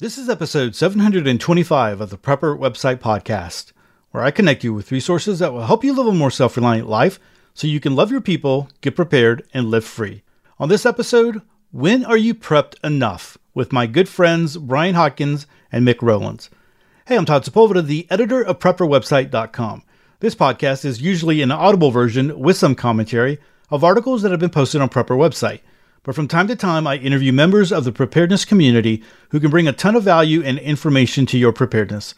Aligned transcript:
This 0.00 0.16
is 0.16 0.28
episode 0.28 0.76
725 0.76 2.00
of 2.00 2.10
the 2.10 2.16
Prepper 2.16 2.56
Website 2.56 2.98
Podcast, 2.98 3.72
where 4.12 4.22
I 4.22 4.30
connect 4.30 4.62
you 4.62 4.72
with 4.72 4.92
resources 4.92 5.40
that 5.40 5.52
will 5.52 5.66
help 5.66 5.82
you 5.82 5.92
live 5.92 6.06
a 6.06 6.12
more 6.12 6.30
self 6.30 6.56
reliant 6.56 6.88
life 6.88 7.18
so 7.52 7.66
you 7.66 7.80
can 7.80 7.96
love 7.96 8.12
your 8.12 8.20
people, 8.20 8.68
get 8.80 8.94
prepared, 8.94 9.44
and 9.52 9.72
live 9.72 9.84
free. 9.84 10.22
On 10.60 10.68
this 10.68 10.86
episode, 10.86 11.42
when 11.72 12.04
are 12.04 12.16
you 12.16 12.32
prepped 12.32 12.76
enough? 12.84 13.38
With 13.54 13.72
my 13.72 13.88
good 13.88 14.08
friends 14.08 14.56
Brian 14.56 14.94
Hawkins 14.94 15.48
and 15.72 15.84
Mick 15.84 16.00
Rowlands. 16.00 16.48
Hey, 17.08 17.16
I'm 17.16 17.24
Todd 17.24 17.42
Sepulveda, 17.42 17.84
the 17.84 18.06
editor 18.08 18.40
of 18.40 18.60
PrepperWebsite.com. 18.60 19.82
This 20.20 20.36
podcast 20.36 20.84
is 20.84 21.02
usually 21.02 21.42
an 21.42 21.50
audible 21.50 21.90
version 21.90 22.38
with 22.38 22.56
some 22.56 22.76
commentary 22.76 23.40
of 23.68 23.82
articles 23.82 24.22
that 24.22 24.30
have 24.30 24.38
been 24.38 24.48
posted 24.50 24.80
on 24.80 24.90
Prepper 24.90 25.18
Website 25.18 25.62
but 26.02 26.14
from 26.14 26.28
time 26.28 26.48
to 26.48 26.56
time 26.56 26.86
I 26.86 26.96
interview 26.96 27.32
members 27.32 27.72
of 27.72 27.84
the 27.84 27.92
preparedness 27.92 28.44
community 28.44 29.02
who 29.30 29.40
can 29.40 29.50
bring 29.50 29.68
a 29.68 29.72
ton 29.72 29.96
of 29.96 30.02
value 30.02 30.42
and 30.42 30.58
information 30.58 31.26
to 31.26 31.38
your 31.38 31.52
preparedness. 31.52 32.14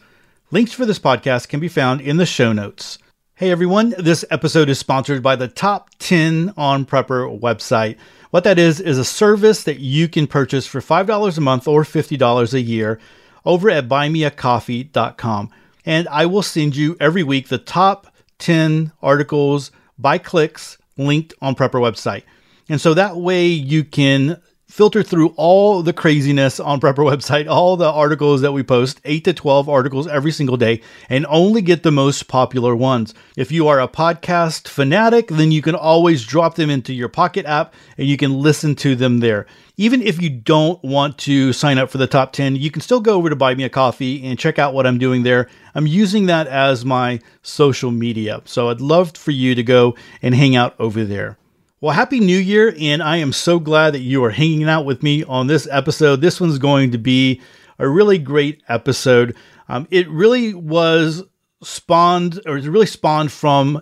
Links 0.51 0.73
for 0.73 0.85
this 0.85 0.99
podcast 0.99 1.47
can 1.47 1.59
be 1.59 1.67
found 1.67 2.01
in 2.01 2.17
the 2.17 2.25
show 2.25 2.51
notes. 2.53 2.97
Hey 3.35 3.49
everyone, 3.49 3.95
this 3.97 4.23
episode 4.29 4.69
is 4.69 4.77
sponsored 4.77 5.23
by 5.23 5.35
the 5.35 5.47
Top 5.47 5.89
10 5.99 6.53
on 6.57 6.85
Prepper 6.85 7.39
website. 7.39 7.97
What 8.29 8.43
that 8.43 8.59
is, 8.59 8.79
is 8.79 8.97
a 8.97 9.03
service 9.03 9.63
that 9.63 9.79
you 9.79 10.07
can 10.07 10.27
purchase 10.27 10.67
for 10.67 10.79
$5 10.79 11.37
a 11.37 11.41
month 11.41 11.67
or 11.67 11.83
$50 11.83 12.53
a 12.53 12.61
year 12.61 12.99
over 13.45 13.69
at 13.69 13.87
buymeacoffee.com. 13.87 15.49
And 15.85 16.07
I 16.09 16.27
will 16.27 16.43
send 16.43 16.75
you 16.75 16.95
every 16.99 17.23
week 17.23 17.47
the 17.47 17.57
top 17.57 18.13
10 18.37 18.91
articles 19.01 19.71
by 19.97 20.17
clicks 20.17 20.77
linked 20.97 21.33
on 21.41 21.55
Prepper 21.55 21.81
website. 21.81 22.23
And 22.69 22.79
so 22.79 22.93
that 22.93 23.17
way 23.17 23.47
you 23.47 23.83
can 23.83 24.41
filter 24.71 25.03
through 25.03 25.33
all 25.35 25.83
the 25.83 25.91
craziness 25.91 26.57
on 26.57 26.79
Prepper 26.79 27.05
website, 27.05 27.47
all 27.49 27.75
the 27.75 27.91
articles 27.91 28.39
that 28.39 28.53
we 28.53 28.63
post, 28.63 29.01
8 29.03 29.25
to 29.25 29.33
12 29.33 29.67
articles 29.67 30.07
every 30.07 30.31
single 30.31 30.55
day, 30.55 30.81
and 31.09 31.25
only 31.27 31.61
get 31.61 31.83
the 31.83 31.91
most 31.91 32.29
popular 32.29 32.73
ones. 32.73 33.13
If 33.35 33.51
you 33.51 33.67
are 33.67 33.81
a 33.81 33.87
podcast 33.87 34.69
fanatic, 34.69 35.27
then 35.27 35.51
you 35.51 35.61
can 35.61 35.75
always 35.75 36.25
drop 36.25 36.55
them 36.55 36.69
into 36.69 36.93
your 36.93 37.09
Pocket 37.09 37.45
app 37.45 37.73
and 37.97 38.07
you 38.07 38.15
can 38.15 38.39
listen 38.39 38.75
to 38.75 38.95
them 38.95 39.19
there. 39.19 39.45
Even 39.75 40.01
if 40.01 40.21
you 40.21 40.29
don't 40.29 40.81
want 40.83 41.17
to 41.17 41.51
sign 41.51 41.77
up 41.77 41.89
for 41.89 41.97
the 41.97 42.07
top 42.07 42.31
10, 42.31 42.55
you 42.55 42.71
can 42.71 42.81
still 42.81 43.01
go 43.01 43.15
over 43.15 43.29
to 43.29 43.35
Buy 43.35 43.53
Me 43.55 43.65
a 43.65 43.69
Coffee 43.69 44.25
and 44.25 44.39
check 44.39 44.57
out 44.57 44.73
what 44.73 44.87
I'm 44.87 44.97
doing 44.97 45.23
there. 45.23 45.49
I'm 45.75 45.87
using 45.87 46.27
that 46.27 46.47
as 46.47 46.85
my 46.85 47.19
social 47.41 47.91
media. 47.91 48.41
So 48.45 48.69
I'd 48.69 48.79
love 48.79 49.17
for 49.17 49.31
you 49.31 49.53
to 49.55 49.63
go 49.63 49.95
and 50.21 50.33
hang 50.33 50.55
out 50.55 50.75
over 50.79 51.03
there. 51.03 51.37
Well, 51.83 51.95
Happy 51.95 52.19
New 52.19 52.37
Year, 52.37 52.75
and 52.79 53.01
I 53.01 53.17
am 53.17 53.33
so 53.33 53.57
glad 53.57 53.95
that 53.95 54.01
you 54.01 54.23
are 54.23 54.29
hanging 54.29 54.69
out 54.69 54.85
with 54.85 55.01
me 55.01 55.23
on 55.23 55.47
this 55.47 55.67
episode. 55.71 56.21
This 56.21 56.39
one's 56.39 56.59
going 56.59 56.91
to 56.91 56.99
be 56.99 57.41
a 57.79 57.89
really 57.89 58.19
great 58.19 58.61
episode. 58.69 59.35
Um, 59.67 59.87
it 59.89 60.07
really 60.07 60.53
was 60.53 61.23
spawned, 61.63 62.39
or 62.45 62.59
it 62.59 62.65
really 62.65 62.85
spawned 62.85 63.31
from 63.31 63.81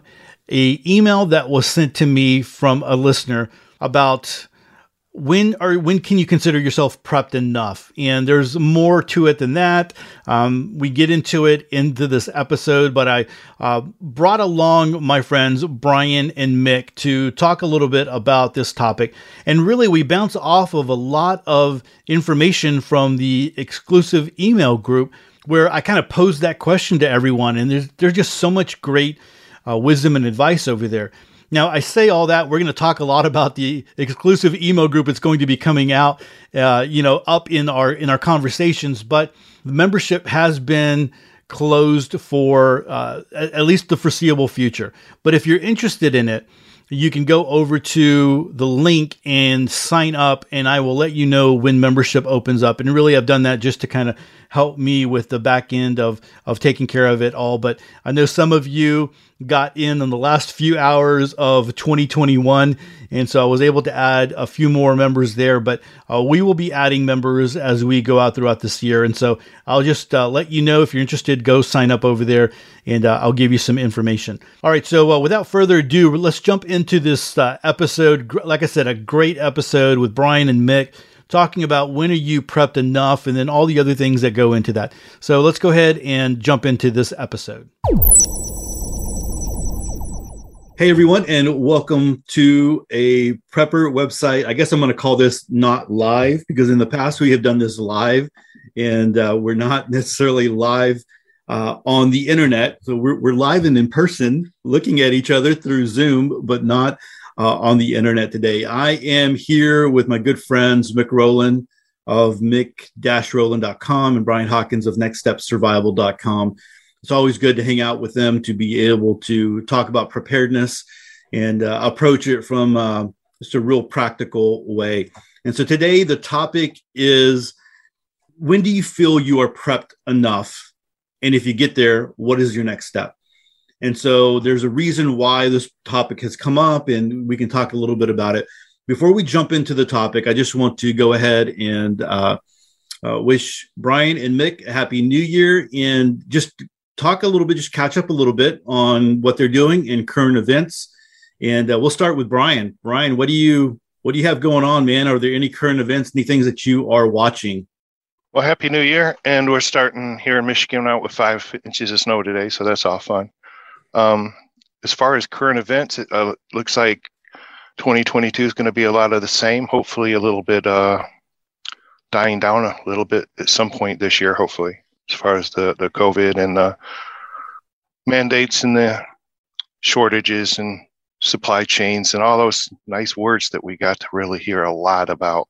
a 0.49 0.81
email 0.89 1.25
that 1.25 1.49
was 1.49 1.65
sent 1.65 1.93
to 1.95 2.05
me 2.05 2.41
from 2.41 2.83
a 2.85 2.95
listener 2.95 3.49
about 3.81 4.47
when 5.11 5.55
are 5.55 5.77
when 5.79 5.99
can 5.99 6.19
you 6.19 6.25
consider 6.25 6.59
yourself 6.59 7.01
prepped 7.01 7.33
enough? 7.33 7.91
And 7.97 8.27
there's 8.27 8.57
more 8.59 9.01
to 9.03 9.25
it 9.25 9.39
than 9.39 9.53
that. 9.53 9.93
Um, 10.27 10.77
we 10.77 10.89
get 10.89 11.09
into 11.09 11.45
it 11.45 11.67
into 11.71 12.07
this 12.07 12.29
episode, 12.33 12.93
but 12.93 13.07
I 13.07 13.25
uh, 13.59 13.81
brought 13.99 14.39
along 14.39 15.03
my 15.03 15.21
friends 15.21 15.65
Brian 15.65 16.31
and 16.31 16.57
Mick 16.57 16.93
to 16.95 17.31
talk 17.31 17.63
a 17.63 17.65
little 17.65 17.87
bit 17.87 18.07
about 18.09 18.53
this 18.53 18.71
topic. 18.71 19.13
And 19.47 19.65
really, 19.65 19.87
we 19.87 20.03
bounce 20.03 20.35
off 20.35 20.75
of 20.75 20.89
a 20.89 20.93
lot 20.93 21.41
of 21.47 21.81
information 22.07 22.79
from 22.79 23.17
the 23.17 23.53
exclusive 23.57 24.29
email 24.39 24.77
group 24.77 25.11
where 25.45 25.71
I 25.73 25.81
kind 25.81 25.97
of 25.97 26.07
posed 26.07 26.41
that 26.41 26.59
question 26.59 26.99
to 26.99 27.09
everyone. 27.09 27.57
And 27.57 27.71
there's 27.71 27.89
there's 27.97 28.13
just 28.13 28.35
so 28.35 28.51
much 28.51 28.79
great 28.81 29.17
uh, 29.67 29.77
wisdom 29.77 30.15
and 30.15 30.25
advice 30.25 30.67
over 30.67 30.87
there. 30.87 31.11
Now, 31.51 31.69
I 31.69 31.79
say 31.79 32.09
all 32.09 32.27
that. 32.27 32.47
We're 32.49 32.59
going 32.59 32.67
to 32.67 32.73
talk 32.73 32.99
a 32.99 33.05
lot 33.05 33.25
about 33.25 33.55
the 33.55 33.85
exclusive 33.97 34.55
email 34.55 34.87
group. 34.87 35.07
It's 35.07 35.19
going 35.19 35.39
to 35.39 35.45
be 35.45 35.57
coming 35.57 35.91
out, 35.91 36.21
uh, 36.53 36.85
you 36.87 37.01
know, 37.01 37.23
up 37.25 37.51
in 37.51 37.69
our 37.69 37.91
in 37.91 38.09
our 38.09 38.19
conversations. 38.19 39.03
But 39.03 39.33
the 39.65 39.73
membership 39.73 40.27
has 40.27 40.59
been 40.59 41.11
closed 41.47 42.19
for 42.21 42.85
uh, 42.87 43.23
at 43.33 43.63
least 43.65 43.89
the 43.89 43.97
foreseeable 43.97 44.47
future. 44.47 44.93
But 45.23 45.33
if 45.33 45.47
you're 45.47 45.59
interested 45.59 46.13
in 46.13 46.29
it, 46.29 46.47
you 46.89 47.11
can 47.11 47.25
go 47.25 47.45
over 47.45 47.77
to 47.77 48.51
the 48.55 48.65
link 48.65 49.19
and 49.23 49.69
sign 49.69 50.15
up, 50.15 50.45
and 50.51 50.67
I 50.67 50.79
will 50.79 50.95
let 50.95 51.11
you 51.11 51.25
know 51.25 51.53
when 51.53 51.79
membership 51.79 52.25
opens 52.25 52.63
up. 52.63 52.79
And 52.79 52.93
really, 52.93 53.15
I've 53.15 53.27
done 53.27 53.43
that 53.43 53.59
just 53.59 53.81
to 53.81 53.87
kind 53.87 54.09
of 54.09 54.17
help 54.49 54.79
me 54.79 55.05
with 55.05 55.29
the 55.29 55.39
back 55.39 55.71
end 55.71 55.99
of 55.99 56.19
of 56.45 56.59
taking 56.59 56.87
care 56.87 57.05
of 57.05 57.21
it 57.21 57.35
all. 57.35 57.57
But 57.57 57.79
I 58.05 58.11
know 58.11 58.25
some 58.25 58.51
of 58.51 58.67
you 58.67 59.11
got 59.45 59.77
in 59.77 60.01
in 60.01 60.09
the 60.09 60.17
last 60.17 60.51
few 60.51 60.77
hours 60.77 61.33
of 61.33 61.73
2021. 61.75 62.77
And 63.11 63.29
so 63.29 63.41
I 63.41 63.45
was 63.45 63.61
able 63.61 63.81
to 63.83 63.93
add 63.93 64.33
a 64.33 64.45
few 64.45 64.69
more 64.69 64.95
members 64.95 65.35
there, 65.35 65.59
but 65.59 65.81
uh, 66.11 66.21
we 66.21 66.41
will 66.41 66.53
be 66.53 66.73
adding 66.73 67.05
members 67.05 67.55
as 67.55 67.83
we 67.83 68.01
go 68.01 68.19
out 68.19 68.35
throughout 68.35 68.59
this 68.59 68.83
year. 68.83 69.03
And 69.03 69.15
so 69.15 69.39
I'll 69.65 69.81
just 69.81 70.13
uh, 70.13 70.29
let 70.29 70.51
you 70.51 70.61
know 70.61 70.81
if 70.81 70.93
you're 70.93 71.01
interested, 71.01 71.43
go 71.43 71.61
sign 71.61 71.89
up 71.89 72.03
over 72.03 72.25
there 72.25 72.51
and 72.85 73.05
uh, 73.05 73.19
I'll 73.21 73.33
give 73.33 73.51
you 73.51 73.57
some 73.57 73.77
information. 73.77 74.39
All 74.63 74.71
right. 74.71 74.85
So 74.85 75.11
uh, 75.11 75.19
without 75.19 75.47
further 75.47 75.77
ado, 75.77 76.15
let's 76.15 76.39
jump 76.39 76.65
into 76.65 76.99
this 76.99 77.37
uh, 77.37 77.57
episode. 77.63 78.33
Like 78.43 78.61
I 78.61 78.67
said, 78.67 78.87
a 78.87 78.93
great 78.93 79.37
episode 79.37 79.97
with 79.97 80.13
Brian 80.13 80.49
and 80.49 80.67
Mick 80.67 80.93
talking 81.29 81.63
about 81.63 81.93
when 81.93 82.11
are 82.11 82.15
you 82.15 82.41
prepped 82.41 82.75
enough 82.75 83.27
and 83.27 83.37
then 83.37 83.49
all 83.49 83.65
the 83.65 83.79
other 83.79 83.93
things 83.93 84.21
that 84.21 84.31
go 84.31 84.53
into 84.53 84.73
that. 84.73 84.93
So 85.19 85.41
let's 85.41 85.59
go 85.59 85.69
ahead 85.69 85.99
and 85.99 86.39
jump 86.39 86.65
into 86.65 86.91
this 86.91 87.13
episode. 87.17 87.69
Hey 90.79 90.89
everyone, 90.89 91.25
and 91.27 91.59
welcome 91.59 92.23
to 92.27 92.87
a 92.89 93.33
prepper 93.53 93.91
website. 93.91 94.45
I 94.45 94.53
guess 94.53 94.71
I'm 94.71 94.79
going 94.79 94.89
to 94.89 94.95
call 94.95 95.17
this 95.17 95.45
not 95.49 95.91
live 95.91 96.41
because 96.47 96.69
in 96.69 96.77
the 96.77 96.85
past 96.85 97.19
we 97.19 97.31
have 97.31 97.41
done 97.41 97.57
this 97.57 97.77
live, 97.77 98.29
and 98.77 99.17
uh, 99.17 99.37
we're 99.37 99.55
not 99.55 99.91
necessarily 99.91 100.47
live 100.47 101.03
uh, 101.49 101.79
on 101.85 102.11
the 102.11 102.29
internet. 102.29 102.77
So 102.83 102.95
we're, 102.95 103.19
we're 103.19 103.33
live 103.33 103.65
and 103.65 103.77
in 103.77 103.89
person, 103.89 104.53
looking 104.63 105.01
at 105.01 105.11
each 105.11 105.29
other 105.29 105.53
through 105.53 105.87
Zoom, 105.87 106.45
but 106.45 106.63
not 106.63 106.97
uh, 107.37 107.59
on 107.59 107.77
the 107.77 107.95
internet 107.95 108.31
today. 108.31 108.63
I 108.63 108.91
am 108.91 109.35
here 109.35 109.89
with 109.89 110.07
my 110.07 110.17
good 110.17 110.41
friends 110.41 110.93
Mick 110.93 111.11
Rowland 111.11 111.67
of 112.07 112.37
mick-rowland.com 112.37 114.15
and 114.15 114.25
Brian 114.25 114.47
Hawkins 114.47 114.87
of 114.87 114.95
nextstepsurvival.com 114.95 116.55
it's 117.01 117.11
always 117.11 117.37
good 117.37 117.55
to 117.55 117.63
hang 117.63 117.81
out 117.81 118.01
with 118.01 118.13
them 118.13 118.41
to 118.43 118.53
be 118.53 118.79
able 118.87 119.15
to 119.15 119.61
talk 119.61 119.89
about 119.89 120.09
preparedness 120.09 120.83
and 121.31 121.63
uh, 121.63 121.79
approach 121.81 122.27
it 122.27 122.43
from 122.43 122.75
uh, 122.75 123.07
just 123.41 123.55
a 123.55 123.59
real 123.59 123.83
practical 123.83 124.63
way. 124.65 125.11
And 125.45 125.55
so 125.55 125.63
today 125.63 126.03
the 126.03 126.17
topic 126.17 126.79
is 126.93 127.53
when 128.37 128.61
do 128.61 128.69
you 128.69 128.83
feel 128.83 129.19
you 129.19 129.39
are 129.41 129.51
prepped 129.51 129.91
enough? 130.07 130.71
And 131.21 131.35
if 131.35 131.45
you 131.45 131.53
get 131.53 131.75
there, 131.75 132.07
what 132.15 132.39
is 132.39 132.55
your 132.55 132.63
next 132.65 132.87
step? 132.87 133.15
And 133.81 133.97
so 133.97 134.39
there's 134.39 134.63
a 134.63 134.69
reason 134.69 135.17
why 135.17 135.49
this 135.49 135.69
topic 135.85 136.21
has 136.21 136.35
come 136.35 136.57
up, 136.57 136.89
and 136.89 137.27
we 137.27 137.37
can 137.37 137.47
talk 137.47 137.71
a 137.71 137.77
little 137.77 137.95
bit 137.95 138.09
about 138.09 138.35
it. 138.35 138.45
Before 138.87 139.13
we 139.13 139.23
jump 139.23 139.51
into 139.51 139.73
the 139.73 139.85
topic, 139.85 140.27
I 140.27 140.33
just 140.33 140.55
want 140.55 140.77
to 140.79 140.91
go 140.91 141.13
ahead 141.13 141.49
and 141.49 142.01
uh, 142.01 142.37
uh, 143.05 143.21
wish 143.21 143.69
Brian 143.77 144.17
and 144.17 144.39
Mick 144.39 144.67
a 144.67 144.73
happy 144.73 145.01
new 145.01 145.19
year 145.19 145.69
and 145.73 146.23
just 146.27 146.61
talk 146.99 147.23
a 147.23 147.27
little 147.27 147.47
bit, 147.47 147.57
just 147.57 147.71
catch 147.71 147.97
up 147.97 148.09
a 148.09 148.13
little 148.13 148.33
bit 148.33 148.61
on 148.65 149.21
what 149.21 149.37
they're 149.37 149.47
doing 149.47 149.87
in 149.87 150.05
current 150.05 150.37
events. 150.37 150.93
And 151.41 151.71
uh, 151.71 151.79
we'll 151.79 151.89
start 151.89 152.17
with 152.17 152.29
Brian. 152.29 152.77
Brian, 152.83 153.15
what 153.17 153.27
do 153.27 153.33
you 153.33 153.79
what 154.01 154.13
do 154.13 154.19
you 154.19 154.27
have 154.27 154.39
going 154.39 154.63
on, 154.63 154.85
man? 154.85 155.07
Are 155.07 155.19
there 155.19 155.33
any 155.33 155.49
current 155.49 155.79
events, 155.79 156.11
any 156.15 156.23
things 156.23 156.45
that 156.45 156.65
you 156.65 156.91
are 156.91 157.07
watching? 157.07 157.67
Well, 158.31 158.43
happy 158.43 158.69
New 158.69 158.81
Year, 158.81 159.17
and 159.25 159.49
we're 159.49 159.59
starting 159.59 160.19
here 160.19 160.37
in 160.37 160.45
Michigan 160.45 160.87
out 160.87 161.01
with 161.01 161.11
five 161.11 161.53
inches 161.65 161.91
of 161.91 161.99
snow 161.99 162.21
today, 162.21 162.49
so 162.49 162.63
that's 162.63 162.85
all 162.85 162.99
fun. 162.99 163.31
Um, 163.93 164.33
as 164.83 164.93
far 164.93 165.15
as 165.15 165.25
current 165.25 165.59
events, 165.59 165.97
it 165.97 166.07
uh, 166.11 166.35
looks 166.53 166.77
like 166.77 167.09
2022 167.77 168.43
is 168.43 168.53
going 168.53 168.65
to 168.65 168.71
be 168.71 168.83
a 168.83 168.91
lot 168.91 169.13
of 169.13 169.21
the 169.21 169.27
same. 169.27 169.67
Hopefully, 169.67 170.13
a 170.13 170.19
little 170.19 170.43
bit 170.43 170.67
uh, 170.67 171.03
dying 172.11 172.39
down 172.39 172.65
a 172.65 172.75
little 172.85 173.05
bit 173.05 173.27
at 173.39 173.49
some 173.49 173.69
point 173.69 173.99
this 173.99 174.21
year. 174.21 174.33
Hopefully 174.33 174.79
as 175.09 175.15
far 175.15 175.35
as 175.35 175.49
the, 175.51 175.75
the 175.79 175.89
COVID 175.89 176.37
and 176.37 176.57
the 176.57 176.77
mandates 178.05 178.63
and 178.63 178.75
the 178.75 179.01
shortages 179.81 180.59
and 180.59 180.81
supply 181.21 181.63
chains 181.63 182.13
and 182.13 182.23
all 182.23 182.37
those 182.37 182.69
nice 182.87 183.17
words 183.17 183.49
that 183.49 183.63
we 183.63 183.77
got 183.77 183.99
to 183.99 184.07
really 184.13 184.39
hear 184.39 184.63
a 184.63 184.73
lot 184.73 185.09
about. 185.09 185.47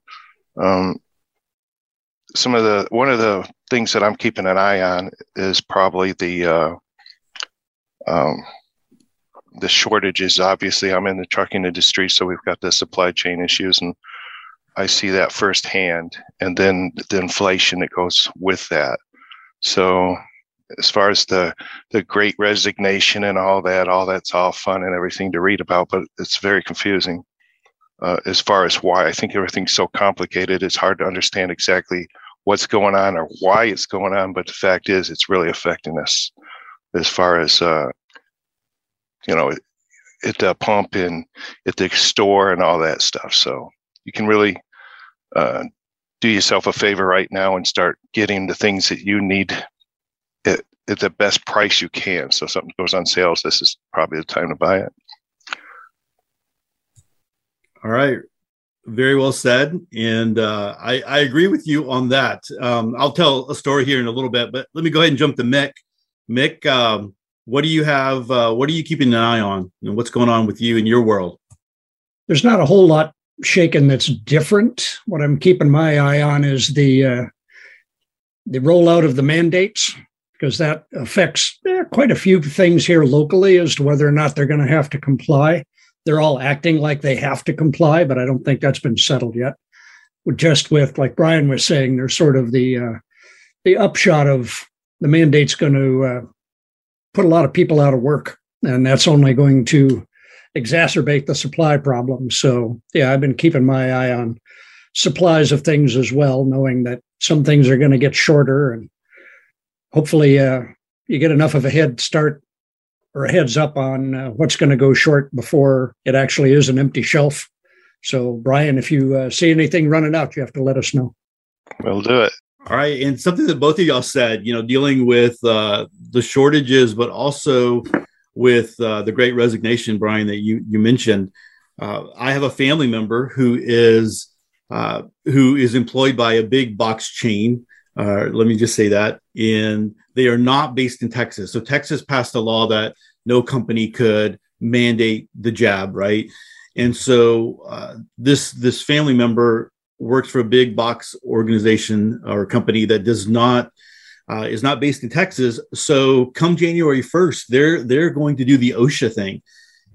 Um, 0.57 0.99
some 2.35 2.53
of 2.53 2.63
the 2.63 2.87
one 2.91 3.09
of 3.09 3.19
the 3.19 3.47
things 3.69 3.93
that 3.93 4.03
I'm 4.03 4.15
keeping 4.15 4.45
an 4.45 4.57
eye 4.57 4.81
on 4.81 5.11
is 5.35 5.61
probably 5.61 6.11
the 6.13 6.45
uh, 6.45 6.75
um, 8.07 8.43
the 9.61 9.69
shortages. 9.69 10.39
Obviously, 10.39 10.93
I'm 10.93 11.07
in 11.07 11.17
the 11.17 11.25
trucking 11.25 11.65
industry, 11.65 12.09
so 12.09 12.25
we've 12.25 12.37
got 12.45 12.61
the 12.61 12.71
supply 12.71 13.11
chain 13.11 13.41
issues, 13.41 13.81
and 13.81 13.95
I 14.77 14.85
see 14.85 15.09
that 15.09 15.31
firsthand, 15.31 16.17
and 16.39 16.55
then 16.55 16.91
the 17.09 17.19
inflation 17.19 17.79
that 17.79 17.89
goes 17.89 18.29
with 18.37 18.67
that. 18.69 18.99
So, 19.61 20.15
as 20.77 20.89
far 20.89 21.09
as 21.09 21.25
the 21.25 21.53
the 21.91 22.03
Great 22.03 22.35
Resignation 22.37 23.23
and 23.23 23.37
all 23.37 23.61
that, 23.63 23.87
all 23.87 24.05
that's 24.05 24.33
all 24.33 24.51
fun 24.51 24.83
and 24.83 24.95
everything 24.95 25.31
to 25.31 25.41
read 25.41 25.61
about, 25.61 25.89
but 25.89 26.03
it's 26.19 26.37
very 26.37 26.63
confusing. 26.63 27.23
Uh, 28.01 28.17
as 28.25 28.39
far 28.39 28.65
as 28.65 28.81
why 28.81 29.07
I 29.07 29.11
think 29.11 29.35
everything's 29.35 29.73
so 29.73 29.87
complicated, 29.87 30.63
it's 30.63 30.77
hard 30.77 30.99
to 30.99 31.05
understand 31.05 31.51
exactly 31.51 32.07
what's 32.45 32.65
going 32.65 32.95
on 32.95 33.17
or 33.17 33.27
why 33.41 33.65
it's 33.65 33.85
going 33.85 34.13
on. 34.13 34.31
But 34.31 34.47
the 34.47 34.53
fact 34.53 34.87
is, 34.87 35.09
it's 35.09 35.27
really 35.27 35.49
affecting 35.49 35.99
us 35.99 36.31
as 36.95 37.07
far 37.07 37.39
as 37.39 37.61
uh, 37.61 37.89
you 39.27 39.35
know 39.35 39.51
at 40.23 40.37
the 40.37 40.55
pump 40.55 40.95
and 40.95 41.25
at 41.67 41.75
the 41.75 41.89
store 41.89 42.51
and 42.51 42.61
all 42.61 42.79
that 42.79 43.01
stuff. 43.01 43.33
So 43.33 43.69
you 44.05 44.11
can 44.11 44.27
really 44.27 44.57
uh, 45.35 45.63
do 46.21 46.27
yourself 46.27 46.67
a 46.67 46.73
favor 46.73 47.05
right 47.05 47.31
now 47.31 47.55
and 47.55 47.65
start 47.65 47.97
getting 48.13 48.47
the 48.47 48.55
things 48.55 48.89
that 48.89 48.99
you 48.99 49.21
need 49.21 49.51
at, 50.45 50.61
at 50.87 50.99
the 50.99 51.09
best 51.09 51.45
price 51.45 51.81
you 51.81 51.89
can. 51.89 52.31
So 52.31 52.45
something 52.45 52.73
goes 52.77 52.93
on 52.93 53.05
sales, 53.05 53.41
this 53.41 53.61
is 53.61 53.77
probably 53.93 54.19
the 54.19 54.25
time 54.25 54.49
to 54.49 54.55
buy 54.55 54.79
it. 54.79 54.93
All 57.83 57.91
right. 57.91 58.19
Very 58.85 59.15
well 59.15 59.31
said. 59.31 59.79
And 59.95 60.39
uh, 60.39 60.75
I, 60.79 61.01
I, 61.01 61.19
agree 61.19 61.47
with 61.47 61.67
you 61.67 61.91
on 61.91 62.09
that. 62.09 62.43
Um, 62.59 62.95
I'll 62.97 63.11
tell 63.11 63.49
a 63.51 63.55
story 63.55 63.85
here 63.85 63.99
in 63.99 64.07
a 64.07 64.11
little 64.11 64.29
bit, 64.29 64.51
but 64.51 64.67
let 64.73 64.83
me 64.83 64.89
go 64.89 64.99
ahead 65.01 65.09
and 65.09 65.17
jump 65.17 65.35
to 65.37 65.43
Mick. 65.43 65.73
Mick, 66.29 66.65
um, 66.65 67.13
what 67.45 67.61
do 67.61 67.67
you 67.67 67.83
have? 67.83 68.29
Uh, 68.29 68.53
what 68.53 68.69
are 68.69 68.73
you 68.73 68.83
keeping 68.83 69.09
an 69.09 69.19
eye 69.19 69.39
on? 69.39 69.71
And 69.83 69.95
what's 69.95 70.09
going 70.09 70.29
on 70.29 70.45
with 70.45 70.59
you 70.59 70.77
in 70.77 70.85
your 70.85 71.01
world? 71.01 71.39
There's 72.27 72.43
not 72.43 72.59
a 72.59 72.65
whole 72.65 72.87
lot 72.87 73.13
shaken 73.43 73.87
that's 73.87 74.07
different. 74.07 74.97
What 75.05 75.21
I'm 75.21 75.39
keeping 75.39 75.69
my 75.69 75.99
eye 75.99 76.21
on 76.21 76.43
is 76.43 76.69
the 76.69 77.05
uh, 77.05 77.25
the 78.45 78.59
rollout 78.59 79.05
of 79.05 79.15
the 79.15 79.23
mandates 79.23 79.95
because 80.33 80.57
that 80.57 80.85
affects 80.93 81.59
eh, 81.67 81.83
quite 81.91 82.11
a 82.11 82.15
few 82.15 82.41
things 82.41 82.85
here 82.85 83.03
locally 83.03 83.57
as 83.57 83.75
to 83.75 83.83
whether 83.83 84.07
or 84.07 84.11
not 84.11 84.35
they're 84.35 84.45
going 84.45 84.65
to 84.65 84.71
have 84.71 84.89
to 84.89 84.99
comply. 84.99 85.63
They're 86.05 86.21
all 86.21 86.39
acting 86.39 86.79
like 86.79 87.01
they 87.01 87.15
have 87.17 87.43
to 87.43 87.53
comply, 87.53 88.05
but 88.05 88.17
I 88.17 88.25
don't 88.25 88.43
think 88.45 88.61
that's 88.61 88.79
been 88.79 88.97
settled 88.97 89.35
yet. 89.35 89.55
Just 90.35 90.71
with, 90.71 90.97
like 90.97 91.15
Brian 91.15 91.49
was 91.49 91.65
saying, 91.65 91.97
there's 91.97 92.15
sort 92.15 92.35
of 92.35 92.51
the 92.51 92.77
uh, 92.77 92.99
the 93.65 93.77
upshot 93.77 94.27
of 94.27 94.65
the 95.01 95.07
mandate's 95.07 95.55
going 95.55 95.73
to 95.73 96.05
uh, 96.05 96.21
put 97.13 97.25
a 97.25 97.29
lot 97.29 97.45
of 97.45 97.53
people 97.53 97.79
out 97.79 97.93
of 97.93 98.01
work, 98.01 98.37
and 98.63 98.85
that's 98.85 99.07
only 99.07 99.33
going 99.33 99.65
to 99.65 100.05
exacerbate 100.57 101.25
the 101.25 101.35
supply 101.35 101.77
problem. 101.77 102.31
So, 102.31 102.81
yeah, 102.93 103.11
I've 103.11 103.21
been 103.21 103.35
keeping 103.35 103.65
my 103.65 103.91
eye 103.91 104.11
on 104.11 104.39
supplies 104.93 105.51
of 105.51 105.61
things 105.61 105.95
as 105.95 106.11
well, 106.11 106.45
knowing 106.45 106.83
that 106.83 107.01
some 107.19 107.43
things 107.43 107.69
are 107.69 107.77
going 107.77 107.91
to 107.91 107.97
get 107.97 108.15
shorter, 108.15 108.71
and 108.71 108.89
hopefully, 109.91 110.39
uh, 110.39 110.61
you 111.07 111.19
get 111.19 111.31
enough 111.31 111.55
of 111.55 111.65
a 111.65 111.69
head 111.69 111.99
start 111.99 112.43
or 113.13 113.25
a 113.25 113.31
heads 113.31 113.57
up 113.57 113.77
on 113.77 114.13
uh, 114.13 114.29
what's 114.29 114.55
going 114.55 114.69
to 114.69 114.75
go 114.75 114.93
short 114.93 115.33
before 115.35 115.95
it 116.05 116.15
actually 116.15 116.53
is 116.53 116.69
an 116.69 116.77
empty 116.77 117.01
shelf. 117.01 117.49
So, 118.03 118.33
Brian, 118.33 118.77
if 118.77 118.91
you 118.91 119.15
uh, 119.15 119.29
see 119.29 119.51
anything 119.51 119.89
running 119.89 120.15
out, 120.15 120.35
you 120.35 120.41
have 120.41 120.53
to 120.53 120.63
let 120.63 120.77
us 120.77 120.93
know. 120.93 121.13
We'll 121.83 122.01
do 122.01 122.21
it. 122.21 122.33
All 122.67 122.77
right, 122.77 123.01
and 123.01 123.19
something 123.19 123.47
that 123.47 123.59
both 123.59 123.79
of 123.79 123.85
y'all 123.85 124.01
said, 124.01 124.45
you 124.45 124.53
know, 124.53 124.61
dealing 124.61 125.05
with 125.05 125.43
uh, 125.43 125.87
the 126.11 126.21
shortages, 126.21 126.93
but 126.93 127.09
also 127.09 127.83
with 128.39 128.79
uh, 128.79 129.01
the 129.01 129.11
Great 129.11 129.35
Resignation, 129.35 129.97
Brian, 129.97 130.27
that 130.27 130.37
you 130.37 130.63
you 130.65 130.79
mentioned. 130.79 131.33
Uh, 131.77 132.05
I 132.17 132.31
have 132.31 132.43
a 132.43 132.49
family 132.49 132.87
member 132.87 133.27
who 133.35 133.59
is 133.61 134.33
uh, 134.71 135.03
who 135.25 135.57
is 135.57 135.75
employed 135.75 136.15
by 136.15 136.33
a 136.35 136.43
big 136.43 136.77
box 136.77 137.09
chain. 137.09 137.65
Uh, 137.97 138.29
let 138.31 138.47
me 138.47 138.55
just 138.55 138.75
say 138.75 138.87
that, 138.87 139.19
and 139.37 139.93
they 140.15 140.27
are 140.27 140.37
not 140.37 140.73
based 140.73 141.03
in 141.03 141.09
Texas. 141.09 141.51
So 141.51 141.59
Texas 141.59 142.01
passed 142.01 142.33
a 142.35 142.39
law 142.39 142.65
that 142.67 142.95
no 143.25 143.43
company 143.43 143.89
could 143.89 144.39
mandate 144.61 145.27
the 145.37 145.51
jab, 145.51 145.93
right? 145.93 146.29
And 146.77 146.95
so 146.95 147.61
uh, 147.67 147.95
this 148.17 148.51
this 148.51 148.81
family 148.81 149.13
member 149.13 149.69
works 149.99 150.29
for 150.29 150.39
a 150.39 150.55
big 150.57 150.77
box 150.77 151.13
organization 151.25 152.21
or 152.25 152.45
company 152.45 152.85
that 152.85 153.03
does 153.03 153.27
not 153.27 153.73
uh, 154.29 154.47
is 154.49 154.61
not 154.63 154.79
based 154.79 155.03
in 155.03 155.09
Texas. 155.09 155.59
So 155.73 156.27
come 156.27 156.55
January 156.55 157.01
1st, 157.01 157.47
they're 157.47 157.83
they're 157.83 158.11
going 158.11 158.37
to 158.37 158.45
do 158.45 158.57
the 158.57 158.71
OSHA 158.71 159.13
thing. 159.13 159.41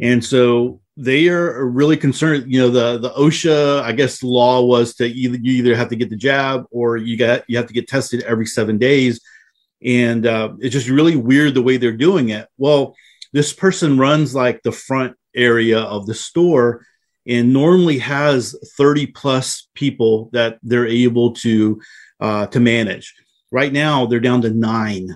And 0.01 0.25
so 0.25 0.81
they 0.97 1.29
are 1.29 1.65
really 1.67 1.97
concerned. 1.97 2.53
You 2.53 2.63
know, 2.63 2.71
the 2.71 2.99
the 2.99 3.11
OSHA, 3.11 3.83
I 3.83 3.93
guess, 3.93 4.23
law 4.23 4.63
was 4.63 4.95
to 4.97 5.07
either 5.07 5.39
you 5.41 5.53
either 5.55 5.77
have 5.77 5.89
to 5.91 5.97
get 5.97 6.11
the 6.11 6.17
jab 6.17 6.65
or 6.71 6.97
you 6.97 7.17
got 7.17 7.45
you 7.49 7.57
have 7.57 7.67
to 7.67 7.73
get 7.73 7.89
tested 7.89 8.23
every 8.23 8.47
seven 8.47 8.79
days, 8.79 9.21
and 9.83 10.27
uh, 10.27 10.53
it's 10.59 10.73
just 10.73 10.89
really 10.89 11.17
weird 11.17 11.55
the 11.55 11.63
way 11.63 11.77
they're 11.77 11.93
doing 11.93 12.31
it. 12.31 12.49
Well, 12.59 12.97
this 13.33 13.53
person 13.53 13.99
runs 13.99 14.35
like 14.35 14.63
the 14.63 14.73
front 14.73 15.17
area 15.35 15.81
of 15.81 16.07
the 16.07 16.15
store, 16.15 16.87
and 17.27 17.53
normally 17.53 17.99
has 17.99 18.57
30 18.77 19.09
plus 19.09 19.69
people 19.75 20.31
that 20.33 20.59
they're 20.63 20.87
able 20.87 21.33
to 21.35 21.81
uh, 22.21 22.47
to 22.49 22.61
manage 22.61 23.15
right 23.55 23.73
now 23.73 24.05
they're 24.05 24.21
down 24.21 24.43
to 24.43 24.51
nine. 24.51 25.09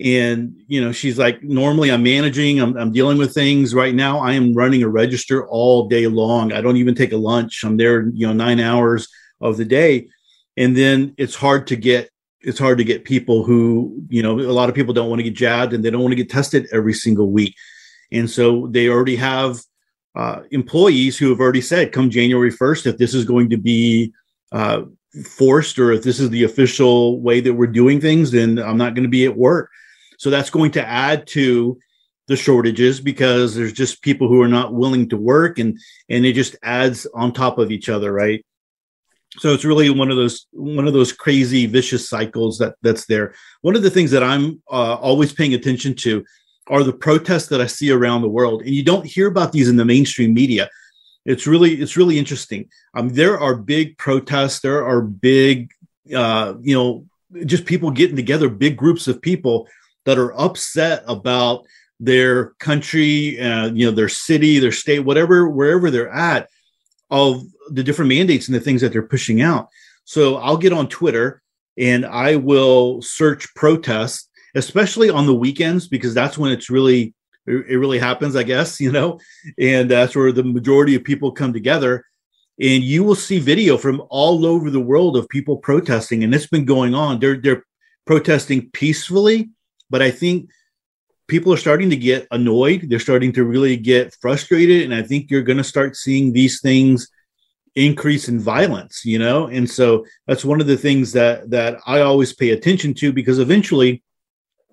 And 0.00 0.62
you 0.66 0.80
know 0.82 0.92
she's 0.92 1.18
like 1.18 1.42
normally 1.42 1.90
i'm 1.90 2.02
managing 2.02 2.60
I'm, 2.60 2.76
I'm 2.76 2.92
dealing 2.92 3.18
with 3.18 3.32
things. 3.32 3.74
Right 3.74 3.94
now 3.94 4.18
i 4.18 4.32
am 4.32 4.52
running 4.52 4.82
a 4.82 4.88
register 4.88 5.46
all 5.46 5.88
day 5.88 6.06
long. 6.06 6.52
I 6.52 6.60
don't 6.60 6.76
even 6.76 6.94
take 6.94 7.12
a 7.12 7.16
lunch. 7.16 7.64
I'm 7.64 7.76
there 7.76 8.08
you 8.08 8.26
know 8.26 8.32
nine 8.32 8.60
hours 8.60 9.08
of 9.40 9.56
the 9.56 9.64
day. 9.64 10.08
And 10.56 10.76
then 10.76 11.14
it's 11.16 11.34
hard 11.34 11.66
to 11.68 11.76
get 11.76 12.10
it's 12.40 12.58
hard 12.58 12.78
to 12.78 12.84
get 12.84 13.04
people 13.04 13.44
who 13.44 14.02
you 14.08 14.22
know 14.22 14.38
a 14.38 14.56
lot 14.58 14.68
of 14.68 14.74
people 14.74 14.94
don't 14.94 15.08
want 15.08 15.20
to 15.20 15.28
get 15.30 15.34
jabbed 15.34 15.72
and 15.72 15.82
they 15.82 15.90
don't 15.90 16.02
want 16.02 16.12
to 16.12 16.22
get 16.22 16.30
tested 16.30 16.66
every 16.72 16.94
single 16.94 17.30
week. 17.30 17.54
And 18.12 18.28
so 18.28 18.66
they 18.70 18.88
already 18.88 19.16
have 19.16 19.60
uh, 20.14 20.40
employees 20.50 21.18
who 21.18 21.28
have 21.30 21.40
already 21.40 21.60
said, 21.60 21.92
come 21.92 22.08
January 22.08 22.50
1st, 22.50 22.86
if 22.86 22.96
this 22.96 23.14
is 23.14 23.24
going 23.24 23.50
to 23.50 23.58
be 23.58 24.12
uh, 24.52 24.82
forced 25.24 25.78
or 25.78 25.92
if 25.92 26.02
this 26.02 26.20
is 26.20 26.30
the 26.30 26.44
official 26.44 27.20
way 27.20 27.40
that 27.40 27.54
we're 27.54 27.66
doing 27.66 28.00
things, 28.00 28.30
then 28.30 28.58
I'm 28.58 28.76
not 28.76 28.94
going 28.94 29.04
to 29.04 29.10
be 29.10 29.24
at 29.24 29.36
work. 29.36 29.70
So 30.18 30.30
that's 30.30 30.50
going 30.50 30.72
to 30.72 30.86
add 30.86 31.26
to 31.28 31.78
the 32.28 32.36
shortages 32.36 33.00
because 33.00 33.54
there's 33.54 33.72
just 33.72 34.02
people 34.02 34.28
who 34.28 34.42
are 34.42 34.48
not 34.48 34.74
willing 34.74 35.08
to 35.08 35.16
work 35.16 35.58
and 35.58 35.78
and 36.08 36.26
it 36.26 36.32
just 36.32 36.56
adds 36.64 37.06
on 37.14 37.32
top 37.32 37.56
of 37.58 37.70
each 37.70 37.88
other 37.88 38.12
right 38.12 38.44
so 39.38 39.54
it's 39.54 39.64
really 39.64 39.90
one 39.90 40.10
of 40.10 40.16
those 40.16 40.48
one 40.50 40.88
of 40.88 40.92
those 40.92 41.12
crazy 41.12 41.66
vicious 41.66 42.08
cycles 42.08 42.58
that 42.58 42.74
that's 42.82 43.06
there 43.06 43.32
one 43.60 43.76
of 43.76 43.84
the 43.84 43.90
things 43.90 44.10
that 44.10 44.24
i'm 44.24 44.60
uh, 44.72 44.96
always 44.96 45.32
paying 45.32 45.54
attention 45.54 45.94
to 45.94 46.24
are 46.68 46.82
the 46.82 46.92
protests 46.92 47.46
that 47.48 47.60
I 47.60 47.66
see 47.66 47.90
around 47.90 48.22
the 48.22 48.28
world, 48.28 48.62
and 48.62 48.70
you 48.70 48.82
don't 48.82 49.06
hear 49.06 49.28
about 49.28 49.52
these 49.52 49.68
in 49.68 49.76
the 49.76 49.84
mainstream 49.84 50.34
media. 50.34 50.68
It's 51.26 51.46
really 51.46 51.74
it's 51.74 51.96
really 51.96 52.18
interesting. 52.18 52.68
Um, 52.94 53.10
there 53.10 53.38
are 53.38 53.54
big 53.54 53.98
protests. 53.98 54.60
There 54.60 54.86
are 54.86 55.02
big, 55.02 55.70
uh, 56.14 56.54
you 56.60 56.74
know, 56.74 57.06
just 57.44 57.66
people 57.66 57.90
getting 57.90 58.16
together, 58.16 58.48
big 58.48 58.76
groups 58.76 59.08
of 59.08 59.20
people 59.20 59.68
that 60.04 60.18
are 60.18 60.38
upset 60.40 61.02
about 61.06 61.66
their 61.98 62.50
country, 62.60 63.40
uh, 63.40 63.66
you 63.72 63.86
know, 63.86 63.92
their 63.92 64.08
city, 64.08 64.58
their 64.58 64.72
state, 64.72 65.00
whatever, 65.00 65.48
wherever 65.48 65.90
they're 65.90 66.10
at, 66.10 66.48
of 67.10 67.42
the 67.70 67.82
different 67.82 68.08
mandates 68.10 68.46
and 68.46 68.54
the 68.54 68.60
things 68.60 68.80
that 68.80 68.92
they're 68.92 69.02
pushing 69.02 69.42
out. 69.42 69.68
So 70.04 70.36
I'll 70.36 70.56
get 70.56 70.72
on 70.72 70.88
Twitter 70.88 71.42
and 71.76 72.06
I 72.06 72.36
will 72.36 73.02
search 73.02 73.52
protests 73.54 74.28
especially 74.56 75.10
on 75.10 75.26
the 75.26 75.34
weekends 75.34 75.86
because 75.86 76.14
that's 76.14 76.38
when 76.38 76.50
it's 76.50 76.70
really 76.70 77.14
it 77.46 77.76
really 77.76 77.98
happens 77.98 78.36
i 78.36 78.42
guess 78.42 78.80
you 78.80 78.92
know? 78.92 79.18
And 79.58 79.90
that's 79.90 80.16
where 80.16 80.32
the 80.32 80.44
majority 80.44 80.94
of 80.94 81.04
people 81.04 81.32
come 81.32 81.52
together. 81.52 82.04
And 82.58 82.82
you 82.82 83.04
will 83.04 83.14
see 83.14 83.38
video 83.38 83.76
from 83.76 84.02
all 84.08 84.46
over 84.46 84.70
the 84.70 84.80
world 84.80 85.16
of 85.16 85.28
people 85.28 85.58
protesting 85.58 86.24
and 86.24 86.34
it's 86.34 86.46
been 86.46 86.64
going 86.64 86.94
on. 86.94 87.20
They're 87.20 87.36
they're 87.36 87.64
protesting 88.06 88.70
peacefully 88.70 89.50
but 89.90 90.00
i 90.00 90.10
think 90.10 90.48
people 91.28 91.52
are 91.52 91.56
starting 91.56 91.90
to 91.90 91.96
get 91.96 92.24
annoyed. 92.30 92.86
They're 92.88 93.00
starting 93.00 93.32
to 93.32 93.44
really 93.44 93.76
get 93.76 94.14
frustrated 94.20 94.84
and 94.84 94.94
i 94.94 95.02
think 95.02 95.30
you're 95.30 95.42
going 95.42 95.58
to 95.58 95.64
start 95.64 95.96
seeing 95.96 96.32
these 96.32 96.60
things 96.60 97.08
increase 97.74 98.28
in 98.28 98.38
violence 98.40 99.04
you 99.04 99.18
know? 99.18 99.48
And 99.48 99.68
so 99.68 100.06
that's 100.26 100.44
one 100.44 100.60
of 100.60 100.66
the 100.66 100.78
things 100.78 101.12
that 101.12 101.50
that 101.50 101.78
i 101.86 102.00
always 102.00 102.32
pay 102.32 102.50
attention 102.50 102.94
to 102.94 103.12
because 103.12 103.38
eventually 103.38 104.02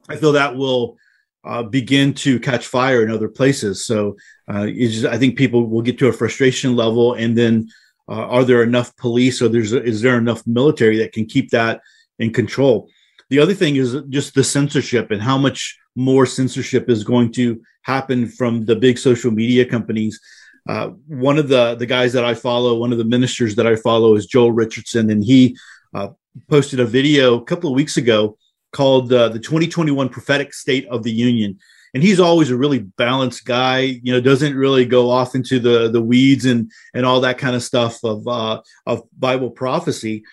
I 0.09 0.15
feel 0.17 0.33
that 0.33 0.55
will 0.55 0.97
uh, 1.45 1.63
begin 1.63 2.13
to 2.13 2.39
catch 2.39 2.67
fire 2.67 3.03
in 3.03 3.11
other 3.11 3.29
places. 3.29 3.85
So 3.85 4.15
uh, 4.47 4.67
just, 4.67 5.05
I 5.05 5.17
think 5.17 5.37
people 5.37 5.67
will 5.67 5.81
get 5.81 5.97
to 5.99 6.07
a 6.07 6.13
frustration 6.13 6.75
level, 6.75 7.13
and 7.13 7.37
then 7.37 7.69
uh, 8.09 8.25
are 8.35 8.43
there 8.43 8.63
enough 8.63 8.95
police 8.97 9.41
or 9.41 9.49
there's 9.49 9.73
is 9.73 10.01
there 10.01 10.17
enough 10.17 10.41
military 10.45 10.97
that 10.97 11.13
can 11.13 11.25
keep 11.25 11.49
that 11.51 11.81
in 12.19 12.31
control? 12.33 12.89
The 13.29 13.39
other 13.39 13.53
thing 13.53 13.77
is 13.77 13.97
just 14.09 14.35
the 14.35 14.43
censorship 14.43 15.11
and 15.11 15.21
how 15.21 15.37
much 15.37 15.77
more 15.95 16.25
censorship 16.25 16.89
is 16.89 17.03
going 17.03 17.31
to 17.33 17.61
happen 17.83 18.27
from 18.27 18.65
the 18.65 18.75
big 18.75 18.97
social 18.97 19.31
media 19.31 19.65
companies. 19.65 20.19
uh, 20.67 20.89
one 21.07 21.37
of 21.37 21.49
the 21.49 21.75
the 21.75 21.85
guys 21.85 22.13
that 22.13 22.23
I 22.23 22.33
follow, 22.33 22.75
one 22.75 22.91
of 22.91 22.97
the 22.97 23.03
ministers 23.03 23.55
that 23.55 23.67
I 23.67 23.75
follow 23.75 24.15
is 24.15 24.25
Joel 24.25 24.51
Richardson, 24.51 25.09
and 25.09 25.23
he 25.23 25.57
uh, 25.93 26.09
posted 26.49 26.79
a 26.79 26.85
video 26.85 27.37
a 27.39 27.43
couple 27.43 27.69
of 27.69 27.75
weeks 27.75 27.97
ago 27.97 28.37
called 28.73 29.13
uh, 29.13 29.29
"The 29.29 29.39
2021 29.39 30.09
Prophetic 30.09 30.53
State 30.53 30.87
of 30.87 31.03
the 31.03 31.11
Union." 31.11 31.57
And 31.93 32.01
he's 32.01 32.19
always 32.19 32.49
a 32.49 32.57
really 32.57 32.79
balanced 32.79 33.45
guy. 33.45 33.79
You 33.79 34.13
know, 34.13 34.19
doesn't 34.19 34.55
really 34.55 34.85
go 34.85 35.09
off 35.09 35.35
into 35.35 35.59
the 35.59 35.89
the 35.89 36.01
weeds 36.01 36.45
and 36.45 36.71
and 36.93 37.05
all 37.05 37.21
that 37.21 37.37
kind 37.37 37.55
of 37.55 37.63
stuff 37.63 38.03
of 38.03 38.27
uh, 38.27 38.61
of 38.85 39.03
Bible 39.17 39.49
prophecy 39.49 40.23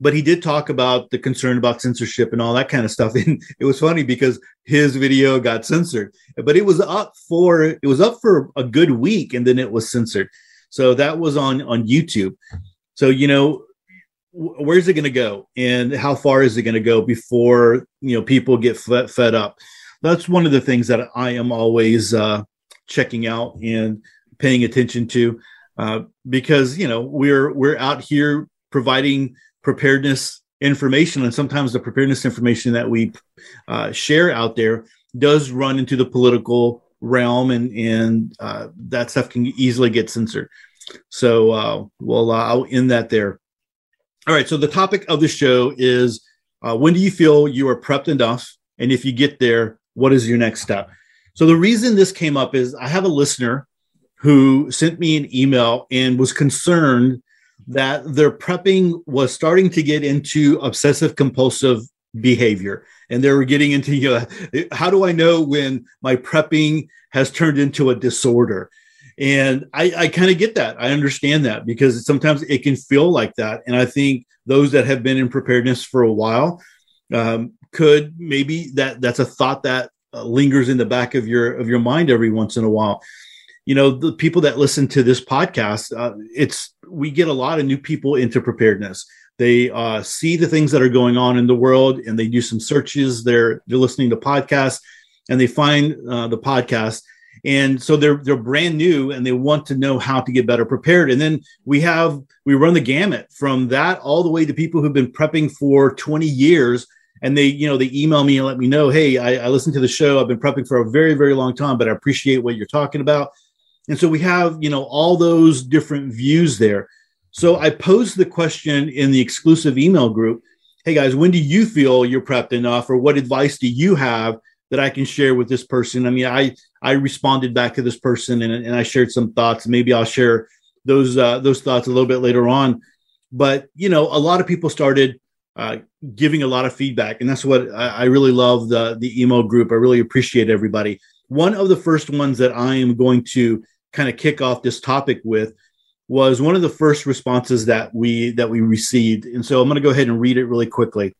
but 0.00 0.14
he 0.14 0.22
did 0.22 0.42
talk 0.42 0.68
about 0.68 1.10
the 1.10 1.18
concern 1.18 1.58
about 1.58 1.82
censorship 1.82 2.32
and 2.32 2.40
all 2.40 2.54
that 2.54 2.68
kind 2.68 2.84
of 2.84 2.90
stuff 2.90 3.14
and 3.26 3.42
it 3.58 3.64
was 3.64 3.80
funny 3.80 4.02
because 4.02 4.40
his 4.64 4.96
video 4.96 5.40
got 5.40 5.64
censored 5.64 6.14
but 6.36 6.56
it 6.56 6.64
was 6.64 6.80
up 6.80 7.12
for 7.28 7.62
it 7.62 7.86
was 7.86 8.00
up 8.00 8.18
for 8.20 8.50
a 8.56 8.64
good 8.64 8.90
week 8.90 9.34
and 9.34 9.46
then 9.46 9.58
it 9.58 9.70
was 9.70 9.90
censored 9.90 10.28
so 10.70 10.94
that 10.94 11.18
was 11.18 11.36
on 11.36 11.62
on 11.62 11.86
youtube 11.86 12.36
so 12.94 13.08
you 13.08 13.26
know 13.26 13.62
where's 14.32 14.88
it 14.88 14.94
going 14.94 15.04
to 15.04 15.10
go? 15.10 15.48
And 15.56 15.92
how 15.92 16.14
far 16.14 16.42
is 16.42 16.56
it 16.56 16.62
going 16.62 16.74
to 16.74 16.80
go 16.80 17.02
before 17.02 17.86
you 18.00 18.16
know 18.16 18.22
people 18.22 18.56
get 18.56 18.76
fed, 18.76 19.10
fed 19.10 19.34
up? 19.34 19.58
That's 20.02 20.28
one 20.28 20.46
of 20.46 20.52
the 20.52 20.60
things 20.60 20.86
that 20.88 21.08
i 21.14 21.30
am 21.30 21.50
always 21.50 22.14
uh, 22.14 22.42
checking 22.86 23.26
out 23.26 23.56
and 23.62 24.02
paying 24.38 24.64
attention 24.64 25.08
to 25.08 25.40
uh, 25.76 26.00
because 26.28 26.78
you 26.78 26.88
know 26.88 27.00
we're 27.00 27.52
we're 27.52 27.78
out 27.78 28.02
here 28.02 28.48
providing 28.70 29.34
preparedness 29.62 30.42
information 30.60 31.24
and 31.24 31.34
sometimes 31.34 31.72
the 31.72 31.80
preparedness 31.80 32.24
information 32.24 32.72
that 32.72 32.88
we 32.88 33.12
uh, 33.68 33.92
share 33.92 34.30
out 34.30 34.56
there 34.56 34.84
does 35.16 35.50
run 35.50 35.78
into 35.78 35.96
the 35.96 36.04
political 36.04 36.84
realm 37.00 37.50
and 37.50 37.72
and 37.76 38.32
uh, 38.40 38.68
that 38.76 39.10
stuff 39.10 39.28
can 39.28 39.46
easily 39.46 39.90
get 39.90 40.10
censored. 40.10 40.48
So 41.08 41.50
uh, 41.50 41.84
well 42.00 42.30
i'll 42.30 42.66
end 42.70 42.90
that 42.90 43.10
there 43.10 43.40
all 44.28 44.34
right 44.34 44.46
so 44.46 44.58
the 44.58 44.68
topic 44.68 45.06
of 45.08 45.20
the 45.20 45.28
show 45.28 45.72
is 45.78 46.24
uh, 46.62 46.76
when 46.76 46.92
do 46.92 47.00
you 47.00 47.10
feel 47.10 47.48
you 47.48 47.68
are 47.68 47.80
prepped 47.80 48.08
enough? 48.08 48.54
And 48.78 48.92
if 48.92 49.04
you 49.04 49.12
get 49.12 49.38
there 49.38 49.80
what 49.94 50.12
is 50.12 50.28
your 50.28 50.38
next 50.38 50.60
step? 50.60 50.90
So 51.34 51.46
the 51.46 51.56
reason 51.56 51.96
this 51.96 52.12
came 52.12 52.36
up 52.36 52.54
is 52.54 52.74
i 52.74 52.86
have 52.86 53.04
a 53.04 53.08
listener 53.08 53.66
who 54.16 54.70
sent 54.70 54.98
me 54.98 55.16
an 55.16 55.34
email 55.34 55.86
and 55.90 56.18
was 56.18 56.32
concerned 56.32 57.22
that 57.68 58.02
their 58.14 58.30
prepping 58.30 59.00
was 59.06 59.32
starting 59.32 59.70
to 59.70 59.82
get 59.82 60.04
into 60.04 60.58
obsessive 60.58 61.16
compulsive 61.16 61.80
behavior. 62.20 62.84
And 63.10 63.22
they 63.22 63.30
were 63.30 63.44
getting 63.44 63.72
into 63.72 63.94
you 63.94 64.10
know, 64.10 64.66
how 64.72 64.90
do 64.90 65.04
i 65.04 65.12
know 65.12 65.40
when 65.40 65.86
my 66.02 66.16
prepping 66.16 66.88
has 67.10 67.30
turned 67.30 67.58
into 67.58 67.88
a 67.90 67.96
disorder 67.96 68.68
and 69.18 69.66
i, 69.74 69.92
I 69.96 70.08
kind 70.08 70.30
of 70.30 70.38
get 70.38 70.54
that. 70.56 70.80
I 70.80 70.90
understand 70.90 71.44
that 71.44 71.66
because 71.66 72.04
sometimes 72.06 72.42
it 72.42 72.62
can 72.62 72.76
feel 72.76 73.10
like 73.10 73.34
that. 73.34 73.62
And 73.66 73.76
i 73.76 73.84
think 73.84 74.26
those 74.46 74.72
that 74.72 74.86
have 74.86 75.02
been 75.02 75.18
in 75.18 75.28
preparedness 75.28 75.84
for 75.84 76.02
a 76.02 76.12
while 76.12 76.60
um, 77.12 77.52
could 77.72 78.14
maybe 78.18 78.70
that 78.74 79.00
that's 79.00 79.18
a 79.18 79.24
thought 79.24 79.62
that 79.62 79.90
uh, 80.14 80.22
lingers 80.22 80.68
in 80.68 80.78
the 80.78 80.86
back 80.86 81.14
of 81.14 81.28
your 81.28 81.54
of 81.54 81.68
your 81.68 81.78
mind 81.78 82.10
every 82.10 82.30
once 82.30 82.56
in 82.56 82.64
a 82.64 82.70
while. 82.70 83.00
You 83.66 83.74
know 83.74 83.90
the 83.90 84.12
people 84.12 84.42
that 84.42 84.58
listen 84.58 84.88
to 84.88 85.02
this 85.02 85.22
podcast 85.22 85.96
uh, 85.96 86.14
it's 86.34 86.74
we 86.88 87.10
get 87.10 87.28
a 87.28 87.32
lot 87.32 87.60
of 87.60 87.66
new 87.66 87.78
people 87.78 88.16
into 88.16 88.40
preparedness. 88.40 89.06
They 89.36 89.70
uh, 89.70 90.02
see 90.02 90.36
the 90.36 90.48
things 90.48 90.72
that 90.72 90.82
are 90.82 90.88
going 90.88 91.16
on 91.16 91.38
in 91.38 91.46
the 91.46 91.54
world 91.54 92.00
and 92.00 92.18
they 92.18 92.26
do 92.26 92.40
some 92.40 92.58
searches. 92.58 93.22
They're 93.22 93.62
they're 93.66 93.78
listening 93.78 94.10
to 94.10 94.16
podcasts 94.16 94.80
and 95.28 95.38
they 95.38 95.46
find 95.46 95.94
uh, 96.08 96.28
the 96.28 96.38
podcast 96.38 97.02
and 97.44 97.82
so 97.82 97.96
they're 97.96 98.16
they're 98.16 98.36
brand 98.36 98.76
new 98.76 99.12
and 99.12 99.26
they 99.26 99.32
want 99.32 99.66
to 99.66 99.76
know 99.76 99.98
how 99.98 100.20
to 100.20 100.32
get 100.32 100.46
better 100.46 100.64
prepared. 100.64 101.10
And 101.10 101.20
then 101.20 101.40
we 101.64 101.80
have 101.80 102.20
we 102.44 102.54
run 102.54 102.74
the 102.74 102.80
gamut 102.80 103.32
from 103.32 103.68
that 103.68 104.00
all 104.00 104.22
the 104.22 104.30
way 104.30 104.44
to 104.44 104.54
people 104.54 104.82
who've 104.82 104.92
been 104.92 105.12
prepping 105.12 105.50
for 105.52 105.94
20 105.94 106.26
years. 106.26 106.86
And 107.22 107.36
they 107.36 107.46
you 107.46 107.66
know 107.66 107.76
they 107.76 107.90
email 107.92 108.24
me 108.24 108.38
and 108.38 108.46
let 108.46 108.58
me 108.58 108.68
know 108.68 108.90
hey 108.90 109.18
I, 109.18 109.46
I 109.46 109.48
listened 109.48 109.74
to 109.74 109.80
the 109.80 109.88
show. 109.88 110.20
I've 110.20 110.28
been 110.28 110.40
prepping 110.40 110.68
for 110.68 110.78
a 110.78 110.90
very 110.90 111.14
very 111.14 111.34
long 111.34 111.54
time 111.54 111.78
but 111.78 111.88
i 111.88 111.92
appreciate 111.92 112.38
what 112.38 112.56
you're 112.56 112.66
talking 112.66 113.00
about. 113.00 113.30
And 113.88 113.98
so 113.98 114.06
we 114.06 114.18
have, 114.20 114.58
you 114.60 114.68
know, 114.68 114.84
all 114.84 115.16
those 115.16 115.62
different 115.62 116.12
views 116.12 116.58
there. 116.58 116.88
So 117.30 117.56
I 117.56 117.70
posed 117.70 118.18
the 118.18 118.26
question 118.26 118.90
in 118.90 119.10
the 119.10 119.20
exclusive 119.20 119.78
email 119.78 120.10
group 120.10 120.42
Hey 120.84 120.94
guys, 120.94 121.14
when 121.14 121.30
do 121.30 121.38
you 121.38 121.66
feel 121.66 122.06
you're 122.06 122.22
prepped 122.22 122.52
enough, 122.52 122.88
or 122.88 122.96
what 122.96 123.18
advice 123.18 123.58
do 123.58 123.68
you 123.68 123.94
have 123.94 124.38
that 124.70 124.80
I 124.80 124.90
can 124.90 125.04
share 125.04 125.34
with 125.34 125.48
this 125.48 125.64
person? 125.64 126.06
I 126.06 126.10
mean, 126.10 126.26
I 126.26 126.54
I 126.82 126.92
responded 126.92 127.54
back 127.54 127.74
to 127.74 127.82
this 127.82 127.98
person 127.98 128.42
and, 128.42 128.52
and 128.52 128.74
I 128.74 128.82
shared 128.82 129.10
some 129.10 129.32
thoughts. 129.32 129.66
Maybe 129.66 129.92
I'll 129.92 130.04
share 130.04 130.48
those 130.84 131.16
uh, 131.16 131.38
those 131.40 131.62
thoughts 131.62 131.86
a 131.86 131.90
little 131.90 132.08
bit 132.08 132.18
later 132.18 132.48
on. 132.48 132.80
But 133.32 133.68
you 133.74 133.88
know, 133.88 134.04
a 134.04 134.18
lot 134.18 134.40
of 134.40 134.46
people 134.46 134.70
started 134.70 135.20
uh, 135.56 135.78
giving 136.14 136.42
a 136.42 136.46
lot 136.46 136.64
of 136.64 136.74
feedback, 136.74 137.20
and 137.20 137.28
that's 137.28 137.44
what 137.44 137.70
I, 137.72 137.88
I 137.88 138.04
really 138.04 138.32
love 138.32 138.68
the 138.68 138.96
the 138.98 139.20
email 139.20 139.42
group. 139.42 139.70
I 139.72 139.76
really 139.76 140.00
appreciate 140.00 140.50
everybody. 140.50 141.00
One 141.28 141.54
of 141.54 141.68
the 141.68 141.76
first 141.76 142.08
ones 142.10 142.38
that 142.38 142.52
I 142.52 142.76
am 142.76 142.96
going 142.96 143.24
to 143.32 143.62
kind 143.92 144.08
of 144.08 144.16
kick 144.16 144.40
off 144.40 144.62
this 144.62 144.80
topic 144.80 145.20
with 145.24 145.54
was 146.08 146.40
one 146.40 146.56
of 146.56 146.62
the 146.62 146.68
first 146.68 147.06
responses 147.06 147.66
that 147.66 147.94
we 147.94 148.30
that 148.32 148.48
we 148.48 148.60
received 148.60 149.26
and 149.26 149.44
so 149.44 149.60
i'm 149.60 149.68
going 149.68 149.76
to 149.76 149.86
go 149.86 149.90
ahead 149.90 150.08
and 150.08 150.20
read 150.20 150.38
it 150.38 150.46
really 150.46 150.66
quickly 150.66 151.14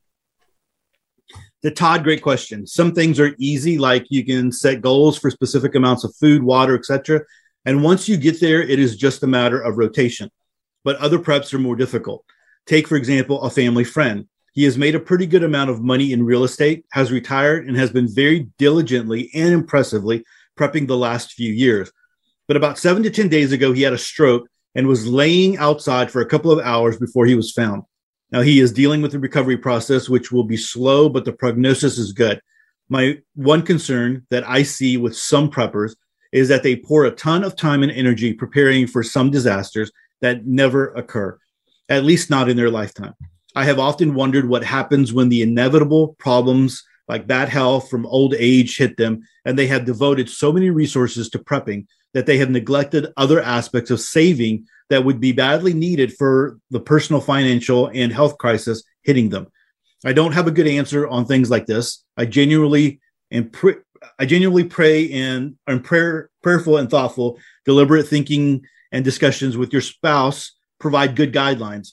the 1.62 1.70
todd 1.70 2.04
great 2.04 2.22
question. 2.22 2.66
Some 2.66 2.92
things 2.92 3.18
are 3.18 3.34
easy 3.38 3.78
like 3.78 4.06
you 4.10 4.24
can 4.24 4.52
set 4.52 4.80
goals 4.80 5.18
for 5.18 5.30
specific 5.30 5.74
amounts 5.74 6.04
of 6.04 6.14
food 6.16 6.42
water 6.42 6.76
etc 6.76 7.22
and 7.64 7.82
once 7.82 8.08
you 8.08 8.16
get 8.16 8.40
there 8.40 8.62
it 8.62 8.78
is 8.78 8.96
just 8.96 9.22
a 9.22 9.26
matter 9.26 9.60
of 9.60 9.76
rotation. 9.76 10.30
But 10.84 10.96
other 10.96 11.18
preps 11.18 11.52
are 11.52 11.58
more 11.58 11.76
difficult. 11.76 12.24
Take 12.66 12.88
for 12.88 12.96
example 12.96 13.42
a 13.42 13.50
family 13.50 13.84
friend. 13.84 14.26
He 14.52 14.64
has 14.64 14.78
made 14.78 14.94
a 14.94 15.00
pretty 15.00 15.26
good 15.26 15.44
amount 15.44 15.70
of 15.70 15.82
money 15.82 16.12
in 16.12 16.24
real 16.24 16.44
estate 16.44 16.84
has 16.92 17.12
retired 17.12 17.68
and 17.68 17.76
has 17.76 17.90
been 17.90 18.08
very 18.12 18.48
diligently 18.58 19.30
and 19.34 19.52
impressively 19.52 20.24
prepping 20.58 20.86
the 20.86 20.96
last 20.96 21.32
few 21.32 21.52
years. 21.52 21.92
But 22.48 22.56
about 22.56 22.78
seven 22.78 23.02
to 23.02 23.10
10 23.10 23.28
days 23.28 23.52
ago, 23.52 23.72
he 23.72 23.82
had 23.82 23.92
a 23.92 23.98
stroke 23.98 24.48
and 24.74 24.86
was 24.86 25.06
laying 25.06 25.58
outside 25.58 26.10
for 26.10 26.20
a 26.20 26.26
couple 26.26 26.50
of 26.50 26.64
hours 26.64 26.98
before 26.98 27.26
he 27.26 27.34
was 27.34 27.52
found. 27.52 27.82
Now, 28.30 28.42
he 28.42 28.60
is 28.60 28.72
dealing 28.72 29.00
with 29.00 29.12
the 29.12 29.18
recovery 29.18 29.56
process, 29.56 30.08
which 30.08 30.30
will 30.30 30.44
be 30.44 30.56
slow, 30.56 31.08
but 31.08 31.24
the 31.24 31.32
prognosis 31.32 31.96
is 31.96 32.12
good. 32.12 32.40
My 32.88 33.18
one 33.34 33.62
concern 33.62 34.26
that 34.30 34.48
I 34.48 34.62
see 34.62 34.96
with 34.96 35.16
some 35.16 35.50
preppers 35.50 35.94
is 36.32 36.48
that 36.48 36.62
they 36.62 36.76
pour 36.76 37.04
a 37.04 37.10
ton 37.10 37.42
of 37.42 37.56
time 37.56 37.82
and 37.82 37.92
energy 37.92 38.34
preparing 38.34 38.86
for 38.86 39.02
some 39.02 39.30
disasters 39.30 39.90
that 40.20 40.46
never 40.46 40.92
occur, 40.94 41.38
at 41.88 42.04
least 42.04 42.28
not 42.28 42.48
in 42.48 42.56
their 42.56 42.70
lifetime. 42.70 43.14
I 43.54 43.64
have 43.64 43.78
often 43.78 44.14
wondered 44.14 44.48
what 44.48 44.62
happens 44.62 45.12
when 45.12 45.30
the 45.30 45.42
inevitable 45.42 46.14
problems 46.18 46.84
like 47.08 47.26
bad 47.26 47.48
health 47.48 47.88
from 47.88 48.04
old 48.06 48.34
age 48.38 48.76
hit 48.76 48.98
them, 48.98 49.22
and 49.46 49.58
they 49.58 49.66
have 49.66 49.86
devoted 49.86 50.28
so 50.28 50.52
many 50.52 50.68
resources 50.68 51.30
to 51.30 51.38
prepping 51.38 51.86
that 52.14 52.26
they 52.26 52.38
have 52.38 52.50
neglected 52.50 53.12
other 53.16 53.40
aspects 53.40 53.90
of 53.90 54.00
saving 54.00 54.66
that 54.90 55.04
would 55.04 55.20
be 55.20 55.32
badly 55.32 55.74
needed 55.74 56.12
for 56.14 56.58
the 56.70 56.80
personal 56.80 57.20
financial 57.20 57.90
and 57.92 58.12
health 58.12 58.38
crisis 58.38 58.82
hitting 59.02 59.28
them. 59.28 59.46
I 60.04 60.12
don't 60.12 60.32
have 60.32 60.46
a 60.46 60.52
good 60.52 60.66
answer 60.66 61.06
on 61.08 61.26
things 61.26 61.50
like 61.50 61.66
this. 61.66 62.04
I 62.16 62.24
genuinely 62.24 63.00
and 63.30 63.52
pr- 63.52 63.82
I 64.18 64.26
genuinely 64.26 64.64
pray 64.64 65.10
and 65.12 65.56
am 65.66 65.82
prayer, 65.82 66.30
prayerful 66.42 66.78
and 66.78 66.88
thoughtful, 66.88 67.38
deliberate 67.64 68.06
thinking 68.06 68.64
and 68.92 69.04
discussions 69.04 69.56
with 69.56 69.72
your 69.72 69.82
spouse 69.82 70.56
provide 70.78 71.16
good 71.16 71.32
guidelines. 71.32 71.88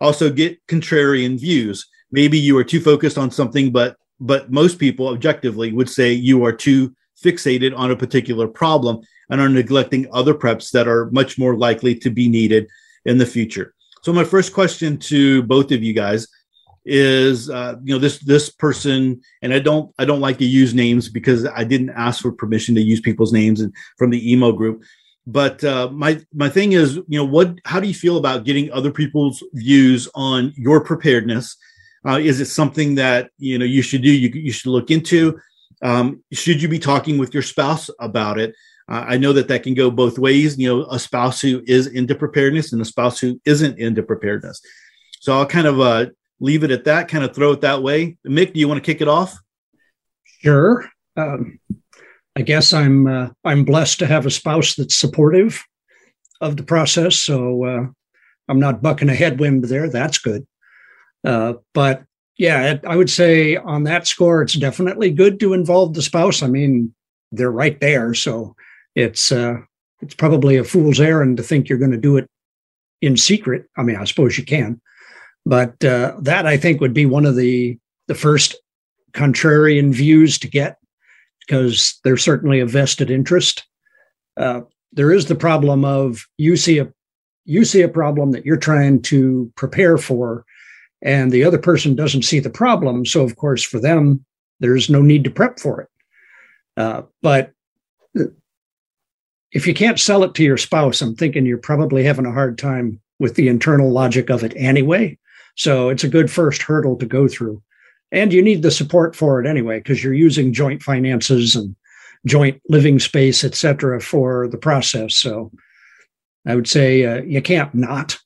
Also, 0.00 0.30
get 0.30 0.64
contrarian 0.66 1.38
views. 1.38 1.86
Maybe 2.12 2.38
you 2.38 2.56
are 2.56 2.64
too 2.64 2.80
focused 2.80 3.18
on 3.18 3.30
something, 3.30 3.72
but 3.72 3.96
but 4.20 4.50
most 4.50 4.78
people 4.78 5.08
objectively 5.08 5.72
would 5.72 5.88
say 5.88 6.12
you 6.12 6.44
are 6.44 6.52
too 6.52 6.94
fixated 7.24 7.76
on 7.76 7.90
a 7.90 7.96
particular 7.96 8.48
problem 8.48 9.00
and 9.30 9.40
are 9.40 9.48
neglecting 9.48 10.06
other 10.12 10.34
preps 10.34 10.70
that 10.70 10.88
are 10.88 11.10
much 11.10 11.38
more 11.38 11.56
likely 11.56 11.94
to 11.94 12.10
be 12.10 12.28
needed 12.28 12.68
in 13.04 13.18
the 13.18 13.26
future. 13.26 13.74
So 14.02 14.12
my 14.12 14.24
first 14.24 14.52
question 14.52 14.96
to 14.98 15.42
both 15.42 15.72
of 15.72 15.82
you 15.82 15.92
guys 15.92 16.28
is 16.84 17.50
uh, 17.50 17.74
you 17.84 17.94
know 17.94 17.98
this 17.98 18.18
this 18.20 18.48
person 18.48 19.20
and 19.42 19.52
I 19.52 19.58
don't 19.58 19.92
I 19.98 20.04
don't 20.04 20.20
like 20.20 20.38
to 20.38 20.46
use 20.46 20.72
names 20.72 21.08
because 21.08 21.46
I 21.46 21.64
didn't 21.64 21.90
ask 21.90 22.22
for 22.22 22.32
permission 22.32 22.74
to 22.76 22.80
use 22.80 23.00
people's 23.00 23.32
names 23.32 23.62
from 23.98 24.10
the 24.10 24.32
email 24.32 24.52
group. 24.52 24.82
But 25.26 25.62
uh, 25.62 25.90
my 25.90 26.20
my 26.32 26.48
thing 26.48 26.72
is 26.72 26.94
you 26.94 27.18
know 27.18 27.26
what 27.26 27.58
how 27.66 27.80
do 27.80 27.88
you 27.88 27.94
feel 27.94 28.16
about 28.16 28.44
getting 28.44 28.72
other 28.72 28.90
people's 28.90 29.44
views 29.52 30.08
on 30.14 30.52
your 30.56 30.80
preparedness? 30.82 31.56
Uh, 32.06 32.18
is 32.18 32.40
it 32.40 32.46
something 32.46 32.94
that 32.94 33.30
you 33.36 33.58
know 33.58 33.66
you 33.66 33.82
should 33.82 34.02
do 34.02 34.10
you, 34.10 34.30
you 34.30 34.52
should 34.52 34.70
look 34.70 34.90
into 34.90 35.38
um, 35.82 36.22
should 36.32 36.62
you 36.62 36.68
be 36.68 36.78
talking 36.78 37.18
with 37.18 37.32
your 37.32 37.42
spouse 37.42 37.90
about 38.00 38.38
it 38.38 38.54
uh, 38.88 39.04
I 39.06 39.18
know 39.18 39.32
that 39.34 39.48
that 39.48 39.62
can 39.62 39.74
go 39.74 39.90
both 39.90 40.18
ways. 40.18 40.58
You 40.58 40.68
know, 40.68 40.86
a 40.90 40.98
spouse 40.98 41.40
who 41.40 41.62
is 41.66 41.86
into 41.88 42.14
preparedness 42.14 42.72
and 42.72 42.80
a 42.80 42.86
spouse 42.86 43.18
who 43.18 43.40
isn't 43.44 43.78
into 43.78 44.02
preparedness. 44.02 44.60
So 45.20 45.34
I'll 45.34 45.46
kind 45.46 45.66
of 45.66 45.80
uh, 45.80 46.06
leave 46.40 46.64
it 46.64 46.70
at 46.70 46.84
that. 46.84 47.08
Kind 47.08 47.24
of 47.24 47.34
throw 47.34 47.52
it 47.52 47.60
that 47.60 47.82
way. 47.82 48.16
Mick, 48.26 48.54
do 48.54 48.60
you 48.60 48.66
want 48.66 48.82
to 48.82 48.92
kick 48.92 49.02
it 49.02 49.08
off? 49.08 49.38
Sure. 50.40 50.88
Um, 51.16 51.58
I 52.34 52.42
guess 52.42 52.72
I'm 52.72 53.06
uh, 53.06 53.28
I'm 53.44 53.64
blessed 53.64 53.98
to 53.98 54.06
have 54.06 54.24
a 54.24 54.30
spouse 54.30 54.74
that's 54.74 54.96
supportive, 54.96 55.62
of 56.40 56.56
the 56.56 56.62
process. 56.62 57.16
So 57.16 57.64
uh, 57.64 57.86
I'm 58.48 58.60
not 58.60 58.82
bucking 58.82 59.08
a 59.08 59.14
headwind 59.14 59.64
there. 59.64 59.90
That's 59.90 60.18
good. 60.18 60.46
Uh, 61.24 61.54
but 61.74 62.04
yeah, 62.38 62.78
I 62.86 62.96
would 62.96 63.10
say 63.10 63.56
on 63.56 63.82
that 63.84 64.06
score, 64.06 64.42
it's 64.42 64.54
definitely 64.54 65.10
good 65.10 65.40
to 65.40 65.52
involve 65.52 65.94
the 65.94 66.02
spouse. 66.02 66.40
I 66.42 66.46
mean, 66.46 66.94
they're 67.32 67.50
right 67.50 67.78
there, 67.80 68.14
so 68.14 68.54
it's 68.94 69.32
uh, 69.32 69.56
it's 70.00 70.14
probably 70.14 70.56
a 70.56 70.64
fool's 70.64 71.00
errand 71.00 71.36
to 71.36 71.42
think 71.42 71.68
you're 71.68 71.78
going 71.78 71.90
to 71.90 71.98
do 71.98 72.16
it 72.16 72.28
in 73.02 73.16
secret. 73.16 73.66
I 73.76 73.82
mean, 73.82 73.96
I 73.96 74.04
suppose 74.04 74.38
you 74.38 74.44
can, 74.44 74.80
but 75.44 75.84
uh, 75.84 76.14
that 76.20 76.46
I 76.46 76.56
think 76.56 76.80
would 76.80 76.94
be 76.94 77.06
one 77.06 77.26
of 77.26 77.34
the 77.34 77.76
the 78.06 78.14
first 78.14 78.54
contrarian 79.12 79.92
views 79.92 80.38
to 80.38 80.48
get 80.48 80.78
because 81.40 81.98
there's 82.04 82.22
certainly 82.22 82.60
a 82.60 82.66
vested 82.66 83.10
interest. 83.10 83.66
Uh, 84.36 84.60
there 84.92 85.10
is 85.10 85.26
the 85.26 85.34
problem 85.34 85.84
of 85.84 86.24
you 86.36 86.56
see 86.56 86.78
a 86.78 86.92
you 87.46 87.64
see 87.64 87.82
a 87.82 87.88
problem 87.88 88.30
that 88.30 88.46
you're 88.46 88.56
trying 88.56 89.02
to 89.02 89.50
prepare 89.56 89.98
for 89.98 90.44
and 91.02 91.30
the 91.30 91.44
other 91.44 91.58
person 91.58 91.94
doesn't 91.94 92.22
see 92.22 92.40
the 92.40 92.50
problem. 92.50 93.06
So, 93.06 93.22
of 93.22 93.36
course, 93.36 93.62
for 93.62 93.80
them, 93.80 94.24
there's 94.60 94.90
no 94.90 95.02
need 95.02 95.24
to 95.24 95.30
prep 95.30 95.58
for 95.58 95.80
it. 95.80 95.88
Uh, 96.76 97.02
but 97.22 97.52
if 99.52 99.66
you 99.66 99.74
can't 99.74 100.00
sell 100.00 100.24
it 100.24 100.34
to 100.34 100.44
your 100.44 100.56
spouse, 100.56 101.00
I'm 101.00 101.14
thinking 101.14 101.46
you're 101.46 101.58
probably 101.58 102.04
having 102.04 102.26
a 102.26 102.32
hard 102.32 102.58
time 102.58 103.00
with 103.18 103.34
the 103.34 103.48
internal 103.48 103.90
logic 103.90 104.30
of 104.30 104.44
it 104.44 104.52
anyway. 104.56 105.18
So, 105.56 105.88
it's 105.88 106.04
a 106.04 106.08
good 106.08 106.30
first 106.30 106.62
hurdle 106.62 106.96
to 106.96 107.06
go 107.06 107.28
through. 107.28 107.62
And 108.10 108.32
you 108.32 108.42
need 108.42 108.62
the 108.62 108.70
support 108.70 109.14
for 109.14 109.40
it 109.40 109.46
anyway, 109.46 109.78
because 109.78 110.02
you're 110.02 110.14
using 110.14 110.52
joint 110.52 110.82
finances 110.82 111.54
and 111.54 111.76
joint 112.26 112.60
living 112.68 112.98
space, 112.98 113.44
et 113.44 113.54
cetera, 113.54 114.00
for 114.00 114.48
the 114.48 114.58
process. 114.58 115.16
So, 115.16 115.50
I 116.46 116.54
would 116.54 116.68
say 116.68 117.04
uh, 117.04 117.22
you 117.22 117.42
can't 117.42 117.74
not 117.74 118.16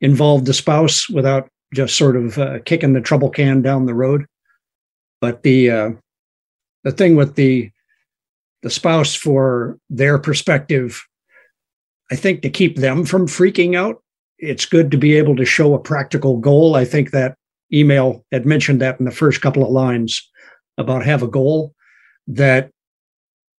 involve 0.00 0.44
the 0.44 0.54
spouse 0.54 1.08
without 1.08 1.48
just 1.74 1.96
sort 1.96 2.16
of 2.16 2.38
uh, 2.38 2.58
kicking 2.64 2.92
the 2.92 3.00
trouble 3.00 3.30
can 3.30 3.62
down 3.62 3.86
the 3.86 3.94
road. 3.94 4.26
But 5.20 5.42
the 5.42 5.70
uh, 5.70 5.90
the 6.84 6.92
thing 6.92 7.16
with 7.16 7.34
the 7.34 7.70
the 8.62 8.70
spouse 8.70 9.14
for 9.14 9.78
their 9.88 10.18
perspective, 10.18 11.04
I 12.10 12.16
think 12.16 12.42
to 12.42 12.50
keep 12.50 12.76
them 12.76 13.04
from 13.04 13.26
freaking 13.26 13.76
out, 13.76 14.02
it's 14.38 14.66
good 14.66 14.90
to 14.90 14.96
be 14.96 15.14
able 15.14 15.36
to 15.36 15.44
show 15.44 15.74
a 15.74 15.78
practical 15.78 16.38
goal. 16.38 16.74
I 16.74 16.84
think 16.84 17.10
that 17.10 17.36
email 17.72 18.24
had 18.32 18.46
mentioned 18.46 18.80
that 18.80 18.98
in 18.98 19.04
the 19.04 19.10
first 19.10 19.40
couple 19.40 19.64
of 19.64 19.70
lines 19.70 20.28
about 20.78 21.04
have 21.04 21.22
a 21.22 21.28
goal 21.28 21.74
that 22.26 22.70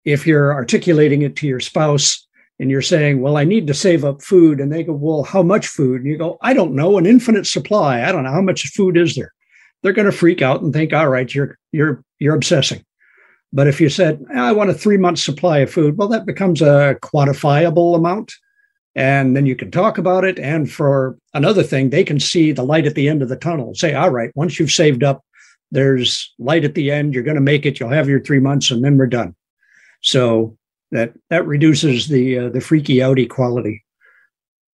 if 0.06 0.26
you're 0.26 0.54
articulating 0.54 1.22
it 1.22 1.36
to 1.36 1.48
your 1.48 1.60
spouse 1.60 2.28
and 2.60 2.70
you're 2.70 2.82
saying, 2.82 3.22
well, 3.22 3.38
I 3.38 3.46
need 3.46 3.68
to 3.68 3.74
save 3.74 4.04
up 4.04 4.22
food. 4.22 4.60
And 4.60 4.72
they 4.72 4.84
go, 4.84 4.94
well, 4.94 5.24
how 5.24 5.42
much 5.42 5.68
food? 5.68 6.02
And 6.02 6.10
you 6.10 6.18
go, 6.18 6.38
I 6.42 6.54
don't 6.54 6.76
know, 6.76 6.98
an 6.98 7.06
infinite 7.06 7.48
supply. 7.48 8.04
I 8.04 8.12
don't 8.12 8.26
know 8.26 8.32
how 8.32 8.42
much 8.42 8.68
food 8.68 8.98
is 8.98 9.16
there. 9.16 9.34
They're 9.82 9.94
going 9.94 10.06
to 10.06 10.12
freak 10.12 10.42
out 10.42 10.62
and 10.62 10.74
think, 10.74 10.92
all 10.92 11.08
right, 11.08 11.34
you're 11.34 11.58
you're 11.72 12.04
you're 12.20 12.36
obsessing. 12.36 12.84
But 13.54 13.68
if 13.68 13.80
you 13.80 13.90
said, 13.90 14.24
ah, 14.36 14.50
I 14.50 14.52
want 14.52 14.70
a 14.70 14.74
three 14.74 14.98
month 14.98 15.20
supply 15.20 15.60
of 15.60 15.72
food, 15.72 15.98
well, 15.98 16.10
that 16.10 16.26
becomes 16.26 16.62
a 16.62 16.98
quantifiable 17.02 17.96
amount. 17.96 18.34
And 18.94 19.38
then 19.38 19.46
you 19.46 19.56
can 19.56 19.72
talk 19.72 19.98
about 19.98 20.26
it. 20.26 20.38
And 20.40 20.70
for 20.70 21.18
another 21.34 21.64
thing, 21.64 21.90
they 21.90 22.04
can 22.04 22.20
see 22.20 22.52
the 22.52 22.66
light 22.66 22.86
at 22.86 22.96
the 22.96 23.08
end 23.08 23.22
of 23.22 23.30
the 23.30 23.38
tunnel. 23.38 23.74
Say, 23.74 23.94
all 23.94 24.10
right, 24.10 24.32
once 24.36 24.60
you've 24.60 24.72
saved 24.72 25.04
up, 25.04 25.24
there's 25.72 26.34
light 26.40 26.66
at 26.66 26.76
the 26.76 26.92
end. 26.92 27.14
You're 27.14 27.24
going 27.24 27.36
to 27.36 27.42
make 27.42 27.66
it. 27.66 27.80
You'll 27.80 27.90
have 27.90 28.10
your 28.10 28.20
three 28.20 28.40
months 28.40 28.70
and 28.72 28.84
then 28.84 28.98
we're 28.98 29.08
done. 29.08 29.36
So 30.02 30.58
that 30.92 31.14
that 31.30 31.46
reduces 31.46 32.08
the 32.08 32.38
uh, 32.38 32.50
the 32.50 32.62
freaky 32.62 32.98
outy 32.98 33.30
quality. 33.30 33.84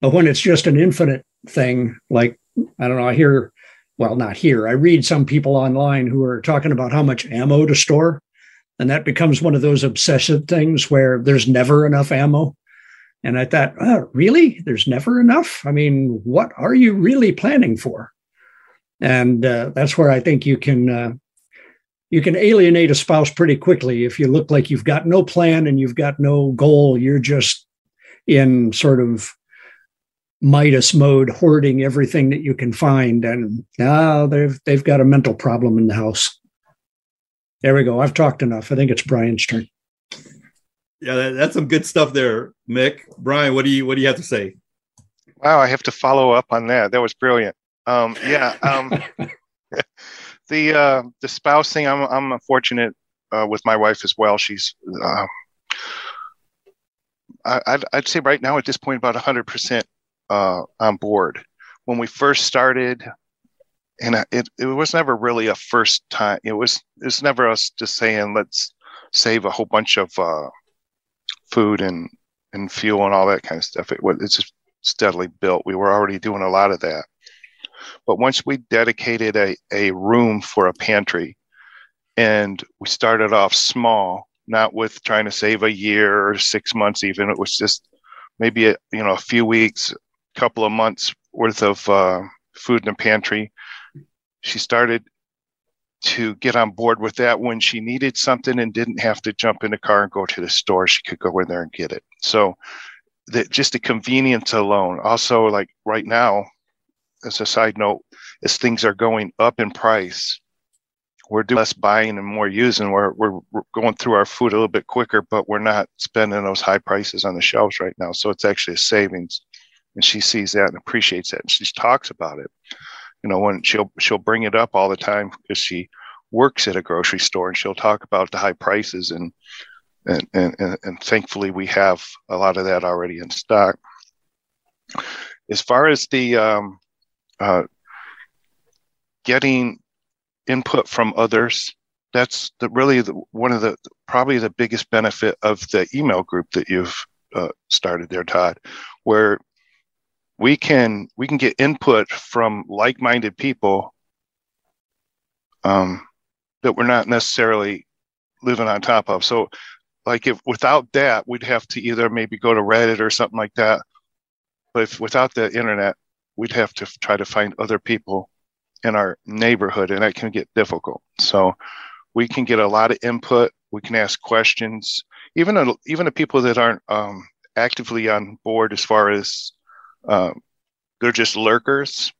But 0.01 0.13
when 0.13 0.27
it's 0.27 0.39
just 0.39 0.67
an 0.67 0.79
infinite 0.79 1.25
thing, 1.47 1.97
like 2.09 2.39
I 2.79 2.87
don't 2.87 2.97
know, 2.97 3.07
I 3.07 3.15
hear, 3.15 3.51
well, 3.97 4.15
not 4.15 4.37
here. 4.37 4.67
I 4.67 4.71
read 4.71 5.05
some 5.05 5.25
people 5.25 5.55
online 5.55 6.07
who 6.07 6.23
are 6.23 6.41
talking 6.41 6.71
about 6.71 6.91
how 6.91 7.03
much 7.03 7.25
ammo 7.27 7.65
to 7.65 7.75
store, 7.75 8.21
and 8.79 8.89
that 8.89 9.05
becomes 9.05 9.41
one 9.41 9.55
of 9.55 9.61
those 9.61 9.83
obsessive 9.83 10.47
things 10.47 10.89
where 10.91 11.21
there's 11.21 11.47
never 11.47 11.85
enough 11.85 12.11
ammo. 12.11 12.55
And 13.23 13.39
I 13.39 13.45
thought, 13.45 13.73
oh, 13.81 14.09
really? 14.13 14.61
There's 14.65 14.87
never 14.87 15.19
enough? 15.19 15.63
I 15.65 15.71
mean, 15.71 16.21
what 16.23 16.51
are 16.57 16.75
you 16.75 16.93
really 16.93 17.31
planning 17.31 17.75
for? 17.75 18.11
And 19.01 19.43
uh, 19.43 19.71
that's 19.73 19.97
where 19.97 20.11
I 20.11 20.19
think 20.19 20.45
you 20.45 20.57
can 20.57 20.89
uh, 20.89 21.13
you 22.09 22.21
can 22.21 22.35
alienate 22.35 22.91
a 22.91 22.95
spouse 22.95 23.29
pretty 23.29 23.55
quickly 23.55 24.05
if 24.05 24.19
you 24.19 24.27
look 24.27 24.51
like 24.51 24.69
you've 24.69 24.83
got 24.83 25.07
no 25.07 25.23
plan 25.23 25.67
and 25.67 25.79
you've 25.79 25.95
got 25.95 26.19
no 26.19 26.51
goal. 26.51 26.97
You're 26.97 27.19
just 27.19 27.65
in 28.27 28.73
sort 28.73 29.01
of 29.01 29.31
Midas 30.41 30.93
mode, 30.93 31.29
hoarding 31.29 31.83
everything 31.83 32.29
that 32.29 32.41
you 32.41 32.53
can 32.53 32.71
find, 32.71 33.25
and 33.25 33.65
now 33.79 34.27
they've 34.27 34.59
they've 34.65 34.83
got 34.83 35.01
a 35.01 35.05
mental 35.05 35.33
problem 35.33 35.77
in 35.77 35.87
the 35.87 35.95
house. 35.95 36.39
There 37.61 37.73
we 37.73 37.83
go. 37.83 37.99
I've 37.99 38.13
talked 38.13 38.43
enough. 38.43 38.71
I 38.71 38.75
think 38.75 38.91
it's 38.91 39.01
Brian's 39.01 39.45
turn. 39.45 39.67
Yeah, 41.01 41.29
that's 41.29 41.53
some 41.53 41.67
good 41.67 41.85
stuff 41.85 42.13
there, 42.13 42.53
Mick. 42.69 42.99
Brian, 43.17 43.55
what 43.55 43.65
do 43.65 43.71
you 43.71 43.85
what 43.85 43.95
do 43.95 44.01
you 44.01 44.07
have 44.07 44.17
to 44.17 44.23
say? 44.23 44.55
Wow, 45.37 45.59
I 45.59 45.67
have 45.67 45.83
to 45.83 45.91
follow 45.91 46.31
up 46.31 46.45
on 46.49 46.67
that. 46.67 46.91
That 46.91 47.01
was 47.01 47.13
brilliant. 47.13 47.55
Um, 47.87 48.15
yeah. 48.25 48.55
Um, 48.61 49.01
the 50.49 50.73
uh, 50.73 51.03
the 51.21 51.27
spouse 51.27 51.71
thing, 51.71 51.87
I'm 51.87 52.01
I'm 52.03 52.39
fortunate 52.39 52.95
uh, 53.31 53.47
with 53.49 53.61
my 53.65 53.75
wife 53.75 54.03
as 54.03 54.15
well. 54.17 54.37
She's 54.37 54.75
uh, 55.03 55.25
I, 57.45 57.61
I'd, 57.67 57.85
I'd 57.93 58.07
say 58.07 58.19
right 58.19 58.41
now 58.41 58.57
at 58.57 58.65
this 58.65 58.77
point 58.77 58.97
about 58.97 59.15
100 59.15 59.45
percent 59.47 59.85
uh, 60.29 60.63
on 60.79 60.97
board. 60.97 61.43
When 61.85 61.97
we 61.97 62.07
first 62.07 62.45
started, 62.45 63.03
and 64.01 64.15
it 64.31 64.49
it 64.57 64.65
was 64.65 64.93
never 64.93 65.15
really 65.15 65.47
a 65.47 65.55
first 65.55 66.03
time. 66.09 66.39
It 66.43 66.53
was 66.53 66.81
it's 66.97 67.21
never 67.21 67.49
us 67.49 67.71
just 67.77 67.95
saying 67.95 68.33
let's 68.33 68.73
save 69.13 69.45
a 69.45 69.51
whole 69.51 69.67
bunch 69.67 69.97
of 69.97 70.11
uh, 70.17 70.49
food 71.51 71.81
and 71.81 72.09
and 72.53 72.71
fuel 72.71 73.05
and 73.05 73.13
all 73.13 73.27
that 73.27 73.43
kind 73.43 73.59
of 73.59 73.63
stuff. 73.65 73.91
It 73.91 74.03
was 74.03 74.17
it's 74.21 74.37
just 74.37 74.53
steadily 74.81 75.27
built. 75.27 75.63
We 75.65 75.75
were 75.75 75.91
already 75.91 76.19
doing 76.19 76.41
a 76.41 76.49
lot 76.49 76.71
of 76.71 76.79
that. 76.81 77.05
But 78.07 78.19
once 78.19 78.45
we 78.45 78.57
dedicated 78.57 79.35
a, 79.35 79.55
a 79.73 79.91
room 79.91 80.41
for 80.41 80.67
a 80.67 80.73
pantry 80.73 81.37
and 82.17 82.61
we 82.79 82.87
started 82.87 83.33
off 83.33 83.53
small, 83.53 84.27
not 84.47 84.73
with 84.73 85.03
trying 85.03 85.25
to 85.25 85.31
save 85.31 85.63
a 85.63 85.71
year 85.71 86.29
or 86.29 86.37
six 86.37 86.75
months, 86.75 87.03
even, 87.03 87.29
it 87.29 87.39
was 87.39 87.57
just 87.57 87.87
maybe 88.39 88.67
a, 88.67 88.75
you 88.91 89.03
know, 89.03 89.13
a 89.13 89.17
few 89.17 89.45
weeks, 89.45 89.93
couple 90.35 90.65
of 90.65 90.71
months 90.71 91.13
worth 91.33 91.63
of 91.63 91.87
uh, 91.89 92.21
food 92.55 92.85
in 92.85 92.91
the 92.91 92.95
pantry. 92.95 93.51
She 94.41 94.59
started 94.59 95.03
to 96.03 96.35
get 96.35 96.55
on 96.55 96.71
board 96.71 97.01
with 97.01 97.15
that 97.15 97.39
when 97.39 97.59
she 97.59 97.79
needed 97.79 98.17
something 98.17 98.59
and 98.59 98.73
didn't 98.73 98.99
have 98.99 99.21
to 99.23 99.33
jump 99.33 99.63
in 99.63 99.71
the 99.71 99.77
car 99.77 100.03
and 100.03 100.11
go 100.11 100.25
to 100.25 100.41
the 100.41 100.49
store. 100.49 100.87
She 100.87 101.01
could 101.07 101.19
go 101.19 101.39
in 101.39 101.47
there 101.47 101.63
and 101.63 101.71
get 101.71 101.91
it. 101.91 102.03
So 102.21 102.55
the, 103.27 103.45
just 103.45 103.73
the 103.73 103.79
convenience 103.79 104.53
alone. 104.53 104.99
Also, 105.03 105.45
like 105.45 105.69
right 105.85 106.05
now, 106.05 106.45
as 107.25 107.41
a 107.41 107.45
side 107.45 107.77
note, 107.77 108.01
as 108.43 108.57
things 108.57 108.85
are 108.85 108.93
going 108.93 109.31
up 109.39 109.59
in 109.59 109.71
price, 109.71 110.39
we're 111.29 111.43
doing 111.43 111.57
less 111.57 111.73
buying 111.73 112.17
and 112.17 112.25
more 112.25 112.47
using. 112.47 112.91
We're, 112.91 113.11
we're, 113.13 113.39
going 113.73 113.95
through 113.95 114.13
our 114.13 114.25
food 114.25 114.51
a 114.51 114.55
little 114.55 114.67
bit 114.67 114.87
quicker, 114.87 115.21
but 115.23 115.49
we're 115.49 115.59
not 115.59 115.89
spending 115.97 116.43
those 116.43 116.61
high 116.61 116.77
prices 116.77 117.25
on 117.25 117.35
the 117.35 117.41
shelves 117.41 117.79
right 117.79 117.95
now. 117.97 118.11
So 118.11 118.29
it's 118.29 118.45
actually 118.45 118.75
a 118.75 118.77
savings. 118.77 119.41
And 119.95 120.03
she 120.03 120.19
sees 120.19 120.51
that 120.51 120.69
and 120.69 120.77
appreciates 120.77 121.31
that. 121.31 121.41
And 121.41 121.51
she 121.51 121.65
talks 121.75 122.09
about 122.09 122.39
it. 122.39 122.51
You 123.23 123.29
know, 123.29 123.39
when 123.39 123.63
she'll 123.63 123.91
she'll 123.99 124.19
bring 124.19 124.43
it 124.43 124.55
up 124.55 124.71
all 124.73 124.89
the 124.89 124.97
time 124.97 125.31
because 125.41 125.57
she 125.57 125.89
works 126.31 126.67
at 126.67 126.75
a 126.75 126.81
grocery 126.81 127.19
store 127.19 127.47
and 127.47 127.57
she'll 127.57 127.73
talk 127.73 128.03
about 128.03 128.29
the 128.29 128.37
high 128.37 128.53
prices 128.53 129.11
and 129.11 129.31
and, 130.05 130.27
and, 130.33 130.77
and 130.83 130.99
thankfully 131.01 131.49
we 131.49 131.65
have 131.67 132.05
a 132.29 132.37
lot 132.37 132.57
of 132.57 132.65
that 132.65 132.83
already 132.83 133.17
in 133.17 133.31
stock. 133.31 133.79
As 135.49 135.61
far 135.61 135.87
as 135.87 136.05
the 136.07 136.37
um, 136.37 136.77
uh, 137.39 137.63
getting 139.23 139.79
input 140.47 140.87
from 140.87 141.13
others 141.17 141.73
that's 142.15 142.51
the, 142.61 142.69
really 142.69 143.01
the, 143.01 143.11
one 143.31 143.51
of 143.51 143.59
the 143.59 143.75
probably 144.07 144.37
the 144.37 144.49
biggest 144.49 144.89
benefit 144.89 145.37
of 145.41 145.59
the 145.71 145.85
email 145.93 146.23
group 146.23 146.49
that 146.51 146.69
you've 146.69 146.95
uh, 147.35 147.49
started 147.67 148.09
there 148.09 148.23
todd 148.23 148.57
where 149.03 149.37
we 150.37 150.55
can 150.55 151.09
we 151.17 151.27
can 151.27 151.35
get 151.35 151.59
input 151.59 152.09
from 152.09 152.63
like-minded 152.69 153.35
people 153.35 153.93
um, 155.65 156.07
that 156.63 156.77
we're 156.77 156.85
not 156.85 157.07
necessarily 157.07 157.85
living 158.43 158.67
on 158.67 158.79
top 158.79 159.09
of. 159.09 159.25
So 159.25 159.49
like 160.05 160.25
if 160.25 160.39
without 160.45 160.89
that 160.93 161.27
we'd 161.27 161.43
have 161.43 161.67
to 161.69 161.81
either 161.81 162.09
maybe 162.09 162.37
go 162.37 162.53
to 162.53 162.61
reddit 162.61 163.01
or 163.01 163.09
something 163.09 163.37
like 163.37 163.53
that. 163.55 163.81
But 164.73 164.83
if 164.83 164.99
without 165.01 165.33
the 165.33 165.47
internet 165.47 165.95
we'd 166.35 166.51
have 166.53 166.73
to 166.75 166.85
try 166.99 167.17
to 167.17 167.25
find 167.25 167.53
other 167.59 167.79
people 167.79 168.29
in 168.83 168.95
our 168.95 169.17
neighborhood, 169.25 169.91
and 169.91 170.01
that 170.01 170.15
can 170.15 170.31
get 170.31 170.49
difficult. 170.55 171.01
So 171.19 171.53
we 172.13 172.27
can 172.27 172.45
get 172.45 172.59
a 172.59 172.67
lot 172.67 172.91
of 172.91 172.97
input. 173.03 173.51
We 173.71 173.81
can 173.81 173.95
ask 173.95 174.21
questions, 174.21 175.03
even 175.35 175.57
a, 175.57 175.73
even 175.85 176.05
the 176.05 176.11
people 176.11 176.41
that 176.43 176.57
aren't 176.57 176.81
um, 176.87 177.27
actively 177.55 178.09
on 178.09 178.37
board 178.43 178.73
as 178.73 178.83
far 178.83 179.09
as 179.11 179.51
um, 180.07 180.41
they're 181.01 181.11
just 181.11 181.35
lurkers. 181.35 182.13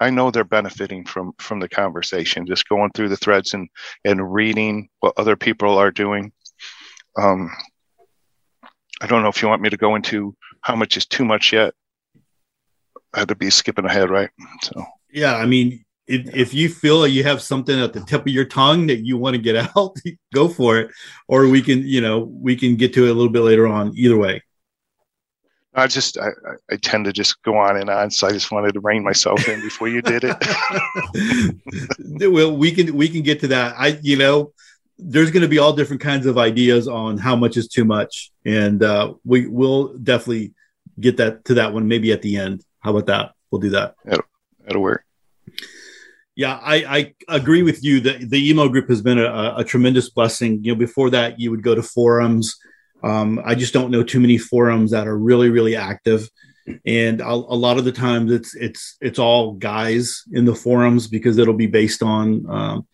I 0.00 0.10
know 0.10 0.30
they're 0.30 0.44
benefiting 0.44 1.04
from 1.04 1.32
from 1.38 1.60
the 1.60 1.68
conversation, 1.68 2.46
just 2.46 2.68
going 2.68 2.90
through 2.92 3.08
the 3.08 3.16
threads 3.16 3.54
and 3.54 3.68
and 4.04 4.32
reading 4.32 4.88
what 5.00 5.14
other 5.16 5.36
people 5.36 5.78
are 5.78 5.90
doing. 5.90 6.32
Um, 7.16 7.50
I 9.00 9.06
don't 9.06 9.22
know 9.22 9.28
if 9.28 9.42
you 9.42 9.48
want 9.48 9.62
me 9.62 9.70
to 9.70 9.76
go 9.76 9.94
into 9.94 10.34
how 10.60 10.76
much 10.76 10.96
is 10.96 11.06
too 11.06 11.24
much 11.24 11.52
yet. 11.52 11.74
I 13.14 13.20
had 13.20 13.28
to 13.28 13.34
be 13.34 13.50
skipping 13.50 13.84
ahead, 13.84 14.10
right? 14.10 14.30
So 14.62 14.84
yeah, 15.10 15.36
I 15.36 15.46
mean, 15.46 15.84
if, 16.06 16.34
if 16.34 16.54
you 16.54 16.68
feel 16.68 17.00
like 17.00 17.12
you 17.12 17.22
have 17.24 17.42
something 17.42 17.78
at 17.78 17.92
the 17.92 18.00
tip 18.00 18.22
of 18.22 18.28
your 18.28 18.44
tongue 18.44 18.86
that 18.88 19.04
you 19.04 19.16
want 19.16 19.34
to 19.34 19.42
get 19.42 19.56
out, 19.76 19.96
go 20.34 20.48
for 20.48 20.78
it. 20.78 20.90
Or 21.28 21.48
we 21.48 21.62
can, 21.62 21.86
you 21.86 22.00
know, 22.00 22.20
we 22.20 22.56
can 22.56 22.76
get 22.76 22.94
to 22.94 23.06
it 23.06 23.10
a 23.10 23.14
little 23.14 23.32
bit 23.32 23.42
later 23.42 23.66
on. 23.66 23.92
Either 23.96 24.16
way. 24.16 24.42
I 25.74 25.86
just 25.86 26.18
I, 26.18 26.30
I 26.70 26.76
tend 26.76 27.04
to 27.04 27.12
just 27.12 27.40
go 27.42 27.56
on 27.56 27.76
and 27.76 27.88
on, 27.88 28.10
so 28.10 28.26
I 28.26 28.32
just 28.32 28.50
wanted 28.50 28.72
to 28.72 28.80
rein 28.80 29.04
myself 29.04 29.48
in 29.48 29.60
before 29.60 29.86
you 29.86 30.02
did 30.02 30.24
it. 30.24 30.36
well, 32.32 32.56
we 32.56 32.72
can 32.72 32.96
we 32.96 33.08
can 33.08 33.22
get 33.22 33.38
to 33.40 33.48
that. 33.48 33.76
I 33.78 33.98
you 34.02 34.16
know, 34.16 34.52
there's 34.98 35.30
going 35.30 35.42
to 35.42 35.48
be 35.48 35.58
all 35.58 35.72
different 35.72 36.02
kinds 36.02 36.26
of 36.26 36.36
ideas 36.36 36.88
on 36.88 37.16
how 37.16 37.36
much 37.36 37.56
is 37.56 37.68
too 37.68 37.84
much, 37.84 38.32
and 38.44 38.82
uh, 38.82 39.14
we 39.24 39.46
will 39.46 39.96
definitely 39.98 40.52
get 40.98 41.18
that 41.18 41.44
to 41.44 41.54
that 41.54 41.72
one 41.72 41.86
maybe 41.86 42.10
at 42.10 42.22
the 42.22 42.38
end. 42.38 42.64
How 42.80 42.90
about 42.90 43.06
that? 43.06 43.32
We'll 43.50 43.60
do 43.60 43.70
that. 43.70 43.94
That'll, 44.04 44.24
that'll 44.64 44.82
work. 44.82 45.04
Yeah, 46.36 46.58
I, 46.62 47.14
I 47.28 47.36
agree 47.36 47.62
with 47.62 47.82
you. 47.82 48.00
that 48.00 48.30
the 48.30 48.48
email 48.48 48.68
group 48.68 48.88
has 48.88 49.02
been 49.02 49.18
a, 49.18 49.54
a 49.56 49.64
tremendous 49.64 50.08
blessing. 50.08 50.62
You 50.62 50.72
know, 50.72 50.78
before 50.78 51.10
that, 51.10 51.40
you 51.40 51.50
would 51.50 51.64
go 51.64 51.74
to 51.74 51.82
forums. 51.82 52.56
Um, 53.02 53.40
I 53.44 53.56
just 53.56 53.72
don't 53.72 53.90
know 53.90 54.04
too 54.04 54.20
many 54.20 54.38
forums 54.38 54.92
that 54.92 55.08
are 55.08 55.18
really 55.18 55.50
really 55.50 55.74
active, 55.74 56.28
and 56.86 57.20
a, 57.20 57.28
a, 57.28 57.58
lot 57.58 57.78
of 57.78 57.84
the 57.84 57.92
times 57.92 58.30
it's 58.30 58.54
it's 58.54 58.96
it's 59.00 59.18
all 59.18 59.54
guys 59.54 60.22
in 60.32 60.44
the 60.44 60.54
forums 60.54 61.08
because 61.08 61.38
it'll 61.38 61.54
be 61.54 61.66
based 61.66 62.02
on 62.02 62.48
um, 62.48 62.86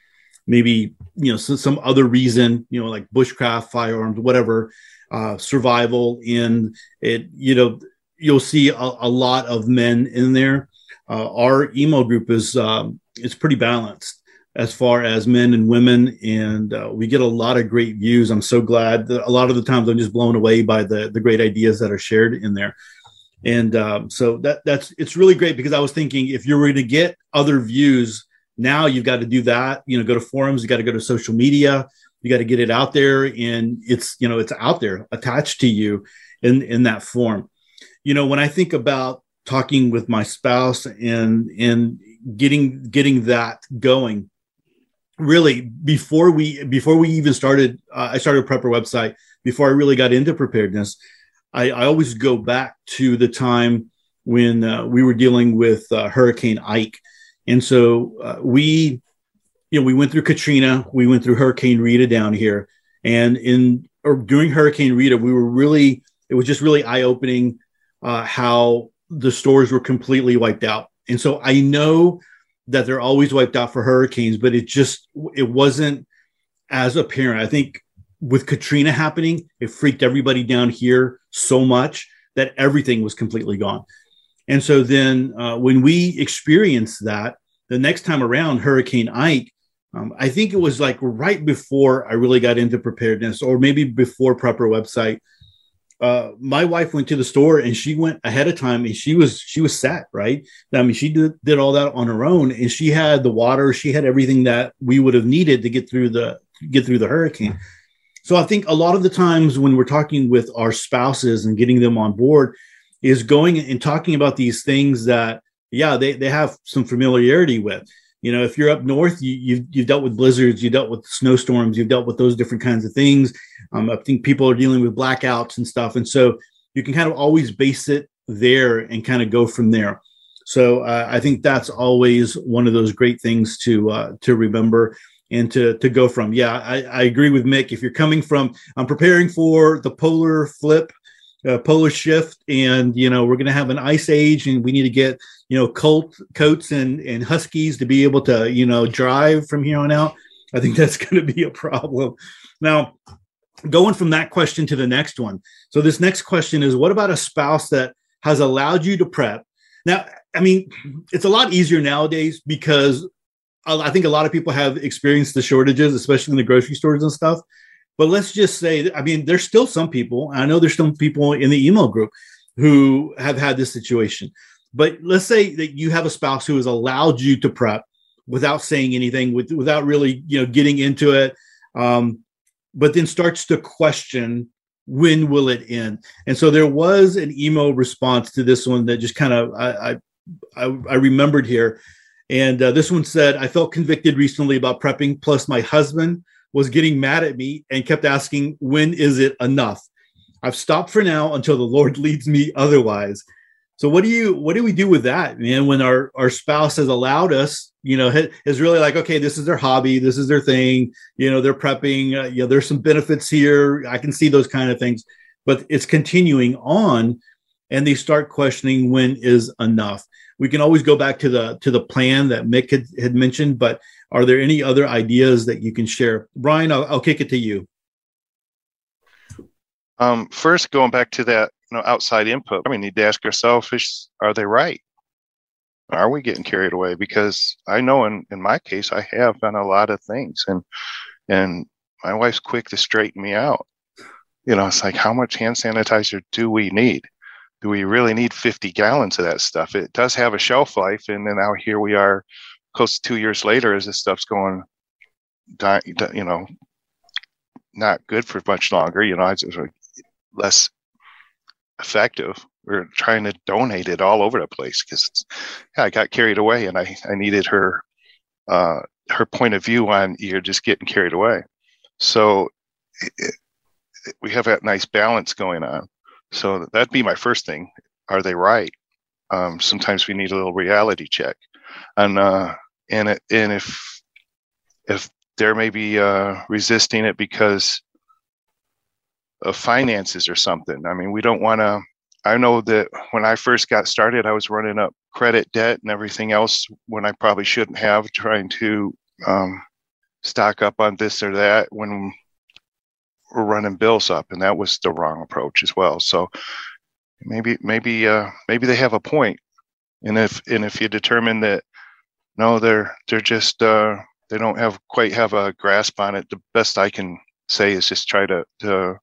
maybe 0.47 0.95
you 1.17 1.33
know 1.33 1.37
some, 1.37 1.57
some 1.57 1.79
other 1.83 2.05
reason, 2.05 2.67
you 2.71 2.83
know, 2.83 2.89
like 2.89 3.07
bushcraft, 3.15 3.71
firearms, 3.71 4.19
whatever, 4.19 4.73
uh, 5.11 5.39
survival. 5.39 6.21
In 6.25 6.75
it, 7.01 7.29
you 7.37 7.55
know, 7.55 7.79
you'll 8.25 8.41
see 8.41 8.71
a, 8.71 8.75
a 8.77 9.09
lot 9.09 9.45
of 9.47 9.69
men 9.69 10.07
in 10.07 10.33
there. 10.33 10.69
Uh, 11.09 11.31
our 11.35 11.71
email 11.77 12.03
group 12.03 12.31
is 12.31 12.57
um, 12.57 12.99
it's 13.17 13.35
pretty 13.35 13.57
balanced 13.57 14.23
as 14.57 14.73
far 14.73 15.03
as 15.05 15.27
men 15.27 15.53
and 15.53 15.69
women, 15.69 16.19
and 16.25 16.73
uh, 16.73 16.91
we 16.91 17.07
get 17.07 17.21
a 17.21 17.27
lot 17.27 17.59
of 17.59 17.69
great 17.69 17.97
views. 17.97 18.31
I'm 18.31 18.41
so 18.41 18.63
glad 18.63 19.07
that 19.09 19.29
a 19.29 19.31
lot 19.31 19.51
of 19.51 19.57
the 19.57 19.63
times 19.63 19.89
I'm 19.89 19.99
just 19.99 20.13
blown 20.13 20.37
away 20.37 20.63
by 20.63 20.85
the 20.85 21.11
the 21.11 21.21
great 21.21 21.41
ideas 21.41 21.79
that 21.81 21.93
are 21.93 21.99
shared 21.99 22.35
in 22.35 22.55
there. 22.55 22.75
And 23.45 23.77
um, 23.77 24.09
so 24.09 24.39
that 24.39 24.61
that's 24.65 24.95
it's 24.97 25.17
really 25.17 25.35
great 25.35 25.59
because 25.59 25.75
I 25.75 25.81
was 25.81 25.93
thinking 25.93 26.29
if 26.29 26.47
you're 26.47 26.61
going 26.61 26.77
to 26.77 26.83
get 26.83 27.19
other 27.35 27.61
views 27.61 28.27
now, 28.57 28.87
you've 28.87 29.05
got 29.05 29.21
to 29.21 29.27
do 29.27 29.43
that. 29.43 29.83
You 29.87 29.99
know, 29.99 30.05
go 30.05 30.15
to 30.15 30.21
forums, 30.21 30.63
you 30.63 30.69
got 30.69 30.79
to 30.79 30.83
go 30.83 30.93
to 30.93 31.01
social 31.01 31.35
media, 31.35 31.87
you 32.23 32.31
got 32.31 32.39
to 32.39 32.45
get 32.45 32.61
it 32.61 32.71
out 32.71 32.95
there, 32.95 33.25
and 33.25 33.83
it's 33.83 34.17
you 34.19 34.29
know 34.31 34.39
it's 34.39 34.53
out 34.59 34.81
there 34.81 35.07
attached 35.13 35.61
to 35.61 35.67
you 35.67 36.05
in 36.41 36.63
in 36.63 36.85
that 36.85 37.03
form. 37.03 37.51
You 38.05 38.15
know, 38.15 38.27
when 38.27 38.39
I 38.39 38.49
think 38.49 38.73
about 38.73 39.23
talking 39.45 39.91
with 39.91 40.09
my 40.09 40.23
spouse 40.23 40.87
and 40.87 41.51
and 41.59 41.99
getting 42.37 42.83
getting 42.85 43.25
that 43.25 43.63
going 43.79 44.31
really 45.19 45.61
before 45.61 46.31
we 46.31 46.65
before 46.65 46.97
we 46.97 47.11
even 47.11 47.35
started 47.35 47.79
uh, 47.95 48.09
i 48.13 48.19
started 48.19 48.43
a 48.43 48.47
prepper 48.49 48.65
website 48.65 49.15
before 49.45 49.69
i 49.69 49.71
really 49.71 49.95
got 49.95 50.15
into 50.15 50.33
preparedness 50.33 50.97
i, 51.53 51.71
I 51.71 51.85
always 51.85 52.15
go 52.15 52.39
back 52.39 52.77
to 52.97 53.19
the 53.19 53.29
time 53.29 53.91
when 54.25 54.65
uh, 54.65 54.85
we 54.87 55.03
were 55.03 55.15
dealing 55.15 55.55
with 55.57 55.91
uh, 55.93 56.09
hurricane 56.09 56.59
ike. 56.59 56.99
And 57.47 57.63
so 57.63 58.17
uh, 58.23 58.39
we 58.43 59.01
you 59.71 59.81
know 59.81 59.85
we 59.85 59.95
went 59.95 60.11
through 60.11 60.23
katrina 60.23 60.87
we 60.93 61.07
went 61.07 61.23
through 61.23 61.37
hurricane 61.37 61.81
rita 61.81 62.07
down 62.07 62.33
here. 62.33 62.69
And 63.05 63.37
in 63.37 63.89
or 64.03 64.17
during 64.17 64.51
hurricane 64.51 64.95
rita 64.95 65.17
we 65.17 65.33
were 65.33 65.49
really 65.49 66.03
it 66.29 66.35
was 66.35 66.47
just 66.47 66.63
really 66.63 66.85
eye-opening 66.85 67.59
uh, 68.05 68.25
how 68.25 68.91
the 69.11 69.33
stores 69.33 69.73
were 69.73 69.81
completely 69.81 70.37
wiped 70.37 70.65
out 70.65 70.89
and 71.09 71.21
so 71.21 71.41
I 71.43 71.61
know 71.61 72.21
that 72.69 72.87
they're 72.87 73.01
always 73.01 73.35
wiped 73.35 73.57
out 73.57 73.73
for 73.73 73.83
hurricanes, 73.83 74.39
but 74.39 74.55
it 74.55 74.67
just 74.67 75.09
it 75.35 75.49
wasn't 75.49 76.07
as 76.71 76.97
apparent. 76.97 77.41
I 77.41 77.47
think 77.47 77.81
with 78.21 78.47
Katrina 78.47 78.91
happening, 78.91 79.49
it 79.61 79.71
freaked 79.71 80.03
everybody 80.03 80.43
down 80.45 80.71
here 80.71 81.21
so 81.31 81.65
much 81.65 82.09
that 82.37 82.55
everything 82.57 83.03
was 83.03 83.15
completely 83.15 83.59
gone. 83.59 83.85
And 84.49 84.63
so 84.63 84.83
then 84.83 85.39
uh, 85.39 85.57
when 85.59 85.83
we 85.83 86.19
experienced 86.19 87.05
that, 87.05 87.37
the 87.69 87.79
next 87.79 88.03
time 88.03 88.23
around, 88.23 88.59
Hurricane 88.59 89.09
Ike, 89.09 89.51
um, 89.95 90.13
I 90.19 90.29
think 90.29 90.53
it 90.53 90.61
was 90.61 90.81
like 90.81 90.99
right 91.01 91.45
before 91.45 92.11
I 92.11 92.15
really 92.15 92.41
got 92.41 92.59
into 92.59 92.79
preparedness, 92.79 93.43
or 93.43 93.59
maybe 93.59 93.85
before 93.85 94.37
Prepper 94.37 94.69
website 94.69 95.21
uh, 96.05 96.33
my 96.39 96.67
wife 96.67 96.93
went 96.93 97.09
to 97.09 97.17
the 97.17 97.25
store 97.25 97.61
and 97.61 97.75
she 97.75 97.95
went 97.95 98.21
ahead 98.25 98.47
of 98.47 98.61
time 98.61 98.85
and 98.85 98.95
she 98.95 99.15
was 99.15 99.41
she 99.41 99.63
was 99.63 99.79
set 99.79 100.05
right? 100.13 100.47
I 100.75 100.83
mean 100.83 100.93
she 100.93 101.09
did, 101.09 101.33
did 101.43 101.59
all 101.59 101.73
that 101.73 101.95
on 101.95 102.09
her 102.09 102.27
own 102.27 102.53
and 102.53 102.71
she 102.71 102.89
had 102.89 103.23
the 103.23 103.31
water 103.33 103.73
she 103.73 103.91
had 103.91 104.05
everything 104.05 104.45
that 104.45 104.75
we 104.83 104.99
would 104.99 105.15
have 105.15 105.25
needed 105.25 105.63
to 105.63 105.71
get 105.71 105.89
through 105.89 106.11
the 106.11 106.41
get 106.71 106.85
through 106.85 106.99
the 106.99 107.09
hurricane. 107.09 107.59
So 108.23 108.37
i 108.37 108.43
think 108.43 108.69
a 108.69 108.75
lot 108.75 108.95
of 108.95 109.03
the 109.03 109.09
times 109.09 109.59
when 109.59 109.77
we're 109.77 109.85
talking 109.85 110.29
with 110.29 110.51
our 110.55 110.73
spouses 110.73 111.47
and 111.47 111.57
getting 111.57 111.81
them 111.81 111.97
on 111.97 112.13
board 112.13 112.55
is 113.01 113.23
going 113.23 113.59
and 113.59 113.81
talking 113.81 114.15
about 114.15 114.37
these 114.37 114.63
things 114.63 115.07
that 115.07 115.43
yeah 115.71 115.97
they, 115.97 116.13
they 116.13 116.29
have 116.29 116.59
some 116.65 116.85
familiarity 116.85 117.61
with 117.61 117.89
you 118.25 118.33
know 118.33 118.43
if 118.43 118.57
you're 118.57 118.71
up 118.71 118.83
north 118.83 119.21
you, 119.21 119.35
you've, 119.35 119.67
you've 119.71 119.87
dealt 119.87 120.03
with 120.03 120.17
blizzards 120.17 120.63
you 120.63 120.71
dealt 120.71 120.89
with 120.89 121.05
snowstorms 121.05 121.77
you've 121.77 121.89
dealt 121.89 122.07
with 122.07 122.17
those 122.17 122.35
different 122.35 122.63
kinds 122.63 122.85
of 122.85 122.93
things. 122.93 123.33
Um, 123.73 123.91
i 123.91 123.97
think 123.97 124.25
people 124.25 124.49
are 124.49 124.55
dealing 124.55 124.81
with 124.81 124.97
blackouts 124.97 125.59
and 125.59 125.69
stuff. 125.69 125.95
And 125.95 126.09
so 126.09 126.39
you 126.75 126.83
can 126.83 126.95
kind 126.95 127.11
of 127.11 127.17
always 127.17 127.53
base 127.53 127.89
it 127.89 128.09
there 128.27 128.79
and 128.79 129.05
kind 129.05 129.23
of 129.23 129.29
go 129.29 129.47
from 129.47 129.71
there. 129.71 130.01
So 130.47 130.81
uh, 130.81 131.07
i 131.09 131.21
think 131.21 131.43
that's 131.43 131.69
always 131.69 132.35
one 132.35 132.67
of 132.67 132.73
those 132.73 132.93
great 132.93 133.21
things 133.21 133.59
to 133.59 133.91
uh, 133.91 134.13
to 134.23 134.35
remember 134.35 134.97
and 135.31 135.53
to 135.53 135.77
to 135.79 135.89
go 135.91 136.09
from. 136.09 136.33
Yeah 136.33 136.61
I, 136.61 136.83
I 136.83 137.03
agree 137.03 137.31
with 137.31 137.45
mick. 137.45 137.73
If 137.73 137.83
you're 137.83 138.01
coming 138.03 138.23
from 138.23 138.55
i'm 138.79 138.87
preparing 138.87 139.29
for 139.29 139.81
the 139.81 139.91
polar 139.91 140.47
flip 140.47 140.91
uh, 141.47 141.59
polar 141.59 141.91
shift 141.91 142.39
and 142.49 142.97
you 142.97 143.11
know 143.11 143.25
we're 143.25 143.37
going 143.37 143.47
to 143.47 143.53
have 143.53 143.71
an 143.71 143.79
ice 143.79 144.09
age 144.09 144.47
and 144.47 144.65
we 144.65 144.73
need 144.73 144.83
to 144.83 144.91
get 144.91 145.19
you 145.49 145.59
know 145.59 145.69
colt 145.69 146.17
coats 146.35 146.73
and 146.73 147.01
and 147.01 147.25
huskies 147.25 147.79
to 147.79 147.87
be 147.87 148.03
able 148.05 148.21
to 148.21 148.51
you 148.51 148.67
know 148.67 148.87
drive 148.87 149.47
from 149.49 149.63
here 149.63 149.79
on 149.79 149.93
out. 149.93 150.15
I 150.55 150.61
think 150.61 150.77
that's 150.77 150.97
going 150.97 151.27
to 151.27 151.33
be 151.33 151.43
a 151.43 151.51
problem. 151.51 152.15
Now 152.61 152.95
going 153.69 153.95
from 153.95 154.11
that 154.11 154.31
question 154.31 154.67
to 154.67 154.77
the 154.77 154.87
next 154.87 155.19
one. 155.19 155.43
So 155.71 155.81
this 155.81 156.01
next 156.01 156.23
question 156.23 156.63
is 156.63 156.77
what 156.77 156.93
about 156.93 157.11
a 157.11 157.17
spouse 157.17 157.69
that 157.71 157.95
has 158.23 158.41
allowed 158.41 158.85
you 158.85 158.97
to 158.99 159.07
prep? 159.07 159.45
Now 159.87 160.07
i 160.35 160.41
mean 160.41 160.69
it's 161.13 161.25
a 161.25 161.29
lot 161.29 161.53
easier 161.53 161.81
nowadays 161.81 162.43
because 162.47 163.09
i 163.67 163.89
think 163.91 164.05
a 164.05 164.11
lot 164.11 164.27
of 164.27 164.33
people 164.33 164.53
have 164.53 164.77
experienced 164.77 165.35
the 165.35 165.43
shortages 165.43 165.95
especially 165.95 166.33
in 166.33 166.37
the 166.37 166.43
grocery 166.43 166.75
stores 166.75 167.03
and 167.03 167.13
stuff 167.13 167.41
but 167.97 168.09
let's 168.09 168.33
just 168.33 168.59
say, 168.59 168.91
I 168.93 169.03
mean, 169.03 169.25
there's 169.25 169.45
still 169.45 169.67
some 169.67 169.89
people, 169.91 170.31
I 170.35 170.47
know 170.47 170.59
there's 170.59 170.77
some 170.77 170.95
people 170.95 171.33
in 171.33 171.51
the 171.51 171.67
email 171.67 171.89
group 171.89 172.11
who 172.57 173.15
have 173.19 173.39
had 173.39 173.57
this 173.57 173.73
situation. 173.73 174.31
But 174.73 174.99
let's 175.03 175.25
say 175.25 175.55
that 175.55 175.79
you 175.79 175.91
have 175.91 176.07
a 176.07 176.11
spouse 176.11 176.47
who 176.47 176.57
has 176.57 176.67
allowed 176.67 177.21
you 177.21 177.37
to 177.41 177.49
prep 177.49 177.85
without 178.27 178.63
saying 178.63 178.95
anything, 178.95 179.33
with, 179.33 179.53
without 179.53 179.85
really, 179.85 180.25
you 180.27 180.41
know, 180.41 180.47
getting 180.47 180.79
into 180.79 181.13
it, 181.13 181.37
um, 181.75 182.21
but 182.75 182.95
then 182.95 183.07
starts 183.07 183.47
to 183.47 183.57
question 183.57 184.49
when 184.87 185.31
will 185.31 185.49
it 185.49 185.71
end. 185.71 186.05
And 186.27 186.37
so 186.37 186.51
there 186.51 186.67
was 186.67 187.17
an 187.17 187.33
email 187.39 187.73
response 187.73 188.33
to 188.33 188.43
this 188.43 188.67
one 188.67 188.87
that 188.87 188.99
just 188.99 189.15
kind 189.15 189.33
of 189.33 189.55
I 189.55 189.97
I, 190.57 190.65
I 190.65 190.95
remembered 190.95 191.47
here, 191.47 191.81
and 192.31 192.61
uh, 192.63 192.73
this 192.73 192.91
one 192.91 193.05
said, 193.05 193.37
"I 193.37 193.49
felt 193.49 193.73
convicted 193.73 194.17
recently 194.17 194.57
about 194.57 194.81
prepping. 194.81 195.21
Plus, 195.21 195.49
my 195.49 195.61
husband 195.61 196.25
was 196.55 196.71
getting 196.71 196.99
mad 196.99 197.25
at 197.25 197.37
me 197.37 197.65
and 197.69 197.85
kept 197.85 198.07
asking, 198.07 198.57
When 198.61 198.95
is 198.95 199.19
it 199.19 199.37
enough? 199.41 199.83
I've 200.43 200.57
stopped 200.57 200.89
for 200.89 201.03
now 201.03 201.35
until 201.35 201.59
the 201.59 201.65
Lord 201.65 201.99
leads 202.07 202.27
me 202.27 202.53
otherwise. 202.57 203.23
So 203.77 203.89
what 203.89 204.05
do 204.05 204.09
you 204.09 204.35
what 204.35 204.55
do 204.55 204.63
we 204.63 204.73
do 204.73 204.89
with 204.89 205.03
that, 205.03 205.39
man? 205.39 205.67
When 205.67 205.83
our 205.83 206.13
our 206.15 206.31
spouse 206.31 206.77
has 206.77 206.87
allowed 206.87 207.33
us, 207.33 207.73
you 207.83 207.97
know, 207.97 208.09
is 208.47 208.61
really 208.61 208.79
like, 208.79 208.95
okay, 208.95 209.19
this 209.19 209.37
is 209.37 209.47
their 209.47 209.57
hobby, 209.57 209.99
this 209.99 210.17
is 210.17 210.29
their 210.29 210.41
thing, 210.41 210.93
you 211.17 211.29
know, 211.29 211.41
they're 211.41 211.53
prepping, 211.53 212.17
uh, 212.17 212.29
you 212.29 212.43
know, 212.43 212.47
there's 212.47 212.69
some 212.69 212.79
benefits 212.79 213.29
here. 213.29 213.85
I 213.89 213.99
can 213.99 214.13
see 214.13 214.29
those 214.29 214.47
kind 214.47 214.71
of 214.71 214.79
things, 214.79 215.05
but 215.45 215.67
it's 215.69 215.87
continuing 215.87 216.55
on, 216.57 217.21
and 217.71 217.85
they 217.85 217.97
start 217.97 218.29
questioning 218.29 218.91
when 218.91 219.17
is 219.21 219.53
enough. 219.59 220.07
We 220.39 220.49
can 220.49 220.61
always 220.61 220.83
go 220.83 220.97
back 220.97 221.19
to 221.21 221.29
the 221.29 221.59
to 221.61 221.71
the 221.71 221.81
plan 221.81 222.29
that 222.29 222.45
Mick 222.47 222.71
had, 222.71 222.87
had 222.99 223.15
mentioned, 223.15 223.59
but 223.59 223.81
are 224.11 224.25
there 224.25 224.41
any 224.41 224.63
other 224.63 224.87
ideas 224.87 225.47
that 225.47 225.63
you 225.63 225.73
can 225.73 225.87
share? 225.87 226.29
Brian, 226.37 226.73
I'll, 226.73 226.85
I'll 226.87 227.01
kick 227.01 227.21
it 227.21 227.29
to 227.31 227.37
you. 227.37 227.67
Um, 229.99 230.29
first, 230.31 230.71
going 230.71 230.91
back 230.91 231.11
to 231.13 231.25
that 231.25 231.53
you 231.71 231.77
know 231.77 231.85
outside 231.87 232.27
input. 232.27 232.69
We 232.69 232.79
need 232.79 232.97
to 232.97 233.05
ask 233.05 233.25
ourselves: 233.25 233.73
is, 233.73 234.09
Are 234.21 234.35
they 234.35 234.45
right? 234.45 234.81
Are 235.91 236.11
we 236.11 236.23
getting 236.23 236.45
carried 236.45 236.73
away? 236.73 236.95
Because 236.95 237.57
I 237.69 237.81
know 237.81 238.05
in 238.07 238.25
in 238.31 238.43
my 238.43 238.59
case, 238.59 238.93
I 238.93 239.07
have 239.13 239.39
done 239.41 239.55
a 239.55 239.67
lot 239.67 239.91
of 239.91 240.01
things, 240.03 240.45
and 240.49 240.63
and 241.29 241.67
my 242.03 242.15
wife's 242.15 242.41
quick 242.41 242.69
to 242.69 242.77
straighten 242.77 243.23
me 243.23 243.35
out. 243.35 243.67
You 244.47 244.57
know, 244.57 244.67
it's 244.67 244.85
like 244.85 244.97
how 244.97 245.15
much 245.15 245.37
hand 245.37 245.57
sanitizer 245.57 246.21
do 246.33 246.51
we 246.51 246.71
need? 246.71 247.05
Do 247.65 247.71
we 247.71 247.85
really 247.85 248.13
need 248.13 248.35
50 248.35 248.73
gallons 248.73 249.19
of 249.19 249.25
that 249.25 249.41
stuff? 249.41 249.75
It 249.75 249.91
does 249.95 250.15
have 250.17 250.35
a 250.35 250.39
shelf 250.39 250.77
life, 250.77 251.09
and 251.09 251.27
then 251.27 251.37
now 251.37 251.55
here 251.55 251.81
we 251.81 251.95
are, 251.95 252.23
close 252.75 252.99
to 252.99 253.09
two 253.09 253.17
years 253.17 253.43
later, 253.43 253.73
as 253.73 253.87
this 253.87 253.99
stuff's 253.99 254.27
going, 254.27 254.63
you 256.13 256.25
know, 256.25 256.47
not 257.73 258.07
good 258.07 258.27
for 258.27 258.43
much 258.47 258.71
longer. 258.71 259.03
You 259.03 259.17
know, 259.17 259.29
it's 259.29 259.45
less 260.35 260.69
effective. 261.81 262.37
We're 262.67 262.85
trying 262.93 263.25
to 263.25 263.33
donate 263.47 263.89
it 263.89 264.03
all 264.03 264.21
over 264.21 264.39
the 264.39 264.47
place 264.47 264.85
because 264.85 265.25
yeah, 265.79 265.85
I 265.85 265.91
got 265.91 266.11
carried 266.11 266.37
away 266.37 266.67
and 266.67 266.77
I, 266.77 266.95
I 267.09 267.15
needed 267.15 267.47
her 267.47 267.83
uh, 268.47 268.81
her 269.09 269.25
point 269.25 269.55
of 269.55 269.65
view 269.65 269.89
on 269.89 270.17
you're 270.19 270.43
just 270.43 270.65
getting 270.65 270.87
carried 270.87 271.15
away. 271.15 271.45
So 271.99 272.51
it, 273.01 273.13
it, 273.17 274.15
we 274.21 274.33
have 274.33 274.45
that 274.45 274.65
nice 274.65 274.85
balance 274.85 275.33
going 275.33 275.63
on. 275.63 275.89
So 276.35 276.67
that'd 276.73 276.91
be 276.91 277.03
my 277.03 277.15
first 277.15 277.47
thing. 277.47 277.71
Are 278.09 278.23
they 278.23 278.35
right? 278.35 278.71
Um, 279.31 279.61
sometimes 279.61 280.07
we 280.07 280.15
need 280.15 280.33
a 280.33 280.37
little 280.37 280.53
reality 280.53 281.07
check, 281.11 281.37
and 281.97 282.19
uh, 282.19 282.55
and 282.91 283.09
it, 283.09 283.23
and 283.31 283.53
if 283.53 284.03
if 284.89 285.09
they're 285.37 285.55
maybe 285.55 285.99
uh, 285.99 286.37
resisting 286.49 287.05
it 287.05 287.17
because 287.17 287.81
of 289.43 289.57
finances 289.57 290.29
or 290.29 290.35
something. 290.35 290.85
I 290.87 290.95
mean, 290.95 291.13
we 291.13 291.21
don't 291.21 291.41
want 291.41 291.61
to. 291.61 291.81
I 292.25 292.39
know 292.39 292.61
that 292.63 292.89
when 293.11 293.25
I 293.25 293.37
first 293.37 293.69
got 293.69 293.89
started, 293.89 294.27
I 294.27 294.33
was 294.33 294.49
running 294.49 294.79
up 294.79 294.95
credit 295.13 295.51
debt 295.53 295.81
and 295.83 295.91
everything 295.91 296.33
else 296.33 296.67
when 296.89 297.05
I 297.05 297.13
probably 297.13 297.45
shouldn't 297.45 297.79
have, 297.79 298.11
trying 298.13 298.49
to 298.61 298.95
um, 299.27 299.63
stock 300.23 300.63
up 300.63 300.77
on 300.79 300.97
this 300.97 301.23
or 301.23 301.35
that 301.37 301.69
when 301.71 302.13
running 303.43 303.77
bills 303.77 304.11
up, 304.11 304.27
and 304.31 304.43
that 304.43 304.57
was 304.57 304.79
the 304.79 304.93
wrong 304.93 305.23
approach 305.23 305.63
as 305.63 305.75
well. 305.77 306.01
So 306.01 306.29
maybe, 307.23 307.57
maybe, 307.61 308.07
uh, 308.07 308.31
maybe 308.49 308.67
they 308.67 308.77
have 308.77 308.93
a 308.93 309.01
point, 309.01 309.39
and 310.03 310.19
if 310.19 310.41
and 310.47 310.65
if 310.65 310.81
you 310.81 310.89
determine 310.89 311.41
that 311.41 311.65
no, 312.37 312.59
they're 312.59 312.97
they're 313.09 313.21
just 313.21 313.63
uh, 313.63 313.97
they 314.31 314.39
don't 314.39 314.59
have 314.59 314.79
quite 314.89 315.13
have 315.13 315.33
a 315.33 315.53
grasp 315.55 316.01
on 316.01 316.15
it. 316.15 316.29
The 316.31 316.41
best 316.53 316.79
I 316.79 316.91
can 316.91 317.19
say 317.49 317.73
is 317.73 317.89
just 317.89 318.09
try 318.09 318.27
to, 318.27 318.45
to 318.61 318.97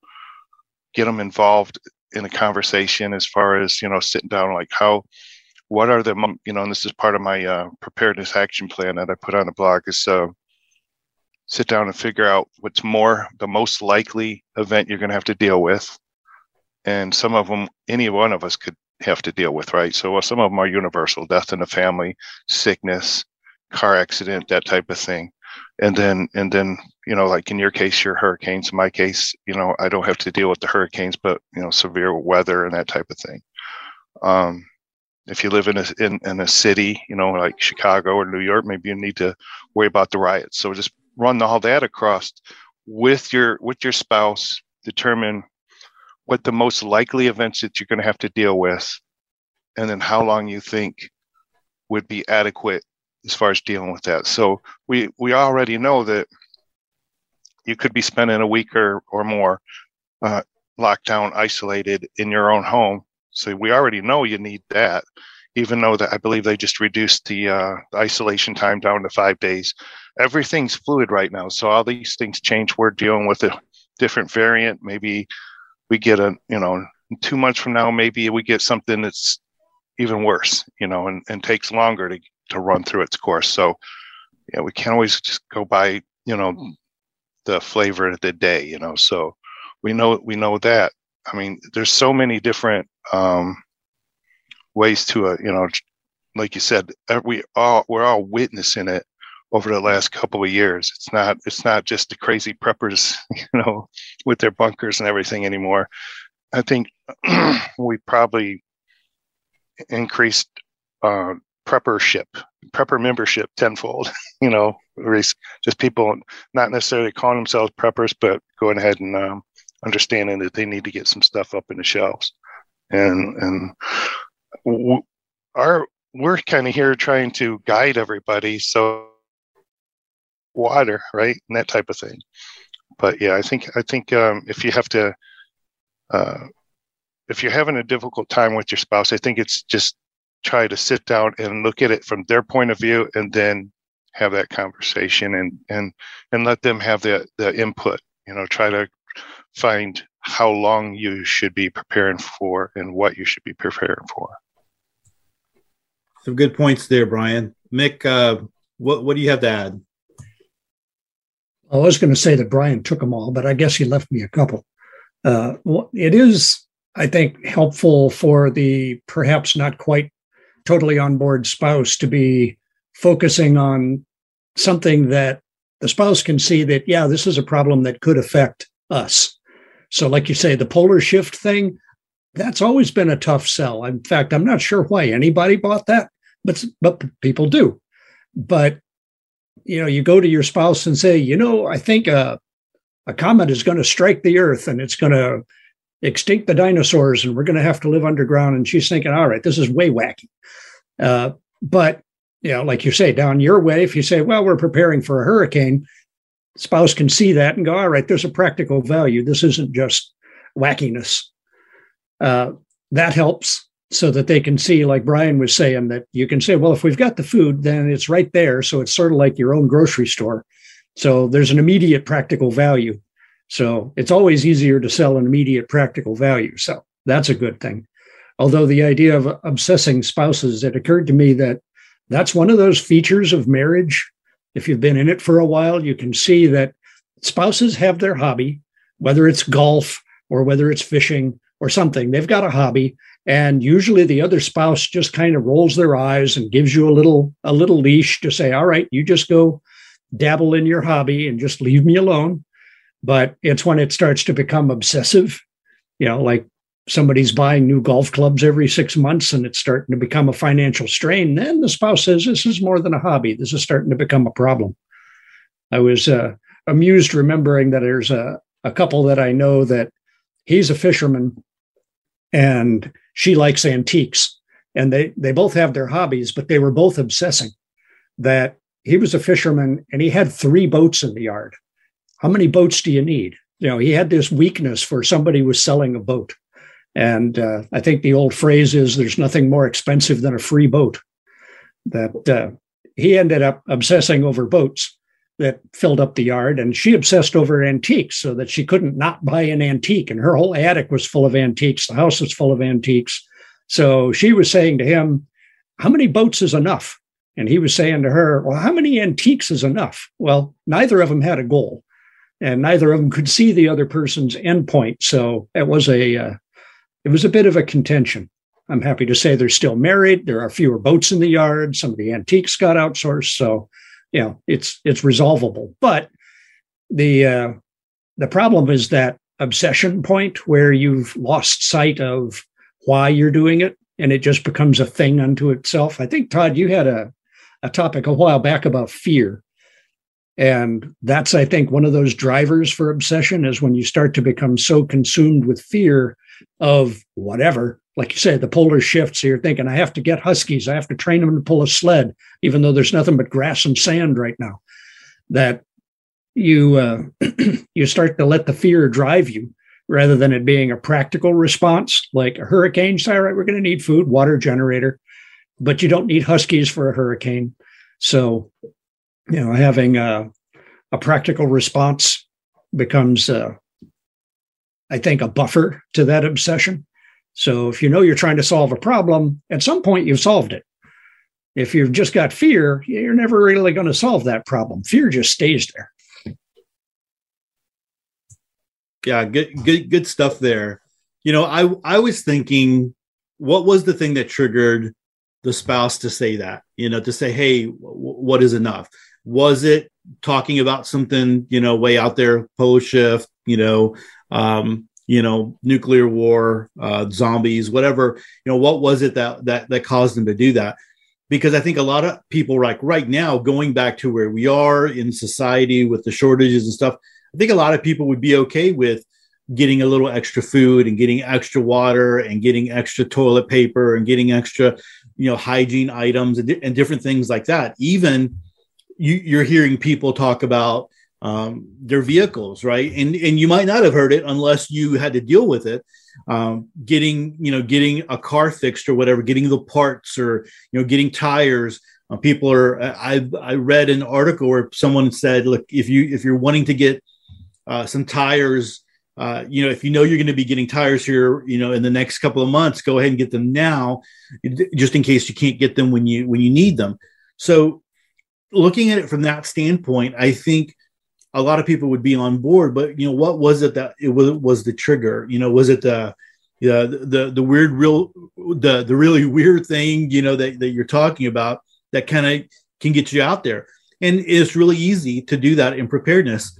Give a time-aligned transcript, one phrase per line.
[0.94, 1.80] get them involved
[2.14, 5.04] in a conversation as far as you know sitting down like how
[5.70, 6.16] what are the
[6.46, 9.34] you know and this is part of my uh, preparedness action plan that i put
[9.34, 10.28] on the blog is uh,
[11.52, 15.24] sit down and figure out what's more the most likely event you're going to have
[15.24, 15.98] to deal with
[16.86, 20.20] and some of them any one of us could have to deal with right so
[20.22, 22.16] some of them are universal death in the family
[22.48, 23.26] sickness
[23.72, 25.32] car accident, that type of thing.
[25.82, 28.72] And then, and then, you know, like in your case, your hurricanes.
[28.72, 31.62] In my case, you know, I don't have to deal with the hurricanes, but you
[31.62, 33.42] know, severe weather and that type of thing.
[34.22, 34.66] Um,
[35.28, 38.40] if you live in a in, in a city, you know, like Chicago or New
[38.40, 39.36] York, maybe you need to
[39.74, 40.58] worry about the riots.
[40.58, 42.34] So just run all that across
[42.88, 45.44] with your with your spouse, determine
[46.26, 48.88] what the most likely events that you're going to have to deal with,
[49.78, 51.10] and then how long you think
[51.90, 52.84] would be adequate
[53.26, 54.26] as far as dealing with that.
[54.26, 56.28] So we we already know that
[57.66, 59.62] you could be spending a week or or more
[60.24, 60.42] uh,
[60.78, 63.02] locked down, isolated in your own home.
[63.30, 65.04] So we already know you need that.
[65.56, 69.10] Even though that I believe they just reduced the, uh, the isolation time down to
[69.10, 69.74] five days.
[70.20, 72.78] Everything's fluid right now, so all these things change.
[72.78, 73.60] We're dealing with a
[73.98, 74.82] different variant.
[74.84, 75.28] Maybe
[75.90, 76.86] we get a you know
[77.22, 79.40] two months from now, maybe we get something that's
[80.00, 82.20] even worse, you know, and, and takes longer to
[82.50, 83.48] to run through its course.
[83.48, 83.76] So,
[84.54, 86.74] yeah, we can't always just go by, you know,
[87.46, 88.96] the flavor of the day, you know.
[88.96, 89.36] So
[89.84, 90.92] we know we know that.
[91.32, 93.56] I mean, there's so many different um,
[94.74, 95.68] ways to, uh, you know,
[96.36, 99.06] like you said, uh, we all we're all witnessing it
[99.52, 100.92] over the last couple of years.
[100.96, 103.88] It's not it's not just the crazy preppers, you know,
[104.26, 105.90] with their bunkers and everything anymore.
[106.54, 106.88] I think
[107.78, 108.64] we probably
[109.90, 110.50] increased
[111.04, 111.36] uh,
[111.68, 112.26] preppership,
[112.72, 114.12] prepper membership tenfold.
[114.42, 114.76] you know,
[115.64, 116.16] just people
[116.54, 119.42] not necessarily calling themselves preppers, but going ahead and um,
[119.86, 122.34] understanding that they need to get some stuff up in the shelves.
[122.90, 123.72] And and
[124.66, 125.02] w-
[125.56, 128.60] our we're kind of here trying to guide everybody.
[128.60, 129.11] So
[130.54, 132.20] water, right, and that type of thing.
[132.98, 135.16] But yeah, I think I think um, if you have to.
[136.10, 136.48] Uh,
[137.30, 139.96] if you're having a difficult time with your spouse, I think it's just
[140.44, 143.72] try to sit down and look at it from their point of view and then
[144.14, 145.94] have that conversation and and
[146.32, 148.88] and let them have the the input you know try to
[149.56, 154.30] find how long you should be preparing for and what you should be preparing for
[156.24, 158.42] some good points there brian mick uh,
[158.78, 159.82] what what do you have to add
[161.72, 164.12] i was going to say that brian took them all but i guess he left
[164.12, 164.66] me a couple
[165.24, 165.54] uh,
[165.94, 170.12] it is i think helpful for the perhaps not quite
[170.66, 172.58] totally on board spouse to be
[172.94, 174.06] focusing on
[174.56, 175.42] something that
[175.82, 179.38] the spouse can see that, yeah, this is a problem that could affect us.
[179.90, 181.78] So, like you say, the polar shift thing,
[182.36, 183.84] that's always been a tough sell.
[183.84, 186.10] In fact, I'm not sure why anybody bought that,
[186.46, 187.82] but but people do.
[188.36, 188.80] But
[189.64, 192.40] you know, you go to your spouse and say, you know, I think a,
[193.08, 195.44] a comet is going to strike the Earth and it's going to
[196.02, 198.56] extinct the dinosaurs and we're going to have to live underground.
[198.56, 200.28] And she's thinking, all right, this is way wacky.
[201.00, 202.02] Uh, but,
[202.42, 205.22] you know, like you say, down your way, if you say, well, we're preparing for
[205.22, 205.86] a hurricane,
[206.58, 209.24] spouse can see that and go, all right, there's a practical value.
[209.24, 210.12] This isn't just
[210.58, 211.24] wackiness.
[212.20, 212.52] uh,
[212.92, 216.56] that helps so that they can see, like Brian was saying, that you can say,
[216.56, 218.62] well, if we've got the food, then it's right there.
[218.62, 220.46] So it's sort of like your own grocery store.
[220.96, 223.00] So there's an immediate practical value.
[223.50, 226.56] So it's always easier to sell an immediate practical value.
[226.58, 227.86] So that's a good thing.
[228.40, 231.60] Although the idea of obsessing spouses, it occurred to me that
[232.10, 234.10] that's one of those features of marriage.
[234.56, 236.74] If you've been in it for a while, you can see that
[237.22, 238.62] spouses have their hobby,
[239.00, 242.12] whether it's golf or whether it's fishing or something.
[242.12, 246.36] They've got a hobby and usually the other spouse just kind of rolls their eyes
[246.36, 249.62] and gives you a little a little leash to say all right you just go
[250.16, 252.44] dabble in your hobby and just leave me alone.
[253.04, 255.42] But it's when it starts to become obsessive
[256.00, 256.46] you know like
[256.90, 260.88] somebody's buying new golf clubs every 6 months and it's starting to become a financial
[260.88, 263.36] strain then the spouse says this is more than a hobby.
[263.36, 264.76] This is starting to become a problem.
[265.72, 266.34] I was uh,
[266.68, 269.92] amused remembering that there's a, a couple that i know that
[270.46, 271.44] he's a fisherman
[272.34, 274.38] and she likes antiques.
[274.74, 277.50] And they they both have their hobbies but they were both obsessing
[278.18, 281.56] that he was a fisherman and he had three boats in the yard.
[282.20, 283.36] How many boats do you need?
[283.60, 286.34] You know he had this weakness for somebody was selling a boat.
[286.96, 290.68] And uh, i think the old phrase is there's nothing more expensive than a free
[290.68, 291.00] boat.
[291.88, 292.52] That uh,
[292.96, 294.98] he ended up obsessing over boats
[295.42, 299.26] that filled up the yard and she obsessed over antiques so that she couldn't not
[299.26, 301.88] buy an antique and her whole attic was full of antiques.
[301.88, 303.26] The house was full of antiques.
[303.68, 305.28] So she was saying to him
[305.80, 307.00] how many boats is enough?
[307.38, 310.10] And he was saying to her well how many antiques is enough?
[310.20, 311.84] Well neither of them had a goal
[312.40, 314.98] and neither of them could see the other person's endpoint.
[315.02, 316.34] So it was a uh,
[317.04, 318.30] it was a bit of a contention.
[318.70, 320.26] I'm happy to say they're still married.
[320.26, 321.76] There are fewer boats in the yard.
[321.76, 323.36] Some of the antiques got outsourced.
[323.36, 323.70] So
[324.12, 325.74] you know it's it's resolvable.
[325.82, 326.10] But
[326.90, 327.54] the uh,
[328.18, 332.46] the problem is that obsession point where you've lost sight of
[332.86, 336.00] why you're doing it and it just becomes a thing unto itself.
[336.00, 337.12] I think todd you had a,
[337.64, 339.44] a topic a while back about fear.
[340.38, 344.22] And that's i think one of those drivers for obsession is when you start to
[344.22, 346.16] become so consumed with fear
[346.60, 349.22] of whatever like you said, the polar shifts.
[349.22, 350.68] So you're thinking, I have to get huskies.
[350.68, 353.66] I have to train them to pull a sled, even though there's nothing but grass
[353.66, 354.62] and sand right now.
[355.30, 355.64] That
[356.36, 357.04] you uh,
[357.76, 359.54] you start to let the fear drive you
[359.88, 362.98] rather than it being a practical response, like a hurricane.
[362.98, 365.00] Say, all right, we're going to need food, water generator,
[365.60, 367.54] but you don't need huskies for a hurricane.
[368.00, 368.52] So,
[369.30, 370.32] you know, having a,
[370.94, 372.26] a practical response
[372.74, 373.56] becomes, uh,
[374.90, 376.86] I think, a buffer to that obsession
[377.34, 380.54] so if you know you're trying to solve a problem, at some point you've solved
[380.54, 380.64] it.
[381.56, 384.84] If you've just got fear, you're never really going to solve that problem.
[384.84, 385.92] Fear just stays there.
[389.06, 390.82] Yeah, good good good stuff there.
[391.24, 392.94] You know, I I was thinking
[393.38, 394.94] what was the thing that triggered
[395.44, 396.64] the spouse to say that?
[396.78, 398.88] You know, to say, "Hey, w- what is enough?"
[399.26, 399.92] Was it
[400.22, 403.96] talking about something, you know, way out there, post shift, you know,
[404.30, 408.16] um, you know, nuclear war, uh, zombies, whatever.
[408.46, 410.78] You know, what was it that that that caused them to do that?
[411.28, 414.48] Because I think a lot of people, like right now, going back to where we
[414.48, 416.96] are in society with the shortages and stuff,
[417.36, 419.04] I think a lot of people would be okay with
[419.54, 424.06] getting a little extra food and getting extra water and getting extra toilet paper and
[424.06, 424.78] getting extra,
[425.18, 427.76] you know, hygiene items and, and different things like that.
[427.80, 428.38] Even
[428.98, 430.90] you, you're hearing people talk about
[431.22, 432.92] um, their vehicles, right?
[432.92, 435.86] And and you might not have heard it unless you had to deal with it.
[436.28, 440.80] Um, getting you know getting a car fixed or whatever, getting the parts or you
[440.80, 441.80] know getting tires.
[442.10, 442.82] Uh, people are.
[442.82, 446.74] I I read an article where someone said, look, if you if you're wanting to
[446.74, 447.04] get
[447.68, 448.84] uh, some tires.
[449.18, 451.74] Uh, you know, if you know you're going to be getting tires here, you know,
[451.74, 454.02] in the next couple of months, go ahead and get them now,
[454.76, 456.98] just in case you can't get them when you when you need them.
[457.38, 457.84] So,
[458.52, 460.76] looking at it from that standpoint, I think
[461.34, 463.96] a lot of people would be on board but you know what was it that
[464.00, 465.26] it was was the trigger?
[465.30, 466.16] You know was it the
[466.60, 470.86] the, the the weird real the the really weird thing you know that, that you're
[470.86, 472.48] talking about that kind of
[472.80, 473.68] can get you out there?
[474.02, 476.58] And it's really easy to do that in preparedness.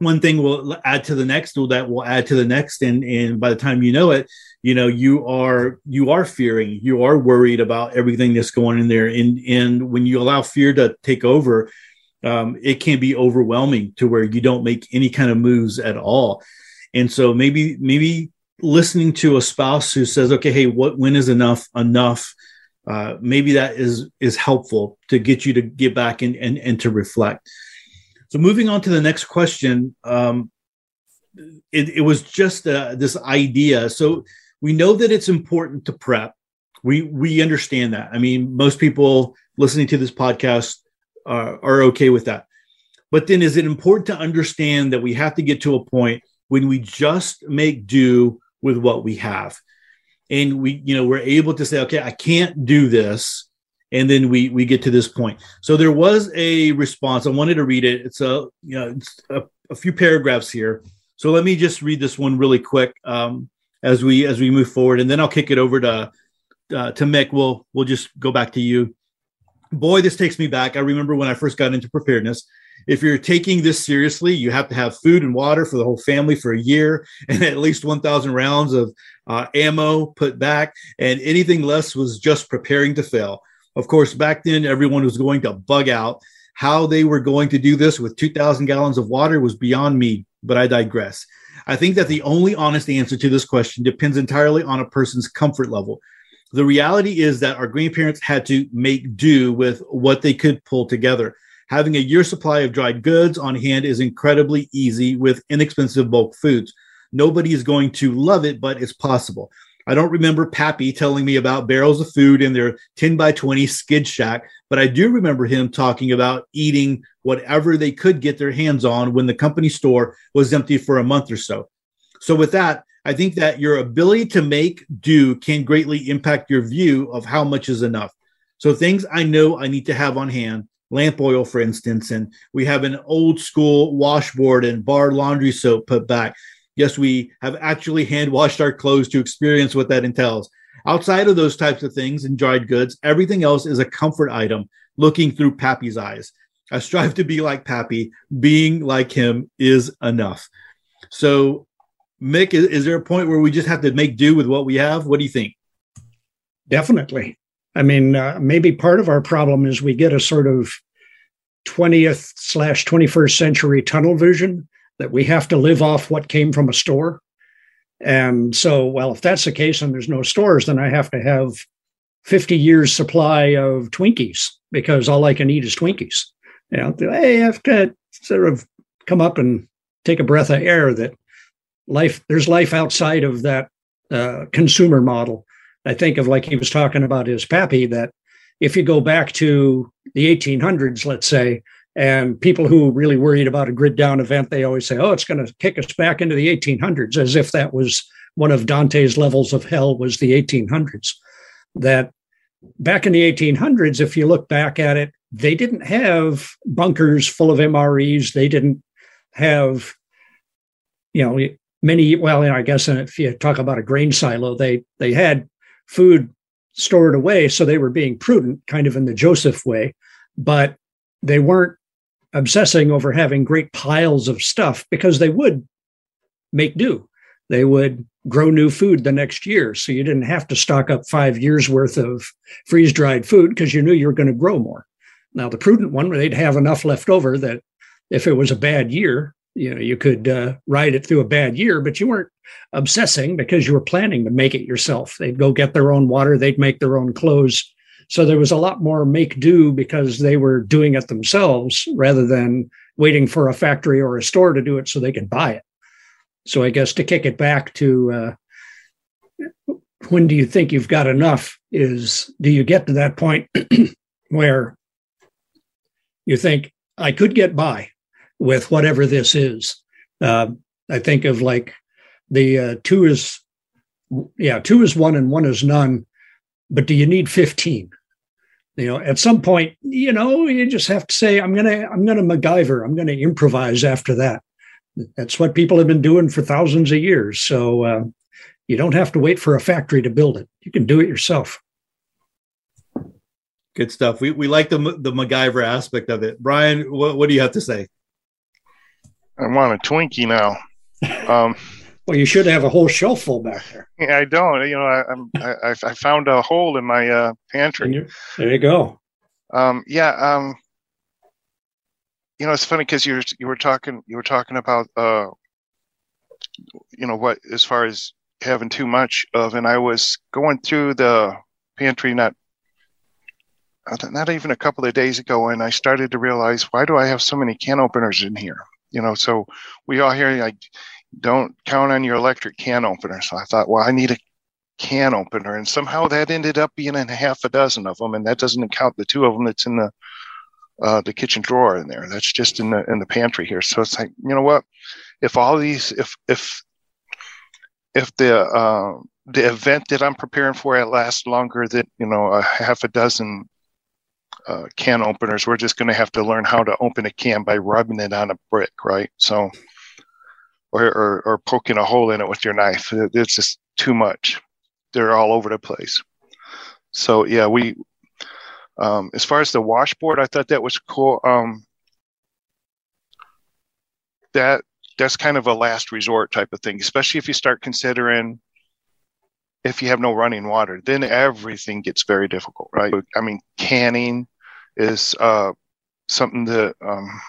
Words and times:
One 0.00 0.20
thing 0.20 0.42
will 0.42 0.76
add 0.84 1.04
to 1.04 1.14
the 1.14 1.24
next 1.24 1.56
or 1.56 1.66
that 1.68 1.88
will 1.88 2.04
add 2.04 2.26
to 2.26 2.34
the 2.34 2.44
next 2.44 2.82
and 2.82 3.02
and 3.02 3.40
by 3.40 3.50
the 3.50 3.56
time 3.56 3.82
you 3.82 3.92
know 3.92 4.12
it 4.12 4.30
you 4.62 4.74
know 4.74 4.86
you 4.86 5.26
are 5.26 5.80
you 5.86 6.10
are 6.10 6.24
fearing 6.24 6.78
you 6.82 7.02
are 7.02 7.18
worried 7.18 7.60
about 7.60 7.94
everything 7.94 8.32
that's 8.32 8.50
going 8.50 8.78
in 8.78 8.88
there. 8.88 9.08
And 9.08 9.40
and 9.48 9.90
when 9.90 10.06
you 10.06 10.20
allow 10.20 10.42
fear 10.42 10.72
to 10.74 10.96
take 11.02 11.24
over 11.24 11.70
um, 12.24 12.58
it 12.62 12.80
can 12.80 12.98
be 12.98 13.16
overwhelming 13.16 13.92
to 13.96 14.08
where 14.08 14.24
you 14.24 14.40
don't 14.40 14.64
make 14.64 14.88
any 14.92 15.10
kind 15.10 15.30
of 15.30 15.36
moves 15.36 15.78
at 15.78 15.96
all. 15.96 16.42
And 16.94 17.10
so 17.10 17.34
maybe 17.34 17.76
maybe 17.78 18.30
listening 18.60 19.12
to 19.14 19.36
a 19.36 19.42
spouse 19.42 19.92
who 19.92 20.04
says, 20.04 20.32
"Okay, 20.32 20.52
hey, 20.52 20.66
what 20.66 20.98
when 20.98 21.16
is 21.16 21.28
enough 21.28 21.68
enough?" 21.76 22.34
Uh, 22.86 23.16
maybe 23.20 23.52
that 23.52 23.76
is 23.76 24.08
is 24.20 24.36
helpful 24.36 24.98
to 25.08 25.18
get 25.18 25.44
you 25.44 25.52
to 25.52 25.62
get 25.62 25.94
back 25.94 26.22
and 26.22 26.34
and, 26.36 26.58
and 26.58 26.80
to 26.80 26.90
reflect. 26.90 27.48
So 28.30 28.38
moving 28.38 28.68
on 28.68 28.80
to 28.82 28.90
the 28.90 29.00
next 29.00 29.24
question, 29.24 29.94
um, 30.04 30.50
it, 31.72 31.88
it 31.90 32.00
was 32.00 32.22
just 32.22 32.66
uh, 32.66 32.94
this 32.94 33.16
idea. 33.16 33.88
So 33.88 34.24
we 34.60 34.72
know 34.72 34.94
that 34.94 35.12
it's 35.12 35.28
important 35.28 35.84
to 35.86 35.92
prep. 35.92 36.34
We 36.82 37.02
we 37.02 37.42
understand 37.42 37.94
that. 37.94 38.10
I 38.12 38.18
mean, 38.18 38.56
most 38.56 38.78
people 38.78 39.36
listening 39.56 39.86
to 39.88 39.98
this 39.98 40.10
podcast 40.10 40.78
uh, 41.28 41.58
are 41.62 41.82
okay 41.82 42.10
with 42.10 42.24
that. 42.24 42.46
But 43.10 43.26
then, 43.26 43.42
is 43.42 43.56
it 43.56 43.64
important 43.64 44.06
to 44.06 44.18
understand 44.18 44.92
that 44.92 45.02
we 45.02 45.14
have 45.14 45.34
to 45.36 45.42
get 45.42 45.62
to 45.62 45.76
a 45.76 45.84
point 45.84 46.22
when 46.48 46.68
we 46.68 46.78
just 46.78 47.46
make 47.48 47.86
do 47.86 48.40
with 48.62 48.76
what 48.76 49.04
we 49.04 49.16
have, 49.16 49.58
and 50.30 50.60
we, 50.60 50.82
you 50.84 50.96
know, 50.96 51.06
we're 51.06 51.18
able 51.18 51.54
to 51.54 51.64
say, 51.64 51.80
okay, 51.80 52.02
I 52.02 52.10
can't 52.10 52.64
do 52.66 52.88
this, 52.88 53.48
and 53.92 54.10
then 54.10 54.28
we 54.28 54.48
we 54.48 54.64
get 54.64 54.82
to 54.82 54.90
this 54.90 55.08
point. 55.08 55.40
So 55.62 55.76
there 55.76 55.92
was 55.92 56.30
a 56.34 56.72
response. 56.72 57.26
I 57.26 57.30
wanted 57.30 57.54
to 57.54 57.64
read 57.64 57.84
it. 57.84 58.04
It's 58.04 58.20
a 58.20 58.46
you 58.62 58.78
know 58.78 58.88
it's 58.88 59.20
a, 59.30 59.42
a 59.70 59.74
few 59.74 59.92
paragraphs 59.92 60.50
here. 60.50 60.82
So 61.16 61.30
let 61.30 61.44
me 61.44 61.56
just 61.56 61.82
read 61.82 62.00
this 62.00 62.18
one 62.18 62.38
really 62.38 62.60
quick 62.60 62.94
um, 63.04 63.48
as 63.82 64.04
we 64.04 64.26
as 64.26 64.38
we 64.40 64.50
move 64.50 64.70
forward, 64.70 65.00
and 65.00 65.10
then 65.10 65.20
I'll 65.20 65.28
kick 65.28 65.50
it 65.50 65.58
over 65.58 65.80
to 65.80 66.12
uh, 66.74 66.92
to 66.92 67.04
Mick. 67.04 67.32
We'll 67.32 67.66
we'll 67.72 67.86
just 67.86 68.10
go 68.18 68.32
back 68.32 68.52
to 68.52 68.60
you. 68.60 68.94
Boy, 69.72 70.00
this 70.00 70.16
takes 70.16 70.38
me 70.38 70.46
back. 70.46 70.76
I 70.76 70.80
remember 70.80 71.14
when 71.14 71.28
I 71.28 71.34
first 71.34 71.56
got 71.56 71.74
into 71.74 71.90
preparedness 71.90 72.46
if 72.88 73.02
you're 73.02 73.18
taking 73.18 73.62
this 73.62 73.84
seriously, 73.84 74.34
you 74.34 74.50
have 74.50 74.68
to 74.68 74.74
have 74.74 74.98
food 74.98 75.22
and 75.22 75.34
water 75.34 75.66
for 75.66 75.76
the 75.76 75.84
whole 75.84 75.98
family 75.98 76.34
for 76.34 76.52
a 76.52 76.60
year 76.60 77.06
and 77.28 77.42
at 77.42 77.58
least 77.58 77.84
1,000 77.84 78.32
rounds 78.32 78.72
of 78.72 78.92
uh, 79.26 79.46
ammo 79.54 80.06
put 80.06 80.38
back. 80.38 80.74
And 80.98 81.20
anything 81.20 81.62
less 81.62 81.94
was 81.94 82.18
just 82.18 82.48
preparing 82.48 82.94
to 82.94 83.02
fail. 83.02 83.40
Of 83.76 83.86
course, 83.86 84.14
back 84.14 84.42
then, 84.42 84.64
everyone 84.64 85.04
was 85.04 85.18
going 85.18 85.42
to 85.42 85.52
bug 85.52 85.88
out. 85.88 86.20
How 86.54 86.86
they 86.86 87.04
were 87.04 87.20
going 87.20 87.50
to 87.50 87.58
do 87.58 87.76
this 87.76 88.00
with 88.00 88.16
2,000 88.16 88.66
gallons 88.66 88.98
of 88.98 89.08
water 89.08 89.38
was 89.38 89.54
beyond 89.54 89.96
me, 89.96 90.26
but 90.42 90.58
I 90.58 90.66
digress. 90.66 91.24
I 91.68 91.76
think 91.76 91.94
that 91.94 92.08
the 92.08 92.22
only 92.22 92.56
honest 92.56 92.88
answer 92.88 93.16
to 93.16 93.28
this 93.28 93.44
question 93.44 93.84
depends 93.84 94.16
entirely 94.16 94.64
on 94.64 94.80
a 94.80 94.88
person's 94.88 95.28
comfort 95.28 95.68
level. 95.68 96.00
The 96.52 96.64
reality 96.64 97.20
is 97.20 97.40
that 97.40 97.56
our 97.56 97.66
grandparents 97.66 98.22
had 98.22 98.46
to 98.46 98.66
make 98.72 99.16
do 99.16 99.52
with 99.52 99.80
what 99.90 100.22
they 100.22 100.32
could 100.32 100.64
pull 100.64 100.86
together. 100.86 101.36
Having 101.68 101.96
a 101.96 102.00
year 102.00 102.24
supply 102.24 102.60
of 102.60 102.72
dried 102.72 103.02
goods 103.02 103.36
on 103.36 103.54
hand 103.54 103.84
is 103.84 104.00
incredibly 104.00 104.68
easy 104.72 105.16
with 105.16 105.42
inexpensive 105.50 106.10
bulk 106.10 106.34
foods. 106.34 106.72
Nobody 107.12 107.52
is 107.52 107.62
going 107.62 107.90
to 107.92 108.12
love 108.12 108.46
it, 108.46 108.60
but 108.60 108.80
it's 108.80 108.94
possible. 108.94 109.50
I 109.86 109.94
don't 109.94 110.10
remember 110.10 110.46
Pappy 110.46 110.92
telling 110.92 111.24
me 111.24 111.36
about 111.36 111.66
barrels 111.66 112.00
of 112.00 112.12
food 112.12 112.42
in 112.42 112.52
their 112.52 112.78
10 112.96 113.16
by 113.16 113.32
20 113.32 113.66
skid 113.66 114.06
shack, 114.06 114.48
but 114.68 114.78
I 114.78 114.86
do 114.86 115.10
remember 115.10 115.46
him 115.46 115.70
talking 115.70 116.12
about 116.12 116.46
eating 116.52 117.02
whatever 117.22 117.76
they 117.76 117.92
could 117.92 118.20
get 118.20 118.36
their 118.36 118.50
hands 118.50 118.84
on 118.84 119.14
when 119.14 119.26
the 119.26 119.34
company 119.34 119.70
store 119.70 120.14
was 120.34 120.52
empty 120.52 120.76
for 120.76 120.98
a 120.98 121.04
month 121.04 121.30
or 121.30 121.38
so. 121.38 121.70
So, 122.20 122.34
with 122.34 122.52
that, 122.52 122.84
I 123.08 123.14
think 123.14 123.36
that 123.36 123.58
your 123.58 123.78
ability 123.78 124.26
to 124.26 124.42
make 124.42 124.84
do 125.00 125.34
can 125.36 125.64
greatly 125.64 126.10
impact 126.10 126.50
your 126.50 126.60
view 126.60 127.10
of 127.10 127.24
how 127.24 127.42
much 127.42 127.70
is 127.70 127.80
enough. 127.80 128.12
So, 128.58 128.74
things 128.74 129.06
I 129.10 129.22
know 129.22 129.58
I 129.58 129.66
need 129.66 129.86
to 129.86 129.94
have 129.94 130.18
on 130.18 130.28
hand 130.28 130.68
lamp 130.90 131.18
oil, 131.18 131.46
for 131.46 131.62
instance, 131.62 132.10
and 132.10 132.30
we 132.52 132.66
have 132.66 132.84
an 132.84 132.98
old 133.06 133.40
school 133.40 133.96
washboard 133.96 134.66
and 134.66 134.84
bar 134.84 135.12
laundry 135.12 135.52
soap 135.52 135.86
put 135.86 136.06
back. 136.06 136.36
Yes, 136.76 136.98
we 136.98 137.32
have 137.40 137.56
actually 137.62 138.04
hand 138.04 138.30
washed 138.30 138.60
our 138.60 138.74
clothes 138.74 139.08
to 139.08 139.20
experience 139.20 139.74
what 139.74 139.88
that 139.88 140.04
entails. 140.04 140.50
Outside 140.86 141.28
of 141.28 141.36
those 141.36 141.56
types 141.56 141.82
of 141.82 141.94
things 141.94 142.26
and 142.26 142.36
dried 142.36 142.68
goods, 142.68 142.98
everything 143.02 143.42
else 143.42 143.64
is 143.64 143.78
a 143.78 143.86
comfort 143.86 144.30
item 144.30 144.68
looking 144.98 145.32
through 145.32 145.56
Pappy's 145.56 145.96
eyes. 145.96 146.30
I 146.70 146.78
strive 146.78 147.14
to 147.14 147.24
be 147.24 147.40
like 147.40 147.64
Pappy. 147.64 148.10
Being 148.38 148.80
like 148.80 149.10
him 149.10 149.50
is 149.58 149.96
enough. 150.02 150.46
So, 151.08 151.67
Mick, 152.20 152.52
is, 152.52 152.64
is 152.66 152.84
there 152.84 152.96
a 152.96 153.02
point 153.02 153.28
where 153.28 153.38
we 153.38 153.50
just 153.50 153.68
have 153.68 153.82
to 153.82 153.92
make 153.92 154.16
do 154.16 154.34
with 154.34 154.46
what 154.46 154.64
we 154.64 154.74
have? 154.76 155.06
What 155.06 155.18
do 155.18 155.24
you 155.24 155.30
think? 155.30 155.54
Definitely. 156.68 157.38
I 157.74 157.82
mean, 157.82 158.16
uh, 158.16 158.38
maybe 158.40 158.72
part 158.72 159.00
of 159.00 159.08
our 159.08 159.20
problem 159.20 159.66
is 159.66 159.80
we 159.80 159.94
get 159.94 160.12
a 160.12 160.20
sort 160.20 160.46
of 160.46 160.72
20th 161.66 162.32
slash 162.36 162.84
21st 162.84 163.36
century 163.36 163.82
tunnel 163.82 164.16
vision 164.16 164.68
that 164.98 165.12
we 165.12 165.24
have 165.24 165.46
to 165.48 165.56
live 165.56 165.80
off 165.80 166.10
what 166.10 166.28
came 166.28 166.52
from 166.52 166.68
a 166.68 166.72
store. 166.72 167.20
And 168.00 168.54
so, 168.54 168.86
well, 168.86 169.12
if 169.12 169.20
that's 169.20 169.44
the 169.44 169.52
case 169.52 169.82
and 169.82 169.92
there's 169.92 170.08
no 170.08 170.22
stores, 170.22 170.66
then 170.66 170.78
I 170.78 170.88
have 170.88 171.10
to 171.10 171.20
have 171.20 171.52
50 172.24 172.56
years 172.56 172.92
supply 172.92 173.56
of 173.56 173.90
Twinkies 173.90 174.48
because 174.72 175.08
all 175.08 175.24
I 175.24 175.34
can 175.34 175.50
eat 175.50 175.64
is 175.64 175.76
Twinkies. 175.76 176.24
You 176.70 176.78
know, 176.78 176.94
hey, 176.98 177.42
I 177.42 177.44
have 177.44 177.62
to 177.64 177.94
sort 178.10 178.48
of 178.48 178.66
come 179.06 179.20
up 179.20 179.38
and 179.38 179.66
take 180.04 180.20
a 180.20 180.24
breath 180.24 180.50
of 180.50 180.62
air 180.62 180.92
that 180.94 181.14
life, 181.88 182.24
there's 182.28 182.46
life 182.46 182.72
outside 182.72 183.24
of 183.24 183.42
that 183.42 183.68
uh, 184.10 184.44
consumer 184.52 185.00
model. 185.00 185.44
I 185.84 185.94
think 185.94 186.18
of 186.18 186.28
like 186.28 186.44
he 186.44 186.56
was 186.56 186.70
talking 186.70 187.02
about 187.02 187.26
his 187.26 187.44
pappy 187.44 187.86
that 187.86 188.10
if 188.60 188.76
you 188.76 188.82
go 188.82 189.00
back 189.00 189.32
to 189.32 189.90
the 190.14 190.36
1800s, 190.36 191.06
let's 191.06 191.26
say, 191.26 191.62
and 191.96 192.40
people 192.40 192.68
who 192.68 192.90
really 192.92 193.16
worried 193.16 193.48
about 193.48 193.68
a 193.68 193.72
grid 193.72 193.96
down 193.96 194.20
event, 194.20 194.50
they 194.50 194.64
always 194.64 194.86
say, 194.86 194.98
oh, 194.98 195.12
it's 195.12 195.24
going 195.24 195.44
to 195.44 195.54
kick 195.56 195.78
us 195.78 195.92
back 195.94 196.20
into 196.20 196.34
the 196.34 196.54
1800s, 196.56 197.16
as 197.16 197.34
if 197.34 197.52
that 197.52 197.72
was 197.74 198.04
one 198.34 198.52
of 198.52 198.66
Dante's 198.66 199.18
levels 199.18 199.52
of 199.52 199.64
hell 199.64 199.98
was 199.98 200.18
the 200.18 200.40
1800s. 200.40 201.14
That 201.74 202.12
back 202.78 203.06
in 203.06 203.12
the 203.12 203.32
1800s, 203.32 204.00
if 204.00 204.16
you 204.16 204.26
look 204.26 204.48
back 204.48 204.78
at 204.78 204.96
it, 204.96 205.12
they 205.32 205.54
didn't 205.54 205.82
have 205.82 206.48
bunkers 206.66 207.26
full 207.26 207.50
of 207.50 207.58
MREs. 207.58 208.32
They 208.32 208.48
didn't 208.48 208.82
have, 209.32 209.94
you 211.12 211.24
know, 211.24 211.48
many. 211.82 212.16
Well, 212.16 212.42
I 212.42 212.62
guess 212.62 212.88
if 212.88 213.18
you 213.18 213.32
talk 213.34 213.58
about 213.58 213.78
a 213.78 213.82
grain 213.82 214.12
silo, 214.12 214.56
they 214.56 214.84
they 214.98 215.12
had 215.12 215.48
food 215.86 216.32
stored 216.72 217.14
away. 217.14 217.48
So 217.48 217.64
they 217.64 217.78
were 217.78 217.90
being 217.90 218.18
prudent, 218.18 218.60
kind 218.66 218.86
of 218.86 218.96
in 218.96 219.04
the 219.04 219.14
Joseph 219.14 219.66
way, 219.66 219.94
but 220.36 220.76
they 221.22 221.38
weren't 221.38 221.76
obsessing 222.32 222.90
over 222.90 223.12
having 223.12 223.44
great 223.44 223.72
piles 223.72 224.28
of 224.28 224.42
stuff 224.42 224.84
because 224.90 225.18
they 225.18 225.28
would 225.28 225.66
make 226.52 226.76
do. 226.76 227.08
They 227.48 227.64
would 227.64 228.06
grow 228.28 228.50
new 228.50 228.70
food 228.70 229.04
the 229.04 229.12
next 229.12 229.46
year. 229.46 229.74
So 229.74 229.90
you 229.90 230.04
didn't 230.04 230.22
have 230.22 230.46
to 230.48 230.56
stock 230.56 230.90
up 230.90 231.08
five 231.08 231.38
years 231.38 231.68
worth 231.68 231.96
of 231.96 232.24
freeze 232.66 232.92
dried 232.92 233.26
food 233.26 233.50
because 233.50 233.72
you 233.72 233.82
knew 233.82 233.92
you 233.92 234.06
were 234.06 234.12
going 234.12 234.28
to 234.28 234.34
grow 234.34 234.58
more. 234.58 234.86
Now, 235.34 235.48
the 235.48 235.58
prudent 235.58 235.92
one, 235.92 236.10
they'd 236.10 236.34
have 236.34 236.56
enough 236.56 236.84
left 236.84 237.08
over 237.08 237.38
that 237.38 237.62
if 238.10 238.26
it 238.26 238.34
was 238.34 238.50
a 238.50 238.56
bad 238.56 238.92
year, 238.92 239.34
you 239.58 239.74
know, 239.74 239.80
you 239.80 239.96
could 239.96 240.28
uh, 240.28 240.54
ride 240.68 240.94
it 240.94 241.04
through 241.04 241.20
a 241.20 241.24
bad 241.24 241.58
year, 241.58 241.80
but 241.80 241.98
you 241.98 242.06
weren't 242.06 242.28
obsessing 242.72 243.36
because 243.36 243.66
you 243.66 243.72
were 243.72 243.80
planning 243.80 244.24
to 244.24 244.30
make 244.30 244.54
it 244.54 244.66
yourself. 244.66 245.16
They'd 245.18 245.38
go 245.38 245.52
get 245.52 245.74
their 245.74 245.92
own 245.92 246.06
water, 246.06 246.38
they'd 246.38 246.58
make 246.58 246.78
their 246.78 246.96
own 246.96 247.12
clothes. 247.12 247.64
So 248.08 248.24
there 248.24 248.38
was 248.38 248.52
a 248.52 248.56
lot 248.56 248.82
more 248.82 249.04
make 249.04 249.40
do 249.40 249.72
because 249.72 250.20
they 250.20 250.36
were 250.36 250.60
doing 250.60 250.94
it 250.94 251.08
themselves 251.08 251.86
rather 251.96 252.24
than 252.24 252.70
waiting 252.96 253.26
for 253.26 253.48
a 253.48 253.54
factory 253.54 254.00
or 254.00 254.16
a 254.16 254.22
store 254.22 254.52
to 254.52 254.62
do 254.62 254.78
it 254.78 254.88
so 254.88 255.00
they 255.00 255.12
could 255.12 255.28
buy 255.28 255.54
it. 255.54 255.62
So 256.46 256.62
I 256.62 256.70
guess 256.70 256.92
to 256.94 257.04
kick 257.04 257.26
it 257.26 257.36
back 257.36 257.74
to 257.74 258.12
uh, 258.12 259.74
when 260.08 260.28
do 260.28 260.36
you 260.36 260.46
think 260.46 260.72
you've 260.72 260.88
got 260.88 261.06
enough 261.08 261.58
is 261.72 262.32
do 262.40 262.48
you 262.48 262.62
get 262.64 262.86
to 262.86 262.92
that 262.94 263.16
point 263.16 263.50
where 264.30 264.76
you 266.26 266.36
think 266.36 266.72
I 266.96 267.12
could 267.12 267.34
get 267.34 267.56
by 267.56 267.90
with 268.38 268.70
whatever 268.70 269.06
this 269.06 269.34
is? 269.34 269.82
Uh, 270.20 270.48
I 270.90 270.98
think 270.98 271.24
of 271.24 271.42
like 271.42 271.74
the 272.30 272.58
uh, 272.58 272.76
two 272.82 273.04
is 273.04 273.40
yeah 274.36 274.58
two 274.58 274.82
is 274.82 274.96
one 274.96 275.14
and 275.14 275.30
one 275.30 275.44
is 275.44 275.62
none 275.62 276.06
but 276.70 276.86
do 276.86 276.94
you 276.94 277.06
need 277.06 277.30
15 277.30 277.90
you 278.76 278.86
know 278.86 278.98
at 279.00 279.18
some 279.18 279.42
point 279.42 279.76
you 279.82 280.12
know 280.12 280.46
you 280.46 280.66
just 280.66 280.88
have 280.88 281.06
to 281.06 281.14
say 281.14 281.40
i'm 281.40 281.54
gonna 281.54 281.86
i'm 281.92 282.06
gonna 282.06 282.22
macgyver 282.22 282.84
i'm 282.84 282.94
gonna 282.94 283.12
improvise 283.12 283.84
after 283.84 284.14
that. 284.14 284.42
That's 285.16 285.38
what 285.38 285.54
people 285.54 285.78
have 285.78 285.86
been 285.86 286.02
doing 286.02 286.28
for 286.28 286.42
thousands 286.42 286.90
of 286.90 286.98
years 286.98 287.40
so 287.40 287.84
uh, 287.84 288.04
you 288.66 288.76
don't 288.76 288.94
have 288.94 289.12
to 289.12 289.18
wait 289.18 289.38
for 289.38 289.54
a 289.54 289.60
factory 289.60 290.02
to 290.02 290.10
build 290.10 290.36
it. 290.36 290.48
You 290.62 290.72
can 290.72 290.84
do 290.84 291.00
it 291.00 291.08
yourself. 291.08 291.62
Good 293.74 293.90
stuff. 293.92 294.20
We, 294.20 294.32
we 294.32 294.48
like 294.48 294.68
the 294.68 294.78
the 294.78 295.12
macgyver 295.12 295.64
aspect 295.64 296.10
of 296.10 296.22
it. 296.22 296.38
Brian 296.40 296.90
what, 296.90 297.16
what 297.16 297.28
do 297.28 297.34
you 297.34 297.40
have 297.42 297.52
to 297.52 297.60
say 297.60 297.88
i 299.38 299.46
want 299.46 299.74
a 299.74 299.88
twinkie 299.88 300.26
now 300.26 300.56
um 301.32 301.54
well, 302.08 302.16
you 302.16 302.24
should 302.24 302.46
have 302.46 302.64
a 302.64 302.70
whole 302.70 302.88
shelf 302.88 303.20
full 303.20 303.42
back 303.42 303.62
there. 303.70 303.86
Yeah, 303.98 304.16
I 304.16 304.24
don't. 304.24 304.66
You 304.66 304.78
know, 304.78 304.86
I, 304.86 305.04
I'm 305.12 305.30
I, 305.36 305.74
I 305.84 305.92
found 305.92 306.26
a 306.26 306.40
hole 306.40 306.78
in 306.78 306.84
my 306.84 307.06
uh, 307.06 307.34
pantry. 307.52 308.08
There 308.38 308.50
you 308.50 308.58
go. 308.58 308.98
Um, 309.52 309.84
yeah. 309.86 310.14
Um, 310.14 310.54
you 312.38 312.46
know, 312.46 312.52
it's 312.52 312.64
funny 312.64 312.84
because 312.84 313.04
you 313.04 313.20
you 313.38 313.46
were 313.46 313.56
talking 313.56 314.02
you 314.06 314.16
were 314.16 314.22
talking 314.22 314.56
about 314.56 314.88
uh, 314.96 315.26
you 316.96 317.06
know 317.06 317.16
what 317.16 317.40
as 317.52 317.62
far 317.62 317.84
as 317.84 318.14
having 318.40 318.70
too 318.70 318.86
much 318.86 319.26
of, 319.34 319.52
and 319.52 319.66
I 319.66 319.76
was 319.76 320.16
going 320.32 320.60
through 320.60 320.94
the 320.94 321.36
pantry 321.76 322.14
not 322.14 322.34
not 324.10 324.30
even 324.30 324.50
a 324.50 324.56
couple 324.56 324.86
of 324.86 324.94
days 324.94 325.18
ago, 325.18 325.50
and 325.50 325.62
I 325.62 325.68
started 325.68 326.12
to 326.12 326.18
realize 326.18 326.62
why 326.64 326.86
do 326.86 326.96
I 326.96 327.06
have 327.06 327.20
so 327.20 327.36
many 327.36 327.54
can 327.54 327.80
openers 327.80 328.22
in 328.22 328.34
here? 328.34 328.62
You 328.90 329.02
know, 329.02 329.14
so 329.14 329.46
we 329.86 330.00
all 330.00 330.10
hear 330.10 330.30
like 330.32 330.56
don't 331.18 331.54
count 331.64 331.92
on 331.92 332.04
your 332.04 332.16
electric 332.16 332.56
can 332.56 332.84
opener. 332.84 333.20
So 333.20 333.36
I 333.36 333.44
thought, 333.44 333.68
well, 333.68 333.84
I 333.84 333.90
need 333.90 334.10
a 334.10 334.16
can 334.78 335.14
opener, 335.14 335.56
and 335.56 335.66
somehow 335.66 336.06
that 336.08 336.30
ended 336.30 336.58
up 336.58 336.72
being 336.76 336.94
in 336.94 337.08
half 337.08 337.44
a 337.44 337.48
dozen 337.48 337.86
of 337.86 337.96
them, 337.98 338.14
and 338.14 338.26
that 338.26 338.38
doesn't 338.38 338.72
count 338.72 338.96
the 338.96 339.04
two 339.04 339.24
of 339.24 339.34
them 339.34 339.44
that's 339.44 339.66
in 339.66 339.76
the 339.76 339.90
uh, 340.82 341.00
the 341.00 341.12
kitchen 341.12 341.42
drawer 341.42 341.76
in 341.76 341.88
there. 341.88 342.06
That's 342.08 342.32
just 342.32 342.60
in 342.60 342.70
the 342.70 342.84
in 342.84 342.98
the 342.98 343.06
pantry 343.06 343.46
here. 343.46 343.62
So 343.62 343.82
it's 343.82 343.98
like 343.98 344.10
you 344.22 344.34
know 344.34 344.42
what, 344.42 344.64
if 345.20 345.36
all 345.36 345.58
these 345.58 345.92
if 345.92 346.14
if 346.28 346.62
if 347.94 348.14
the 348.16 348.40
uh, 348.40 349.00
the 349.26 349.48
event 349.48 349.84
that 349.90 350.02
I'm 350.02 350.14
preparing 350.14 350.54
for 350.54 350.76
it 350.76 350.86
lasts 350.86 351.26
longer 351.26 351.66
than 351.68 351.88
you 351.98 352.06
know 352.06 352.26
a 352.26 352.42
half 352.42 352.84
a 352.84 352.88
dozen 352.88 353.48
uh, 354.48 354.66
can 354.76 355.02
openers, 355.02 355.46
we're 355.46 355.58
just 355.58 355.76
going 355.76 355.88
to 355.88 355.94
have 355.94 356.10
to 356.12 356.24
learn 356.24 356.44
how 356.44 356.64
to 356.64 356.76
open 356.80 357.04
a 357.04 357.10
can 357.10 357.42
by 357.42 357.58
rubbing 357.58 358.00
it 358.00 358.14
on 358.14 358.30
a 358.30 358.38
brick, 358.50 358.72
right? 358.82 359.10
So, 359.18 359.50
or, 360.72 360.84
or, 360.86 361.22
or 361.26 361.38
poking 361.38 361.76
a 361.76 361.84
hole 361.84 362.10
in 362.10 362.22
it 362.22 362.28
with 362.28 362.44
your 362.44 362.54
knife. 362.54 362.92
It's 362.92 363.34
just 363.34 363.58
too 363.76 363.92
much. 363.92 364.40
They're 364.94 365.14
all 365.14 365.34
over 365.34 365.50
the 365.50 365.58
place. 365.58 366.02
So 366.90 367.26
yeah, 367.26 367.46
we. 367.46 367.76
Um, 368.78 369.10
as 369.12 369.24
far 369.24 369.40
as 369.40 369.52
the 369.52 369.60
washboard, 369.60 370.20
I 370.20 370.26
thought 370.26 370.48
that 370.48 370.62
was 370.62 370.78
cool. 370.78 371.20
Um, 371.24 371.66
that 374.34 374.62
that's 374.96 375.16
kind 375.16 375.36
of 375.36 375.46
a 375.46 375.52
last 375.52 375.92
resort 375.92 376.30
type 376.32 376.50
of 376.52 376.60
thing, 376.60 376.80
especially 376.80 377.18
if 377.18 377.28
you 377.28 377.34
start 377.34 377.60
considering 377.60 378.40
if 379.64 379.82
you 379.82 379.88
have 379.88 380.00
no 380.00 380.12
running 380.12 380.48
water, 380.48 380.80
then 380.84 381.02
everything 381.02 381.82
gets 381.82 382.04
very 382.04 382.28
difficult, 382.28 382.70
right? 382.72 382.94
I 383.16 383.20
mean, 383.20 383.40
canning 383.58 384.28
is 384.78 385.14
uh, 385.20 385.52
something 386.08 386.44
that 386.46 386.74
um, 386.80 387.20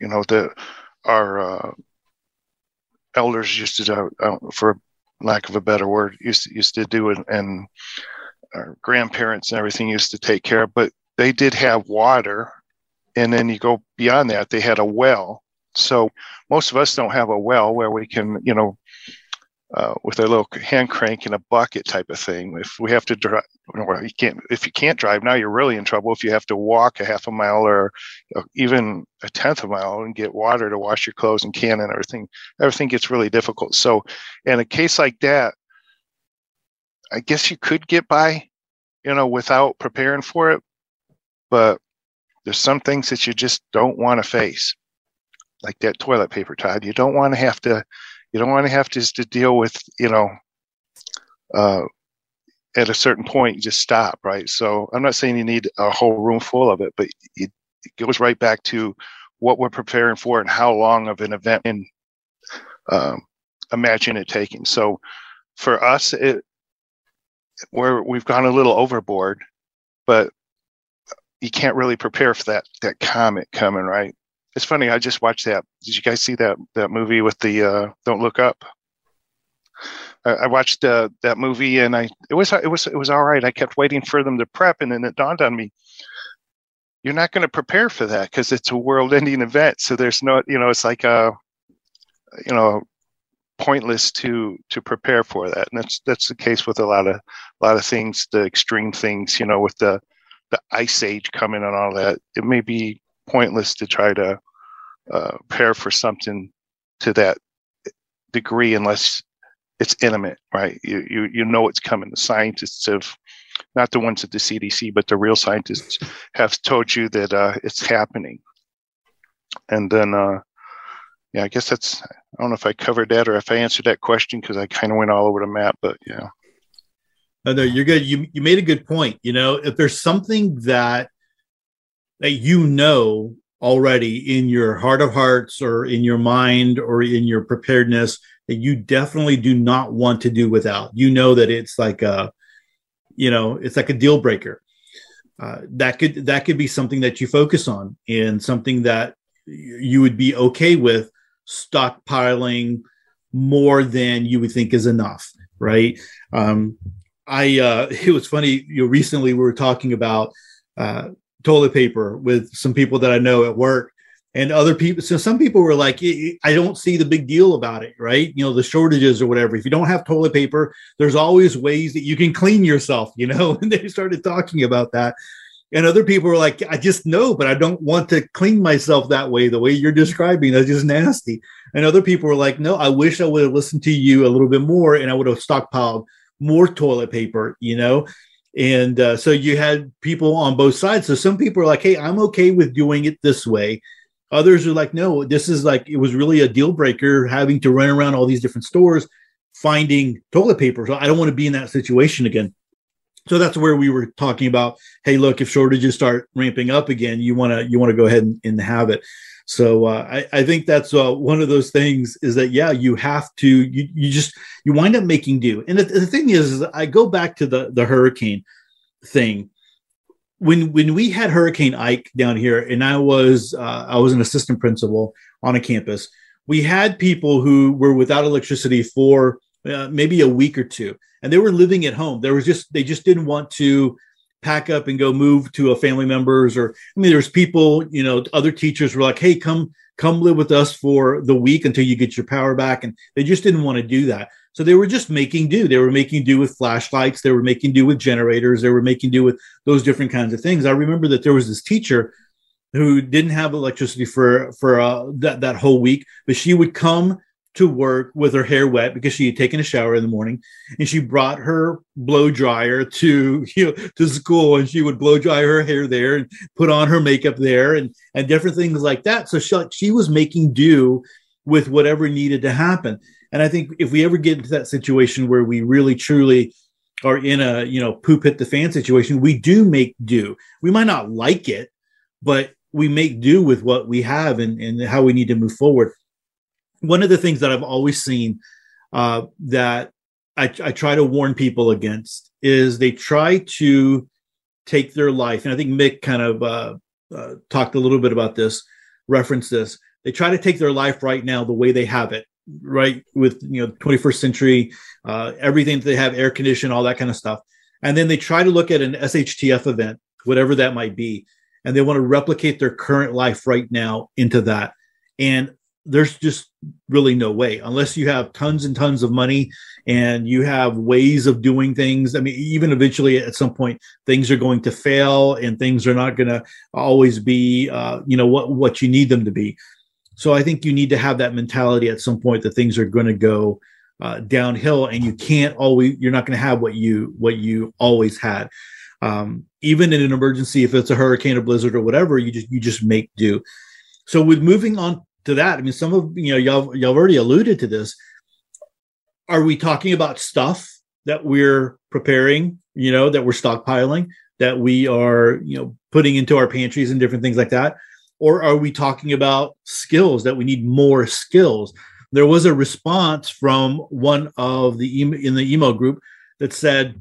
you 0.00 0.08
know 0.08 0.22
that 0.28 0.54
our 1.04 1.40
uh, 1.40 1.72
elders 3.14 3.58
used 3.58 3.76
to 3.76 3.84
do, 3.84 4.10
uh, 4.20 4.36
for 4.52 4.78
lack 5.20 5.48
of 5.48 5.56
a 5.56 5.60
better 5.60 5.86
word, 5.86 6.16
used 6.20 6.44
to, 6.44 6.54
used 6.54 6.74
to 6.76 6.84
do 6.84 7.10
it, 7.10 7.18
and 7.28 7.66
our 8.54 8.76
grandparents 8.82 9.50
and 9.50 9.58
everything 9.58 9.88
used 9.88 10.10
to 10.12 10.18
take 10.18 10.42
care 10.42 10.62
of. 10.62 10.74
But 10.74 10.92
they 11.16 11.32
did 11.32 11.54
have 11.54 11.88
water, 11.88 12.50
and 13.16 13.32
then 13.32 13.48
you 13.48 13.58
go 13.58 13.82
beyond 13.96 14.30
that, 14.30 14.50
they 14.50 14.60
had 14.60 14.78
a 14.78 14.84
well. 14.84 15.42
So 15.74 16.10
most 16.50 16.70
of 16.70 16.76
us 16.76 16.94
don't 16.94 17.12
have 17.12 17.30
a 17.30 17.38
well 17.38 17.74
where 17.74 17.90
we 17.90 18.06
can, 18.06 18.38
you 18.42 18.54
know, 18.54 18.76
uh, 19.74 19.94
with 20.04 20.18
a 20.18 20.26
little 20.26 20.46
hand 20.62 20.90
crank 20.90 21.24
and 21.24 21.34
a 21.34 21.42
bucket 21.50 21.86
type 21.86 22.10
of 22.10 22.18
thing. 22.18 22.56
If 22.60 22.76
we 22.78 22.90
have 22.90 23.06
to 23.06 23.16
drive, 23.16 23.44
well, 23.74 24.02
you 24.02 24.10
can't. 24.18 24.38
If 24.50 24.66
you 24.66 24.72
can't 24.72 24.98
drive 24.98 25.22
now, 25.22 25.34
you're 25.34 25.48
really 25.48 25.76
in 25.76 25.84
trouble. 25.84 26.12
If 26.12 26.22
you 26.22 26.30
have 26.30 26.44
to 26.46 26.56
walk 26.56 27.00
a 27.00 27.04
half 27.04 27.26
a 27.26 27.30
mile 27.30 27.62
or 27.62 27.92
even 28.54 29.06
a 29.22 29.30
tenth 29.30 29.64
of 29.64 29.70
a 29.70 29.72
mile 29.72 30.02
and 30.02 30.14
get 30.14 30.34
water 30.34 30.68
to 30.68 30.78
wash 30.78 31.06
your 31.06 31.14
clothes 31.14 31.44
and 31.44 31.54
can 31.54 31.80
and 31.80 31.90
everything, 31.90 32.28
everything 32.60 32.88
gets 32.88 33.10
really 33.10 33.30
difficult. 33.30 33.74
So, 33.74 34.04
in 34.44 34.60
a 34.60 34.64
case 34.64 34.98
like 34.98 35.18
that, 35.20 35.54
I 37.10 37.20
guess 37.20 37.50
you 37.50 37.56
could 37.56 37.86
get 37.86 38.06
by, 38.08 38.48
you 39.04 39.14
know, 39.14 39.26
without 39.26 39.78
preparing 39.78 40.22
for 40.22 40.50
it. 40.50 40.62
But 41.50 41.80
there's 42.44 42.58
some 42.58 42.80
things 42.80 43.08
that 43.08 43.26
you 43.26 43.32
just 43.32 43.62
don't 43.72 43.98
want 43.98 44.22
to 44.22 44.28
face, 44.28 44.74
like 45.62 45.78
that 45.78 45.98
toilet 45.98 46.30
paper, 46.30 46.54
Todd. 46.56 46.84
You 46.84 46.92
don't 46.92 47.14
want 47.14 47.32
to 47.32 47.40
have 47.40 47.60
to 47.62 47.84
you 48.32 48.40
don't 48.40 48.50
want 48.50 48.66
to 48.66 48.72
have 48.72 48.88
to, 48.90 49.00
to 49.00 49.24
deal 49.24 49.56
with, 49.56 49.76
you 49.98 50.08
know, 50.08 50.30
uh, 51.54 51.82
at 52.76 52.88
a 52.88 52.94
certain 52.94 53.24
point, 53.24 53.56
you 53.56 53.60
just 53.62 53.80
stop, 53.80 54.18
right? 54.24 54.48
So 54.48 54.88
I'm 54.92 55.02
not 55.02 55.14
saying 55.14 55.36
you 55.36 55.44
need 55.44 55.68
a 55.78 55.90
whole 55.90 56.16
room 56.16 56.40
full 56.40 56.70
of 56.70 56.80
it, 56.80 56.94
but 56.96 57.08
it, 57.36 57.50
it 57.84 57.92
goes 57.98 58.20
right 58.20 58.38
back 58.38 58.62
to 58.64 58.96
what 59.40 59.58
we're 59.58 59.70
preparing 59.70 60.16
for 60.16 60.40
and 60.40 60.48
how 60.48 60.72
long 60.72 61.08
of 61.08 61.20
an 61.20 61.32
event 61.32 61.62
and 61.64 61.84
um, 62.90 63.22
imagine 63.72 64.16
it 64.16 64.28
taking. 64.28 64.64
So 64.64 65.00
for 65.56 65.82
us, 65.82 66.12
it 66.12 66.44
where 67.70 68.02
we've 68.02 68.24
gone 68.24 68.46
a 68.46 68.50
little 68.50 68.72
overboard, 68.72 69.40
but 70.06 70.30
you 71.40 71.50
can't 71.50 71.76
really 71.76 71.96
prepare 71.96 72.34
for 72.34 72.44
that 72.44 72.64
that 72.80 73.00
comet 73.00 73.48
coming, 73.52 73.84
right? 73.84 74.14
It's 74.54 74.64
funny. 74.64 74.90
I 74.90 74.98
just 74.98 75.22
watched 75.22 75.46
that. 75.46 75.64
Did 75.82 75.96
you 75.96 76.02
guys 76.02 76.22
see 76.22 76.34
that 76.36 76.56
that 76.74 76.90
movie 76.90 77.22
with 77.22 77.38
the 77.38 77.62
uh, 77.62 77.88
"Don't 78.04 78.22
Look 78.22 78.38
Up"? 78.38 78.64
I, 80.24 80.30
I 80.30 80.46
watched 80.46 80.84
uh, 80.84 81.08
that 81.22 81.38
movie 81.38 81.78
and 81.78 81.96
I 81.96 82.08
it 82.30 82.34
was 82.34 82.52
it 82.52 82.70
was 82.70 82.86
it 82.86 82.96
was 82.96 83.10
all 83.10 83.24
right. 83.24 83.44
I 83.44 83.50
kept 83.50 83.76
waiting 83.76 84.02
for 84.02 84.22
them 84.22 84.38
to 84.38 84.46
prep, 84.46 84.76
and 84.80 84.92
then 84.92 85.04
it 85.04 85.16
dawned 85.16 85.40
on 85.40 85.56
me, 85.56 85.72
you're 87.02 87.14
not 87.14 87.32
going 87.32 87.42
to 87.42 87.48
prepare 87.48 87.88
for 87.88 88.06
that 88.06 88.30
because 88.30 88.52
it's 88.52 88.70
a 88.70 88.76
world-ending 88.76 89.42
event. 89.42 89.80
So 89.80 89.96
there's 89.96 90.22
no, 90.22 90.42
you 90.46 90.58
know, 90.58 90.68
it's 90.68 90.84
like 90.84 91.04
a, 91.04 91.08
uh, 91.08 91.30
you 92.46 92.54
know, 92.54 92.82
pointless 93.58 94.10
to 94.12 94.56
to 94.70 94.80
prepare 94.80 95.24
for 95.24 95.48
that, 95.48 95.68
and 95.72 95.82
that's 95.82 96.00
that's 96.06 96.28
the 96.28 96.34
case 96.34 96.66
with 96.66 96.78
a 96.78 96.86
lot 96.86 97.06
of 97.06 97.16
a 97.16 97.64
lot 97.64 97.76
of 97.76 97.84
things, 97.84 98.26
the 98.32 98.44
extreme 98.44 98.92
things, 98.92 99.40
you 99.40 99.46
know, 99.46 99.60
with 99.60 99.76
the 99.78 100.00
the 100.50 100.60
ice 100.70 101.02
age 101.02 101.30
coming 101.32 101.62
and 101.62 101.74
all 101.74 101.94
that. 101.94 102.18
It 102.36 102.44
may 102.44 102.60
be 102.60 103.01
pointless 103.28 103.74
to 103.74 103.86
try 103.86 104.12
to 104.14 104.38
uh, 105.12 105.36
prepare 105.48 105.74
for 105.74 105.90
something 105.90 106.50
to 107.00 107.12
that 107.12 107.38
degree 108.32 108.74
unless 108.74 109.22
it's 109.80 109.96
intimate, 110.00 110.38
right? 110.54 110.78
You, 110.84 111.04
you 111.10 111.28
you 111.32 111.44
know 111.44 111.68
it's 111.68 111.80
coming. 111.80 112.10
The 112.10 112.16
scientists 112.16 112.86
have, 112.86 113.16
not 113.74 113.90
the 113.90 114.00
ones 114.00 114.22
at 114.22 114.30
the 114.30 114.38
CDC, 114.38 114.94
but 114.94 115.06
the 115.08 115.16
real 115.16 115.36
scientists 115.36 115.98
have 116.34 116.60
told 116.62 116.94
you 116.94 117.08
that 117.10 117.32
uh, 117.32 117.54
it's 117.64 117.84
happening. 117.84 118.38
And 119.68 119.90
then, 119.90 120.14
uh, 120.14 120.40
yeah, 121.32 121.44
I 121.44 121.48
guess 121.48 121.68
that's. 121.68 122.02
I 122.02 122.42
don't 122.42 122.50
know 122.50 122.54
if 122.54 122.64
I 122.64 122.72
covered 122.72 123.10
that 123.10 123.28
or 123.28 123.36
if 123.36 123.50
I 123.50 123.56
answered 123.56 123.84
that 123.86 124.00
question 124.00 124.40
because 124.40 124.56
I 124.56 124.66
kind 124.66 124.92
of 124.92 124.98
went 124.98 125.10
all 125.10 125.26
over 125.26 125.40
the 125.40 125.46
map, 125.46 125.76
but 125.82 125.98
yeah. 126.06 126.28
No, 127.44 127.52
no, 127.52 127.62
you're 127.62 127.84
good. 127.84 128.02
You 128.06 128.26
you 128.32 128.40
made 128.40 128.58
a 128.58 128.62
good 128.62 128.86
point. 128.86 129.18
You 129.22 129.32
know, 129.32 129.56
if 129.56 129.76
there's 129.76 130.00
something 130.00 130.60
that 130.60 131.10
that 132.22 132.30
you 132.30 132.66
know 132.66 133.34
already 133.60 134.38
in 134.38 134.48
your 134.48 134.76
heart 134.76 135.02
of 135.02 135.12
hearts 135.12 135.60
or 135.60 135.84
in 135.84 136.02
your 136.04 136.18
mind 136.18 136.78
or 136.78 137.02
in 137.02 137.24
your 137.24 137.44
preparedness 137.44 138.18
that 138.46 138.54
you 138.54 138.76
definitely 138.76 139.36
do 139.36 139.54
not 139.54 139.92
want 139.92 140.20
to 140.20 140.30
do 140.30 140.48
without. 140.48 140.90
You 140.94 141.10
know 141.10 141.34
that 141.34 141.50
it's 141.50 141.78
like 141.78 142.00
a, 142.02 142.32
you 143.16 143.30
know, 143.30 143.56
it's 143.56 143.76
like 143.76 143.90
a 143.90 143.94
deal 143.94 144.20
breaker. 144.20 144.62
Uh, 145.40 145.62
that 145.70 145.98
could 145.98 146.26
that 146.26 146.44
could 146.44 146.56
be 146.56 146.68
something 146.68 147.00
that 147.00 147.20
you 147.20 147.26
focus 147.26 147.66
on 147.66 147.96
and 148.08 148.42
something 148.42 148.82
that 148.82 149.16
you 149.46 150.00
would 150.00 150.16
be 150.16 150.36
okay 150.36 150.76
with 150.76 151.10
stockpiling 151.48 152.82
more 153.32 153.82
than 153.82 154.24
you 154.24 154.38
would 154.38 154.52
think 154.52 154.72
is 154.72 154.86
enough, 154.86 155.28
right? 155.58 155.98
Um, 156.32 156.78
I 157.26 157.58
uh, 157.58 157.88
it 157.90 158.12
was 158.12 158.28
funny. 158.28 158.64
You 158.68 158.84
know, 158.84 158.88
recently 158.88 159.32
we 159.32 159.40
were 159.40 159.52
talking 159.52 159.92
about 159.92 160.32
uh, 160.76 161.08
toilet 161.42 161.72
paper 161.72 162.16
with 162.16 162.52
some 162.54 162.74
people 162.74 162.98
that 163.00 163.12
I 163.12 163.18
know 163.18 163.44
at 163.44 163.56
work 163.56 163.92
and 164.34 164.50
other 164.50 164.74
people. 164.74 165.02
So 165.02 165.16
some 165.16 165.38
people 165.38 165.62
were 165.62 165.74
like, 165.74 166.00
I 166.02 166.54
don't 166.54 166.78
see 166.78 166.96
the 166.96 167.04
big 167.04 167.26
deal 167.26 167.54
about 167.54 167.82
it, 167.82 167.94
right? 167.98 168.32
You 168.34 168.44
know, 168.44 168.52
the 168.52 168.62
shortages 168.62 169.20
or 169.20 169.26
whatever. 169.26 169.56
If 169.56 169.64
you 169.64 169.70
don't 169.70 169.88
have 169.88 170.04
toilet 170.04 170.32
paper, 170.32 170.74
there's 170.98 171.14
always 171.14 171.56
ways 171.56 171.92
that 171.92 172.04
you 172.04 172.16
can 172.16 172.32
clean 172.32 172.64
yourself, 172.64 173.12
you 173.16 173.26
know? 173.26 173.58
And 173.62 173.70
they 173.70 173.88
started 173.88 174.24
talking 174.24 174.64
about 174.64 174.92
that. 174.92 175.14
And 175.74 175.86
other 175.86 176.04
people 176.04 176.28
were 176.28 176.36
like, 176.36 176.62
I 176.68 176.76
just 176.76 177.06
know, 177.06 177.34
but 177.34 177.46
I 177.46 177.54
don't 177.54 177.80
want 177.80 178.08
to 178.10 178.26
clean 178.28 178.60
myself 178.60 179.08
that 179.08 179.30
way, 179.30 179.48
the 179.48 179.58
way 179.58 179.70
you're 179.70 179.92
describing. 179.92 180.52
That's 180.52 180.66
just 180.66 180.84
nasty. 180.84 181.40
And 181.74 181.84
other 181.84 182.02
people 182.02 182.28
were 182.28 182.34
like, 182.34 182.58
no, 182.60 182.74
I 182.74 182.88
wish 182.90 183.20
I 183.20 183.26
would 183.26 183.42
have 183.42 183.52
listened 183.52 183.82
to 183.84 183.90
you 183.90 184.26
a 184.26 184.28
little 184.28 184.48
bit 184.48 184.60
more 184.60 184.96
and 184.96 185.10
I 185.10 185.14
would 185.14 185.26
have 185.26 185.38
stockpiled 185.38 186.04
more 186.40 186.68
toilet 186.68 187.10
paper, 187.10 187.56
you 187.60 187.76
know? 187.76 188.06
And 188.56 189.00
uh, 189.00 189.16
so 189.16 189.30
you 189.30 189.56
had 189.56 189.92
people 190.00 190.36
on 190.36 190.56
both 190.56 190.74
sides. 190.74 191.06
So 191.06 191.14
some 191.14 191.38
people 191.38 191.62
are 191.62 191.66
like, 191.66 191.82
hey, 191.82 191.96
I'm 191.96 192.18
okay 192.18 192.50
with 192.50 192.74
doing 192.74 193.06
it 193.06 193.18
this 193.22 193.46
way. 193.46 193.80
Others 194.30 194.66
are 194.66 194.72
like, 194.72 194.94
no, 194.94 195.24
this 195.24 195.48
is 195.48 195.64
like, 195.64 195.88
it 195.88 195.96
was 195.96 196.14
really 196.14 196.40
a 196.40 196.48
deal 196.48 196.72
breaker 196.72 197.26
having 197.26 197.60
to 197.60 197.70
run 197.70 197.88
around 197.88 198.14
all 198.14 198.26
these 198.26 198.42
different 198.42 198.64
stores 198.64 199.08
finding 199.54 200.20
toilet 200.32 200.58
paper. 200.58 200.86
So 200.86 200.94
I 200.94 201.06
don't 201.06 201.18
want 201.18 201.28
to 201.28 201.34
be 201.34 201.46
in 201.46 201.52
that 201.52 201.70
situation 201.70 202.26
again. 202.26 202.54
So 203.28 203.38
that's 203.38 203.56
where 203.56 203.76
we 203.76 203.88
were 203.88 204.06
talking 204.16 204.48
about, 204.48 204.78
hey, 205.04 205.16
look, 205.16 205.40
if 205.40 205.48
shortages 205.48 205.94
start 205.94 206.28
ramping 206.34 206.70
up 206.70 206.88
again, 206.88 207.20
you 207.20 207.34
want 207.34 207.52
to 207.52 207.70
you 207.70 207.78
want 207.78 207.90
to 207.90 207.96
go 207.96 208.06
ahead 208.06 208.24
and, 208.24 208.40
and 208.42 208.60
have 208.60 208.90
it. 208.90 209.04
So 209.46 209.86
uh, 209.86 210.06
I, 210.10 210.38
I, 210.38 210.44
think 210.44 210.66
that's 210.66 210.94
uh, 210.94 211.12
one 211.12 211.40
of 211.40 211.48
those 211.48 211.70
things 211.70 212.16
is 212.22 212.34
that 212.36 212.48
yeah, 212.48 212.70
you 212.70 212.94
have 212.96 213.34
to 213.36 213.48
you, 213.48 213.88
you 213.94 214.10
just 214.10 214.32
you 214.64 214.72
wind 214.72 214.96
up 214.96 215.04
making 215.04 215.40
do. 215.40 215.64
And 215.66 215.78
the, 215.78 215.84
the 215.84 216.06
thing 216.06 216.30
is, 216.30 216.52
is, 216.52 216.62
I 216.74 216.86
go 216.86 217.08
back 217.08 217.36
to 217.36 217.46
the 217.46 217.70
the 217.72 217.84
hurricane 217.84 218.44
thing. 219.04 219.50
When 220.38 220.72
when 220.72 220.94
we 220.94 221.10
had 221.10 221.30
Hurricane 221.30 221.74
Ike 221.74 222.10
down 222.16 222.36
here, 222.36 222.60
and 222.60 222.82
I 222.82 222.96
was 222.96 223.54
uh, 223.54 223.86
I 223.88 223.98
was 223.98 224.12
an 224.12 224.20
assistant 224.20 224.60
principal 224.60 225.14
on 225.42 225.56
a 225.56 225.60
campus, 225.60 226.08
we 226.46 226.62
had 226.62 226.98
people 226.98 227.40
who 227.40 227.72
were 227.72 227.94
without 227.94 228.24
electricity 228.24 228.82
for 228.82 229.38
uh, 229.66 229.88
maybe 229.88 230.20
a 230.20 230.28
week 230.28 230.58
or 230.58 230.64
two, 230.64 230.96
and 231.22 231.32
they 231.32 231.38
were 231.38 231.52
living 231.52 231.86
at 231.86 231.94
home. 231.94 232.20
There 232.20 232.34
was 232.34 232.44
just 232.44 232.72
they 232.72 232.84
just 232.84 233.04
didn't 233.04 233.26
want 233.26 233.50
to 233.52 233.96
pack 234.42 234.68
up 234.68 234.88
and 234.88 234.98
go 234.98 235.12
move 235.12 235.50
to 235.52 235.70
a 235.70 235.76
family 235.76 236.04
members 236.04 236.56
or 236.56 236.74
i 236.96 237.00
mean 237.00 237.10
there's 237.10 237.28
people 237.28 237.84
you 237.90 238.02
know 238.02 238.24
other 238.32 238.52
teachers 238.52 238.94
were 238.94 239.02
like 239.02 239.18
hey 239.18 239.34
come 239.34 239.72
come 239.98 240.20
live 240.20 240.36
with 240.36 240.50
us 240.50 240.74
for 240.74 241.22
the 241.22 241.34
week 241.34 241.64
until 241.64 241.84
you 241.84 241.96
get 241.96 242.16
your 242.16 242.26
power 242.26 242.54
back 242.54 242.84
and 242.84 242.96
they 243.14 243.22
just 243.22 243.42
didn't 243.42 243.62
want 243.62 243.76
to 243.76 243.82
do 243.82 244.06
that 244.06 244.28
So 244.54 244.62
they 244.62 244.74
were 244.74 244.86
just 244.86 245.08
making 245.08 245.48
do. 245.48 245.66
They 245.66 245.78
were 245.78 245.90
making 245.90 246.24
do 246.24 246.38
with 246.38 246.56
flashlights. 246.56 247.22
They 247.22 247.32
were 247.32 247.42
making 247.42 247.72
do 247.72 247.86
with 247.86 247.98
generators. 247.98 248.60
They 248.60 248.68
were 248.68 248.82
making 248.82 249.10
do 249.10 249.22
with 249.22 249.40
those 249.64 249.82
different 249.82 250.12
kinds 250.12 250.34
of 250.34 250.40
things. 250.40 250.66
I 250.66 250.72
remember 250.72 251.08
that 251.08 251.22
there 251.22 251.32
was 251.32 251.48
this 251.48 251.62
teacher 251.62 252.12
who 252.72 253.00
didn't 253.00 253.30
have 253.30 253.54
electricity 253.54 254.04
for 254.04 254.52
for 254.60 254.80
uh, 254.80 255.06
that 255.18 255.40
that 255.40 255.56
whole 255.56 255.80
week, 255.80 256.04
but 256.26 256.36
she 256.36 256.54
would 256.54 256.74
come 256.74 257.18
to 257.54 257.68
work 257.68 258.12
with 258.14 258.32
her 258.32 258.44
hair 258.44 258.66
wet 258.66 258.94
because 258.94 259.12
she 259.12 259.26
had 259.26 259.36
taken 259.36 259.60
a 259.60 259.64
shower 259.64 259.94
in 259.94 260.02
the 260.02 260.08
morning, 260.08 260.42
and 260.78 260.88
she 260.88 261.00
brought 261.00 261.38
her 261.38 261.80
blow 261.96 262.30
dryer 262.30 262.84
to 262.84 263.46
you 263.56 263.66
know 263.66 263.72
to 263.96 264.08
school, 264.08 264.56
and 264.56 264.68
she 264.68 264.82
would 264.82 264.98
blow 264.98 265.18
dry 265.18 265.42
her 265.42 265.62
hair 265.62 265.86
there 265.86 266.16
and 266.16 266.30
put 266.56 266.70
on 266.70 266.88
her 266.88 267.00
makeup 267.00 267.36
there 267.36 267.74
and 267.74 267.94
and 268.14 268.28
different 268.28 268.56
things 268.56 268.80
like 268.82 269.02
that. 269.04 269.28
So 269.28 269.38
she 269.38 269.56
she 269.72 269.90
was 269.90 270.08
making 270.08 270.52
do 270.52 271.02
with 271.44 271.68
whatever 271.68 272.08
needed 272.08 272.42
to 272.42 272.52
happen. 272.52 272.98
And 273.32 273.42
I 273.42 273.48
think 273.48 273.70
if 273.78 273.90
we 273.90 274.04
ever 274.04 274.16
get 274.18 274.38
into 274.38 274.50
that 274.50 274.68
situation 274.68 275.28
where 275.28 275.42
we 275.42 275.62
really 275.62 275.94
truly 275.94 276.54
are 277.04 277.18
in 277.18 277.40
a 277.40 277.64
you 277.64 277.80
know 277.80 277.94
poop 277.94 278.24
hit 278.24 278.38
the 278.38 278.46
fan 278.46 278.72
situation, 278.72 279.20
we 279.20 279.38
do 279.38 279.64
make 279.64 279.94
do. 280.04 280.36
We 280.60 280.70
might 280.70 280.86
not 280.86 281.10
like 281.10 281.48
it, 281.48 281.70
but 282.22 282.52
we 282.72 282.88
make 282.88 283.20
do 283.20 283.42
with 283.42 283.62
what 283.62 283.86
we 283.86 284.02
have 284.02 284.38
and, 284.38 284.60
and 284.60 284.82
how 284.82 285.02
we 285.02 285.12
need 285.12 285.28
to 285.28 285.34
move 285.34 285.52
forward. 285.52 285.92
One 286.82 287.02
of 287.02 287.08
the 287.08 287.16
things 287.16 287.40
that 287.40 287.50
I've 287.50 287.62
always 287.62 288.02
seen 288.02 288.40
uh, 288.92 289.22
that 289.46 289.90
I, 290.36 290.44
I 290.44 290.72
try 290.72 290.94
to 290.94 291.04
warn 291.04 291.34
people 291.34 291.70
against 291.70 292.30
is 292.42 292.78
they 292.78 292.92
try 292.92 293.38
to 293.38 294.08
take 294.66 294.94
their 294.94 295.10
life, 295.10 295.44
and 295.44 295.52
I 295.52 295.56
think 295.56 295.70
Mick 295.70 296.02
kind 296.02 296.22
of 296.22 296.42
uh, 296.42 296.74
uh, 297.14 297.34
talked 297.50 297.74
a 297.74 297.80
little 297.80 297.98
bit 297.98 298.12
about 298.12 298.34
this, 298.34 298.62
referenced 299.08 299.50
this. 299.50 299.78
They 300.04 300.12
try 300.12 300.30
to 300.30 300.38
take 300.38 300.58
their 300.58 300.72
life 300.72 301.02
right 301.02 301.24
now 301.24 301.44
the 301.44 301.52
way 301.52 301.72
they 301.72 301.84
have 301.84 302.12
it, 302.12 302.26
right 302.62 303.04
with 303.14 303.42
you 303.42 303.66
know 303.66 303.72
21st 303.74 304.16
century 304.16 304.72
uh, 305.04 305.32
everything 305.38 305.78
that 305.78 305.84
they 305.84 305.96
have 305.96 306.14
air 306.14 306.30
condition 306.30 306.72
all 306.72 306.82
that 306.82 306.98
kind 306.98 307.10
of 307.10 307.16
stuff 307.16 307.40
and 307.82 307.96
then 307.96 308.08
they 308.08 308.16
try 308.16 308.42
to 308.42 308.50
look 308.50 308.70
at 308.70 308.82
an 308.82 308.94
shtf 308.94 309.66
event 309.66 310.00
whatever 310.24 310.54
that 310.54 310.74
might 310.74 310.96
be 310.96 311.24
and 311.64 311.76
they 311.76 311.80
want 311.80 311.96
to 311.96 312.00
replicate 312.00 312.58
their 312.58 312.74
current 312.74 313.12
life 313.12 313.46
right 313.46 313.70
now 313.70 314.08
into 314.16 314.40
that 314.40 314.72
and 315.18 315.52
there's 315.84 316.16
just 316.18 316.50
really 316.88 317.14
no 317.14 317.32
way 317.32 317.58
unless 317.58 317.96
you 317.96 318.08
have 318.08 318.32
tons 318.32 318.64
and 318.64 318.76
tons 318.76 319.02
of 319.02 319.10
money 319.10 319.50
and 319.88 320.28
you 320.28 320.42
have 320.42 320.76
ways 320.76 321.26
of 321.26 321.42
doing 321.42 321.74
things 321.74 322.14
i 322.14 322.20
mean 322.20 322.34
even 322.36 322.70
eventually 322.70 323.18
at 323.18 323.34
some 323.34 323.52
point 323.52 323.80
things 324.06 324.30
are 324.30 324.36
going 324.36 324.60
to 324.60 324.70
fail 324.70 325.34
and 325.34 325.58
things 325.58 325.86
are 325.86 325.94
not 325.94 326.16
going 326.16 326.28
to 326.28 326.42
always 326.72 327.18
be 327.18 327.68
uh, 327.70 328.00
you 328.06 328.16
know 328.16 328.26
what 328.26 328.52
what 328.52 328.80
you 328.80 328.88
need 328.88 329.08
them 329.08 329.24
to 329.24 329.32
be 329.32 329.56
so 330.14 330.32
I 330.32 330.42
think 330.42 330.64
you 330.64 330.72
need 330.72 330.90
to 330.90 330.98
have 330.98 331.18
that 331.18 331.34
mentality 331.34 331.88
at 331.88 332.00
some 332.00 332.20
point 332.20 332.42
that 332.42 332.54
things 332.54 332.78
are 332.78 332.84
going 332.84 333.06
to 333.06 333.14
go 333.14 333.60
uh, 334.00 334.20
downhill, 334.20 334.86
and 334.86 335.02
you 335.02 335.14
can't 335.14 335.56
always. 335.56 335.96
You're 335.98 336.12
not 336.12 336.26
going 336.26 336.36
to 336.36 336.44
have 336.44 336.60
what 336.60 336.74
you 336.74 337.14
what 337.18 337.36
you 337.36 337.72
always 337.78 338.20
had. 338.20 338.48
Um, 339.00 339.46
even 339.62 339.92
in 339.92 340.02
an 340.02 340.12
emergency, 340.12 340.64
if 340.64 340.74
it's 340.74 340.90
a 340.90 340.94
hurricane 340.94 341.36
or 341.36 341.40
blizzard 341.40 341.74
or 341.74 341.80
whatever, 341.80 342.18
you 342.18 342.30
just 342.30 342.50
you 342.50 342.60
just 342.60 342.82
make 342.82 343.10
do. 343.16 343.42
So 344.06 344.22
with 344.22 344.42
moving 344.42 344.78
on 344.78 345.02
to 345.24 345.34
that, 345.34 345.58
I 345.58 345.62
mean, 345.62 345.72
some 345.72 345.94
of 345.94 346.12
you 346.16 346.32
know 346.32 346.38
y'all 346.38 346.76
y'all 346.76 346.96
already 346.96 347.16
alluded 347.16 347.58
to 347.60 347.66
this. 347.66 347.96
Are 349.28 349.42
we 349.42 349.56
talking 349.56 349.92
about 349.92 350.18
stuff 350.18 350.68
that 351.06 351.24
we're 351.24 351.78
preparing? 351.90 352.58
You 352.74 352.90
know, 352.90 353.10
that 353.10 353.24
we're 353.24 353.32
stockpiling, 353.32 354.08
that 354.38 354.58
we 354.58 354.88
are 354.88 355.40
you 355.44 355.56
know 355.56 355.76
putting 355.90 356.16
into 356.16 356.36
our 356.36 356.48
pantries 356.48 356.90
and 356.90 356.98
different 356.98 357.22
things 357.22 357.36
like 357.36 357.50
that 357.50 357.76
or 358.22 358.44
are 358.44 358.56
we 358.56 358.70
talking 358.70 359.12
about 359.12 359.56
skills 359.64 360.22
that 360.22 360.36
we 360.36 360.44
need 360.44 360.64
more 360.64 361.08
skills? 361.08 361.74
There 362.12 362.24
was 362.24 362.44
a 362.44 362.54
response 362.54 363.28
from 363.28 363.78
one 363.90 364.32
of 364.36 364.78
the 364.78 365.02
in 365.02 365.34
the 365.34 365.52
email 365.52 365.72
group 365.72 365.98
that 366.38 366.52
said, 366.52 367.00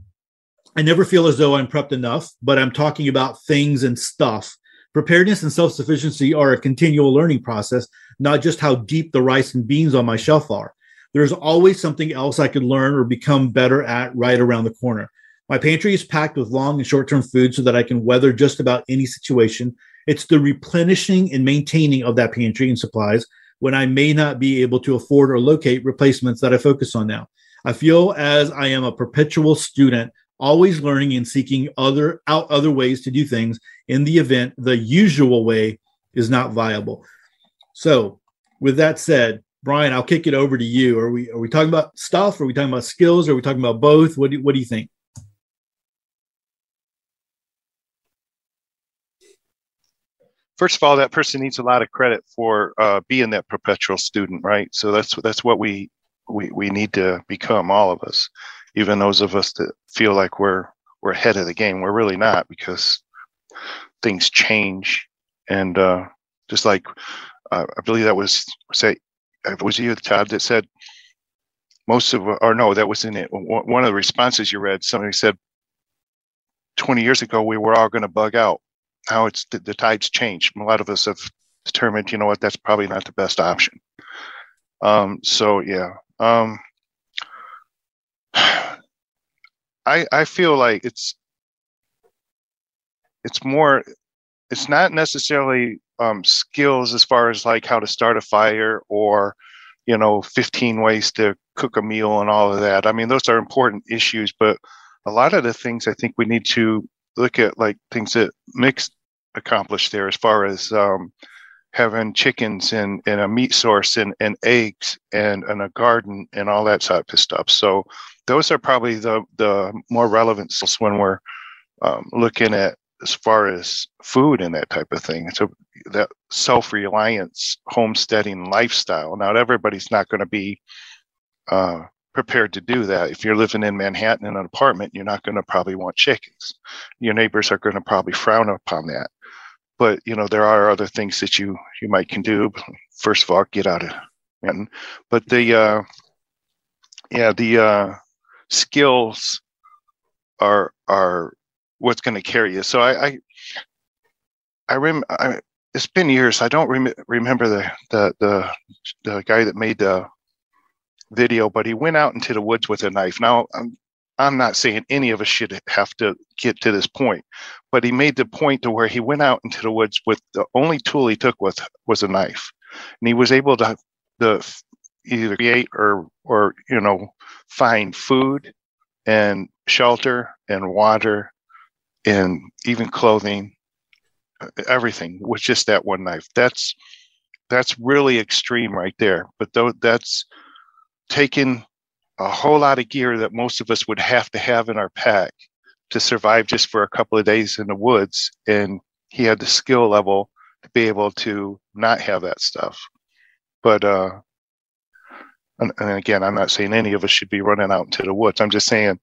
"I 0.76 0.82
never 0.82 1.06
feel 1.06 1.28
as 1.28 1.38
though 1.38 1.54
I'm 1.56 1.68
prepped 1.68 1.92
enough, 1.92 2.32
but 2.42 2.58
I'm 2.58 2.72
talking 2.72 3.08
about 3.08 3.44
things 3.44 3.84
and 3.84 4.00
stuff. 4.00 4.58
Preparedness 4.94 5.44
and 5.44 5.54
self 5.54 5.74
sufficiency 5.74 6.34
are 6.34 6.54
a 6.54 6.60
continual 6.60 7.14
learning 7.14 7.44
process, 7.44 7.88
not 8.20 8.42
just 8.42 8.60
how 8.60 8.76
deep 8.76 9.12
the 9.12 9.22
rice 9.22 9.54
and 9.54 9.68
beans 9.68 9.96
on 9.96 10.06
my 10.06 10.18
shelf 10.18 10.52
are. 10.52 10.74
There's 11.14 11.34
always 11.34 11.80
something 11.80 12.14
else 12.14 12.40
I 12.40 12.48
could 12.48 12.64
learn 12.64 12.94
or 12.94 13.04
become 13.04 13.50
better 13.50 13.84
at 13.84 14.16
right 14.16 14.40
around 14.40 14.64
the 14.64 14.74
corner." 14.74 15.10
My 15.50 15.58
pantry 15.58 15.94
is 15.94 16.06
packed 16.06 16.38
with 16.38 16.50
long 16.50 16.80
and 16.80 16.88
short 16.88 17.10
term 17.10 17.22
food 17.22 17.54
so 17.54 17.62
that 17.64 17.76
I 17.76 17.84
can 17.84 18.06
weather 18.06 18.32
just 18.32 18.60
about 18.60 18.86
any 18.88 19.06
situation 19.06 19.76
it's 20.08 20.26
the 20.26 20.40
replenishing 20.40 21.34
and 21.34 21.46
maintaining 21.46 22.04
of 22.04 22.16
that 22.16 22.34
pantry 22.34 22.70
and 22.70 22.80
supplies 22.80 23.26
when 23.60 23.74
I 23.74 23.86
may 23.86 24.14
not 24.14 24.40
be 24.40 24.62
able 24.62 24.80
to 24.82 24.96
afford 24.96 25.30
or 25.30 25.40
locate 25.40 25.86
replacements 25.86 26.42
that 26.42 26.54
I 26.54 26.58
focus 26.58 26.96
on 26.96 27.08
now. 27.08 27.28
I 27.64 27.74
feel 27.74 28.14
as 28.18 28.52
I 28.52 28.68
am 28.68 28.84
a 28.84 28.92
perpetual 28.92 29.54
student, 29.54 30.12
always 30.40 30.82
learning 30.82 31.14
and 31.14 31.28
seeking 31.28 31.70
other 31.78 32.22
out 32.26 32.50
other 32.50 32.72
ways 32.72 33.02
to 33.02 33.12
do 33.12 33.26
things 33.26 33.60
in 33.88 34.04
the 34.04 34.18
event 34.18 34.54
the 34.58 34.76
usual 34.76 35.46
way 35.46 35.80
is 36.16 36.30
not 36.30 36.52
viable. 36.52 37.06
So, 37.74 38.20
with 38.60 38.78
that 38.78 39.00
said, 39.00 39.44
Brian, 39.64 39.94
I'll 39.94 40.04
kick 40.04 40.28
it 40.28 40.34
over 40.34 40.58
to 40.58 40.64
you. 40.64 41.00
Are 41.00 41.12
we 41.12 41.30
are 41.32 41.40
we 41.40 41.48
talking 41.48 41.70
about 41.70 41.98
stuff? 41.98 42.40
Are 42.42 42.46
we 42.46 42.54
talking 42.54 42.72
about 42.72 42.84
skills? 42.84 43.30
Are 43.30 43.36
we 43.36 43.42
talking 43.42 43.60
about 43.62 43.82
both? 43.82 44.18
What 44.18 44.32
do, 44.32 44.42
what 44.42 44.54
do 44.54 44.60
you 44.60 44.66
think? 44.66 44.90
first 50.62 50.76
of 50.76 50.84
all, 50.84 50.96
that 50.96 51.12
person 51.12 51.42
needs 51.42 51.58
a 51.58 51.64
lot 51.64 51.82
of 51.82 51.90
credit 51.90 52.24
for 52.36 52.74
uh, 52.78 53.02
being 53.08 53.32
that 53.32 53.48
perpetual 53.48 53.98
student, 53.98 54.44
right? 54.44 54.70
So 54.72 54.92
that's 54.92 55.16
that's 55.24 55.44
what 55.44 55.58
we 55.58 55.90
we 56.30 56.52
we 56.52 56.70
need 56.70 56.94
to 56.94 57.20
become, 57.28 57.72
all 57.72 57.90
of 57.92 58.00
us, 58.04 58.30
even 58.76 59.00
those 59.00 59.22
of 59.22 59.36
us 59.36 59.54
that 59.54 59.72
feel 59.90 60.14
like 60.14 60.40
we're 60.40 60.66
we're 61.02 61.14
ahead 61.14 61.36
of 61.36 61.48
the 61.48 61.56
game. 61.56 61.82
We're 61.82 61.92
really 61.92 62.16
not 62.16 62.48
because 62.48 63.02
things 64.04 64.30
change, 64.30 65.08
and 65.50 65.80
uh, 65.80 66.06
just 66.48 66.64
like 66.64 66.86
uh, 67.52 67.66
I 67.78 67.82
believe 67.82 68.06
that 68.06 68.16
was 68.16 68.46
say 68.74 68.98
it 69.46 69.62
was 69.62 69.80
you, 69.80 69.96
Todd, 69.96 70.30
that 70.30 70.42
said 70.42 70.68
most 71.88 72.14
of 72.14 72.22
or 72.42 72.56
no, 72.56 72.74
that 72.74 72.88
was 72.88 73.06
in 73.06 73.16
it. 73.16 73.30
One 73.32 73.84
of 73.84 73.88
the 73.88 73.94
responses 73.94 74.52
you 74.52 74.60
read, 74.60 74.84
somebody 74.84 75.14
said, 75.14 75.38
20 76.78 77.02
years 77.02 77.22
ago 77.22 77.44
we 77.44 77.58
were 77.58 77.74
all 77.74 77.90
going 77.90 78.02
to 78.02 78.08
bug 78.08 78.36
out 78.36 78.62
how 79.08 79.26
it's 79.26 79.46
the, 79.52 79.60
the 79.60 79.74
tides 79.74 80.10
change. 80.10 80.52
A 80.58 80.64
lot 80.64 80.82
of 80.82 80.90
us 80.90 81.06
have 81.06 81.20
determined, 81.66 82.12
you 82.12 82.18
know 82.18 82.26
what, 82.26 82.40
that's 82.40 82.56
probably 82.56 82.88
not 82.88 83.04
the 83.04 83.12
best 83.14 83.40
option. 83.40 83.80
Um, 84.82 85.20
so 85.24 85.60
yeah, 85.60 85.94
um, 86.20 86.60
I 88.34 88.78
I 89.86 90.26
feel 90.26 90.56
like 90.56 90.86
it's 90.86 91.16
it's 93.24 93.44
more 93.44 93.84
it's 94.52 94.70
not 94.70 94.92
necessarily 94.92 95.80
um, 96.00 96.24
skills 96.24 96.94
as 96.94 97.04
far 97.04 97.30
as 97.30 97.46
like 97.46 97.66
how 97.66 97.80
to 97.80 97.88
start 97.88 98.18
a 98.18 98.22
fire 98.22 98.82
or 98.90 99.36
you 99.86 99.98
know 99.98 100.22
15 100.22 100.82
ways 100.82 101.12
to 101.14 101.36
cook 101.56 101.78
a 101.78 101.82
meal 101.82 102.22
and 102.22 102.30
all 102.30 102.54
of 102.54 102.60
that 102.60 102.86
i 102.86 102.92
mean 102.92 103.08
those 103.08 103.28
are 103.28 103.38
important 103.38 103.84
issues 103.90 104.32
but 104.38 104.58
a 105.06 105.12
lot 105.12 105.34
of 105.34 105.44
the 105.44 105.54
things 105.54 105.88
i 105.88 105.94
think 105.94 106.14
we 106.18 106.26
need 106.26 106.46
to 106.46 106.88
look 107.18 107.40
at 107.40 107.58
like 107.58 107.78
things 107.92 108.14
that 108.14 108.32
Mick 108.58 108.90
accomplished 109.36 109.92
there 109.92 110.08
as 110.08 110.16
far 110.16 110.46
as 110.46 110.72
um, 110.72 111.12
having 111.74 112.14
chickens 112.14 112.74
and, 112.74 113.02
and 113.06 113.22
a 113.22 113.28
meat 113.28 113.54
source 113.54 113.98
and, 113.98 114.14
and 114.20 114.36
eggs 114.44 114.98
and, 115.14 115.44
and 115.46 115.62
a 115.62 115.70
garden 115.70 116.28
and 116.34 116.50
all 116.50 116.64
that 116.66 116.82
type 116.82 117.12
of 117.12 117.20
stuff. 117.20 117.50
So 117.50 117.84
those 118.28 118.52
are 118.52 118.58
probably 118.58 118.96
the, 118.96 119.24
the 119.38 119.74
more 119.90 120.08
relevant 120.08 120.54
when 120.80 120.98
we're 120.98 121.20
um, 121.82 122.10
looking 122.12 122.54
at 122.54 122.78
as 123.02 123.14
far 123.14 123.48
as 123.48 123.88
food 124.04 124.42
and 124.42 124.54
that 124.56 124.70
type 124.70 124.92
of 124.92 125.02
thing. 125.02 125.30
So 125.32 125.50
that 125.86 126.10
self-reliance 126.30 127.58
homesteading 127.68 128.46
lifestyle. 128.46 129.16
Now 129.18 129.36
everybody's 129.36 129.92
not 129.92 130.08
going 130.10 130.20
to 130.20 130.28
be 130.28 130.62
uh, 131.50 131.84
prepared 132.14 132.54
to 132.54 132.62
do 132.62 132.84
that. 132.86 133.12
If 133.12 133.24
you're 133.24 133.36
living 133.36 133.64
in 133.64 133.78
Manhattan 133.78 134.28
in 134.28 134.36
an 134.36 134.46
apartment, 134.46 134.92
you're 134.94 135.04
not 135.04 135.24
going 135.24 135.36
to 135.36 135.44
probably 135.44 135.76
want 135.76 135.96
chickens. 135.96 136.54
Your 137.00 137.14
neighbors 137.14 137.52
are 137.52 137.58
going 137.58 137.76
to 137.76 137.82
probably 137.82 138.14
frown 138.14 138.50
upon 138.50 138.88
that. 138.88 139.10
But 139.80 140.00
you 140.06 140.16
know 140.16 140.28
there 140.28 140.46
are 140.46 140.70
other 140.70 140.86
things 140.86 141.20
that 141.22 141.40
you 141.40 141.58
you 141.82 141.90
might 141.90 142.10
can 142.10 142.22
do. 142.22 142.52
First 142.98 143.24
of 143.24 143.32
all, 143.32 143.46
get 143.52 143.66
out 143.66 143.84
of 143.84 143.92
Manhattan. 144.44 144.70
But 145.10 145.28
the 145.28 145.56
uh, 145.56 145.82
yeah 147.10 147.34
the 147.34 147.58
uh, 147.58 147.94
skills 148.50 149.42
are 150.40 150.72
are 150.88 151.34
what's 151.82 152.02
going 152.02 152.16
to 152.16 152.22
carry 152.22 152.54
you. 152.54 152.64
So 152.64 152.80
I 152.80 153.06
I, 153.06 153.18
I 154.70 154.76
rem 154.76 155.04
I, 155.10 155.40
it's 155.74 155.88
been 155.88 156.10
years. 156.10 156.42
I 156.42 156.48
don't 156.48 156.70
rem- 156.70 156.94
remember 157.08 157.48
the, 157.48 157.72
the 157.90 158.14
the 158.20 158.52
the 159.04 159.24
guy 159.24 159.44
that 159.44 159.56
made 159.56 159.80
the 159.80 160.08
video, 161.12 161.50
but 161.50 161.66
he 161.66 161.74
went 161.74 161.98
out 161.98 162.14
into 162.14 162.34
the 162.34 162.42
woods 162.42 162.70
with 162.70 162.84
a 162.84 162.90
knife. 162.90 163.20
Now, 163.20 163.48
I'm, 163.54 163.78
I'm 164.18 164.38
not 164.38 164.56
saying 164.56 164.86
any 164.90 165.10
of 165.10 165.22
us 165.22 165.28
should 165.28 165.60
have 165.68 165.94
to 165.96 166.16
get 166.38 166.60
to 166.62 166.72
this 166.72 166.88
point, 166.88 167.26
but 167.72 167.84
he 167.84 167.92
made 167.92 168.16
the 168.16 168.26
point 168.26 168.62
to 168.62 168.72
where 168.72 168.88
he 168.88 169.00
went 169.00 169.22
out 169.22 169.42
into 169.44 169.62
the 169.62 169.72
woods 169.72 170.02
with 170.06 170.22
the 170.34 170.46
only 170.54 170.78
tool 170.80 171.08
he 171.08 171.16
took 171.16 171.36
with 171.40 171.60
was 171.88 172.04
a 172.04 172.08
knife, 172.08 172.52
and 173.02 173.08
he 173.08 173.14
was 173.14 173.32
able 173.32 173.58
to 173.58 173.76
the 174.20 174.64
either 175.06 175.36
create 175.36 175.68
or 175.74 176.08
or 176.24 176.54
you 176.70 176.80
know 176.80 177.14
find 177.48 177.96
food 177.96 178.54
and 179.06 179.50
shelter 179.68 180.30
and 180.48 180.70
water 180.70 181.32
and 182.06 182.42
even 182.66 182.90
clothing 182.90 183.56
everything 184.68 185.20
with 185.22 185.42
just 185.42 185.68
that 185.68 185.86
one 185.86 186.04
knife. 186.04 186.28
That's 186.36 186.76
that's 187.50 187.78
really 187.80 188.20
extreme 188.20 188.72
right 188.72 188.96
there. 189.00 189.26
But 189.40 189.54
though 189.54 189.74
that's 189.82 190.26
taking 191.10 191.66
a 192.20 192.30
whole 192.30 192.60
lot 192.60 192.80
of 192.80 192.90
gear 192.90 193.18
that 193.18 193.34
most 193.34 193.62
of 193.62 193.70
us 193.70 193.88
would 193.88 194.00
have 194.00 194.30
to 194.32 194.40
have 194.40 194.70
in 194.70 194.78
our 194.78 194.90
pack 194.90 195.34
to 195.90 196.00
survive 196.00 196.48
just 196.48 196.68
for 196.68 196.84
a 196.84 196.90
couple 196.90 197.18
of 197.18 197.26
days 197.26 197.60
in 197.60 197.68
the 197.68 197.76
woods. 197.76 198.32
And 198.48 198.80
he 199.10 199.24
had 199.24 199.40
the 199.40 199.46
skill 199.46 199.90
level 199.90 200.30
to 200.64 200.70
be 200.70 200.88
able 200.88 201.12
to 201.12 201.60
not 201.76 202.00
have 202.02 202.22
that 202.22 202.40
stuff. 202.40 202.80
But 203.64 203.84
uh 203.84 204.22
and 205.60 205.74
again 205.80 206.24
i'm 206.24 206.34
not 206.34 206.50
saying 206.50 206.74
any 206.74 206.94
of 206.94 207.04
us 207.04 207.12
should 207.12 207.30
be 207.30 207.42
running 207.42 207.72
out 207.72 207.86
into 207.86 208.04
the 208.04 208.14
woods. 208.14 208.42
I'm 208.42 208.50
just 208.50 208.68
saying 208.68 209.00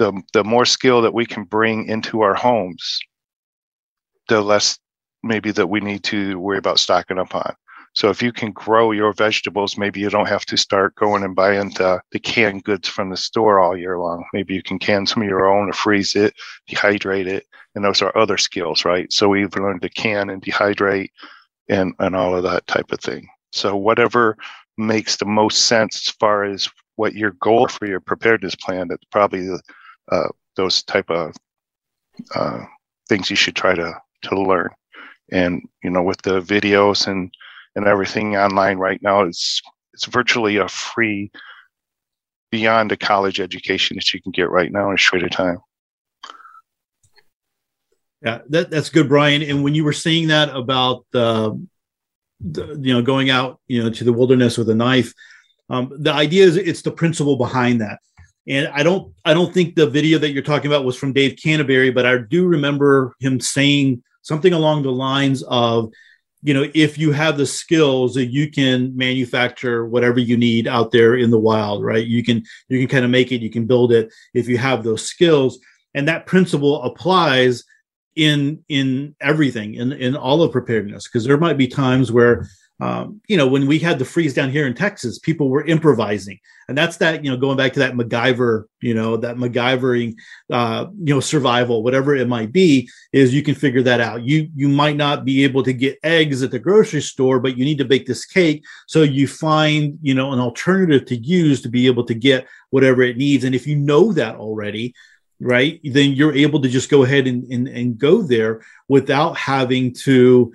the 0.00 0.12
the 0.32 0.42
more 0.42 0.64
skill 0.64 1.02
that 1.02 1.14
we 1.14 1.24
can 1.24 1.44
bring 1.44 1.86
into 1.86 2.22
our 2.22 2.34
homes 2.34 2.98
the 4.28 4.40
less 4.40 4.78
maybe 5.22 5.52
that 5.52 5.68
we 5.68 5.80
need 5.80 6.02
to 6.02 6.38
worry 6.40 6.58
about 6.58 6.80
stocking 6.80 7.18
up 7.18 7.34
on 7.34 7.54
so 7.92 8.08
if 8.08 8.22
you 8.22 8.32
can 8.32 8.52
grow 8.52 8.92
your 8.92 9.12
vegetables, 9.12 9.76
maybe 9.76 10.00
you 10.00 10.10
don't 10.10 10.28
have 10.28 10.44
to 10.46 10.56
start 10.56 10.94
going 10.94 11.24
and 11.24 11.34
buying 11.34 11.70
the, 11.70 12.00
the 12.12 12.20
canned 12.20 12.62
goods 12.62 12.88
from 12.88 13.10
the 13.10 13.16
store 13.16 13.58
all 13.58 13.76
year 13.76 13.98
long. 13.98 14.24
Maybe 14.32 14.54
you 14.54 14.62
can 14.62 14.78
can 14.78 15.06
some 15.06 15.22
of 15.22 15.28
your 15.28 15.48
own 15.48 15.68
or 15.68 15.72
freeze 15.72 16.14
it, 16.14 16.34
dehydrate 16.70 17.26
it. 17.26 17.46
And 17.74 17.84
those 17.84 18.00
are 18.00 18.16
other 18.16 18.38
skills, 18.38 18.84
right? 18.84 19.12
So 19.12 19.28
we've 19.28 19.54
learned 19.56 19.82
to 19.82 19.88
can 19.88 20.30
and 20.30 20.42
dehydrate 20.42 21.08
and, 21.68 21.94
and 21.98 22.14
all 22.14 22.36
of 22.36 22.44
that 22.44 22.66
type 22.68 22.92
of 22.92 23.00
thing. 23.00 23.28
So 23.52 23.76
whatever 23.76 24.36
makes 24.78 25.16
the 25.16 25.26
most 25.26 25.66
sense 25.66 26.08
as 26.08 26.14
far 26.14 26.44
as 26.44 26.68
what 26.94 27.14
your 27.14 27.32
goal 27.40 27.66
for 27.66 27.86
your 27.86 28.00
preparedness 28.00 28.54
plan, 28.54 28.86
that's 28.88 29.04
probably 29.10 29.46
the, 29.46 29.60
uh, 30.10 30.28
those 30.56 30.82
type 30.82 31.10
of 31.10 31.34
uh, 32.34 32.64
things 33.08 33.30
you 33.30 33.36
should 33.36 33.56
try 33.56 33.74
to, 33.74 33.94
to 34.22 34.40
learn. 34.40 34.68
And, 35.32 35.62
you 35.82 35.90
know, 35.90 36.02
with 36.02 36.22
the 36.22 36.40
videos 36.40 37.06
and 37.06 37.32
and 37.76 37.86
everything 37.86 38.36
online 38.36 38.78
right 38.78 39.00
now 39.02 39.22
it's 39.22 39.62
it's 39.92 40.06
virtually 40.06 40.56
a 40.56 40.68
free 40.68 41.30
beyond 42.50 42.90
a 42.92 42.96
college 42.96 43.40
education 43.40 43.96
that 43.96 44.12
you 44.12 44.20
can 44.20 44.32
get 44.32 44.50
right 44.50 44.72
now 44.72 44.88
in 44.88 44.94
a 44.94 44.98
short 44.98 45.22
time. 45.30 45.58
Yeah, 48.22 48.40
that, 48.50 48.70
that's 48.70 48.90
good, 48.90 49.08
Brian. 49.08 49.42
And 49.42 49.62
when 49.64 49.74
you 49.74 49.84
were 49.84 49.92
saying 49.92 50.28
that 50.28 50.54
about 50.54 51.06
uh, 51.14 51.52
the, 52.40 52.78
you 52.80 52.92
know 52.92 53.02
going 53.02 53.30
out 53.30 53.60
you 53.66 53.82
know 53.82 53.90
to 53.90 54.04
the 54.04 54.12
wilderness 54.12 54.58
with 54.58 54.68
a 54.68 54.74
knife, 54.74 55.12
um, 55.68 55.92
the 55.96 56.12
idea 56.12 56.44
is 56.44 56.56
it's 56.56 56.82
the 56.82 56.90
principle 56.90 57.36
behind 57.36 57.80
that. 57.80 58.00
And 58.48 58.68
I 58.68 58.82
don't 58.82 59.14
I 59.24 59.34
don't 59.34 59.52
think 59.52 59.74
the 59.74 59.86
video 59.86 60.18
that 60.18 60.30
you're 60.30 60.42
talking 60.42 60.70
about 60.70 60.84
was 60.84 60.96
from 60.96 61.12
Dave 61.12 61.38
Canterbury, 61.42 61.90
but 61.90 62.06
I 62.06 62.18
do 62.18 62.46
remember 62.46 63.14
him 63.20 63.40
saying 63.40 64.02
something 64.22 64.52
along 64.52 64.82
the 64.82 64.92
lines 64.92 65.42
of 65.44 65.92
you 66.42 66.54
know 66.54 66.70
if 66.74 66.98
you 66.98 67.12
have 67.12 67.36
the 67.36 67.46
skills 67.46 68.14
that 68.14 68.26
you 68.26 68.50
can 68.50 68.96
manufacture 68.96 69.86
whatever 69.86 70.18
you 70.18 70.36
need 70.36 70.66
out 70.66 70.90
there 70.90 71.16
in 71.16 71.30
the 71.30 71.38
wild 71.38 71.84
right? 71.84 72.06
You 72.06 72.24
can 72.24 72.42
you 72.68 72.78
can 72.78 72.88
kind 72.88 73.04
of 73.04 73.10
make 73.10 73.30
it 73.30 73.42
you 73.42 73.50
can 73.50 73.66
build 73.66 73.92
it 73.92 74.12
if 74.34 74.48
you 74.48 74.58
have 74.58 74.82
those 74.82 75.04
skills. 75.04 75.58
And 75.94 76.08
that 76.08 76.26
principle 76.26 76.82
applies 76.82 77.64
in 78.16 78.64
in 78.68 79.14
everything 79.20 79.74
in 79.74 79.92
in 79.92 80.16
all 80.16 80.42
of 80.42 80.52
preparedness 80.52 81.08
because 81.08 81.24
there 81.24 81.38
might 81.38 81.58
be 81.58 81.68
times 81.68 82.10
where 82.10 82.48
um, 82.80 83.20
you 83.28 83.36
know, 83.36 83.46
when 83.46 83.66
we 83.66 83.78
had 83.78 83.98
the 83.98 84.04
freeze 84.06 84.32
down 84.32 84.50
here 84.50 84.66
in 84.66 84.74
Texas, 84.74 85.18
people 85.18 85.50
were 85.50 85.64
improvising, 85.64 86.38
and 86.66 86.78
that's 86.78 86.96
that. 86.96 87.22
You 87.22 87.30
know, 87.30 87.36
going 87.36 87.58
back 87.58 87.74
to 87.74 87.80
that 87.80 87.92
MacGyver, 87.92 88.64
you 88.80 88.94
know, 88.94 89.18
that 89.18 89.36
MacGyvering, 89.36 90.14
uh, 90.50 90.86
you 90.98 91.14
know, 91.14 91.20
survival, 91.20 91.82
whatever 91.82 92.16
it 92.16 92.26
might 92.26 92.52
be, 92.52 92.88
is 93.12 93.34
you 93.34 93.42
can 93.42 93.54
figure 93.54 93.82
that 93.82 94.00
out. 94.00 94.22
You 94.22 94.48
you 94.56 94.68
might 94.68 94.96
not 94.96 95.26
be 95.26 95.44
able 95.44 95.62
to 95.64 95.74
get 95.74 95.98
eggs 96.02 96.42
at 96.42 96.50
the 96.50 96.58
grocery 96.58 97.02
store, 97.02 97.38
but 97.38 97.58
you 97.58 97.66
need 97.66 97.78
to 97.78 97.84
bake 97.84 98.06
this 98.06 98.24
cake, 98.24 98.64
so 98.86 99.02
you 99.02 99.28
find 99.28 99.98
you 100.00 100.14
know 100.14 100.32
an 100.32 100.40
alternative 100.40 101.04
to 101.06 101.16
use 101.16 101.60
to 101.62 101.68
be 101.68 101.86
able 101.86 102.04
to 102.04 102.14
get 102.14 102.46
whatever 102.70 103.02
it 103.02 103.18
needs. 103.18 103.44
And 103.44 103.54
if 103.54 103.66
you 103.66 103.76
know 103.76 104.12
that 104.14 104.36
already, 104.36 104.94
right, 105.38 105.80
then 105.84 106.12
you're 106.12 106.34
able 106.34 106.62
to 106.62 106.68
just 106.68 106.88
go 106.88 107.02
ahead 107.02 107.26
and 107.26 107.44
and, 107.52 107.68
and 107.68 107.98
go 107.98 108.22
there 108.22 108.62
without 108.88 109.36
having 109.36 109.92
to 110.04 110.54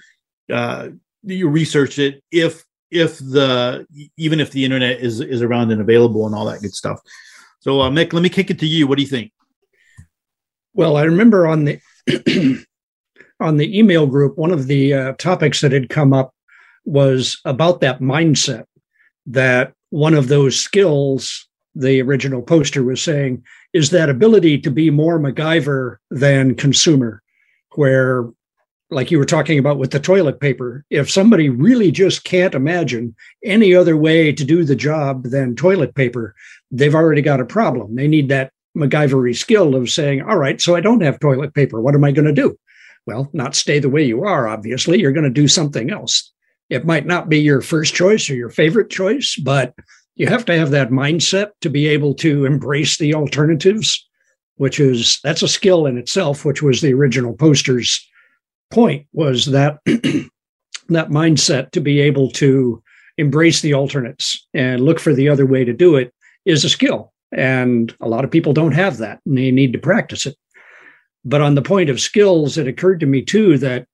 uh, 0.51 0.89
you 1.25 1.49
research 1.49 1.99
it 1.99 2.23
if 2.31 2.63
if 2.91 3.17
the 3.17 3.85
even 4.17 4.39
if 4.39 4.51
the 4.51 4.63
internet 4.63 4.99
is 4.99 5.19
is 5.19 5.41
around 5.41 5.71
and 5.71 5.81
available 5.81 6.25
and 6.25 6.35
all 6.35 6.45
that 6.45 6.61
good 6.61 6.73
stuff. 6.73 6.99
So, 7.59 7.81
uh, 7.81 7.89
Mick, 7.89 8.13
let 8.13 8.21
me 8.21 8.29
kick 8.29 8.51
it 8.51 8.59
to 8.59 8.67
you. 8.67 8.87
What 8.87 8.97
do 8.97 9.01
you 9.01 9.09
think? 9.09 9.31
Well, 10.73 10.97
I 10.97 11.03
remember 11.03 11.47
on 11.47 11.65
the 11.65 11.79
on 13.39 13.57
the 13.57 13.77
email 13.77 14.05
group, 14.05 14.37
one 14.37 14.51
of 14.51 14.67
the 14.67 14.93
uh, 14.93 15.13
topics 15.13 15.61
that 15.61 15.71
had 15.71 15.89
come 15.89 16.13
up 16.13 16.33
was 16.85 17.39
about 17.45 17.81
that 17.81 17.99
mindset. 17.99 18.65
That 19.25 19.73
one 19.89 20.13
of 20.13 20.27
those 20.27 20.59
skills, 20.59 21.47
the 21.73 22.01
original 22.01 22.41
poster 22.41 22.83
was 22.83 23.01
saying, 23.01 23.43
is 23.73 23.89
that 23.89 24.09
ability 24.09 24.59
to 24.59 24.69
be 24.69 24.91
more 24.91 25.19
MacGyver 25.19 25.97
than 26.11 26.55
consumer, 26.55 27.23
where 27.73 28.29
like 28.91 29.09
you 29.09 29.17
were 29.17 29.25
talking 29.25 29.57
about 29.57 29.77
with 29.77 29.91
the 29.91 29.99
toilet 29.99 30.39
paper, 30.39 30.85
if 30.89 31.09
somebody 31.09 31.49
really 31.49 31.91
just 31.91 32.23
can't 32.23 32.53
imagine 32.53 33.15
any 33.43 33.73
other 33.73 33.97
way 33.97 34.31
to 34.31 34.43
do 34.43 34.63
the 34.63 34.75
job 34.75 35.23
than 35.23 35.55
toilet 35.55 35.95
paper, 35.95 36.35
they've 36.71 36.95
already 36.95 37.21
got 37.21 37.39
a 37.39 37.45
problem. 37.45 37.95
They 37.95 38.07
need 38.07 38.29
that 38.29 38.51
MacGyvery 38.77 39.35
skill 39.35 39.75
of 39.75 39.89
saying, 39.89 40.21
all 40.21 40.37
right, 40.37 40.61
so 40.61 40.75
I 40.75 40.81
don't 40.81 41.01
have 41.01 41.19
toilet 41.19 41.53
paper. 41.53 41.81
What 41.81 41.95
am 41.95 42.03
I 42.03 42.11
going 42.11 42.27
to 42.27 42.33
do? 42.33 42.57
Well, 43.07 43.29
not 43.33 43.55
stay 43.55 43.79
the 43.79 43.89
way 43.89 44.03
you 44.03 44.23
are, 44.23 44.47
obviously. 44.47 44.99
You're 44.99 45.11
going 45.11 45.23
to 45.23 45.29
do 45.29 45.47
something 45.47 45.89
else. 45.89 46.31
It 46.69 46.85
might 46.85 47.05
not 47.05 47.29
be 47.29 47.39
your 47.39 47.61
first 47.61 47.93
choice 47.93 48.29
or 48.29 48.35
your 48.35 48.49
favorite 48.49 48.89
choice, 48.89 49.35
but 49.35 49.73
you 50.15 50.27
have 50.27 50.45
to 50.45 50.57
have 50.57 50.71
that 50.71 50.89
mindset 50.89 51.51
to 51.61 51.69
be 51.69 51.87
able 51.87 52.13
to 52.15 52.45
embrace 52.45 52.97
the 52.97 53.13
alternatives, 53.13 54.07
which 54.57 54.79
is 54.79 55.19
that's 55.23 55.43
a 55.43 55.47
skill 55.47 55.85
in 55.85 55.97
itself, 55.97 56.45
which 56.45 56.61
was 56.61 56.81
the 56.81 56.93
original 56.93 57.33
poster's 57.33 58.07
point 58.75 59.07
was 59.13 59.45
that 59.45 59.79
that 59.85 61.09
mindset 61.09 61.71
to 61.71 61.79
be 61.79 62.01
able 62.01 62.29
to 62.29 62.83
embrace 63.17 63.61
the 63.61 63.73
alternates 63.73 64.45
and 64.53 64.83
look 64.83 64.99
for 64.99 65.13
the 65.13 65.29
other 65.29 65.45
way 65.45 65.63
to 65.63 65.71
do 65.71 65.95
it 65.95 66.13
is 66.43 66.65
a 66.65 66.69
skill. 66.69 67.13
And 67.31 67.95
a 68.01 68.09
lot 68.09 68.25
of 68.25 68.31
people 68.31 68.51
don't 68.51 68.73
have 68.73 68.97
that 68.97 69.21
and 69.25 69.37
they 69.37 69.49
need 69.49 69.71
to 69.73 69.79
practice 69.79 70.25
it. 70.25 70.35
But 71.23 71.39
on 71.39 71.55
the 71.55 71.61
point 71.61 71.89
of 71.89 72.01
skills, 72.01 72.57
it 72.57 72.67
occurred 72.67 72.99
to 72.99 73.05
me 73.05 73.21
too 73.21 73.57
that 73.59 73.87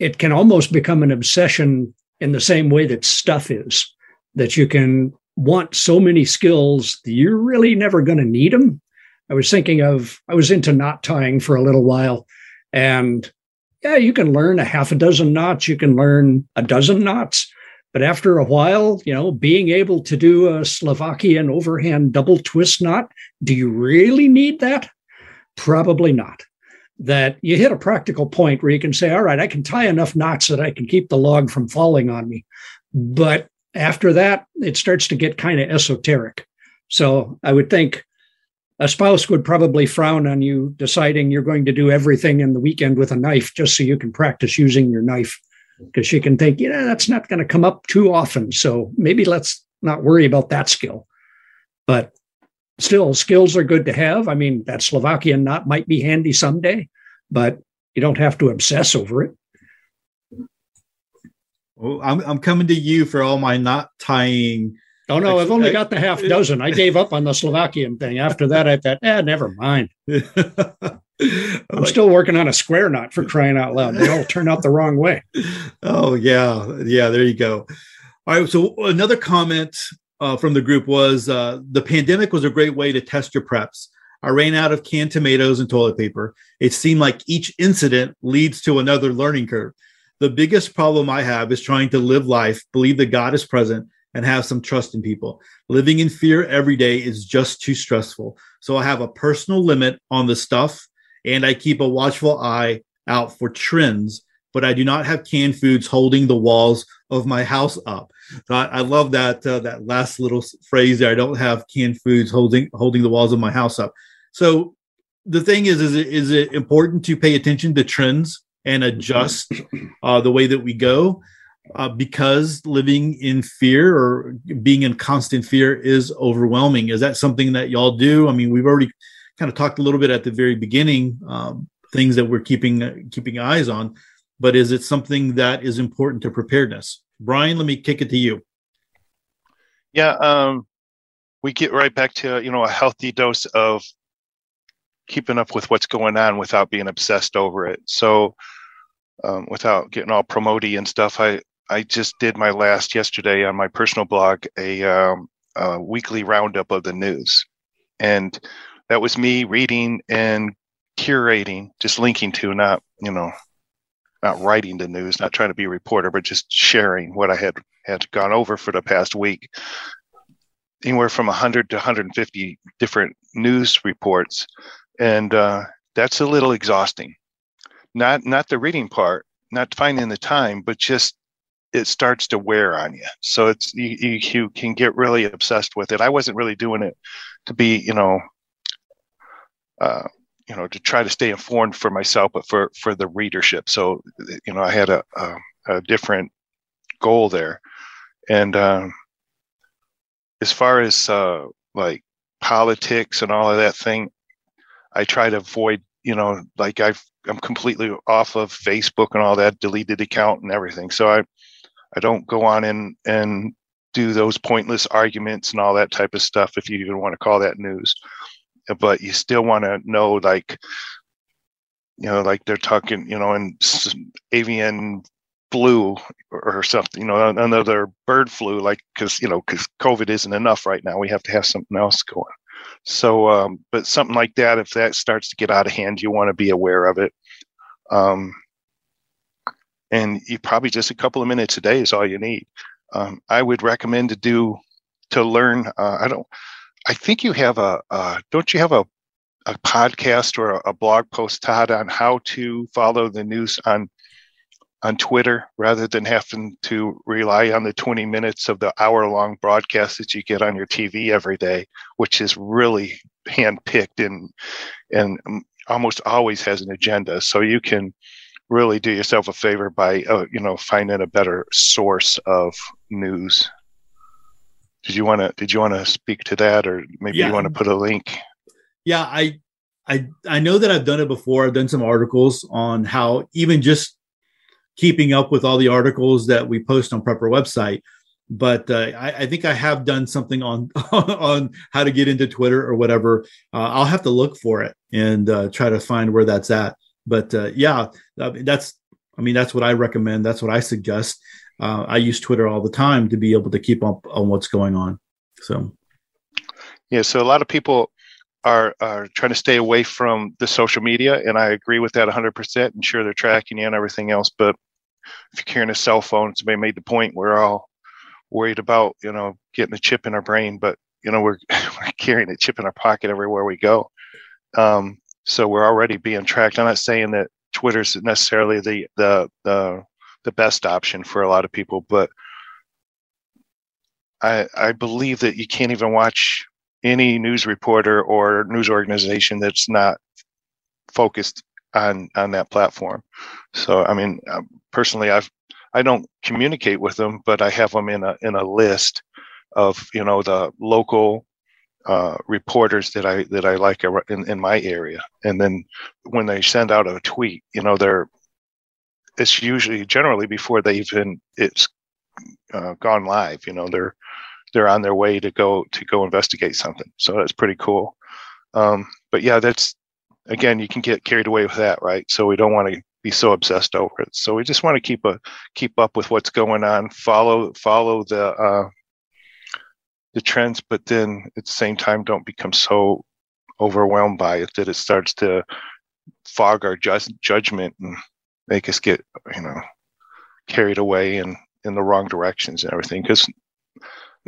it 0.00 0.18
can 0.18 0.32
almost 0.32 0.72
become 0.72 1.04
an 1.04 1.12
obsession 1.12 1.94
in 2.20 2.32
the 2.32 2.40
same 2.40 2.68
way 2.68 2.84
that 2.86 3.04
stuff 3.04 3.48
is, 3.48 3.86
that 4.34 4.56
you 4.56 4.66
can 4.66 5.12
want 5.36 5.76
so 5.76 6.00
many 6.00 6.24
skills 6.24 6.98
you're 7.04 7.38
really 7.38 7.76
never 7.76 8.02
going 8.02 8.18
to 8.18 8.24
need 8.24 8.52
them. 8.52 8.80
I 9.30 9.34
was 9.34 9.48
thinking 9.48 9.82
of, 9.82 10.18
I 10.28 10.34
was 10.34 10.50
into 10.50 10.72
knot 10.72 11.04
tying 11.04 11.38
for 11.38 11.54
a 11.54 11.62
little 11.62 11.84
while 11.84 12.26
and 12.72 13.30
yeah, 13.82 13.96
you 13.96 14.12
can 14.12 14.32
learn 14.32 14.58
a 14.58 14.64
half 14.64 14.92
a 14.92 14.94
dozen 14.94 15.32
knots, 15.32 15.68
you 15.68 15.76
can 15.76 15.96
learn 15.96 16.46
a 16.56 16.62
dozen 16.62 17.02
knots. 17.02 17.50
But 17.92 18.02
after 18.02 18.38
a 18.38 18.44
while, 18.44 19.02
you 19.04 19.12
know, 19.12 19.32
being 19.32 19.70
able 19.70 20.00
to 20.02 20.16
do 20.16 20.54
a 20.54 20.64
Slovakian 20.64 21.50
overhand 21.50 22.12
double 22.12 22.38
twist 22.38 22.80
knot, 22.80 23.10
do 23.42 23.54
you 23.54 23.68
really 23.68 24.28
need 24.28 24.60
that? 24.60 24.88
Probably 25.56 26.12
not. 26.12 26.42
That 26.98 27.38
you 27.42 27.56
hit 27.56 27.72
a 27.72 27.76
practical 27.76 28.26
point 28.26 28.62
where 28.62 28.70
you 28.70 28.78
can 28.78 28.92
say, 28.92 29.10
all 29.10 29.22
right, 29.22 29.40
I 29.40 29.46
can 29.46 29.62
tie 29.62 29.88
enough 29.88 30.14
knots 30.14 30.46
that 30.48 30.60
I 30.60 30.70
can 30.70 30.86
keep 30.86 31.08
the 31.08 31.16
log 31.16 31.50
from 31.50 31.66
falling 31.66 32.10
on 32.10 32.28
me. 32.28 32.44
But 32.94 33.48
after 33.74 34.12
that, 34.12 34.46
it 34.56 34.76
starts 34.76 35.08
to 35.08 35.16
get 35.16 35.38
kind 35.38 35.58
of 35.60 35.70
esoteric. 35.70 36.46
So 36.88 37.38
I 37.42 37.52
would 37.52 37.70
think 37.70 38.04
a 38.80 38.88
spouse 38.88 39.28
would 39.28 39.44
probably 39.44 39.84
frown 39.84 40.26
on 40.26 40.40
you 40.40 40.74
deciding 40.76 41.30
you're 41.30 41.42
going 41.42 41.66
to 41.66 41.72
do 41.72 41.90
everything 41.90 42.40
in 42.40 42.54
the 42.54 42.60
weekend 42.60 42.96
with 42.96 43.12
a 43.12 43.16
knife 43.16 43.52
just 43.54 43.76
so 43.76 43.82
you 43.82 43.98
can 43.98 44.10
practice 44.10 44.58
using 44.58 44.90
your 44.90 45.02
knife 45.02 45.38
because 45.78 46.06
she 46.06 46.18
can 46.18 46.38
think, 46.38 46.60
yeah, 46.60 46.84
that's 46.84 47.08
not 47.08 47.28
going 47.28 47.38
to 47.38 47.44
come 47.44 47.64
up 47.64 47.86
too 47.86 48.12
often. 48.12 48.50
So 48.52 48.90
maybe 48.96 49.26
let's 49.26 49.64
not 49.82 50.02
worry 50.02 50.24
about 50.24 50.48
that 50.48 50.70
skill. 50.70 51.06
But 51.86 52.12
still, 52.78 53.12
skills 53.12 53.54
are 53.54 53.64
good 53.64 53.84
to 53.84 53.92
have. 53.92 54.28
I 54.28 54.34
mean, 54.34 54.64
that 54.64 54.82
Slovakian 54.82 55.44
knot 55.44 55.66
might 55.66 55.86
be 55.86 56.00
handy 56.00 56.32
someday, 56.32 56.88
but 57.30 57.58
you 57.94 58.00
don't 58.00 58.18
have 58.18 58.38
to 58.38 58.48
obsess 58.48 58.94
over 58.94 59.24
it. 59.24 59.36
Well, 61.76 62.00
I'm, 62.02 62.20
I'm 62.20 62.38
coming 62.38 62.66
to 62.68 62.74
you 62.74 63.04
for 63.04 63.22
all 63.22 63.38
my 63.38 63.58
knot 63.58 63.90
tying 63.98 64.78
Oh 65.10 65.18
no, 65.18 65.40
I've 65.40 65.50
only 65.50 65.72
got 65.72 65.90
the 65.90 65.98
half 65.98 66.22
dozen. 66.22 66.62
I 66.62 66.70
gave 66.70 66.96
up 66.96 67.12
on 67.12 67.24
the 67.24 67.32
Slovakian 67.32 67.98
thing. 67.98 68.18
After 68.18 68.46
that, 68.48 68.68
I 68.68 68.76
thought, 68.76 68.98
eh, 69.02 69.20
never 69.22 69.48
mind. 69.48 69.90
I'm 70.08 71.84
still 71.84 72.08
working 72.08 72.36
on 72.36 72.48
a 72.48 72.52
square 72.52 72.88
knot 72.88 73.12
for 73.12 73.24
crying 73.24 73.56
out 73.56 73.74
loud. 73.74 73.96
They 73.96 74.08
all 74.08 74.24
turn 74.24 74.48
out 74.48 74.62
the 74.62 74.70
wrong 74.70 74.96
way. 74.96 75.22
Oh 75.82 76.14
yeah, 76.14 76.78
yeah. 76.84 77.08
There 77.08 77.24
you 77.24 77.34
go. 77.34 77.66
All 78.26 78.40
right. 78.40 78.48
So 78.48 78.74
another 78.78 79.16
comment 79.16 79.76
uh, 80.20 80.36
from 80.36 80.54
the 80.54 80.62
group 80.62 80.86
was 80.86 81.28
uh, 81.28 81.60
the 81.70 81.82
pandemic 81.82 82.32
was 82.32 82.44
a 82.44 82.50
great 82.50 82.76
way 82.76 82.92
to 82.92 83.00
test 83.00 83.34
your 83.34 83.44
preps. 83.44 83.88
I 84.22 84.28
ran 84.28 84.54
out 84.54 84.72
of 84.72 84.84
canned 84.84 85.10
tomatoes 85.10 85.60
and 85.60 85.68
toilet 85.68 85.98
paper. 85.98 86.34
It 86.60 86.72
seemed 86.72 87.00
like 87.00 87.22
each 87.26 87.52
incident 87.58 88.16
leads 88.22 88.60
to 88.62 88.78
another 88.78 89.12
learning 89.12 89.46
curve. 89.46 89.72
The 90.20 90.30
biggest 90.30 90.74
problem 90.74 91.08
I 91.08 91.22
have 91.22 91.50
is 91.50 91.62
trying 91.62 91.88
to 91.90 91.98
live 91.98 92.26
life, 92.26 92.62
believe 92.72 92.98
that 92.98 93.06
God 93.06 93.32
is 93.32 93.46
present, 93.46 93.88
and 94.14 94.24
have 94.24 94.44
some 94.44 94.60
trust 94.60 94.94
in 94.94 95.02
people. 95.02 95.40
Living 95.68 96.00
in 96.00 96.08
fear 96.08 96.44
every 96.46 96.76
day 96.76 96.98
is 96.98 97.24
just 97.24 97.62
too 97.62 97.74
stressful. 97.74 98.36
So 98.60 98.76
I 98.76 98.84
have 98.84 99.00
a 99.00 99.08
personal 99.08 99.64
limit 99.64 100.00
on 100.10 100.26
the 100.26 100.36
stuff 100.36 100.86
and 101.24 101.44
I 101.44 101.54
keep 101.54 101.80
a 101.80 101.88
watchful 101.88 102.38
eye 102.40 102.82
out 103.06 103.38
for 103.38 103.48
trends, 103.48 104.22
but 104.52 104.64
I 104.64 104.72
do 104.72 104.84
not 104.84 105.06
have 105.06 105.24
canned 105.24 105.56
foods 105.56 105.86
holding 105.86 106.26
the 106.26 106.36
walls 106.36 106.86
of 107.10 107.26
my 107.26 107.44
house 107.44 107.78
up. 107.86 108.10
So 108.46 108.54
I, 108.54 108.64
I 108.66 108.80
love 108.80 109.12
that 109.12 109.46
uh, 109.46 109.60
that 109.60 109.86
last 109.86 110.20
little 110.20 110.44
phrase 110.68 110.98
there. 110.98 111.10
I 111.10 111.16
don't 111.16 111.36
have 111.36 111.66
canned 111.72 112.00
foods 112.00 112.30
holding 112.30 112.68
holding 112.72 113.02
the 113.02 113.08
walls 113.08 113.32
of 113.32 113.40
my 113.40 113.50
house 113.50 113.78
up. 113.78 113.92
So 114.32 114.74
the 115.26 115.40
thing 115.40 115.66
is, 115.66 115.80
is 115.80 115.94
it, 115.94 116.06
is 116.06 116.30
it 116.30 116.52
important 116.52 117.04
to 117.04 117.16
pay 117.16 117.34
attention 117.34 117.74
to 117.74 117.84
trends 117.84 118.42
and 118.64 118.84
adjust 118.84 119.52
uh, 120.02 120.20
the 120.20 120.32
way 120.32 120.46
that 120.46 120.60
we 120.60 120.74
go? 120.74 121.22
Uh, 121.74 121.88
because 121.88 122.64
living 122.66 123.14
in 123.20 123.42
fear 123.42 123.96
or 123.96 124.34
being 124.62 124.82
in 124.82 124.94
constant 124.94 125.44
fear 125.44 125.74
is 125.74 126.12
overwhelming. 126.18 126.88
Is 126.88 127.00
that 127.00 127.16
something 127.16 127.52
that 127.52 127.70
y'all 127.70 127.96
do? 127.96 128.28
I 128.28 128.32
mean, 128.32 128.50
we've 128.50 128.66
already 128.66 128.90
kind 129.38 129.48
of 129.48 129.54
talked 129.54 129.78
a 129.78 129.82
little 129.82 130.00
bit 130.00 130.10
at 130.10 130.24
the 130.24 130.30
very 130.30 130.54
beginning, 130.54 131.20
um, 131.28 131.68
things 131.92 132.16
that 132.16 132.24
we're 132.24 132.40
keeping 132.40 132.82
uh, 132.82 132.94
keeping 133.10 133.38
eyes 133.38 133.68
on. 133.68 133.94
But 134.40 134.56
is 134.56 134.72
it 134.72 134.82
something 134.82 135.34
that 135.34 135.62
is 135.62 135.78
important 135.78 136.22
to 136.22 136.30
preparedness? 136.30 137.02
Brian, 137.20 137.56
let 137.56 137.66
me 137.66 137.76
kick 137.76 138.00
it 138.00 138.10
to 138.10 138.16
you. 138.16 138.42
Yeah, 139.92 140.12
um, 140.12 140.66
we 141.42 141.52
get 141.52 141.72
right 141.72 141.94
back 141.94 142.14
to 142.14 142.42
you 142.42 142.50
know 142.50 142.64
a 142.64 142.70
healthy 142.70 143.12
dose 143.12 143.44
of 143.46 143.84
keeping 145.08 145.38
up 145.38 145.54
with 145.54 145.68
what's 145.70 145.86
going 145.86 146.16
on 146.16 146.38
without 146.38 146.70
being 146.70 146.88
obsessed 146.88 147.36
over 147.36 147.66
it. 147.66 147.80
So, 147.84 148.34
um, 149.24 149.46
without 149.50 149.90
getting 149.90 150.10
all 150.10 150.22
promotey 150.22 150.78
and 150.78 150.86
stuff, 150.86 151.20
I 151.20 151.40
I 151.70 151.84
just 151.84 152.18
did 152.18 152.36
my 152.36 152.50
last 152.50 152.94
yesterday 152.94 153.44
on 153.44 153.54
my 153.54 153.68
personal 153.68 154.04
blog 154.04 154.44
a, 154.58 154.82
um, 154.82 155.28
a 155.56 155.80
weekly 155.80 156.24
roundup 156.24 156.72
of 156.72 156.82
the 156.82 156.92
news, 156.92 157.46
and 158.00 158.38
that 158.88 159.00
was 159.00 159.16
me 159.16 159.44
reading 159.44 160.02
and 160.08 160.52
curating, 160.98 161.70
just 161.78 161.98
linking 161.98 162.32
to, 162.32 162.52
not 162.54 162.82
you 163.00 163.12
know, 163.12 163.30
not 164.22 164.40
writing 164.40 164.78
the 164.78 164.88
news, 164.88 165.20
not 165.20 165.32
trying 165.32 165.50
to 165.50 165.54
be 165.54 165.64
a 165.64 165.68
reporter, 165.68 166.10
but 166.10 166.24
just 166.24 166.50
sharing 166.50 167.14
what 167.14 167.30
I 167.30 167.36
had 167.36 167.56
had 167.86 168.10
gone 168.10 168.32
over 168.32 168.56
for 168.56 168.72
the 168.72 168.82
past 168.82 169.14
week. 169.14 169.48
Anywhere 170.84 171.08
from 171.08 171.26
100 171.26 171.70
to 171.70 171.76
150 171.76 172.58
different 172.78 173.16
news 173.34 173.84
reports 173.84 174.46
and 175.00 175.34
uh, 175.34 175.64
that's 175.94 176.20
a 176.20 176.26
little 176.26 176.52
exhausting. 176.52 177.14
Not 177.94 178.24
not 178.24 178.48
the 178.48 178.58
reading 178.58 178.88
part, 178.88 179.26
not 179.50 179.74
finding 179.74 180.08
the 180.08 180.18
time, 180.18 180.62
but 180.62 180.78
just 180.78 181.16
it 181.72 181.86
starts 181.86 182.26
to 182.28 182.38
wear 182.38 182.78
on 182.78 182.94
you. 182.94 183.06
So 183.20 183.46
it's 183.48 183.72
you, 183.74 184.18
you, 184.22 184.50
can 184.50 184.74
get 184.74 184.96
really 184.96 185.24
obsessed 185.24 185.76
with 185.76 185.92
it. 185.92 186.00
I 186.00 186.08
wasn't 186.08 186.36
really 186.36 186.56
doing 186.56 186.82
it 186.82 186.96
to 187.46 187.54
be, 187.54 187.76
you 187.76 187.94
know, 187.94 188.20
uh, 189.80 190.02
you 190.48 190.56
know, 190.56 190.66
to 190.66 190.80
try 190.80 191.02
to 191.02 191.08
stay 191.10 191.30
informed 191.30 191.76
for 191.76 191.90
myself, 191.90 192.32
but 192.32 192.46
for 192.48 192.70
for 192.78 192.94
the 192.94 193.06
readership. 193.06 193.70
So 193.70 194.02
you 194.46 194.52
know, 194.52 194.62
I 194.62 194.70
had 194.70 194.88
a 194.88 195.04
a, 195.16 195.36
a 195.68 195.80
different 195.82 196.32
goal 197.00 197.28
there, 197.28 197.60
and 198.28 198.56
um, 198.56 198.92
as 200.40 200.52
far 200.52 200.80
as 200.80 201.08
uh, 201.08 201.46
like 201.74 202.02
politics 202.40 203.22
and 203.22 203.30
all 203.30 203.50
of 203.50 203.58
that 203.58 203.76
thing, 203.76 204.10
I 204.92 205.04
try 205.04 205.30
to 205.30 205.36
avoid, 205.38 205.82
you 206.02 206.14
know, 206.14 206.42
like 206.58 206.80
I've, 206.80 207.02
I'm 207.26 207.38
completely 207.38 207.94
off 208.06 208.36
of 208.36 208.52
Facebook 208.52 209.08
and 209.12 209.22
all 209.22 209.36
that, 209.36 209.60
deleted 209.60 210.00
account 210.00 210.42
and 210.42 210.50
everything. 210.50 210.90
So 210.90 211.08
I, 211.08 211.24
I 211.96 212.00
don't 212.00 212.26
go 212.26 212.42
on 212.44 212.64
and, 212.64 212.96
and 213.06 213.54
do 213.92 214.12
those 214.12 214.38
pointless 214.38 214.86
arguments 214.86 215.50
and 215.50 215.60
all 215.60 215.74
that 215.74 215.90
type 215.90 216.14
of 216.14 216.22
stuff, 216.22 216.56
if 216.56 216.68
you 216.68 216.78
even 216.78 216.98
want 216.98 217.12
to 217.12 217.18
call 217.18 217.40
that 217.40 217.58
news. 217.58 217.94
But 218.78 219.00
you 219.00 219.12
still 219.12 219.42
want 219.42 219.64
to 219.64 219.80
know, 219.84 220.14
like, 220.14 220.58
you 221.96 222.06
know, 222.06 222.22
like 222.22 222.44
they're 222.44 222.56
talking, 222.56 223.08
you 223.10 223.18
know, 223.18 223.34
in 223.34 223.58
avian 224.32 225.02
flu 225.50 225.96
or 226.30 226.62
something, 226.62 227.02
you 227.02 227.08
know, 227.08 227.28
another 227.28 227.88
bird 228.06 228.30
flu, 228.30 228.60
like, 228.60 228.80
because, 228.94 229.20
you 229.20 229.28
know, 229.28 229.42
because 229.46 229.66
COVID 229.80 230.08
isn't 230.08 230.32
enough 230.32 230.66
right 230.66 230.84
now. 230.84 230.98
We 230.98 231.08
have 231.08 231.24
to 231.24 231.32
have 231.32 231.44
something 231.44 231.76
else 231.76 232.02
going. 232.04 232.24
So, 232.84 233.28
um, 233.28 233.58
but 233.72 233.86
something 233.86 234.14
like 234.14 234.34
that, 234.36 234.58
if 234.58 234.70
that 234.70 234.94
starts 234.94 235.28
to 235.30 235.36
get 235.36 235.50
out 235.50 235.66
of 235.66 235.72
hand, 235.72 236.00
you 236.00 236.10
want 236.12 236.28
to 236.28 236.34
be 236.34 236.50
aware 236.50 236.86
of 236.86 236.98
it. 236.98 237.12
Um, 237.90 238.32
and 239.90 240.20
you 240.26 240.38
probably 240.38 240.70
just 240.70 240.90
a 240.90 240.94
couple 240.94 241.22
of 241.22 241.28
minutes 241.28 241.56
a 241.56 241.60
day 241.60 241.80
is 241.80 241.92
all 241.92 242.06
you 242.06 242.18
need. 242.18 242.46
Um, 242.92 243.20
I 243.28 243.42
would 243.42 243.62
recommend 243.62 244.10
to 244.10 244.16
do 244.16 244.58
to 245.10 245.22
learn. 245.22 245.66
Uh, 245.76 245.98
I 246.00 246.08
don't. 246.08 246.26
I 246.86 246.94
think 246.94 247.24
you 247.24 247.32
have 247.32 247.58
a. 247.58 247.80
Uh, 247.90 248.20
don't 248.30 248.52
you 248.52 248.60
have 248.60 248.72
a 248.72 248.86
a 249.46 249.54
podcast 249.60 250.38
or 250.38 250.52
a, 250.52 250.60
a 250.66 250.72
blog 250.72 251.10
post, 251.10 251.42
Todd, 251.42 251.70
on 251.70 251.88
how 251.88 252.20
to 252.24 252.66
follow 252.74 253.08
the 253.08 253.24
news 253.24 253.58
on 253.64 253.88
on 254.82 254.96
Twitter 254.96 255.44
rather 255.58 255.86
than 255.86 256.06
having 256.06 256.56
to 256.62 256.98
rely 257.04 257.50
on 257.50 257.64
the 257.64 257.72
20 257.72 258.06
minutes 258.06 258.48
of 258.48 258.60
the 258.60 258.72
hour 258.78 259.06
long 259.08 259.36
broadcast 259.42 259.98
that 259.98 260.14
you 260.14 260.22
get 260.22 260.40
on 260.40 260.56
your 260.56 260.66
TV 260.66 261.10
every 261.10 261.36
day, 261.36 261.66
which 261.98 262.22
is 262.22 262.36
really 262.36 262.98
handpicked 263.28 264.04
and 264.04 264.30
and 264.90 265.20
almost 265.68 266.00
always 266.06 266.42
has 266.42 266.62
an 266.62 266.72
agenda. 266.72 267.20
So 267.20 267.40
you 267.40 267.60
can 267.60 267.92
really 268.50 268.80
do 268.80 268.90
yourself 268.90 269.28
a 269.28 269.32
favor 269.32 269.70
by 269.70 270.02
uh, 270.02 270.26
you 270.30 270.40
know 270.40 270.56
finding 270.56 271.00
a 271.00 271.06
better 271.06 271.46
source 271.52 272.18
of 272.26 272.54
news. 272.90 273.48
Did 274.82 274.96
you 274.96 275.04
want 275.04 275.20
to 275.20 275.32
did 275.36 275.52
you 275.52 275.60
want 275.60 275.74
to 275.74 275.86
speak 275.86 276.24
to 276.24 276.36
that 276.36 276.66
or 276.66 276.84
maybe 277.00 277.18
yeah. 277.18 277.28
you 277.28 277.32
want 277.32 277.44
to 277.44 277.50
put 277.52 277.66
a 277.66 277.76
link? 277.76 278.18
Yeah, 278.84 279.02
I 279.02 279.40
I 279.86 280.08
I 280.28 280.40
know 280.40 280.58
that 280.58 280.70
I've 280.70 280.84
done 280.84 281.00
it 281.00 281.08
before. 281.08 281.46
I've 281.46 281.54
done 281.54 281.68
some 281.68 281.82
articles 281.82 282.46
on 282.50 282.84
how 282.84 283.28
even 283.32 283.62
just 283.62 283.96
keeping 284.76 285.12
up 285.12 285.30
with 285.30 285.44
all 285.44 285.58
the 285.58 285.68
articles 285.68 286.26
that 286.26 286.48
we 286.48 286.62
post 286.62 286.92
on 286.92 287.02
Prepper 287.02 287.30
website. 287.30 287.82
But 288.32 288.70
uh, 288.70 288.92
I, 288.96 289.22
I, 289.22 289.26
think 289.26 289.44
I 289.44 289.52
have 289.52 289.84
done 289.84 290.06
something 290.06 290.40
on 290.40 290.70
on 290.92 291.50
how 291.72 291.82
to 291.82 291.90
get 291.90 292.06
into 292.06 292.28
Twitter 292.28 292.64
or 292.64 292.76
whatever. 292.76 293.24
Uh, 293.52 293.68
I'll 293.70 293.84
have 293.84 294.02
to 294.02 294.10
look 294.10 294.38
for 294.38 294.62
it 294.62 294.76
and 294.92 295.28
uh, 295.28 295.50
try 295.50 295.68
to 295.68 295.80
find 295.80 296.12
where 296.12 296.24
that's 296.24 296.50
at. 296.50 296.76
But 297.06 297.34
uh, 297.34 297.50
yeah, 297.54 297.88
that's 298.16 298.74
I 299.18 299.22
mean 299.22 299.34
that's 299.34 299.54
what 299.54 299.64
I 299.64 299.72
recommend. 299.72 300.24
That's 300.24 300.42
what 300.42 300.52
I 300.52 300.60
suggest. 300.60 301.20
Uh, 301.58 301.84
I 301.86 301.98
use 301.98 302.20
Twitter 302.20 302.48
all 302.48 302.62
the 302.62 302.70
time 302.70 303.08
to 303.10 303.16
be 303.16 303.32
able 303.32 303.50
to 303.50 303.58
keep 303.58 303.84
up 303.84 304.06
on 304.10 304.28
what's 304.28 304.48
going 304.48 304.74
on. 304.74 304.98
So 305.42 305.76
yeah, 306.90 307.02
so 307.02 307.20
a 307.20 307.24
lot 307.24 307.42
of 307.42 307.48
people 307.48 307.90
are, 308.44 308.74
are 308.80 309.06
trying 309.14 309.30
to 309.30 309.36
stay 309.36 309.56
away 309.56 309.82
from 309.82 310.34
the 310.38 310.46
social 310.46 310.82
media, 310.82 311.20
and 311.26 311.38
I 311.38 311.50
agree 311.50 311.78
with 311.78 311.92
that 311.92 312.08
100%. 312.08 312.74
And 312.74 312.84
sure, 312.84 313.04
they're 313.04 313.12
tracking 313.14 313.58
you 313.58 313.66
and 313.66 313.74
everything 313.74 314.10
else, 314.10 314.30
but 314.30 314.56
if 315.32 315.38
you're 315.38 315.44
carrying 315.44 315.70
a 315.70 315.74
cell 315.74 316.02
phone, 316.02 316.34
somebody 316.34 316.56
made 316.56 316.74
the 316.74 316.82
point 316.82 317.14
we're 317.14 317.38
all 317.38 317.68
worried 318.30 318.58
about, 318.58 318.96
you 319.02 319.12
know, 319.12 319.36
getting 319.54 319.74
a 319.74 319.78
chip 319.78 320.06
in 320.06 320.14
our 320.14 320.22
brain, 320.22 320.58
but 320.58 320.78
you 321.04 321.10
know, 321.10 321.20
we're, 321.20 321.38
we're 321.50 321.90
carrying 321.98 322.30
a 322.30 322.36
chip 322.36 322.58
in 322.58 322.64
our 322.64 322.72
pocket 322.72 323.10
everywhere 323.10 323.44
we 323.44 323.56
go. 323.56 323.90
Um, 324.56 324.98
so 325.24 325.46
we're 325.48 325.66
already 325.66 325.96
being 325.96 326.24
tracked. 326.24 326.58
I'm 326.58 326.66
not 326.66 326.78
saying 326.78 327.12
that 327.12 327.28
Twitter's 327.52 327.96
necessarily 327.96 328.60
the 328.60 328.86
the 328.96 329.28
the 329.44 329.82
the 330.24 330.32
best 330.32 330.66
option 330.66 331.04
for 331.04 331.22
a 331.22 331.28
lot 331.28 331.44
of 331.44 331.52
people, 331.52 331.84
but 331.88 332.10
I 334.22 334.46
I 334.56 334.72
believe 334.72 335.20
that 335.20 335.36
you 335.36 335.46
can't 335.46 335.72
even 335.72 335.92
watch 335.92 336.44
any 336.82 337.18
news 337.18 337.46
reporter 337.46 338.02
or 338.02 338.44
news 338.48 338.70
organization 338.70 339.38
that's 339.38 339.68
not 339.68 339.98
focused 340.92 341.42
on 341.74 342.08
on 342.16 342.32
that 342.32 342.50
platform. 342.50 343.02
So 343.54 343.84
I 343.84 343.94
mean, 343.94 344.20
um, 344.30 344.48
personally, 344.72 345.10
I've 345.10 345.30
I 345.74 345.82
don't 345.82 346.06
communicate 346.24 346.80
with 346.80 346.96
them, 346.96 347.20
but 347.24 347.42
I 347.42 347.50
have 347.50 347.72
them 347.72 347.88
in 347.88 348.02
a 348.02 348.16
in 348.22 348.34
a 348.34 348.44
list 348.44 349.02
of 349.56 349.88
you 349.94 350.04
know 350.04 350.22
the 350.22 350.52
local 350.60 351.26
uh, 351.86 352.16
reporters 352.28 352.90
that 352.90 353.06
I 353.06 353.24
that 353.24 353.44
I 353.44 353.56
like 353.56 353.84
in, 354.08 354.28
in 354.28 354.40
my 354.40 354.60
area, 354.60 355.00
and 355.24 355.40
then 355.40 355.64
when 356.04 356.26
they 356.26 356.42
send 356.42 356.70
out 356.70 356.86
a 356.86 357.00
tweet, 357.00 357.42
you 357.54 357.62
know 357.62 357.76
they're 357.76 358.08
it's 359.18 359.42
usually 359.42 359.84
generally 359.84 360.26
before 360.26 360.62
they 360.62 360.74
even 360.74 361.20
it's 361.36 361.68
uh, 362.52 362.74
gone 362.80 363.04
live. 363.04 363.46
You 363.46 363.52
know 363.52 363.68
they're 363.68 363.94
they're 364.52 364.68
on 364.68 364.82
their 364.82 364.94
way 364.94 365.20
to 365.20 365.30
go 365.30 365.64
to 365.72 365.84
go 365.86 366.04
investigate 366.04 366.56
something. 366.56 366.90
So 366.96 367.14
that's 367.14 367.32
pretty 367.32 367.56
cool. 367.56 367.96
Um, 368.54 368.86
but 369.12 369.22
yeah, 369.22 369.40
that's 369.40 369.74
again, 370.26 370.58
you 370.58 370.68
can 370.68 370.82
get 370.82 371.04
carried 371.04 371.26
away 371.26 371.42
with 371.42 371.56
that, 371.56 371.80
right? 371.82 372.08
So 372.10 372.26
we 372.26 372.36
don't 372.36 372.52
want 372.52 372.72
to 372.72 372.82
be 373.02 373.10
so 373.10 373.32
obsessed 373.32 373.74
over 373.74 373.94
it. 374.00 374.14
So 374.14 374.34
we 374.34 374.44
just 374.44 374.62
want 374.62 374.76
to 374.76 374.80
keep 374.80 375.04
a 375.04 375.18
keep 375.54 375.78
up 375.78 375.96
with 375.96 376.10
what's 376.10 376.30
going 376.30 376.64
on, 376.64 376.90
follow 376.90 377.52
follow 377.54 378.04
the 378.04 378.28
uh, 378.28 378.68
the 380.14 380.20
trends, 380.20 380.60
but 380.60 380.84
then 380.86 381.30
at 381.36 381.44
the 381.44 381.52
same 381.52 381.76
time, 381.76 382.04
don't 382.04 382.26
become 382.26 382.52
so 382.52 383.04
overwhelmed 383.60 384.18
by 384.18 384.38
it 384.38 384.50
that 384.56 384.68
it 384.68 384.74
starts 384.74 385.14
to 385.14 385.44
fog 386.26 386.64
our 386.64 386.76
just 386.76 387.12
judgment 387.20 387.74
and 387.80 387.96
make 388.48 388.68
us 388.68 388.80
get 388.80 389.04
you 389.34 389.42
know 389.42 389.60
carried 390.48 390.78
away 390.78 391.18
in 391.18 391.36
in 391.64 391.74
the 391.74 391.82
wrong 391.82 392.08
directions 392.08 392.64
and 392.64 392.72
everything. 392.72 393.02
Because 393.02 393.26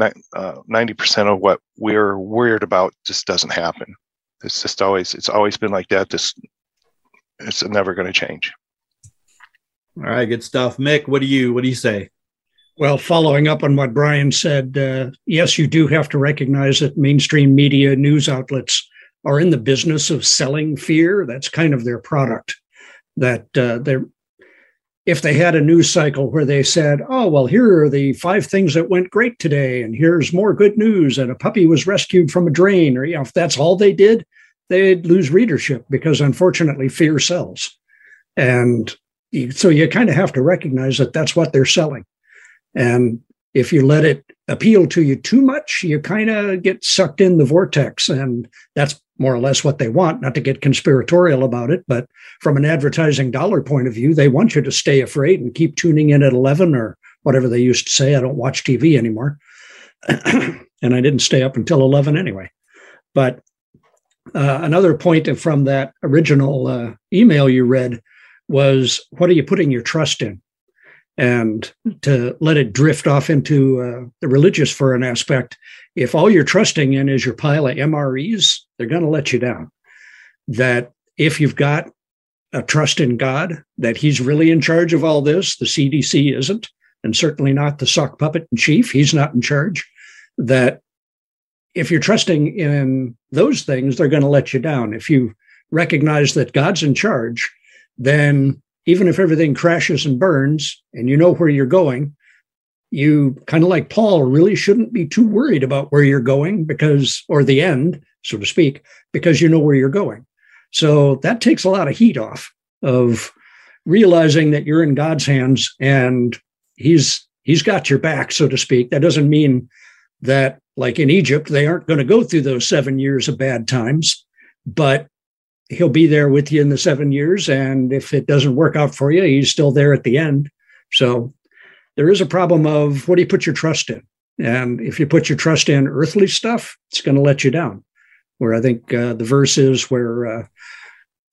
uh, 0.00 0.54
90% 0.70 1.32
of 1.32 1.40
what 1.40 1.60
we're 1.78 2.18
worried 2.18 2.62
about 2.62 2.94
just 3.04 3.26
doesn't 3.26 3.52
happen. 3.52 3.94
It's 4.44 4.62
just 4.62 4.82
always 4.82 5.14
it's 5.14 5.28
always 5.28 5.56
been 5.56 5.70
like 5.70 5.88
that. 5.88 6.10
This 6.10 6.34
it's 7.38 7.64
never 7.64 7.94
going 7.94 8.06
to 8.06 8.12
change. 8.12 8.52
All 9.96 10.04
right 10.04 10.26
good 10.26 10.42
stuff. 10.42 10.78
Mick 10.78 11.06
what 11.06 11.20
do 11.20 11.26
you 11.26 11.52
what 11.52 11.62
do 11.62 11.68
you 11.68 11.74
say 11.74 12.10
well 12.78 12.98
following 12.98 13.48
up 13.48 13.62
on 13.62 13.76
what 13.76 13.94
brian 13.94 14.32
said 14.32 14.76
uh, 14.78 15.10
yes 15.26 15.58
you 15.58 15.66
do 15.66 15.86
have 15.86 16.08
to 16.08 16.18
recognize 16.18 16.80
that 16.80 16.96
mainstream 16.96 17.54
media 17.54 17.94
news 17.94 18.28
outlets 18.28 18.88
are 19.24 19.38
in 19.38 19.50
the 19.50 19.58
business 19.58 20.10
of 20.10 20.26
selling 20.26 20.76
fear. 20.76 21.24
That's 21.26 21.48
kind 21.48 21.74
of 21.74 21.84
their 21.84 21.98
product. 21.98 22.56
That 23.16 23.46
uh, 23.56 23.78
they're 23.78 24.06
if 25.04 25.22
they 25.22 25.34
had 25.34 25.56
a 25.56 25.60
news 25.60 25.90
cycle 25.90 26.30
where 26.30 26.44
they 26.44 26.62
said, 26.62 27.00
"Oh, 27.08 27.28
well, 27.28 27.46
here 27.46 27.82
are 27.82 27.90
the 27.90 28.12
five 28.14 28.46
things 28.46 28.74
that 28.74 28.88
went 28.88 29.10
great 29.10 29.38
today, 29.38 29.82
and 29.82 29.94
here's 29.94 30.32
more 30.32 30.54
good 30.54 30.78
news," 30.78 31.18
and 31.18 31.30
a 31.30 31.34
puppy 31.34 31.66
was 31.66 31.86
rescued 31.86 32.30
from 32.30 32.46
a 32.46 32.50
drain, 32.50 32.96
or 32.96 33.04
you 33.04 33.14
know, 33.14 33.22
if 33.22 33.32
that's 33.32 33.58
all 33.58 33.76
they 33.76 33.92
did, 33.92 34.24
they'd 34.68 35.06
lose 35.06 35.30
readership 35.30 35.84
because 35.90 36.20
unfortunately, 36.20 36.88
fear 36.88 37.18
sells, 37.18 37.76
and 38.36 38.96
so 39.50 39.68
you 39.68 39.88
kind 39.88 40.08
of 40.08 40.14
have 40.14 40.32
to 40.32 40.42
recognize 40.42 40.98
that 40.98 41.12
that's 41.12 41.36
what 41.36 41.52
they're 41.52 41.64
selling, 41.64 42.04
and 42.74 43.20
if 43.54 43.72
you 43.72 43.84
let 43.84 44.04
it 44.04 44.24
appeal 44.48 44.86
to 44.86 45.02
you 45.02 45.16
too 45.16 45.42
much, 45.42 45.82
you 45.82 46.00
kind 46.00 46.30
of 46.30 46.62
get 46.62 46.84
sucked 46.84 47.20
in 47.20 47.38
the 47.38 47.44
vortex. 47.44 48.08
And 48.08 48.48
that's 48.74 49.00
more 49.18 49.34
or 49.34 49.40
less 49.40 49.62
what 49.62 49.78
they 49.78 49.88
want, 49.88 50.22
not 50.22 50.34
to 50.34 50.40
get 50.40 50.62
conspiratorial 50.62 51.44
about 51.44 51.70
it, 51.70 51.84
but 51.86 52.08
from 52.40 52.56
an 52.56 52.64
advertising 52.64 53.30
dollar 53.30 53.62
point 53.62 53.86
of 53.86 53.94
view, 53.94 54.14
they 54.14 54.28
want 54.28 54.54
you 54.54 54.62
to 54.62 54.72
stay 54.72 55.00
afraid 55.00 55.40
and 55.40 55.54
keep 55.54 55.76
tuning 55.76 56.10
in 56.10 56.22
at 56.22 56.32
11 56.32 56.74
or 56.74 56.96
whatever 57.22 57.48
they 57.48 57.60
used 57.60 57.86
to 57.86 57.92
say. 57.92 58.14
I 58.14 58.20
don't 58.20 58.36
watch 58.36 58.64
TV 58.64 58.96
anymore. 58.96 59.38
and 60.08 60.94
I 60.94 61.00
didn't 61.00 61.20
stay 61.20 61.42
up 61.42 61.56
until 61.56 61.82
11 61.82 62.16
anyway. 62.16 62.50
But 63.14 63.40
uh, 64.34 64.60
another 64.62 64.96
point 64.96 65.38
from 65.38 65.64
that 65.64 65.92
original 66.02 66.66
uh, 66.66 66.92
email 67.12 67.48
you 67.48 67.64
read 67.64 68.00
was 68.48 69.00
what 69.10 69.30
are 69.30 69.34
you 69.34 69.44
putting 69.44 69.70
your 69.70 69.82
trust 69.82 70.22
in? 70.22 70.40
And 71.18 71.72
to 72.02 72.36
let 72.40 72.56
it 72.56 72.72
drift 72.72 73.06
off 73.06 73.28
into 73.28 73.80
uh, 73.80 74.08
the 74.20 74.28
religious 74.28 74.70
for 74.70 74.94
an 74.94 75.02
aspect. 75.02 75.58
If 75.94 76.14
all 76.14 76.30
you're 76.30 76.44
trusting 76.44 76.94
in 76.94 77.08
is 77.08 77.24
your 77.24 77.34
pile 77.34 77.66
of 77.66 77.76
MREs, 77.76 78.58
they're 78.76 78.86
going 78.86 79.02
to 79.02 79.08
let 79.08 79.32
you 79.32 79.38
down. 79.38 79.70
That 80.48 80.92
if 81.18 81.40
you've 81.40 81.56
got 81.56 81.90
a 82.52 82.62
trust 82.62 83.00
in 83.00 83.16
God, 83.16 83.62
that 83.78 83.96
He's 83.96 84.20
really 84.20 84.50
in 84.50 84.60
charge 84.60 84.92
of 84.94 85.04
all 85.04 85.22
this, 85.22 85.56
the 85.56 85.66
CDC 85.66 86.36
isn't, 86.36 86.70
and 87.04 87.16
certainly 87.16 87.52
not 87.52 87.78
the 87.78 87.86
sock 87.86 88.18
puppet 88.18 88.48
in 88.50 88.58
chief, 88.58 88.90
He's 88.90 89.12
not 89.12 89.34
in 89.34 89.42
charge. 89.42 89.88
That 90.38 90.80
if 91.74 91.90
you're 91.90 92.00
trusting 92.00 92.58
in 92.58 93.16
those 93.30 93.62
things, 93.62 93.96
they're 93.96 94.08
going 94.08 94.22
to 94.22 94.28
let 94.28 94.52
you 94.52 94.60
down. 94.60 94.94
If 94.94 95.08
you 95.08 95.34
recognize 95.70 96.34
that 96.34 96.52
God's 96.52 96.82
in 96.82 96.94
charge, 96.94 97.50
then 97.98 98.62
even 98.86 99.08
if 99.08 99.18
everything 99.18 99.54
crashes 99.54 100.04
and 100.04 100.18
burns 100.18 100.82
and 100.92 101.08
you 101.08 101.16
know 101.16 101.34
where 101.34 101.48
you're 101.48 101.66
going, 101.66 102.14
you 102.90 103.36
kind 103.46 103.64
of 103.64 103.70
like 103.70 103.90
Paul 103.90 104.24
really 104.24 104.54
shouldn't 104.54 104.92
be 104.92 105.06
too 105.06 105.26
worried 105.26 105.62
about 105.62 105.90
where 105.90 106.02
you're 106.02 106.20
going 106.20 106.64
because, 106.64 107.22
or 107.28 107.42
the 107.42 107.60
end, 107.60 108.02
so 108.22 108.38
to 108.38 108.46
speak, 108.46 108.82
because 109.12 109.40
you 109.40 109.48
know 109.48 109.58
where 109.58 109.74
you're 109.74 109.88
going. 109.88 110.26
So 110.72 111.16
that 111.16 111.40
takes 111.40 111.64
a 111.64 111.70
lot 111.70 111.88
of 111.88 111.96
heat 111.96 112.18
off 112.18 112.52
of 112.82 113.32
realizing 113.84 114.50
that 114.50 114.66
you're 114.66 114.82
in 114.82 114.94
God's 114.94 115.26
hands 115.26 115.74
and 115.80 116.38
he's 116.76 117.26
he's 117.42 117.62
got 117.62 117.90
your 117.90 117.98
back 117.98 118.30
so 118.30 118.48
to 118.48 118.56
speak 118.56 118.90
that 118.90 119.02
doesn't 119.02 119.28
mean 119.28 119.68
that 120.20 120.58
like 120.76 120.98
in 120.98 121.10
Egypt 121.10 121.48
they 121.48 121.66
aren't 121.66 121.86
going 121.86 121.98
to 121.98 122.04
go 122.04 122.22
through 122.22 122.42
those 122.42 122.66
7 122.66 122.98
years 122.98 123.28
of 123.28 123.38
bad 123.38 123.66
times 123.66 124.24
but 124.64 125.08
he'll 125.72 125.88
be 125.88 126.06
there 126.06 126.28
with 126.28 126.52
you 126.52 126.60
in 126.60 126.68
the 126.68 126.78
seven 126.78 127.12
years. 127.12 127.48
And 127.48 127.92
if 127.92 128.12
it 128.12 128.26
doesn't 128.26 128.56
work 128.56 128.76
out 128.76 128.94
for 128.94 129.10
you, 129.10 129.22
he's 129.22 129.50
still 129.50 129.72
there 129.72 129.92
at 129.92 130.04
the 130.04 130.18
end. 130.18 130.50
So 130.92 131.32
there 131.96 132.10
is 132.10 132.20
a 132.20 132.26
problem 132.26 132.66
of 132.66 133.08
what 133.08 133.16
do 133.16 133.22
you 133.22 133.28
put 133.28 133.46
your 133.46 133.54
trust 133.54 133.90
in? 133.90 134.02
And 134.38 134.80
if 134.80 134.98
you 134.98 135.06
put 135.06 135.28
your 135.28 135.38
trust 135.38 135.68
in 135.68 135.86
earthly 135.86 136.26
stuff, 136.26 136.76
it's 136.90 137.00
going 137.00 137.14
to 137.14 137.20
let 137.20 137.44
you 137.44 137.50
down. 137.50 137.84
Where 138.38 138.54
I 138.54 138.60
think 138.60 138.92
uh, 138.92 139.14
the 139.14 139.24
verse 139.24 139.56
is 139.56 139.90
where 139.90 140.26
uh, 140.26 140.46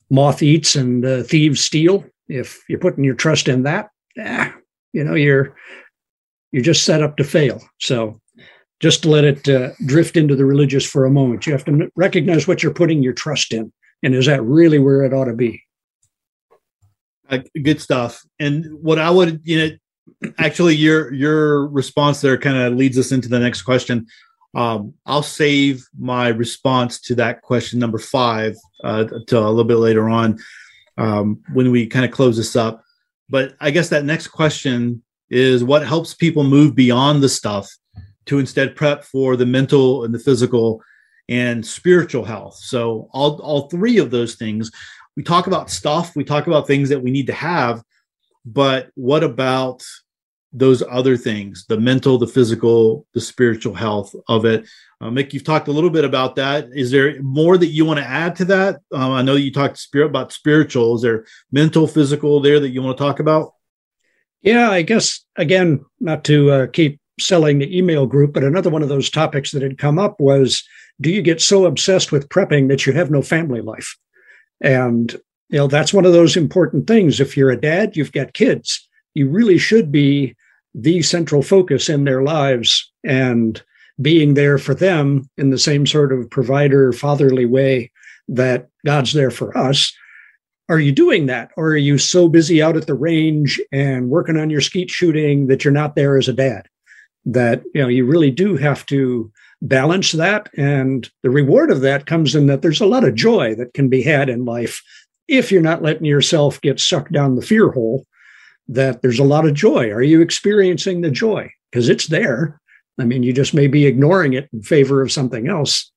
moth 0.10 0.44
eats 0.44 0.76
and 0.76 1.06
uh, 1.06 1.24
thieves 1.24 1.62
steal. 1.62 2.06
If 2.28 2.64
you're 2.70 2.80
putting 2.80 3.04
your 3.04 3.16
trust 3.16 3.48
in 3.48 3.64
that, 3.64 3.90
eh, 4.18 4.52
you 4.94 5.04
know 5.04 5.16
you're 5.16 5.56
you're 6.52 6.62
just 6.62 6.86
set 6.86 7.02
up 7.02 7.18
to 7.18 7.24
fail. 7.24 7.62
So 7.80 8.22
just 8.80 9.02
to 9.04 9.10
let 9.10 9.24
it 9.24 9.50
uh, 9.50 9.72
drift 9.88 10.18
into 10.18 10.36
the 10.36 10.46
religious 10.46 10.86
for 10.86 11.06
a 11.06 11.12
moment, 11.12 11.48
you 11.48 11.54
have 11.54 11.66
to 11.66 11.92
recognize 11.96 12.48
what 12.48 12.62
you're 12.62 12.74
putting 12.74 13.02
your 13.02 13.14
trust 13.14 13.54
in 13.54 13.72
and 14.04 14.16
is 14.16 14.26
that 14.28 14.44
really 14.44 14.80
where 14.80 15.04
it 15.04 15.14
ought 15.14 15.26
to 15.26 15.34
be? 15.34 15.64
Good 17.62 17.82
stuff. 17.82 18.26
And 18.40 18.66
what 18.82 18.98
i 19.00 19.10
would 19.10 19.42
you 19.44 19.58
know 19.60 19.76
actually 20.40 20.76
your 20.76 21.14
your 21.14 21.68
response 21.68 22.22
there 22.22 22.38
kind 22.38 22.58
of 22.58 22.74
leads 22.74 22.98
us 22.98 23.12
into 23.12 23.30
the 23.30 23.40
next 23.40 23.62
question. 23.62 24.08
Um, 24.56 24.96
i'll 25.06 25.22
save 25.22 25.86
my 26.00 26.30
response 26.30 27.00
to 27.02 27.16
that 27.16 27.44
question 27.44 27.78
number 27.78 28.00
five 28.00 28.56
uh, 28.84 29.06
to 29.28 29.38
a 29.38 29.48
little 29.48 29.64
bit 29.64 29.76
later 29.76 30.10
on 30.10 30.40
um, 30.98 31.40
when 31.54 31.70
we 31.72 31.86
kind 31.86 32.06
of 32.06 32.12
close 32.12 32.38
this 32.38 32.56
up. 32.56 32.84
But 33.30 33.56
i 33.60 33.70
guess 33.70 33.90
that 33.90 34.06
next 34.06 34.30
question 34.30 35.04
is 35.30 35.64
what 35.64 35.86
helps 35.86 36.16
people 36.16 36.44
move 36.44 36.74
beyond 36.74 37.22
the 37.22 37.30
stuff 37.30 37.70
to 38.26 38.40
instead 38.40 38.76
prep 38.76 39.04
for 39.04 39.36
the 39.36 39.46
mental 39.46 40.04
and 40.04 40.14
the 40.14 40.20
physical 40.20 40.82
and 41.30 41.66
spiritual 41.66 42.26
health. 42.26 42.56
So 42.56 43.08
all 43.14 43.40
all 43.42 43.70
three 43.70 44.00
of 44.00 44.12
those 44.12 44.36
things. 44.36 44.72
We 45.16 45.24
talk 45.24 45.48
about 45.48 45.70
stuff, 45.70 46.16
we 46.16 46.24
talk 46.24 46.48
about 46.48 46.68
things 46.68 46.90
that 46.90 47.02
we 47.02 47.12
need 47.12 47.28
to 47.28 47.34
have, 47.34 47.84
but 48.46 48.90
what 48.96 49.24
about 49.24 49.84
those 50.52 50.82
other 50.90 51.16
things 51.16 51.66
the 51.68 51.80
mental 51.80 52.18
the 52.18 52.26
physical 52.26 53.06
the 53.14 53.22
spiritual 53.22 53.76
health 53.76 54.16
of 54.28 54.46
it 54.46 54.68
uh, 55.00 55.06
mick 55.06 55.32
you've 55.32 55.44
talked 55.44 55.68
a 55.68 55.72
little 55.72 55.92
bit 55.92 56.04
about 56.04 56.36
that 56.36 56.68
is 56.74 56.90
there 56.90 57.22
more 57.22 57.56
that 57.56 57.68
you 57.68 57.86
want 57.86 58.00
to 58.00 58.06
add 58.06 58.36
to 58.36 58.44
that 58.44 58.78
um, 58.92 59.12
i 59.12 59.22
know 59.22 59.36
you 59.36 59.54
talked 59.54 59.78
spirit 59.78 60.08
about 60.08 60.34
spiritual 60.34 60.96
is 60.96 61.04
there 61.04 61.24
mental 61.52 61.86
physical 61.86 62.40
there 62.40 62.60
that 62.60 62.70
you 62.70 62.82
want 62.82 62.98
to 62.98 63.04
talk 63.04 63.20
about 63.20 63.54
yeah 64.42 64.72
i 64.72 64.82
guess 64.82 65.24
again 65.36 65.86
not 66.00 66.24
to 66.24 66.50
uh, 66.50 66.68
keep 66.68 67.00
selling 67.20 67.60
the 67.60 67.78
email 67.78 68.08
group 68.08 68.34
but 68.34 68.44
another 68.44 68.72
one 68.72 68.82
of 68.82 68.90
those 68.90 69.12
topics 69.12 69.52
that 69.52 69.62
had 69.62 69.78
come 69.78 70.00
up 70.00 70.20
was 70.20 70.64
do 71.02 71.12
you 71.12 71.22
get 71.22 71.42
so 71.42 71.66
obsessed 71.66 72.12
with 72.12 72.30
prepping 72.30 72.68
that 72.70 72.86
you 72.86 72.94
have 72.94 73.12
no 73.12 73.22
family 73.22 73.62
life? 73.62 73.98
And 74.62 75.12
you 75.50 75.58
know 75.58 75.68
that's 75.68 75.94
one 75.94 76.06
of 76.06 76.14
those 76.14 76.38
important 76.38 76.88
things. 76.88 77.20
If 77.20 77.36
you're 77.36 77.50
a 77.50 77.60
dad, 77.60 77.96
you've 77.96 78.12
got 78.12 78.34
kids. 78.34 78.88
You 79.14 79.30
really 79.30 79.58
should 79.58 79.92
be 79.92 80.36
the 80.76 81.02
central 81.02 81.42
focus 81.42 81.90
in 81.90 82.04
their 82.04 82.22
lives 82.22 82.92
and 83.04 83.62
being 84.02 84.34
there 84.34 84.58
for 84.58 84.74
them 84.74 85.30
in 85.38 85.50
the 85.50 85.58
same 85.58 85.86
sort 85.86 86.14
of 86.14 86.30
provider 86.30 86.94
fatherly 86.94 87.46
way 87.46 87.92
that 88.28 88.70
God's 88.86 89.14
there 89.14 89.32
for 89.32 89.58
us. 89.58 89.92
Are 90.70 90.80
you 90.80 90.92
doing 90.92 91.26
that? 91.26 91.52
Or 91.58 91.70
are 91.70 91.78
you 91.78 91.98
so 91.98 92.30
busy 92.30 92.62
out 92.62 92.78
at 92.78 92.86
the 92.86 92.94
range 92.94 93.60
and 93.72 94.10
working 94.10 94.38
on 94.38 94.52
your 94.52 94.62
skeet 94.62 94.90
shooting 94.92 95.48
that 95.48 95.66
you're 95.66 95.74
not 95.74 95.96
there 95.96 96.18
as 96.18 96.28
a 96.28 96.34
dad? 96.34 96.68
That 97.26 97.64
you 97.74 97.82
know 97.82 97.88
you 97.88 98.06
really 98.06 98.32
do 98.32 98.56
have 98.56 98.86
to 98.88 99.32
balance 99.62 100.14
that. 100.14 100.50
And 100.58 101.10
the 101.24 101.30
reward 101.30 101.72
of 101.72 101.82
that 101.82 102.06
comes 102.06 102.36
in 102.36 102.48
that 102.48 102.62
there's 102.62 102.82
a 102.82 102.86
lot 102.86 103.04
of 103.04 103.16
joy 103.16 103.56
that 103.56 103.74
can 103.74 103.90
be 103.90 104.02
had 104.02 104.30
in 104.30 104.46
life 104.46 104.82
if 105.28 105.52
you're 105.52 105.62
not 105.62 105.84
letting 105.84 106.06
yourself 106.06 106.60
get 106.62 106.80
sucked 106.80 107.12
down 107.12 107.36
the 107.36 107.42
fear 107.42 107.70
hole. 107.70 108.06
That 108.68 109.02
there's 109.02 109.20
a 109.20 109.24
lot 109.24 109.48
of 109.48 109.56
joy. 109.56 109.90
Are 109.90 110.04
you 110.04 110.22
experiencing 110.22 111.02
the 111.02 111.10
joy? 111.10 111.52
Because 111.72 111.90
it's 111.90 112.08
there. 112.08 112.62
I 113.00 113.06
mean, 113.06 113.24
you 113.24 113.34
just 113.34 113.54
may 113.54 113.68
be 113.68 113.86
ignoring 113.86 114.34
it 114.34 114.48
in 114.54 114.62
favor 114.62 115.02
of 115.02 115.12
something 115.12 115.48
else. 115.48 115.92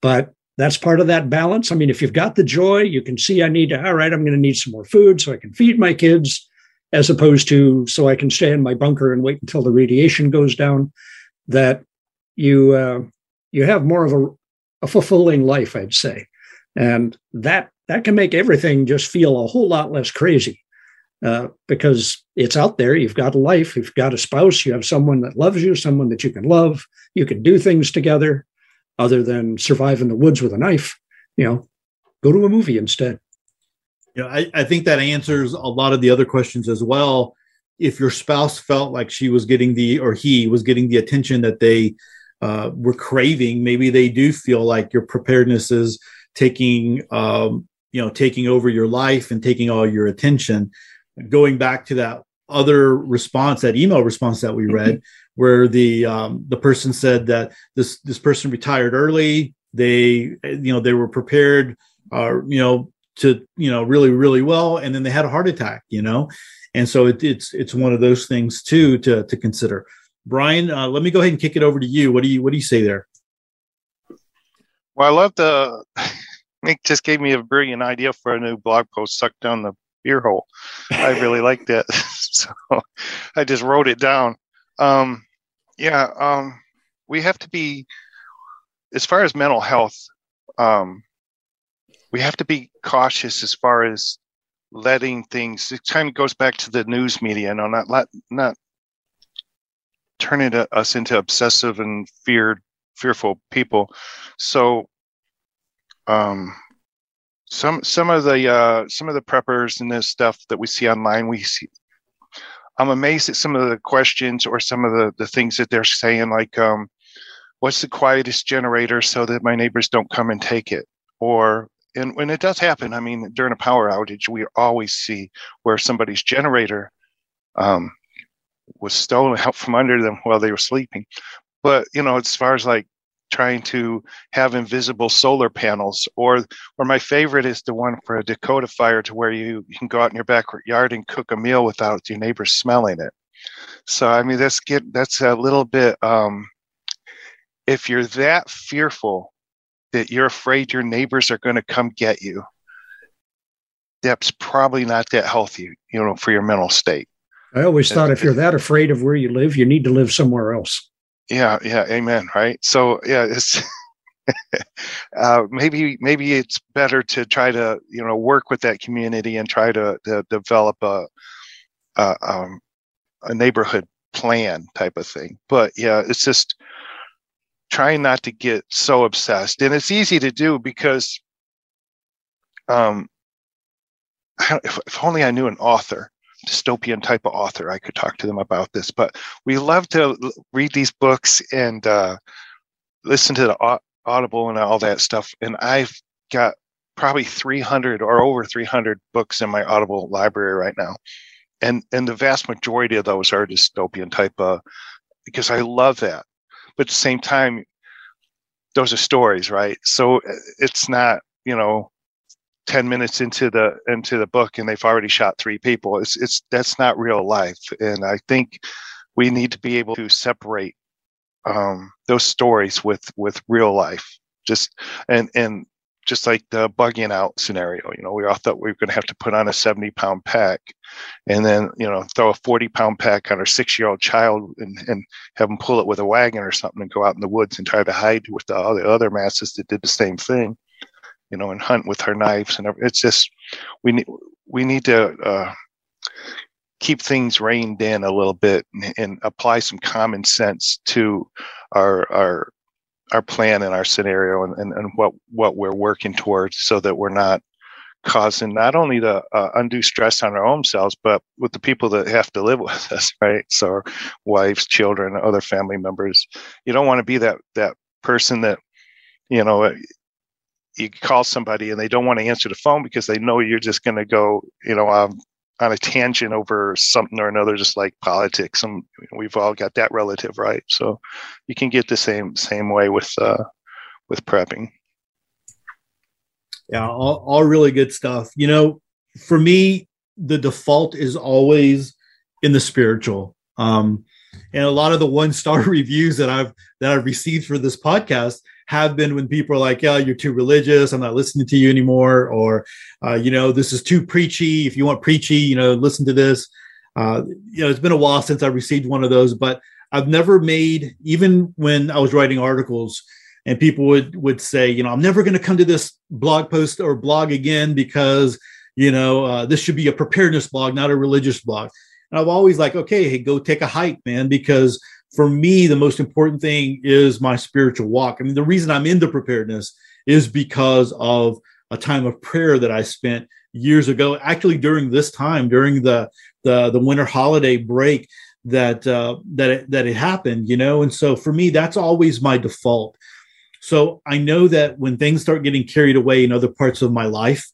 But 0.00 0.32
that's 0.58 0.76
part 0.76 1.00
of 1.00 1.06
that 1.06 1.30
balance. 1.30 1.72
I 1.72 1.74
mean, 1.74 1.90
if 1.90 2.02
you've 2.02 2.12
got 2.12 2.34
the 2.34 2.44
joy, 2.44 2.82
you 2.82 3.02
can 3.02 3.16
see 3.18 3.42
I 3.42 3.48
need 3.48 3.70
to, 3.70 3.84
all 3.84 3.94
right, 3.94 4.12
I'm 4.12 4.22
going 4.22 4.34
to 4.34 4.38
need 4.38 4.56
some 4.56 4.72
more 4.72 4.84
food 4.84 5.20
so 5.20 5.32
I 5.32 5.38
can 5.38 5.52
feed 5.52 5.78
my 5.78 5.94
kids, 5.94 6.48
as 6.92 7.08
opposed 7.08 7.48
to 7.48 7.86
so 7.86 8.08
I 8.08 8.16
can 8.16 8.30
stay 8.30 8.52
in 8.52 8.62
my 8.62 8.74
bunker 8.74 9.12
and 9.12 9.22
wait 9.22 9.40
until 9.40 9.62
the 9.62 9.70
radiation 9.70 10.30
goes 10.30 10.54
down. 10.54 10.92
That 11.48 11.82
you 12.36 12.74
uh, 12.74 13.02
you 13.50 13.64
have 13.64 13.84
more 13.84 14.04
of 14.04 14.12
a, 14.12 14.26
a 14.82 14.86
fulfilling 14.86 15.42
life, 15.42 15.76
I'd 15.76 15.94
say, 15.94 16.26
and 16.76 17.16
that 17.32 17.70
that 17.88 18.04
can 18.04 18.14
make 18.14 18.34
everything 18.34 18.86
just 18.86 19.10
feel 19.10 19.42
a 19.42 19.46
whole 19.46 19.68
lot 19.68 19.92
less 19.92 20.10
crazy. 20.10 20.60
uh, 21.24 21.48
because 21.68 22.22
it's 22.36 22.56
out 22.56 22.78
there. 22.78 22.96
You've 22.96 23.14
got 23.14 23.34
a 23.34 23.38
life, 23.38 23.76
you've 23.76 23.94
got 23.94 24.14
a 24.14 24.18
spouse, 24.18 24.66
you 24.66 24.72
have 24.72 24.84
someone 24.84 25.20
that 25.20 25.36
loves 25.36 25.62
you, 25.62 25.74
someone 25.74 26.08
that 26.08 26.24
you 26.24 26.30
can 26.30 26.44
love. 26.44 26.84
You 27.14 27.26
can 27.26 27.42
do 27.42 27.58
things 27.58 27.92
together 27.92 28.46
other 28.98 29.22
than 29.22 29.58
survive 29.58 30.00
in 30.00 30.08
the 30.08 30.16
woods 30.16 30.42
with 30.42 30.52
a 30.52 30.58
knife. 30.58 30.98
You 31.36 31.44
know, 31.44 31.68
go 32.22 32.32
to 32.32 32.44
a 32.44 32.48
movie 32.48 32.78
instead. 32.78 33.20
Know, 34.16 34.28
I, 34.28 34.50
I 34.52 34.64
think 34.64 34.84
that 34.84 34.98
answers 34.98 35.52
a 35.54 35.60
lot 35.60 35.92
of 35.92 36.00
the 36.00 36.10
other 36.10 36.24
questions 36.24 36.68
as 36.68 36.82
well. 36.82 37.34
If 37.78 37.98
your 37.98 38.10
spouse 38.10 38.58
felt 38.58 38.92
like 38.92 39.10
she 39.10 39.28
was 39.28 39.44
getting 39.44 39.74
the 39.74 39.98
or 39.98 40.12
he 40.12 40.46
was 40.46 40.62
getting 40.62 40.88
the 40.88 40.98
attention 40.98 41.40
that 41.42 41.60
they 41.60 41.94
uh, 42.42 42.70
were 42.74 42.94
craving, 42.94 43.64
maybe 43.64 43.88
they 43.88 44.08
do 44.08 44.32
feel 44.32 44.62
like 44.62 44.92
your 44.92 45.06
preparedness 45.06 45.70
is 45.70 45.98
taking 46.34 47.02
um, 47.10 47.66
you 47.92 48.02
know 48.02 48.10
taking 48.10 48.46
over 48.46 48.68
your 48.68 48.86
life 48.86 49.30
and 49.30 49.42
taking 49.42 49.70
all 49.70 49.86
your 49.86 50.06
attention 50.06 50.70
going 51.28 51.58
back 51.58 51.86
to 51.86 51.94
that 51.96 52.22
other 52.48 52.96
response, 52.96 53.62
that 53.62 53.76
email 53.76 54.02
response 54.02 54.40
that 54.40 54.54
we 54.54 54.66
read, 54.66 54.96
mm-hmm. 54.96 55.40
where 55.40 55.68
the 55.68 56.06
um, 56.06 56.44
the 56.48 56.56
person 56.56 56.92
said 56.92 57.26
that 57.26 57.52
this 57.76 58.00
this 58.00 58.18
person 58.18 58.50
retired 58.50 58.94
early. 58.94 59.54
They 59.74 60.36
you 60.42 60.72
know 60.72 60.80
they 60.80 60.92
were 60.92 61.08
prepared, 61.08 61.76
uh, 62.12 62.44
you 62.46 62.58
know, 62.58 62.92
to 63.16 63.46
you 63.56 63.70
know 63.70 63.82
really 63.82 64.10
really 64.10 64.42
well, 64.42 64.76
and 64.76 64.94
then 64.94 65.02
they 65.02 65.10
had 65.10 65.24
a 65.24 65.30
heart 65.30 65.48
attack. 65.48 65.82
You 65.88 66.02
know, 66.02 66.28
and 66.74 66.88
so 66.88 67.06
it, 67.06 67.24
it's 67.24 67.54
it's 67.54 67.74
one 67.74 67.92
of 67.92 68.00
those 68.00 68.26
things 68.26 68.62
too 68.62 68.98
to 68.98 69.24
to 69.24 69.36
consider. 69.36 69.86
Brian, 70.24 70.70
uh, 70.70 70.88
let 70.88 71.02
me 71.02 71.10
go 71.10 71.20
ahead 71.20 71.32
and 71.32 71.40
kick 71.40 71.56
it 71.56 71.62
over 71.62 71.80
to 71.80 71.86
you. 71.86 72.12
What 72.12 72.22
do 72.22 72.28
you 72.28 72.42
what 72.42 72.52
do 72.52 72.56
you 72.56 72.62
say 72.62 72.82
there? 72.82 73.06
Well, 74.94 75.08
I 75.08 75.10
love 75.10 75.34
the. 75.34 75.84
Mick 76.64 76.76
just 76.84 77.02
gave 77.02 77.20
me 77.20 77.32
a 77.32 77.42
brilliant 77.42 77.82
idea 77.82 78.12
for 78.12 78.36
a 78.36 78.40
new 78.40 78.56
blog 78.56 78.86
post. 78.94 79.18
Suck 79.18 79.32
down 79.40 79.62
the 79.62 79.72
beer 80.04 80.20
hole. 80.20 80.46
I 80.92 81.18
really 81.18 81.40
liked 81.48 81.70
it. 81.70 81.84
so 81.92 82.52
I 83.36 83.44
just 83.44 83.64
wrote 83.64 83.88
it 83.88 83.98
down. 83.98 84.36
Um, 84.78 85.24
yeah, 85.76 86.08
um, 86.18 86.60
we 87.08 87.20
have 87.22 87.38
to 87.40 87.50
be, 87.50 87.86
as 88.94 89.04
far 89.04 89.22
as 89.22 89.34
mental 89.34 89.60
health, 89.60 89.96
um, 90.56 91.02
we 92.12 92.20
have 92.20 92.36
to 92.36 92.44
be 92.44 92.70
cautious 92.84 93.42
as 93.42 93.54
far 93.54 93.84
as 93.84 94.18
letting 94.70 95.24
things. 95.24 95.72
It 95.72 95.80
kind 95.88 96.08
of 96.08 96.14
goes 96.14 96.34
back 96.34 96.56
to 96.58 96.70
the 96.70 96.84
news 96.84 97.20
media, 97.20 97.48
you 97.48 97.54
know, 97.54 97.66
not 97.66 97.88
not 97.88 98.08
not 98.30 98.54
turning 100.22 100.54
us 100.70 100.94
into 100.94 101.18
obsessive 101.18 101.80
and 101.80 102.08
feared, 102.24 102.62
fearful 102.96 103.40
people. 103.50 103.92
So, 104.38 104.86
um, 106.06 106.54
some 107.46 107.82
some 107.82 108.08
of 108.08 108.22
the 108.24 108.48
uh, 108.48 108.88
some 108.88 109.08
of 109.08 109.14
the 109.14 109.20
preppers 109.20 109.80
and 109.80 109.90
this 109.90 110.08
stuff 110.08 110.38
that 110.48 110.58
we 110.58 110.66
see 110.68 110.88
online, 110.88 111.26
we 111.28 111.42
see. 111.42 111.68
I'm 112.78 112.88
amazed 112.88 113.28
at 113.28 113.36
some 113.36 113.56
of 113.56 113.68
the 113.68 113.78
questions 113.78 114.46
or 114.46 114.60
some 114.60 114.84
of 114.84 114.92
the 114.92 115.12
the 115.18 115.26
things 115.26 115.56
that 115.56 115.70
they're 115.70 115.84
saying, 115.84 116.30
like, 116.30 116.56
um, 116.56 116.88
"What's 117.58 117.80
the 117.80 117.88
quietest 117.88 118.46
generator 118.46 119.02
so 119.02 119.26
that 119.26 119.42
my 119.42 119.56
neighbors 119.56 119.88
don't 119.88 120.10
come 120.10 120.30
and 120.30 120.40
take 120.40 120.70
it?" 120.72 120.86
Or 121.18 121.68
and 121.96 122.14
when 122.16 122.30
it 122.30 122.40
does 122.40 122.58
happen, 122.58 122.94
I 122.94 123.00
mean, 123.00 123.30
during 123.34 123.52
a 123.52 123.56
power 123.56 123.90
outage, 123.90 124.28
we 124.28 124.46
always 124.54 124.94
see 124.94 125.30
where 125.64 125.78
somebody's 125.78 126.22
generator 126.22 126.92
um, 127.56 127.92
was 128.80 128.92
stolen 128.92 129.38
out 129.38 129.54
from 129.54 129.74
under 129.74 130.02
them 130.02 130.20
while 130.24 130.40
they 130.40 130.50
were 130.50 130.56
sleeping. 130.56 131.06
But 131.62 131.86
you 131.94 132.02
know, 132.02 132.16
as 132.16 132.34
far 132.34 132.54
as 132.54 132.66
like 132.66 132.86
trying 133.32 133.62
to 133.62 134.04
have 134.32 134.54
invisible 134.54 135.08
solar 135.08 135.48
panels 135.48 136.06
or 136.16 136.44
or 136.78 136.84
my 136.84 136.98
favorite 136.98 137.46
is 137.46 137.62
the 137.62 137.74
one 137.74 137.96
for 138.04 138.18
a 138.18 138.24
dakota 138.24 138.66
fire 138.68 139.02
to 139.02 139.14
where 139.14 139.32
you, 139.32 139.64
you 139.66 139.78
can 139.78 139.88
go 139.88 140.00
out 140.00 140.10
in 140.10 140.14
your 140.14 140.24
backyard 140.24 140.92
and 140.92 141.08
cook 141.08 141.32
a 141.32 141.36
meal 141.36 141.64
without 141.64 142.08
your 142.08 142.18
neighbors 142.18 142.52
smelling 142.52 143.00
it 143.00 143.12
so 143.86 144.06
i 144.06 144.22
mean 144.22 144.38
that's 144.38 144.60
get 144.60 144.92
that's 144.92 145.20
a 145.22 145.34
little 145.34 145.64
bit 145.64 145.96
um 146.02 146.46
if 147.66 147.88
you're 147.88 148.06
that 148.06 148.48
fearful 148.50 149.32
that 149.92 150.10
you're 150.10 150.26
afraid 150.26 150.72
your 150.72 150.82
neighbors 150.82 151.30
are 151.30 151.38
going 151.38 151.56
to 151.56 151.64
come 151.64 151.88
get 151.88 152.20
you 152.20 152.44
that's 154.02 154.30
probably 154.32 154.84
not 154.84 155.08
that 155.10 155.24
healthy 155.24 155.70
you 155.90 156.04
know 156.04 156.14
for 156.16 156.32
your 156.32 156.42
mental 156.42 156.68
state 156.68 157.08
i 157.54 157.62
always 157.62 157.90
thought 157.90 158.10
if 158.10 158.22
you're 158.22 158.34
that 158.34 158.54
afraid 158.54 158.90
of 158.90 159.02
where 159.02 159.14
you 159.14 159.30
live 159.30 159.56
you 159.56 159.64
need 159.64 159.84
to 159.84 159.90
live 159.90 160.12
somewhere 160.12 160.52
else. 160.52 160.88
Yeah 161.30 161.58
yeah 161.64 161.84
amen 161.88 162.28
right? 162.34 162.58
So 162.62 163.00
yeah 163.04 163.24
it's 163.24 163.62
uh, 165.16 165.42
maybe 165.50 165.96
maybe 166.00 166.34
it's 166.34 166.58
better 166.74 167.02
to 167.02 167.24
try 167.24 167.50
to 167.50 167.80
you 167.88 168.04
know 168.04 168.16
work 168.16 168.50
with 168.50 168.60
that 168.60 168.80
community 168.80 169.36
and 169.36 169.48
try 169.48 169.72
to, 169.72 169.98
to 170.04 170.24
develop 170.30 170.76
a 170.82 171.06
a, 171.96 172.16
um, 172.22 172.60
a 173.24 173.34
neighborhood 173.34 173.86
plan 174.12 174.66
type 174.74 174.96
of 174.96 175.06
thing. 175.06 175.38
But 175.48 175.72
yeah 175.76 176.02
it's 176.06 176.24
just 176.24 176.54
trying 177.70 178.02
not 178.02 178.22
to 178.22 178.32
get 178.32 178.64
so 178.68 179.04
obsessed. 179.04 179.62
And 179.62 179.74
it's 179.74 179.90
easy 179.90 180.18
to 180.18 180.30
do 180.30 180.58
because 180.58 181.20
um 182.68 183.08
if, 184.40 184.78
if 184.86 185.04
only 185.04 185.24
i 185.24 185.30
knew 185.30 185.46
an 185.46 185.56
author 185.58 186.10
dystopian 186.46 187.02
type 187.02 187.22
of 187.24 187.32
author, 187.32 187.70
I 187.70 187.78
could 187.78 187.94
talk 187.94 188.16
to 188.18 188.26
them 188.26 188.38
about 188.38 188.72
this. 188.72 188.90
But 188.90 189.16
we 189.44 189.58
love 189.58 189.88
to 189.90 190.16
read 190.52 190.72
these 190.72 190.92
books 190.92 191.42
and 191.52 191.86
uh, 191.86 192.16
listen 193.04 193.34
to 193.36 193.46
the 193.46 193.80
Audible 194.06 194.48
and 194.48 194.58
all 194.58 194.78
that 194.80 195.00
stuff. 195.00 195.32
And 195.40 195.56
I've 195.58 195.92
got 196.32 196.54
probably 196.96 197.24
300 197.24 198.02
or 198.02 198.22
over 198.22 198.44
300 198.44 199.00
books 199.12 199.40
in 199.40 199.50
my 199.50 199.64
Audible 199.64 200.08
library 200.10 200.54
right 200.54 200.74
now. 200.76 200.96
And, 201.60 201.84
and 201.92 202.08
the 202.08 202.14
vast 202.14 202.48
majority 202.48 202.96
of 202.96 203.04
those 203.04 203.32
are 203.32 203.46
dystopian 203.46 204.10
type 204.10 204.34
of, 204.38 204.60
because 205.24 205.50
I 205.50 205.60
love 205.60 206.00
that. 206.00 206.24
But 206.76 206.86
at 206.86 206.88
the 206.88 206.94
same 206.94 207.20
time, 207.20 207.64
those 208.74 208.92
are 208.92 208.96
stories, 208.98 209.50
right? 209.50 209.78
So 209.84 210.16
uh, 210.16 210.32
it's 210.58 210.88
not, 210.88 211.20
you 211.44 211.54
know, 211.54 211.91
10 212.66 212.88
minutes 212.88 213.20
into 213.20 213.50
the 213.50 213.76
into 213.88 214.18
the 214.18 214.26
book 214.26 214.58
and 214.58 214.68
they've 214.68 214.84
already 214.84 215.08
shot 215.08 215.36
three 215.36 215.58
people 215.58 215.98
it's 215.98 216.16
it's 216.16 216.42
that's 216.50 216.78
not 216.78 216.98
real 216.98 217.26
life. 217.26 217.58
And 217.80 218.04
i 218.04 218.18
think 218.28 218.60
we 219.16 219.30
need 219.30 219.52
to 219.52 219.58
be 219.58 219.78
able 219.78 219.96
to 219.96 220.08
separate 220.08 220.74
um, 221.44 221.90
those 222.08 222.24
stories 222.24 222.84
with 222.84 223.02
with 223.16 223.40
real 223.48 223.74
life. 223.74 224.18
Just 224.46 224.70
and 225.08 225.30
and 225.34 225.66
just 226.06 226.26
like 226.26 226.42
the 226.50 226.68
bugging 226.70 227.12
out 227.12 227.38
scenario 227.38 227.88
you 227.96 228.02
know 228.02 228.12
we 228.12 228.24
all 228.24 228.34
thought 228.34 228.58
we 228.58 228.68
were 228.68 228.76
going 228.80 228.88
to 228.88 228.94
have 228.94 229.04
to 229.04 229.14
put 229.14 229.34
on 229.34 229.46
a 229.46 229.52
70 229.52 229.92
pound 229.92 230.24
pack 230.24 230.60
and 231.28 231.46
then 231.46 231.70
you 231.76 231.88
know 231.88 232.04
throw 232.16 232.30
a 232.30 232.34
40 232.34 232.66
pound 232.70 232.98
pack 232.98 233.30
on 233.30 233.38
our 233.38 233.46
six 233.46 233.78
year 233.78 233.86
old 233.86 234.00
child 234.00 234.52
and, 234.58 234.76
and 234.88 235.04
have 235.36 235.48
them 235.48 235.58
pull 235.58 235.78
it 235.78 235.86
with 235.86 236.00
a 236.00 236.04
wagon 236.04 236.42
or 236.42 236.50
something 236.50 236.82
and 236.82 236.90
go 236.90 237.04
out 237.04 237.14
in 237.14 237.20
the 237.20 237.28
woods 237.28 237.56
and 237.56 237.68
try 237.68 237.84
to 237.84 237.92
hide 237.92 238.24
with 238.30 238.50
all 238.50 238.74
the 238.74 238.84
other 238.84 239.10
masses 239.10 239.52
that 239.52 239.68
did 239.68 239.80
the 239.80 239.86
same 239.86 240.16
thing 240.16 240.56
you 241.32 241.38
know, 241.38 241.50
and 241.50 241.60
hunt 241.60 241.88
with 241.88 242.00
her 242.02 242.14
knives 242.14 242.58
and 242.58 242.68
it's 242.78 243.00
just 243.00 243.30
we 243.82 243.90
need 243.92 244.06
we 244.46 244.64
need 244.64 244.84
to 244.84 245.16
uh, 245.24 245.52
keep 246.78 247.00
things 247.00 247.40
reined 247.40 247.80
in 247.80 248.04
a 248.04 248.12
little 248.12 248.34
bit 248.34 248.66
and, 248.74 248.94
and, 248.98 249.18
apply 249.22 249.60
some 249.60 249.78
common 249.78 250.24
sense 250.24 250.78
to 250.84 251.26
our 251.72 252.10
our 252.12 252.52
our 253.12 253.22
plan 253.22 253.62
and 253.62 253.74
our 253.74 253.84
scenario 253.84 254.44
and, 254.44 254.54
and, 254.58 254.72
and 254.74 254.90
what 254.96 255.12
what 255.30 255.56
we're 255.56 255.74
working 255.74 256.12
towards 256.12 256.58
so 256.58 256.80
that 256.80 256.98
we're 256.98 257.08
not 257.08 257.40
causing 258.04 258.52
not 258.52 258.74
only 258.74 258.98
the 258.98 259.22
uh, 259.32 259.48
undue 259.54 259.80
stress 259.80 260.24
on 260.24 260.32
our 260.32 260.44
own 260.44 260.64
selves 260.64 260.96
but 261.02 261.22
with 261.38 261.52
the 261.52 261.60
people 261.60 261.88
that 261.88 262.08
have 262.08 262.30
to 262.32 262.42
live 262.42 262.60
with 262.68 262.92
us 262.92 263.12
right? 263.22 263.44
So 263.48 263.68
our 263.68 263.84
wives 264.26 264.66
children 264.66 265.16
other 265.22 265.40
family 265.40 265.78
members 265.78 266.26
you 266.66 266.72
don't 266.72 266.86
want 266.86 266.98
to 266.98 267.04
be 267.04 267.16
that 267.18 267.38
that 267.54 267.76
person 268.02 268.40
that 268.42 268.58
you 269.30 269.42
know 269.44 269.72
you 270.76 270.90
call 270.90 271.24
somebody 271.24 271.70
and 271.70 271.78
they 271.78 271.88
don't 271.88 272.06
want 272.06 272.18
to 272.18 272.24
answer 272.26 272.48
the 272.48 272.54
phone 272.54 272.82
because 272.82 273.06
they 273.06 273.18
know 273.18 273.40
you're 273.40 273.58
just 273.58 273.84
going 273.84 273.96
to 273.96 274.04
go, 274.04 274.42
you 274.64 274.74
know, 274.74 274.88
um, 274.88 275.18
on 275.60 275.72
a 275.72 275.76
tangent 275.76 276.32
over 276.32 276.74
something 276.76 277.20
or 277.20 277.28
another, 277.28 277.56
just 277.56 277.76
like 277.76 277.94
politics. 278.00 278.62
And 278.62 278.82
we've 279.16 279.36
all 279.36 279.54
got 279.54 279.74
that 279.74 279.92
relative, 279.92 280.38
right? 280.38 280.62
So 280.68 280.98
you 281.46 281.54
can 281.54 281.68
get 281.68 281.88
the 281.88 281.96
same 281.96 282.34
same 282.36 282.70
way 282.70 282.88
with 282.88 283.12
uh, 283.20 283.44
with 284.08 284.24
prepping. 284.24 284.70
Yeah, 286.68 286.88
all, 286.88 287.22
all 287.26 287.44
really 287.44 287.70
good 287.70 287.92
stuff. 287.92 288.30
You 288.34 288.46
know, 288.46 288.80
for 289.26 289.38
me, 289.38 289.88
the 290.16 290.38
default 290.38 290.94
is 290.94 291.16
always 291.16 291.94
in 292.42 292.52
the 292.52 292.60
spiritual. 292.60 293.36
Um, 293.58 294.04
and 294.52 294.64
a 294.64 294.70
lot 294.70 294.92
of 294.92 295.00
the 295.00 295.06
one 295.06 295.32
star 295.32 295.60
reviews 295.66 296.16
that 296.16 296.30
I've 296.30 296.52
that 296.80 296.92
I've 296.92 297.04
received 297.04 297.46
for 297.46 297.58
this 297.58 297.80
podcast 297.80 298.40
have 298.66 298.96
been 298.96 299.14
when 299.14 299.28
people 299.28 299.56
are 299.56 299.58
like, 299.58 299.82
"Yeah, 299.82 299.98
you're 299.98 300.14
too 300.14 300.32
religious. 300.32 300.92
I'm 300.92 301.00
not 301.00 301.14
listening 301.14 301.46
to 301.48 301.56
you 301.56 301.70
anymore," 301.70 302.28
or, 302.28 302.64
uh, 303.04 303.14
you 303.14 303.30
know, 303.30 303.52
this 303.52 303.72
is 303.72 303.82
too 303.82 304.04
preachy. 304.04 304.66
If 304.66 304.76
you 304.76 304.84
want 304.86 305.02
preachy, 305.02 305.36
you 305.36 305.56
know, 305.56 305.74
listen 305.74 306.06
to 306.06 306.12
this. 306.12 306.48
Uh, 306.96 307.22
you 307.50 307.62
know, 307.62 307.70
it's 307.70 307.80
been 307.80 307.92
a 307.92 307.96
while 307.96 308.22
since 308.22 308.42
I 308.42 308.48
received 308.48 308.86
one 308.86 309.02
of 309.02 309.10
those, 309.10 309.34
but 309.34 309.60
I've 309.92 310.08
never 310.08 310.40
made 310.40 310.96
even 311.02 311.52
when 311.56 311.90
I 311.90 311.98
was 311.98 312.12
writing 312.12 312.38
articles 312.38 313.02
and 313.46 313.58
people 313.58 313.86
would 313.86 314.14
would 314.16 314.40
say, 314.40 314.70
you 314.70 314.82
know, 314.82 314.90
I'm 314.90 315.02
never 315.02 315.22
going 315.22 315.32
to 315.32 315.38
come 315.38 315.56
to 315.56 315.64
this 315.64 315.92
blog 316.10 316.50
post 316.50 316.80
or 316.80 316.94
blog 316.94 317.32
again 317.32 317.74
because 317.74 318.38
you 318.76 318.90
know, 318.90 319.24
uh, 319.24 319.46
this 319.46 319.60
should 319.60 319.76
be 319.76 319.88
a 319.88 319.92
preparedness 319.92 320.48
blog, 320.48 320.74
not 320.74 320.90
a 320.90 320.96
religious 320.96 321.40
blog. 321.40 321.70
And 322.10 322.20
I've 322.20 322.28
always 322.28 322.58
like, 322.58 322.74
okay, 322.74 323.08
hey, 323.08 323.18
go 323.18 323.38
take 323.38 323.62
a 323.62 323.66
hike, 323.66 324.00
man, 324.04 324.28
because 324.28 324.80
for 325.14 325.28
me, 325.28 325.66
the 325.66 325.76
most 325.76 326.00
important 326.00 326.40
thing 326.40 326.80
is 326.82 327.20
my 327.20 327.36
spiritual 327.36 327.88
walk. 327.88 328.18
I 328.18 328.24
mean, 328.24 328.34
the 328.34 328.42
reason 328.42 328.70
I'm 328.70 328.86
into 328.86 329.08
preparedness 329.08 329.74
is 330.06 330.26
because 330.26 330.92
of 330.98 331.38
a 331.70 331.76
time 331.76 332.06
of 332.06 332.20
prayer 332.22 332.58
that 332.58 332.70
I 332.70 332.82
spent 332.82 333.28
years 333.52 333.88
ago, 333.88 334.16
actually 334.16 334.58
during 334.58 334.90
this 334.90 335.10
time, 335.10 335.48
during 335.48 335.82
the 335.82 336.10
the, 336.44 336.70
the 336.70 336.80
winter 336.80 337.04
holiday 337.04 337.56
break 337.56 338.08
that 338.44 338.86
uh, 338.86 339.18
that 339.34 339.50
it, 339.50 339.70
that 339.70 339.86
it 339.86 339.94
happened, 339.94 340.48
you 340.48 340.56
know. 340.56 340.82
And 340.82 340.92
so 340.92 341.14
for 341.14 341.32
me, 341.32 341.50
that's 341.50 341.76
always 341.76 342.20
my 342.20 342.36
default. 342.38 342.96
So 343.60 344.02
I 344.06 344.18
know 344.18 344.48
that 344.48 344.78
when 344.78 344.96
things 344.96 345.22
start 345.22 345.44
getting 345.44 345.64
carried 345.64 345.94
away 345.94 346.24
in 346.24 346.32
other 346.32 346.48
parts 346.48 346.82
of 346.82 346.92
my 346.92 347.04
life, 347.04 347.46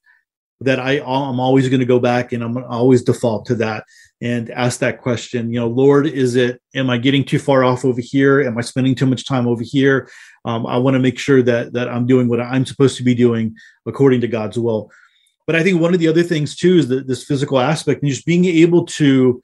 that 0.60 0.80
I 0.80 0.98
I'm 0.98 1.40
always 1.40 1.68
going 1.68 1.80
to 1.80 1.86
go 1.86 2.00
back 2.00 2.32
and 2.32 2.42
I'm 2.42 2.58
always 2.64 3.02
default 3.02 3.46
to 3.46 3.54
that 3.56 3.84
and 4.20 4.50
ask 4.50 4.80
that 4.80 5.00
question. 5.00 5.52
You 5.52 5.60
know, 5.60 5.68
Lord, 5.68 6.06
is 6.06 6.34
it? 6.34 6.60
Am 6.74 6.90
I 6.90 6.98
getting 6.98 7.24
too 7.24 7.38
far 7.38 7.62
off 7.64 7.84
over 7.84 8.00
here? 8.00 8.40
Am 8.40 8.58
I 8.58 8.62
spending 8.62 8.94
too 8.94 9.06
much 9.06 9.26
time 9.26 9.46
over 9.46 9.62
here? 9.62 10.10
Um, 10.44 10.66
I 10.66 10.78
want 10.78 10.94
to 10.94 11.00
make 11.00 11.18
sure 11.18 11.42
that 11.42 11.72
that 11.74 11.88
I'm 11.88 12.06
doing 12.06 12.28
what 12.28 12.40
I'm 12.40 12.66
supposed 12.66 12.96
to 12.96 13.04
be 13.04 13.14
doing 13.14 13.54
according 13.86 14.20
to 14.22 14.28
God's 14.28 14.58
will. 14.58 14.90
But 15.46 15.56
I 15.56 15.62
think 15.62 15.80
one 15.80 15.94
of 15.94 16.00
the 16.00 16.08
other 16.08 16.22
things 16.22 16.56
too 16.56 16.76
is 16.76 16.88
that 16.88 17.06
this 17.06 17.24
physical 17.24 17.58
aspect 17.58 18.02
and 18.02 18.10
just 18.10 18.26
being 18.26 18.44
able 18.44 18.84
to 18.86 19.40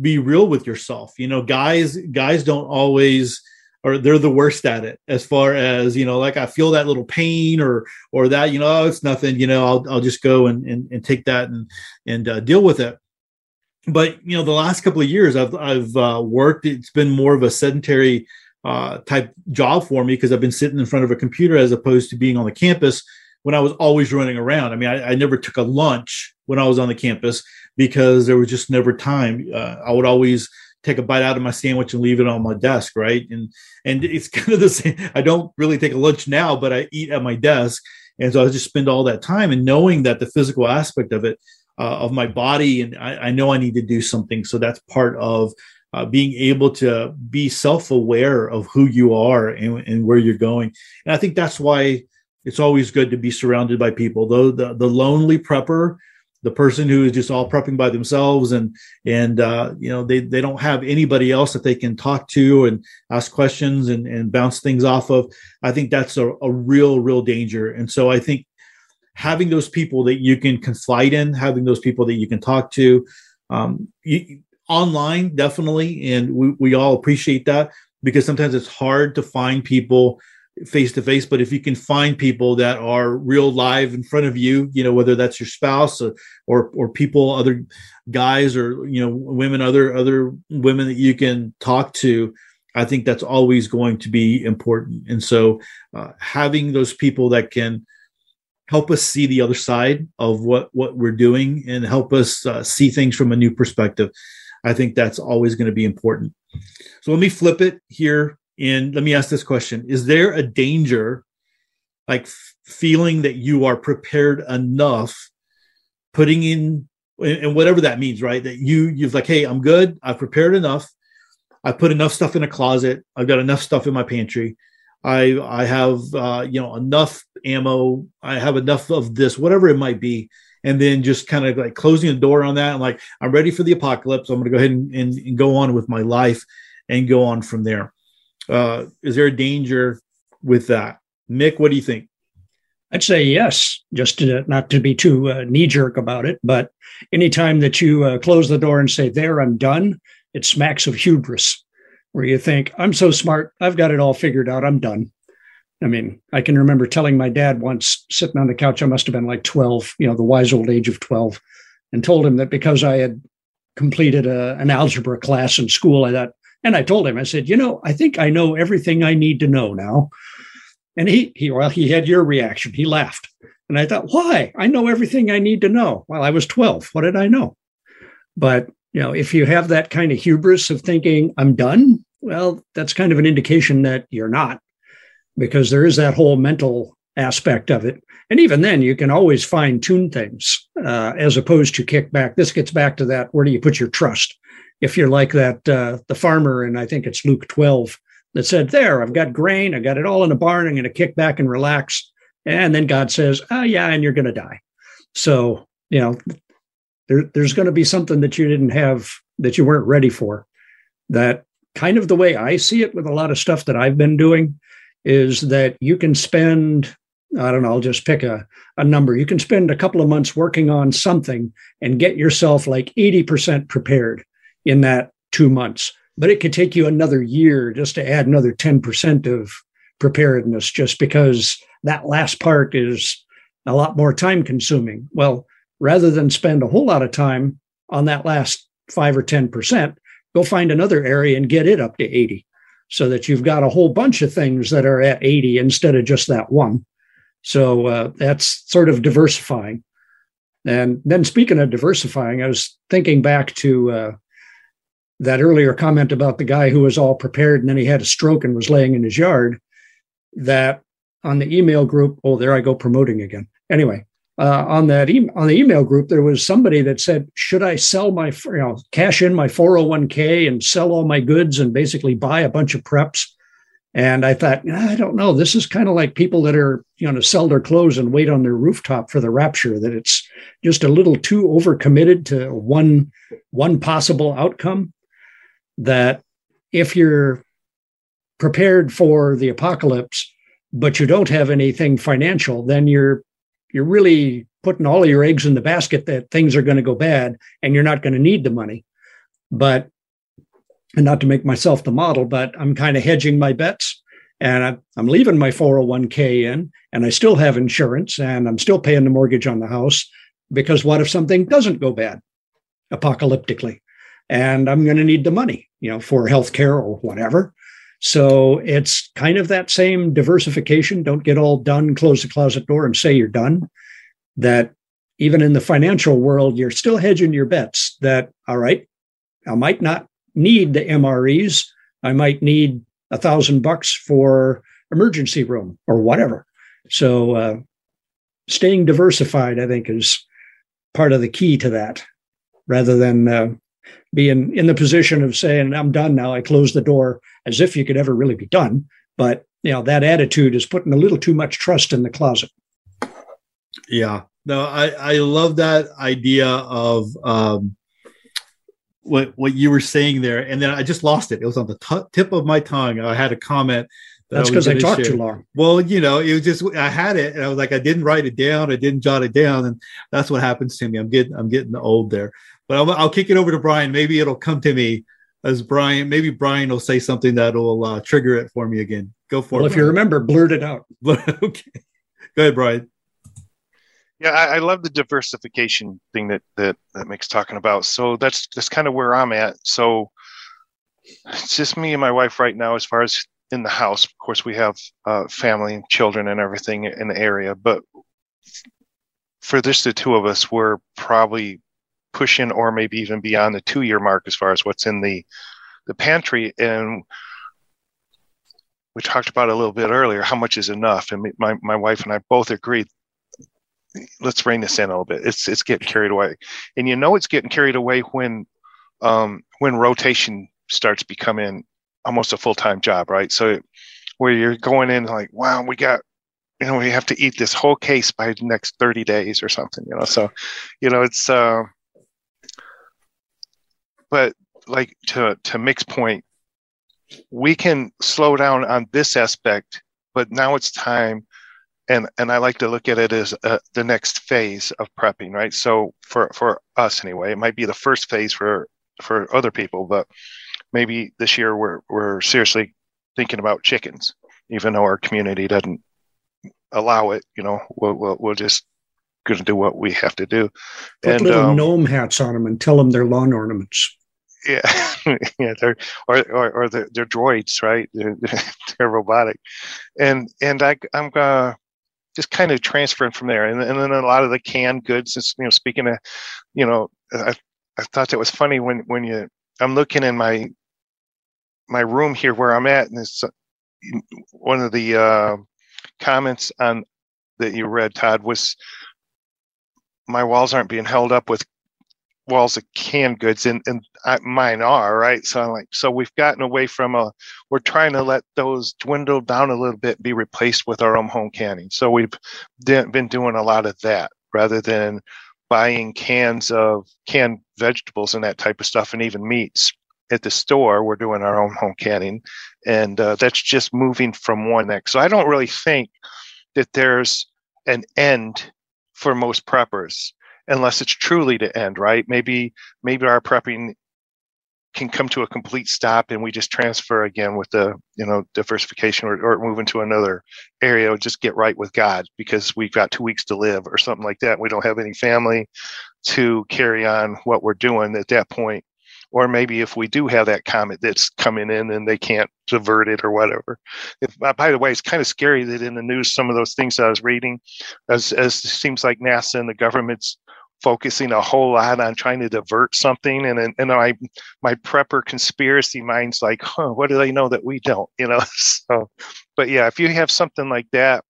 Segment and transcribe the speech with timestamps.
[0.00, 1.12] be real with yourself.
[1.18, 3.42] You know, guys guys don't always
[3.84, 6.86] or they're the worst at it as far as you know like i feel that
[6.86, 10.22] little pain or or that you know oh, it's nothing you know i'll, I'll just
[10.22, 11.70] go and, and, and take that and
[12.06, 12.98] and uh, deal with it.
[13.86, 17.34] But you know the last couple of years i've i've uh, worked it's been more
[17.34, 18.26] of a sedentary
[18.64, 21.72] uh, type job for me because i've been sitting in front of a computer as
[21.72, 23.02] opposed to being on the campus
[23.42, 24.72] when i was always running around.
[24.72, 27.42] I mean i, I never took a lunch when i was on the campus
[27.76, 29.48] because there was just never time.
[29.52, 30.48] Uh, i would always
[30.82, 33.26] take a bite out of my sandwich and leave it on my desk, right?
[33.30, 33.52] And
[33.84, 34.96] and it's kind of the same.
[35.14, 37.82] I don't really take a lunch now, but I eat at my desk,
[38.18, 41.24] and so I just spend all that time and knowing that the physical aspect of
[41.24, 41.38] it,
[41.78, 44.44] uh, of my body, and I, I, know I need to do something.
[44.44, 45.52] So that's part of
[45.94, 50.72] uh, being able to be self-aware of who you are and, and where you're going.
[51.04, 52.02] And I think that's why
[52.44, 54.26] it's always good to be surrounded by people.
[54.26, 55.96] Though the the lonely prepper
[56.42, 58.74] the person who is just all prepping by themselves and
[59.06, 62.66] and uh, you know they they don't have anybody else that they can talk to
[62.66, 65.32] and ask questions and, and bounce things off of.
[65.62, 67.72] I think that's a, a real real danger.
[67.72, 68.46] And so i think
[69.14, 72.70] having those people that you can confide in having those people that you can talk
[72.72, 73.06] to
[73.50, 77.70] um, you, online definitely and we, we all appreciate that
[78.02, 80.20] because sometimes it's hard to find people
[80.66, 84.26] face to face but if you can find people that are real live in front
[84.26, 86.14] of you you know whether that's your spouse or,
[86.46, 87.64] or or, people other
[88.10, 92.34] guys or you know women other other women that you can talk to
[92.74, 95.08] i think that's always going to be important.
[95.08, 95.60] And so
[95.94, 97.86] uh, having those people that can
[98.68, 102.62] help us see the other side of what what we're doing and help us uh,
[102.62, 104.10] see things from a new perspective
[104.64, 106.32] i think that's always going to be important.
[107.00, 110.42] So let me flip it here and let me ask this question Is there a
[110.42, 111.24] danger,
[112.08, 112.26] like
[112.64, 115.30] feeling that you are prepared enough,
[116.12, 116.88] putting in,
[117.18, 118.42] and whatever that means, right?
[118.42, 119.98] That you, you've like, hey, I'm good.
[120.02, 120.90] I've prepared enough.
[121.64, 123.04] I put enough stuff in a closet.
[123.14, 124.56] I've got enough stuff in my pantry.
[125.04, 128.06] I I have uh, you know enough ammo.
[128.22, 130.30] I have enough of this, whatever it might be,
[130.64, 132.74] and then just kind of like closing the door on that.
[132.74, 134.30] I'm like, I'm ready for the apocalypse.
[134.30, 136.44] I'm going to go ahead and, and, and, go on with my life
[136.88, 137.92] and go on from there.
[138.48, 140.00] Uh, is there a danger
[140.42, 140.98] with that?
[141.30, 142.08] Mick, what do you think?
[142.92, 146.38] I'd say yes, just to, not to be too uh, knee jerk about it.
[146.44, 146.70] But
[147.12, 149.98] anytime that you uh, close the door and say, There, I'm done,
[150.34, 151.64] it smacks of hubris,
[152.12, 155.10] where you think, I'm so smart, I've got it all figured out, I'm done.
[155.82, 159.06] I mean, I can remember telling my dad once, sitting on the couch, I must
[159.06, 161.40] have been like 12, you know, the wise old age of 12,
[161.92, 163.20] and told him that because I had
[163.74, 166.32] completed a, an algebra class in school, I thought,
[166.64, 169.40] and I told him, I said, you know, I think I know everything I need
[169.40, 170.10] to know now.
[170.96, 172.72] And he, he, well, he had your reaction.
[172.72, 173.28] He laughed.
[173.68, 174.52] And I thought, why?
[174.56, 176.04] I know everything I need to know.
[176.06, 176.90] Well, I was 12.
[176.92, 177.56] What did I know?
[178.36, 182.62] But, you know, if you have that kind of hubris of thinking, I'm done, well,
[182.74, 184.60] that's kind of an indication that you're not,
[185.36, 188.02] because there is that whole mental aspect of it.
[188.30, 192.36] And even then, you can always fine tune things uh, as opposed to kick back.
[192.36, 194.38] This gets back to that where do you put your trust?
[194.82, 197.98] If you're like that, uh, the farmer, and I think it's Luke 12,
[198.34, 200.82] that said, There, I've got grain, I got it all in a barn, I'm going
[200.84, 202.10] to kick back and relax.
[202.44, 204.60] And then God says, Oh, yeah, and you're going to die.
[205.14, 206.18] So, you know,
[207.08, 210.46] there, there's going to be something that you didn't have, that you weren't ready for.
[211.08, 211.44] That
[211.74, 214.16] kind of the way I see it with a lot of stuff that I've been
[214.16, 214.58] doing
[215.04, 216.94] is that you can spend
[217.38, 218.46] I don't know, I'll just pick a,
[218.76, 219.16] a number.
[219.16, 221.50] You can spend a couple of months working on something
[221.80, 224.22] and get yourself like 80% prepared
[224.64, 225.92] in that two months.
[226.18, 229.50] But it could take you another year just to add another 10% of
[229.98, 233.24] preparedness, just because that last part is
[233.66, 235.08] a lot more time consuming.
[235.12, 235.46] Well,
[235.80, 237.58] rather than spend a whole lot of time
[237.90, 239.96] on that last five or 10%,
[240.34, 242.46] go find another area and get it up to 80
[242.88, 246.04] so that you've got a whole bunch of things that are at 80 instead of
[246.04, 246.84] just that one.
[247.42, 249.82] So uh, that's sort of diversifying.
[250.64, 254.12] And then speaking of diversifying, I was thinking back to uh,
[255.22, 258.04] that earlier comment about the guy who was all prepared and then he had a
[258.04, 259.60] stroke and was laying in his yard.
[260.34, 260.82] That
[261.22, 263.46] on the email group, oh, there I go promoting again.
[263.70, 264.04] Anyway,
[264.38, 267.76] uh, on that e- on the email group, there was somebody that said, "Should I
[267.76, 272.14] sell my, you know, cash in my 401k and sell all my goods and basically
[272.14, 273.26] buy a bunch of preps?"
[273.94, 275.34] And I thought, I don't know.
[275.34, 278.30] This is kind of like people that are, you know, sell their clothes and wait
[278.30, 279.78] on their rooftop for the rapture.
[279.78, 280.26] That it's
[280.64, 283.12] just a little too overcommitted to one
[283.50, 284.92] one possible outcome.
[285.78, 286.22] That
[286.72, 287.44] if you're
[288.38, 290.30] prepared for the apocalypse,
[290.72, 293.22] but you don't have anything financial, then you're
[293.72, 296.94] you're really putting all your eggs in the basket that things are going to go
[296.94, 298.84] bad and you're not going to need the money.
[299.50, 299.88] But,
[300.96, 304.00] and not to make myself the model, but I'm kind of hedging my bets
[304.40, 309.04] and I'm leaving my 401k in and I still have insurance and I'm still paying
[309.04, 310.08] the mortgage on the house
[310.52, 312.20] because what if something doesn't go bad
[312.92, 313.80] apocalyptically?
[314.32, 317.52] And I'm going to need the money, you know, for healthcare or whatever.
[318.00, 321.02] So it's kind of that same diversification.
[321.02, 323.68] Don't get all done, close the closet door and say you're done.
[324.38, 324.72] That
[325.18, 328.88] even in the financial world, you're still hedging your bets that, all right,
[329.46, 331.66] I might not need the MREs.
[332.02, 332.80] I might need
[333.10, 336.46] a thousand bucks for emergency room or whatever.
[336.88, 337.56] So uh,
[338.48, 340.24] staying diversified, I think, is
[340.94, 342.02] part of the key to that
[342.66, 343.48] rather than uh,
[344.14, 347.76] being in the position of saying, I'm done now, I close the door, as if
[347.76, 348.86] you could ever really be done.
[349.16, 352.50] But you know, that attitude is putting a little too much trust in the closet.
[353.88, 354.22] Yeah.
[354.44, 357.76] No, I, I love that idea of um,
[359.02, 361.42] what what you were saying there, and then I just lost it.
[361.42, 363.00] It was on the t- tip of my tongue.
[363.00, 363.88] I had a comment.
[364.32, 365.12] That That's because I, I talked share.
[365.12, 365.44] too long.
[365.54, 368.02] Well, you know, it was just I had it, and I was like, I didn't
[368.02, 368.72] write it down.
[368.72, 370.98] I didn't jot it down, and that's what happens to me.
[370.98, 372.32] I'm getting I'm getting old there.
[372.66, 373.92] But I'll, I'll kick it over to Brian.
[373.92, 375.04] Maybe it'll come to me
[375.44, 376.08] as Brian.
[376.08, 379.12] Maybe Brian will say something that'll uh, trigger it for me again.
[379.28, 379.66] Go for well, it.
[379.66, 379.84] If Brian.
[379.84, 380.86] you remember, blurt it out.
[381.06, 381.70] okay.
[382.34, 382.90] Go ahead, Brian.
[384.18, 387.84] Yeah, I, I, love the diversification thing that that that Mick's talking about.
[387.84, 389.56] So that's that's kind of where I'm at.
[389.62, 390.10] So
[391.04, 394.04] it's just me and my wife right now, as far as in the house.
[394.04, 394.76] Of course, we have
[395.06, 397.82] uh, family and children and everything in the area, but
[399.42, 401.60] for this, the two of us, we're probably
[402.12, 405.24] pushing or maybe even beyond the two year mark as far as what's in the
[405.86, 406.52] the pantry.
[406.58, 407.02] And
[408.94, 411.12] we talked about a little bit earlier how much is enough?
[411.12, 412.86] And my, my wife and i both agreed
[414.20, 415.26] let's rein this in a little bit.
[415.26, 416.36] It's it's getting carried away.
[416.76, 418.46] And you know it's getting carried away when
[419.00, 421.64] um when rotation starts becoming
[422.04, 423.60] almost a full-time job right so
[424.18, 426.00] where you're going in like wow we got
[426.60, 429.48] you know we have to eat this whole case by the next 30 days or
[429.48, 430.30] something you know so
[430.80, 431.62] you know it's uh
[434.10, 434.34] but
[434.66, 436.24] like to to Mick's point,
[437.30, 439.82] we can slow down on this aspect,
[440.14, 441.26] but now it's time.
[441.88, 445.32] And, and I like to look at it as uh, the next phase of prepping,
[445.32, 445.52] right?
[445.52, 448.68] So for, for us anyway, it might be the first phase for,
[449.02, 450.06] for other people, but
[450.72, 452.74] maybe this year we're, we're seriously
[453.16, 454.14] thinking about chickens,
[454.50, 455.80] even though our community doesn't
[456.72, 458.64] allow it, you know, we'll, we'll, we'll just
[459.24, 460.48] going to do what we have to do.
[461.02, 463.96] Put and, little um, gnome hats on them and tell them they're lawn ornaments
[464.46, 464.60] yeah,
[465.38, 465.76] yeah, they're
[466.08, 467.88] or or, or they're, they're droids, right?
[467.94, 468.16] They're,
[468.78, 469.38] they're robotic,
[469.98, 471.56] and and I I'm gonna
[472.16, 475.16] just kind of transferring from there, and and then a lot of the canned goods.
[475.38, 475.98] You know, speaking of,
[476.54, 477.34] you know, I
[477.78, 479.28] I thought that was funny when when you
[479.60, 480.50] I'm looking in my
[481.72, 483.24] my room here where I'm at, and it's
[484.30, 485.36] one of the uh,
[485.98, 486.84] comments on
[487.38, 488.54] that you read, Todd, was
[490.06, 491.44] my walls aren't being held up with
[492.28, 495.24] walls of canned goods and, and I, mine are right?
[495.24, 497.10] So i'm like so we've gotten away from a
[497.50, 501.08] we're trying to let those dwindle down a little bit be replaced with our own
[501.08, 501.68] home canning.
[501.70, 502.12] So we've
[502.64, 505.00] been doing a lot of that rather than
[505.50, 509.72] buying cans of canned vegetables and that type of stuff and even meats
[510.10, 512.20] at the store we're doing our own home canning
[512.66, 515.90] and uh, that's just moving from one next so i don't really think
[516.54, 517.26] that there's
[517.66, 518.50] an end
[518.92, 520.12] for most preppers
[520.48, 522.04] unless it's truly to end, right?
[522.08, 522.52] Maybe
[522.82, 523.74] maybe our prepping
[524.74, 528.24] can come to a complete stop and we just transfer again with the you know
[528.34, 530.22] diversification or, or move into another
[530.62, 533.76] area or just get right with god because we've got two weeks to live or
[533.76, 534.40] something like that.
[534.40, 535.48] We don't have any family
[536.04, 538.64] to carry on what we're doing at that point
[539.12, 542.88] or maybe if we do have that comet that's coming in and they can't divert
[542.88, 543.58] it or whatever.
[544.00, 546.54] If, by the way, it's kind of scary that in the news, some of those
[546.54, 547.40] things I was reading,
[547.90, 550.18] as, as it seems like NASA and the government's
[550.62, 553.94] focusing a whole lot on trying to divert something and and I
[554.42, 558.20] my prepper conspiracy mind's like huh what do they know that we don't you know
[558.36, 558.88] so
[559.36, 561.04] but yeah if you have something like that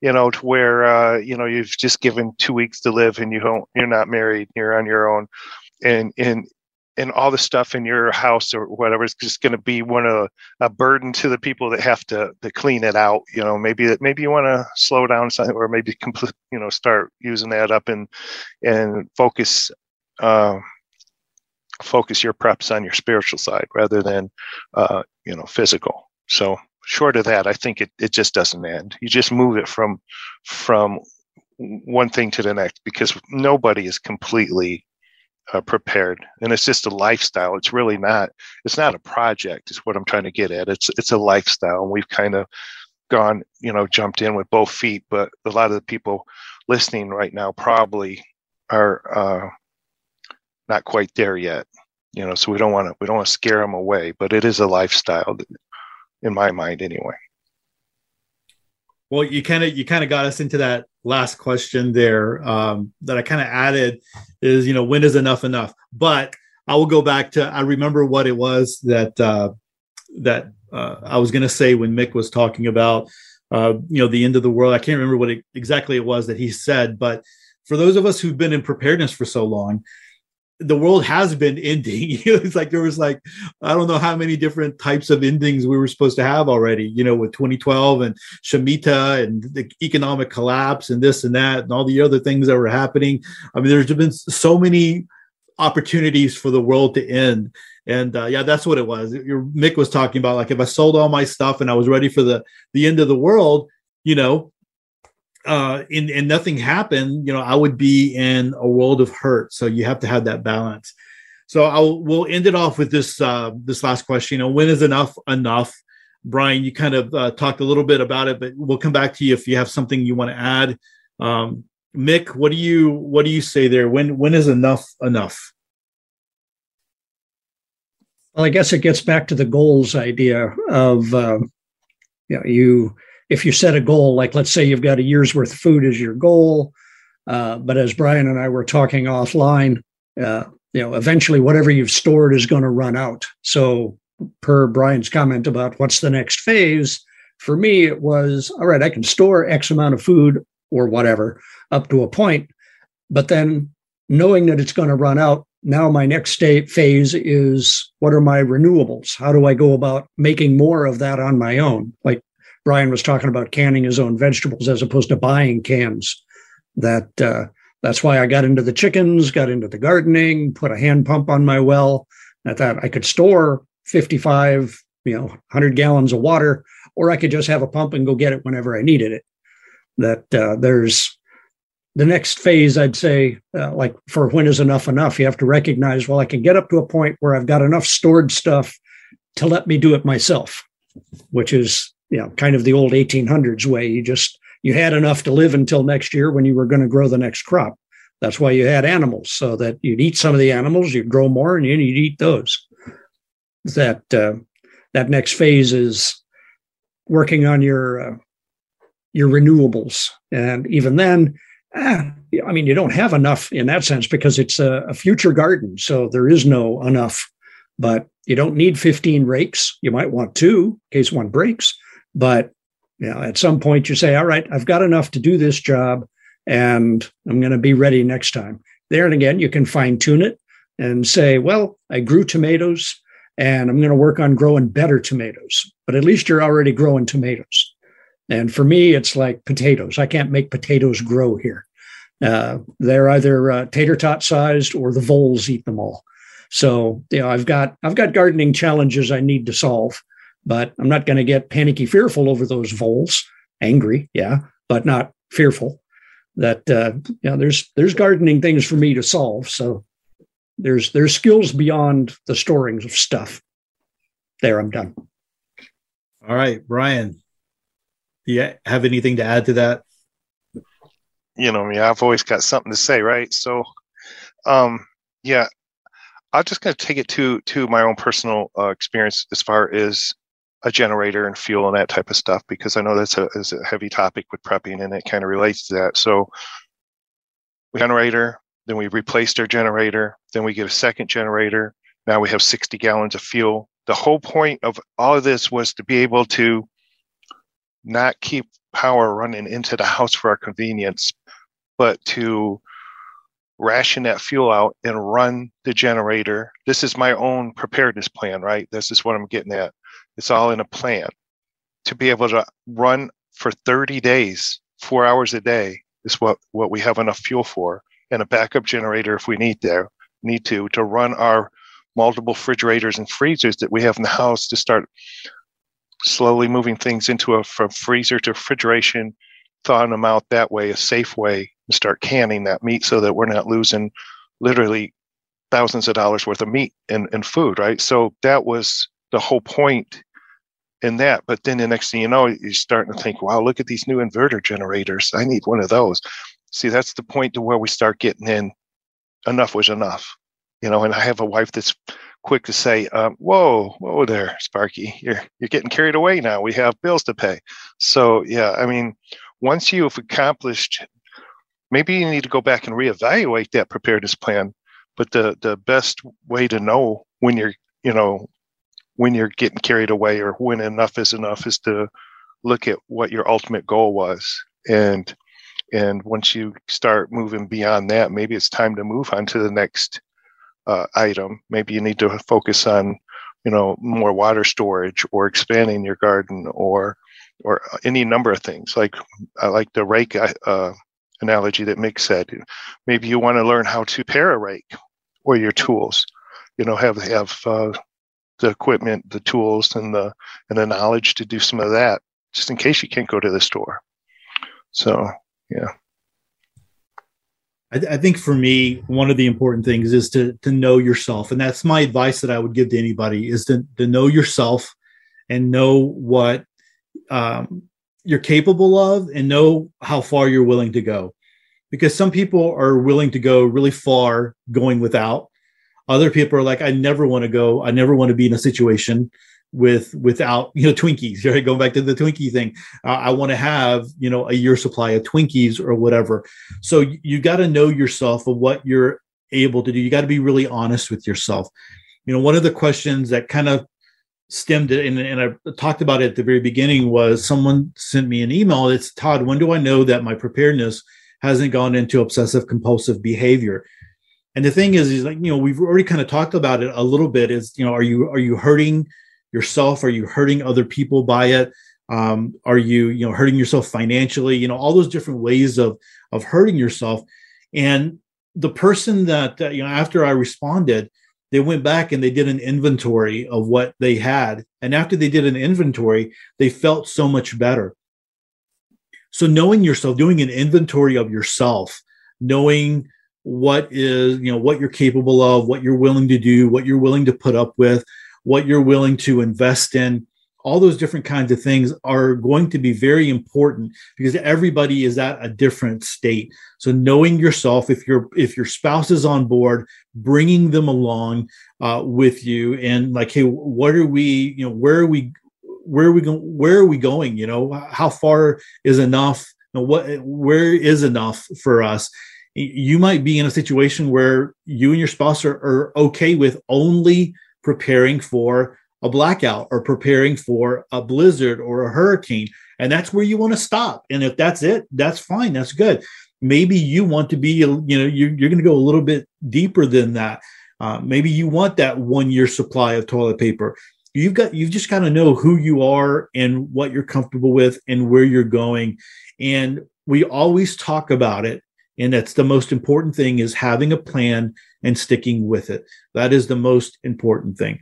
[0.00, 3.32] you know to where uh, you know you've just given two weeks to live and
[3.32, 5.28] you don't you're not married you're on your own
[5.84, 6.46] and and
[6.96, 10.06] and all the stuff in your house or whatever is just going to be one
[10.06, 10.28] of
[10.60, 13.22] a burden to the people that have to to clean it out.
[13.34, 16.58] You know, maybe that maybe you want to slow down something or maybe complete, you
[16.58, 18.08] know, start using that up and
[18.62, 19.70] and focus
[20.20, 20.58] uh,
[21.82, 24.30] focus your preps on your spiritual side rather than
[24.74, 26.10] uh, you know physical.
[26.28, 28.96] So short of that, I think it it just doesn't end.
[29.00, 30.00] You just move it from
[30.44, 31.00] from
[31.58, 34.84] one thing to the next because nobody is completely
[35.52, 36.24] uh, prepared.
[36.42, 37.56] And it's just a lifestyle.
[37.56, 38.30] It's really not
[38.64, 40.68] it's not a project is what i'm trying to get at.
[40.68, 41.82] It's it's a lifestyle.
[41.82, 42.46] And we've kind of
[43.10, 46.24] gone you know jumped in with both feet but a lot of the people
[46.68, 48.24] listening right now probably
[48.70, 49.48] are uh,
[50.68, 51.66] not quite there yet
[52.14, 54.32] you know so we don't want to we don't want to scare them away but
[54.32, 55.36] it is a lifestyle
[56.22, 57.16] in my mind anyway
[59.10, 62.92] well you kind of you kind of got us into that last question there um,
[63.02, 64.00] that I kind of added
[64.42, 65.74] is, you know, when is enough enough?
[65.92, 66.34] But
[66.66, 69.50] I will go back to I remember what it was that uh,
[70.20, 73.08] that uh, I was going to say when Mick was talking about,
[73.50, 74.74] uh, you know, the end of the world.
[74.74, 77.24] I can't remember what it, exactly it was that he said, but
[77.64, 79.82] for those of us who've been in preparedness for so long,
[80.60, 82.10] the world has been ending.
[82.24, 83.20] it's like there was like
[83.62, 86.84] I don't know how many different types of endings we were supposed to have already.
[86.84, 91.72] You know, with 2012 and Shemitah and the economic collapse and this and that and
[91.72, 93.22] all the other things that were happening.
[93.54, 95.06] I mean, there's been so many
[95.58, 97.54] opportunities for the world to end.
[97.86, 99.12] And uh, yeah, that's what it was.
[99.12, 101.88] Your Mick was talking about like if I sold all my stuff and I was
[101.88, 103.68] ready for the the end of the world,
[104.04, 104.52] you know,
[105.46, 109.52] uh, and, and nothing happened, you know, I would be in a world of hurt.
[109.52, 110.94] So you have to have that balance.
[111.46, 114.36] So I'll we'll end it off with this uh, this last question.
[114.36, 115.74] You know, when is enough enough?
[116.24, 119.14] Brian, you kind of uh, talked a little bit about it, but we'll come back
[119.14, 120.78] to you if you have something you want to add.
[121.18, 121.64] Um,
[121.96, 123.88] Mick, what do you what do you say there?
[123.88, 125.52] When when is enough enough?
[128.34, 131.40] Well, I guess it gets back to the goals idea of uh,
[132.28, 132.94] you know you
[133.30, 135.84] if you set a goal, like let's say you've got a year's worth of food
[135.84, 136.74] as your goal,
[137.28, 139.80] uh, but as Brian and I were talking offline,
[140.20, 143.24] uh, you know, eventually whatever you've stored is going to run out.
[143.42, 143.96] So,
[144.42, 147.00] per Brian's comment about what's the next phase,
[147.38, 148.82] for me it was all right.
[148.82, 151.40] I can store X amount of food or whatever
[151.70, 152.50] up to a point,
[153.08, 153.70] but then
[154.08, 158.20] knowing that it's going to run out, now my next state phase is what are
[158.20, 159.16] my renewables?
[159.16, 161.92] How do I go about making more of that on my own?
[162.04, 162.20] Like
[162.70, 166.22] Brian was talking about canning his own vegetables as opposed to buying cans.
[166.76, 167.46] That uh,
[167.82, 171.28] that's why I got into the chickens, got into the gardening, put a hand pump
[171.28, 172.06] on my well.
[172.46, 176.64] I thought I could store 55, you know, 100 gallons of water,
[176.94, 179.24] or I could just have a pump and go get it whenever I needed it.
[179.98, 181.18] That uh, there's
[181.96, 185.44] the next phase, I'd say, uh, like for when is enough enough, you have to
[185.44, 188.78] recognize, well, I can get up to a point where I've got enough stored stuff
[189.34, 190.62] to let me do it myself,
[191.32, 193.86] which is you know, kind of the old 1800s way.
[193.86, 196.88] You just you had enough to live until next year when you were going to
[196.88, 197.78] grow the next crop.
[198.20, 201.28] That's why you had animals, so that you'd eat some of the animals, you'd grow
[201.28, 202.66] more, and you'd eat those.
[203.64, 204.34] That uh,
[204.92, 206.22] that next phase is
[207.08, 208.16] working on your uh,
[209.14, 211.34] your renewables, and even then,
[211.74, 212.10] eh,
[212.46, 215.78] I mean, you don't have enough in that sense because it's a, a future garden,
[215.78, 217.26] so there is no enough.
[217.78, 219.78] But you don't need 15 rakes.
[219.80, 221.74] You might want two in case one breaks
[222.14, 222.52] but
[222.98, 225.58] you know, at some point you say, all right, I've got enough to do this
[225.58, 226.06] job
[226.46, 228.60] and I'm going to be ready next time.
[228.90, 230.38] There and again, you can fine tune it
[230.78, 233.00] and say, well, I grew tomatoes
[233.38, 235.72] and I'm going to work on growing better tomatoes.
[235.86, 237.74] But at least you're already growing tomatoes.
[238.28, 239.98] And for me, it's like potatoes.
[239.98, 241.66] I can't make potatoes grow here.
[242.22, 246.04] Uh, they're either uh, tater tot sized or the voles eat them all.
[246.50, 250.02] So you know, I've got I've got gardening challenges I need to solve,
[250.44, 253.24] but I'm not going to get panicky fearful over those voles.
[253.60, 254.38] Angry, yeah,
[254.68, 255.82] but not fearful.
[256.36, 256.92] That uh,
[257.22, 259.48] you know, there's there's gardening things for me to solve.
[259.48, 259.84] So
[260.56, 263.42] there's there's skills beyond the storings of stuff.
[264.40, 264.94] There, I'm done.
[266.26, 267.22] All right, Brian.
[268.26, 269.82] Do you have anything to add to that?
[271.36, 273.32] You know me, I've always got something to say, right?
[273.32, 273.64] So,
[274.46, 274.86] um,
[275.22, 275.46] yeah,
[276.32, 279.72] I'm just going to take it to to my own personal uh, experience as far
[279.72, 280.12] as
[280.64, 283.52] a generator and fuel and that type of stuff because I know that's a, is
[283.52, 285.96] a heavy topic with prepping and it kind of relates to that.
[285.96, 286.28] So
[287.72, 290.16] we generator, then we replaced our generator.
[290.32, 291.74] Then we get a second generator.
[292.06, 293.68] Now we have 60 gallons of fuel.
[293.86, 296.68] The whole point of all of this was to be able to
[297.84, 301.12] not keep power running into the house for our convenience,
[301.78, 302.60] but to
[303.58, 306.52] ration that fuel out and run the generator.
[306.66, 308.68] This is my own preparedness plan, right?
[308.70, 309.74] This is what I'm getting at.
[310.16, 311.08] It's all in a plan.
[311.86, 316.70] To be able to run for 30 days, four hours a day is what, what
[316.70, 319.88] we have enough fuel for and a backup generator if we need there
[320.22, 321.50] need to to run our
[321.96, 324.88] multiple refrigerators and freezers that we have in the house to start
[326.02, 329.14] slowly moving things into a from freezer to refrigeration
[329.64, 333.14] thawing them out that way a safe way to start canning that meat so that
[333.14, 333.90] we're not losing
[334.40, 334.94] literally
[335.50, 337.80] thousands of dollars worth of meat and, and food right?
[337.80, 340.02] So that was the whole point
[340.82, 341.24] in that.
[341.26, 343.86] But then the next thing you know you're starting to think wow look at these
[343.86, 345.10] new inverter generators.
[345.14, 346.00] I need one of those.
[346.52, 348.52] See that's the point to where we start getting in
[349.26, 350.16] enough was enough
[350.62, 350.84] you know?
[350.84, 351.74] And i have a wife that's
[352.22, 354.94] quick to say um, whoa whoa there sparky.
[355.00, 356.40] You're you're getting carried away now.
[356.40, 357.40] We have bills to pay.
[357.78, 358.94] So yeah i mean
[359.40, 360.84] once you've accomplished
[361.70, 364.54] maybe you need to go back and reevaluate that preparedness plan.
[364.96, 368.28] But the the best way to know when you're you know
[369.00, 371.88] when you're getting carried away or when enough is enough is to
[372.44, 375.16] look at what your ultimate goal was and
[375.72, 379.50] and once you start moving beyond that, maybe it's time to move on to the
[379.50, 380.02] next
[380.66, 381.40] uh, item.
[381.48, 382.98] Maybe you need to focus on,
[383.44, 386.96] you know, more water storage or expanding your garden or
[387.42, 388.76] or any number of things.
[388.76, 388.94] Like
[389.40, 390.72] I like the rake uh,
[391.22, 392.28] analogy that Mick said.
[392.86, 394.74] Maybe you want to learn how to pair a rake
[395.24, 396.04] or your tools.
[396.58, 397.72] You know, have have uh,
[398.40, 400.12] the equipment, the tools, and the
[400.48, 402.02] and the knowledge to do some of that,
[402.32, 403.80] just in case you can't go to the store.
[404.72, 405.08] So
[405.50, 405.68] yeah.
[407.72, 411.30] I, I, think for me, one of the important things is to to know yourself,
[411.30, 414.74] and that's my advice that I would give to anybody: is to to know yourself
[415.28, 416.44] and know what
[417.10, 417.62] um,
[418.04, 421.14] you're capable of, and know how far you're willing to go.
[421.70, 425.29] Because some people are willing to go really far going without.
[425.90, 427.64] Other people are like, I never want to go.
[427.64, 429.10] I never want to be in a situation
[429.52, 431.24] with without you know Twinkies.
[431.30, 432.54] Right, going back to the Twinkie thing.
[432.84, 436.24] Uh, I want to have you know a year supply of Twinkies or whatever.
[436.60, 439.00] So you, you got to know yourself of what you're
[439.32, 439.80] able to do.
[439.80, 441.48] You got to be really honest with yourself.
[442.06, 443.66] You know, one of the questions that kind of
[444.28, 448.06] stemmed it, and, and I talked about it at the very beginning, was someone sent
[448.06, 448.68] me an email.
[448.68, 449.26] It's Todd.
[449.26, 450.84] When do I know that my preparedness
[451.20, 453.64] hasn't gone into obsessive compulsive behavior?
[454.34, 456.70] And the thing is, is like you know we've already kind of talked about it
[456.74, 457.30] a little bit.
[457.30, 458.86] Is you know are you are you hurting
[459.32, 459.84] yourself?
[459.84, 461.52] Are you hurting other people by it?
[461.88, 464.36] Um, are you, you know, hurting yourself financially?
[464.36, 465.78] You know, all those different ways of
[466.12, 467.02] of hurting yourself.
[467.52, 467.98] And
[468.36, 470.90] the person that uh, you know, after I responded,
[471.32, 474.44] they went back and they did an inventory of what they had.
[474.62, 477.74] And after they did an inventory, they felt so much better.
[479.12, 481.82] So knowing yourself, doing an inventory of yourself,
[482.20, 482.88] knowing
[483.22, 486.78] what is, you know, what you're capable of, what you're willing to do, what you're
[486.78, 487.84] willing to put up with,
[488.24, 490.06] what you're willing to invest in.
[490.42, 494.96] All those different kinds of things are going to be very important because everybody is
[494.96, 496.32] at a different state.
[496.58, 501.28] So knowing yourself if your if your spouse is on board bringing them along
[501.60, 505.86] uh, with you and like hey what are we you know where are we where
[505.86, 507.18] are we going where are we going?
[507.18, 509.26] You know how far is enough?
[509.52, 511.90] You know, what where is enough for us
[512.34, 516.40] you might be in a situation where you and your spouse are, are okay with
[516.48, 522.28] only preparing for a blackout or preparing for a blizzard or a hurricane.
[522.58, 523.84] And that's where you want to stop.
[523.90, 525.32] And if that's it, that's fine.
[525.32, 525.84] That's good.
[526.20, 529.08] Maybe you want to be, you know, you're, you're going to go a little bit
[529.28, 530.20] deeper than that.
[530.60, 533.56] Uh, maybe you want that one year supply of toilet paper.
[533.94, 537.58] You've got, you've just got to know who you are and what you're comfortable with
[537.66, 538.78] and where you're going.
[539.18, 541.42] And we always talk about it
[541.80, 545.64] and that's the most important thing is having a plan and sticking with it.
[545.94, 547.58] That is the most important thing.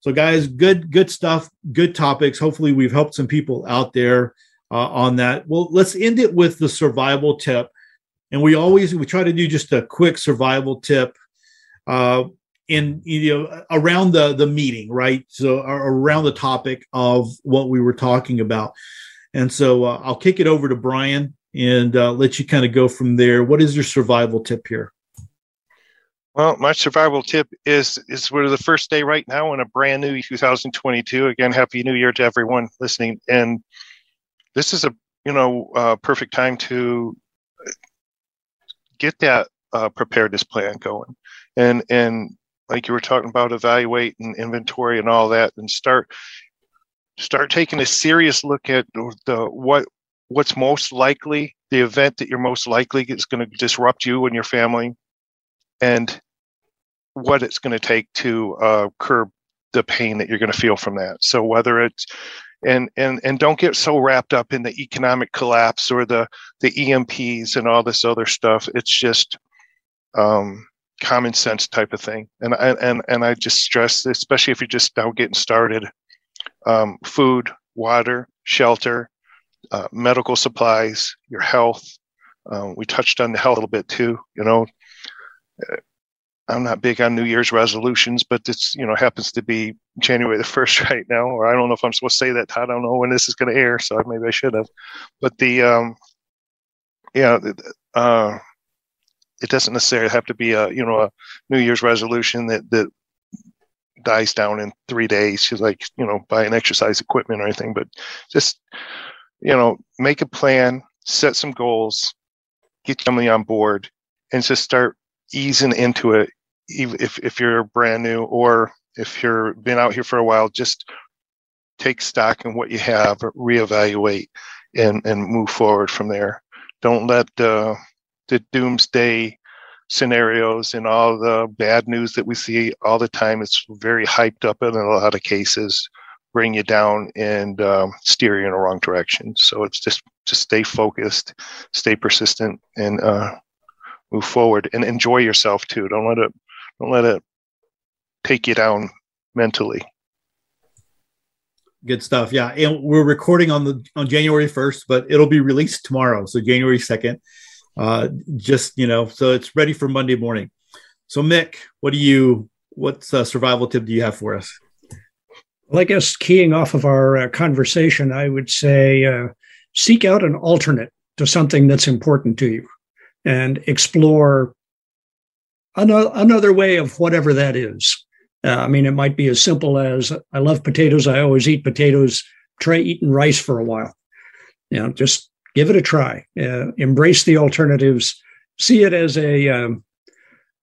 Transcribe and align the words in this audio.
So 0.00 0.12
guys 0.12 0.48
good 0.48 0.90
good 0.90 1.10
stuff 1.10 1.50
good 1.72 1.94
topics. 1.94 2.38
Hopefully 2.38 2.72
we've 2.72 2.90
helped 2.90 3.14
some 3.14 3.26
people 3.26 3.66
out 3.68 3.92
there 3.92 4.34
uh, 4.70 4.88
on 4.88 5.16
that. 5.16 5.46
Well 5.46 5.68
let's 5.70 5.94
end 5.94 6.18
it 6.18 6.34
with 6.34 6.58
the 6.58 6.70
survival 6.70 7.36
tip. 7.36 7.68
And 8.32 8.40
we 8.40 8.54
always 8.54 8.94
we 8.94 9.04
try 9.04 9.24
to 9.24 9.32
do 9.32 9.46
just 9.46 9.72
a 9.72 9.82
quick 9.82 10.16
survival 10.16 10.80
tip 10.80 11.18
uh, 11.86 12.24
in 12.68 13.02
you 13.04 13.38
know 13.38 13.64
around 13.70 14.12
the 14.12 14.32
the 14.32 14.46
meeting 14.46 14.90
right? 14.90 15.26
So 15.28 15.60
around 15.60 16.24
the 16.24 16.32
topic 16.32 16.86
of 16.94 17.28
what 17.42 17.68
we 17.68 17.80
were 17.80 17.92
talking 17.92 18.40
about. 18.40 18.72
And 19.34 19.52
so 19.52 19.84
uh, 19.84 20.00
i'll 20.02 20.16
kick 20.16 20.40
it 20.40 20.46
over 20.46 20.66
to 20.68 20.74
brian 20.74 21.34
and 21.54 21.96
uh, 21.96 22.12
let 22.12 22.38
you 22.38 22.46
kind 22.46 22.64
of 22.64 22.72
go 22.72 22.88
from 22.88 23.16
there. 23.16 23.42
What 23.42 23.60
is 23.60 23.74
your 23.74 23.84
survival 23.84 24.40
tip 24.40 24.66
here? 24.68 24.92
Well, 26.34 26.56
my 26.58 26.72
survival 26.72 27.22
tip 27.22 27.48
is 27.66 27.98
is 28.08 28.30
we're 28.30 28.48
the 28.48 28.56
first 28.56 28.88
day 28.88 29.02
right 29.02 29.26
now 29.26 29.52
in 29.52 29.60
a 29.60 29.64
brand 29.64 30.02
new 30.02 30.22
2022. 30.22 31.26
Again, 31.26 31.52
happy 31.52 31.82
New 31.82 31.94
Year 31.94 32.12
to 32.12 32.22
everyone 32.22 32.68
listening. 32.78 33.20
And 33.28 33.62
this 34.54 34.72
is 34.72 34.84
a 34.84 34.94
you 35.24 35.32
know 35.32 35.70
uh, 35.74 35.96
perfect 35.96 36.32
time 36.32 36.56
to 36.58 37.16
get 38.98 39.18
that 39.18 39.48
uh, 39.72 39.88
preparedness 39.88 40.44
plan 40.44 40.76
going, 40.76 41.16
and 41.56 41.82
and 41.90 42.36
like 42.68 42.86
you 42.86 42.94
were 42.94 43.00
talking 43.00 43.28
about, 43.28 43.50
evaluate 43.50 44.14
and 44.20 44.36
inventory 44.36 45.00
and 45.00 45.08
all 45.08 45.28
that, 45.30 45.52
and 45.56 45.68
start 45.68 46.12
start 47.18 47.50
taking 47.50 47.80
a 47.80 47.86
serious 47.86 48.44
look 48.44 48.70
at 48.70 48.86
the 49.26 49.46
what 49.46 49.84
what's 50.30 50.56
most 50.56 50.92
likely 50.92 51.56
the 51.70 51.80
event 51.80 52.16
that 52.16 52.28
you're 52.28 52.38
most 52.38 52.66
likely 52.66 53.02
is 53.02 53.24
going 53.24 53.40
to 53.40 53.56
disrupt 53.58 54.06
you 54.06 54.26
and 54.26 54.34
your 54.34 54.44
family 54.44 54.94
and 55.80 56.20
what 57.14 57.42
it's 57.42 57.58
going 57.58 57.72
to 57.72 57.84
take 57.84 58.10
to 58.14 58.54
uh, 58.56 58.88
curb 59.00 59.28
the 59.72 59.82
pain 59.82 60.18
that 60.18 60.28
you're 60.28 60.38
going 60.38 60.50
to 60.50 60.58
feel 60.58 60.76
from 60.76 60.96
that. 60.96 61.16
So 61.20 61.42
whether 61.42 61.80
it's 61.80 62.06
and 62.64 62.90
and 62.96 63.20
and 63.24 63.38
don't 63.38 63.58
get 63.58 63.74
so 63.74 63.98
wrapped 63.98 64.32
up 64.32 64.52
in 64.52 64.62
the 64.62 64.80
economic 64.80 65.32
collapse 65.32 65.90
or 65.90 66.04
the 66.04 66.28
the 66.60 66.70
emps 66.70 67.56
and 67.56 67.66
all 67.66 67.82
this 67.82 68.04
other 68.04 68.26
stuff. 68.26 68.68
It's 68.74 68.96
just 68.96 69.36
um, 70.16 70.64
common 71.02 71.32
sense 71.32 71.66
type 71.66 71.92
of 71.92 72.00
thing. 72.00 72.28
And 72.40 72.54
I, 72.54 72.76
and 72.80 73.02
and 73.08 73.24
i 73.24 73.34
just 73.34 73.62
stress 73.62 74.06
especially 74.06 74.52
if 74.52 74.60
you're 74.60 74.68
just 74.68 74.96
now 74.96 75.10
getting 75.10 75.34
started 75.34 75.86
um, 76.66 76.98
food 77.04 77.50
water 77.74 78.28
shelter 78.44 79.08
uh, 79.72 79.88
medical 79.92 80.36
supplies, 80.36 81.14
your 81.28 81.40
health. 81.40 81.84
Uh, 82.50 82.72
we 82.76 82.84
touched 82.84 83.20
on 83.20 83.32
the 83.32 83.38
health 83.38 83.56
a 83.58 83.60
little 83.60 83.68
bit 83.68 83.88
too. 83.88 84.18
You 84.36 84.44
know, 84.44 84.66
uh, 85.70 85.76
I'm 86.48 86.64
not 86.64 86.80
big 86.80 87.00
on 87.00 87.14
New 87.14 87.24
Year's 87.24 87.52
resolutions, 87.52 88.24
but 88.24 88.48
it's 88.48 88.74
you 88.74 88.86
know 88.86 88.94
happens 88.96 89.32
to 89.32 89.42
be 89.42 89.74
January 89.98 90.38
the 90.38 90.44
first 90.44 90.80
right 90.90 91.06
now, 91.08 91.26
or 91.26 91.46
I 91.46 91.52
don't 91.52 91.68
know 91.68 91.74
if 91.74 91.84
I'm 91.84 91.92
supposed 91.92 92.18
to 92.18 92.24
say 92.24 92.32
that. 92.32 92.56
I 92.56 92.66
don't 92.66 92.82
know 92.82 92.96
when 92.96 93.10
this 93.10 93.28
is 93.28 93.34
going 93.34 93.54
to 93.54 93.60
air, 93.60 93.78
so 93.78 94.02
maybe 94.06 94.26
I 94.26 94.30
should 94.30 94.54
have. 94.54 94.68
But 95.20 95.38
the 95.38 95.62
um, 95.62 95.96
yeah, 97.14 97.38
uh, 97.94 98.38
it 99.42 99.50
doesn't 99.50 99.72
necessarily 99.72 100.10
have 100.10 100.26
to 100.26 100.34
be 100.34 100.52
a 100.52 100.70
you 100.70 100.84
know 100.84 101.00
a 101.02 101.10
New 101.48 101.58
Year's 101.58 101.82
resolution 101.82 102.46
that 102.48 102.68
that 102.70 102.88
dies 104.02 104.34
down 104.34 104.60
in 104.60 104.72
three 104.88 105.06
days. 105.06 105.52
Like 105.52 105.84
you 105.96 106.06
know, 106.06 106.20
buying 106.28 106.54
exercise 106.54 107.00
equipment 107.00 107.40
or 107.40 107.44
anything, 107.44 107.74
but 107.74 107.88
just 108.32 108.58
you 109.40 109.52
know, 109.52 109.78
make 109.98 110.22
a 110.22 110.26
plan, 110.26 110.82
set 111.04 111.36
some 111.36 111.50
goals, 111.52 112.14
get 112.84 113.00
somebody 113.00 113.28
on 113.28 113.42
board, 113.42 113.90
and 114.32 114.42
just 114.42 114.62
start 114.62 114.96
easing 115.32 115.74
into 115.74 116.12
it. 116.12 116.30
If 116.68 117.18
if 117.18 117.40
you're 117.40 117.64
brand 117.64 118.02
new 118.02 118.22
or 118.24 118.72
if 118.96 119.22
you're 119.22 119.54
been 119.54 119.78
out 119.78 119.94
here 119.94 120.04
for 120.04 120.18
a 120.18 120.24
while, 120.24 120.48
just 120.48 120.84
take 121.78 122.00
stock 122.00 122.44
in 122.44 122.54
what 122.54 122.70
you 122.70 122.78
have, 122.78 123.18
reevaluate, 123.18 124.28
and 124.76 125.04
and 125.04 125.26
move 125.26 125.50
forward 125.50 125.90
from 125.90 126.08
there. 126.08 126.42
Don't 126.82 127.06
let 127.06 127.28
uh, 127.40 127.74
the 128.28 128.44
doomsday 128.52 129.38
scenarios 129.88 130.72
and 130.74 130.86
all 130.86 131.18
the 131.18 131.48
bad 131.58 131.88
news 131.88 132.12
that 132.12 132.26
we 132.26 132.34
see 132.34 132.72
all 132.82 132.98
the 132.98 133.08
time. 133.08 133.42
It's 133.42 133.66
very 133.70 134.06
hyped 134.06 134.44
up 134.44 134.58
in 134.62 134.74
a 134.74 134.88
lot 134.88 135.16
of 135.16 135.22
cases 135.22 135.88
bring 136.32 136.54
you 136.54 136.62
down 136.62 137.10
and 137.16 137.60
um, 137.60 137.92
steer 138.02 138.40
you 138.40 138.46
in 138.46 138.52
the 138.52 138.58
wrong 138.58 138.78
direction. 138.80 139.34
So 139.36 139.64
it's 139.64 139.80
just 139.80 140.02
just 140.26 140.42
stay 140.42 140.62
focused, 140.62 141.34
stay 141.72 141.96
persistent, 141.96 142.60
and 142.76 143.00
uh, 143.00 143.36
move 144.12 144.24
forward 144.24 144.68
and 144.72 144.84
enjoy 144.84 145.18
yourself 145.18 145.66
too. 145.66 145.88
Don't 145.88 146.08
let 146.08 146.18
it 146.18 146.32
don't 146.80 146.90
let 146.90 147.04
it 147.04 147.22
take 148.24 148.46
you 148.46 148.54
down 148.54 148.90
mentally. 149.34 149.82
Good 151.86 152.02
stuff. 152.02 152.32
Yeah, 152.32 152.48
and 152.48 152.82
we're 152.82 153.04
recording 153.04 153.50
on 153.50 153.64
the 153.64 153.84
on 153.96 154.06
January 154.06 154.48
first, 154.48 154.84
but 154.86 155.06
it'll 155.10 155.26
be 155.26 155.40
released 155.40 155.84
tomorrow, 155.84 156.26
so 156.26 156.40
January 156.40 156.78
second. 156.78 157.20
Uh, 157.76 158.08
just 158.36 158.76
you 158.76 158.86
know, 158.86 159.06
so 159.06 159.32
it's 159.32 159.56
ready 159.56 159.72
for 159.72 159.88
Monday 159.88 160.16
morning. 160.16 160.50
So 161.06 161.22
Mick, 161.22 161.56
what 161.80 161.92
do 161.92 161.98
you? 161.98 162.50
What 162.70 163.12
uh, 163.12 163.24
survival 163.24 163.66
tip 163.66 163.84
do 163.84 163.92
you 163.92 164.02
have 164.02 164.16
for 164.16 164.36
us? 164.36 164.60
Well, 165.70 165.80
I 165.80 165.84
guess 165.84 166.16
keying 166.16 166.52
off 166.52 166.74
of 166.74 166.84
our 166.84 167.16
uh, 167.16 167.28
conversation, 167.28 168.10
I 168.10 168.28
would 168.28 168.50
say 168.50 169.04
uh, 169.04 169.28
seek 169.72 170.04
out 170.04 170.24
an 170.24 170.34
alternate 170.34 170.92
to 171.16 171.26
something 171.28 171.68
that's 171.68 171.86
important 171.86 172.40
to 172.40 172.50
you 172.50 172.66
and 173.24 173.62
explore 173.68 174.52
another, 175.76 176.10
another 176.14 176.52
way 176.52 176.76
of 176.76 176.98
whatever 176.98 177.32
that 177.34 177.54
is. 177.54 178.04
Uh, 178.42 178.56
I 178.56 178.66
mean, 178.66 178.84
it 178.84 178.92
might 178.92 179.16
be 179.16 179.28
as 179.28 179.40
simple 179.40 179.78
as 179.78 180.12
I 180.32 180.40
love 180.40 180.64
potatoes. 180.64 181.06
I 181.06 181.20
always 181.20 181.48
eat 181.48 181.62
potatoes. 181.62 182.24
Try 182.60 182.78
eating 182.78 183.10
rice 183.10 183.38
for 183.38 183.60
a 183.60 183.64
while. 183.64 183.94
You 184.70 184.80
know, 184.80 184.92
just 184.92 185.30
give 185.54 185.70
it 185.70 185.76
a 185.76 185.82
try. 185.82 186.24
Uh, 186.40 186.72
embrace 186.78 187.22
the 187.22 187.36
alternatives. 187.36 188.20
See 188.58 188.82
it 188.82 188.92
as 188.92 189.16
a 189.16 189.48
um, 189.48 189.84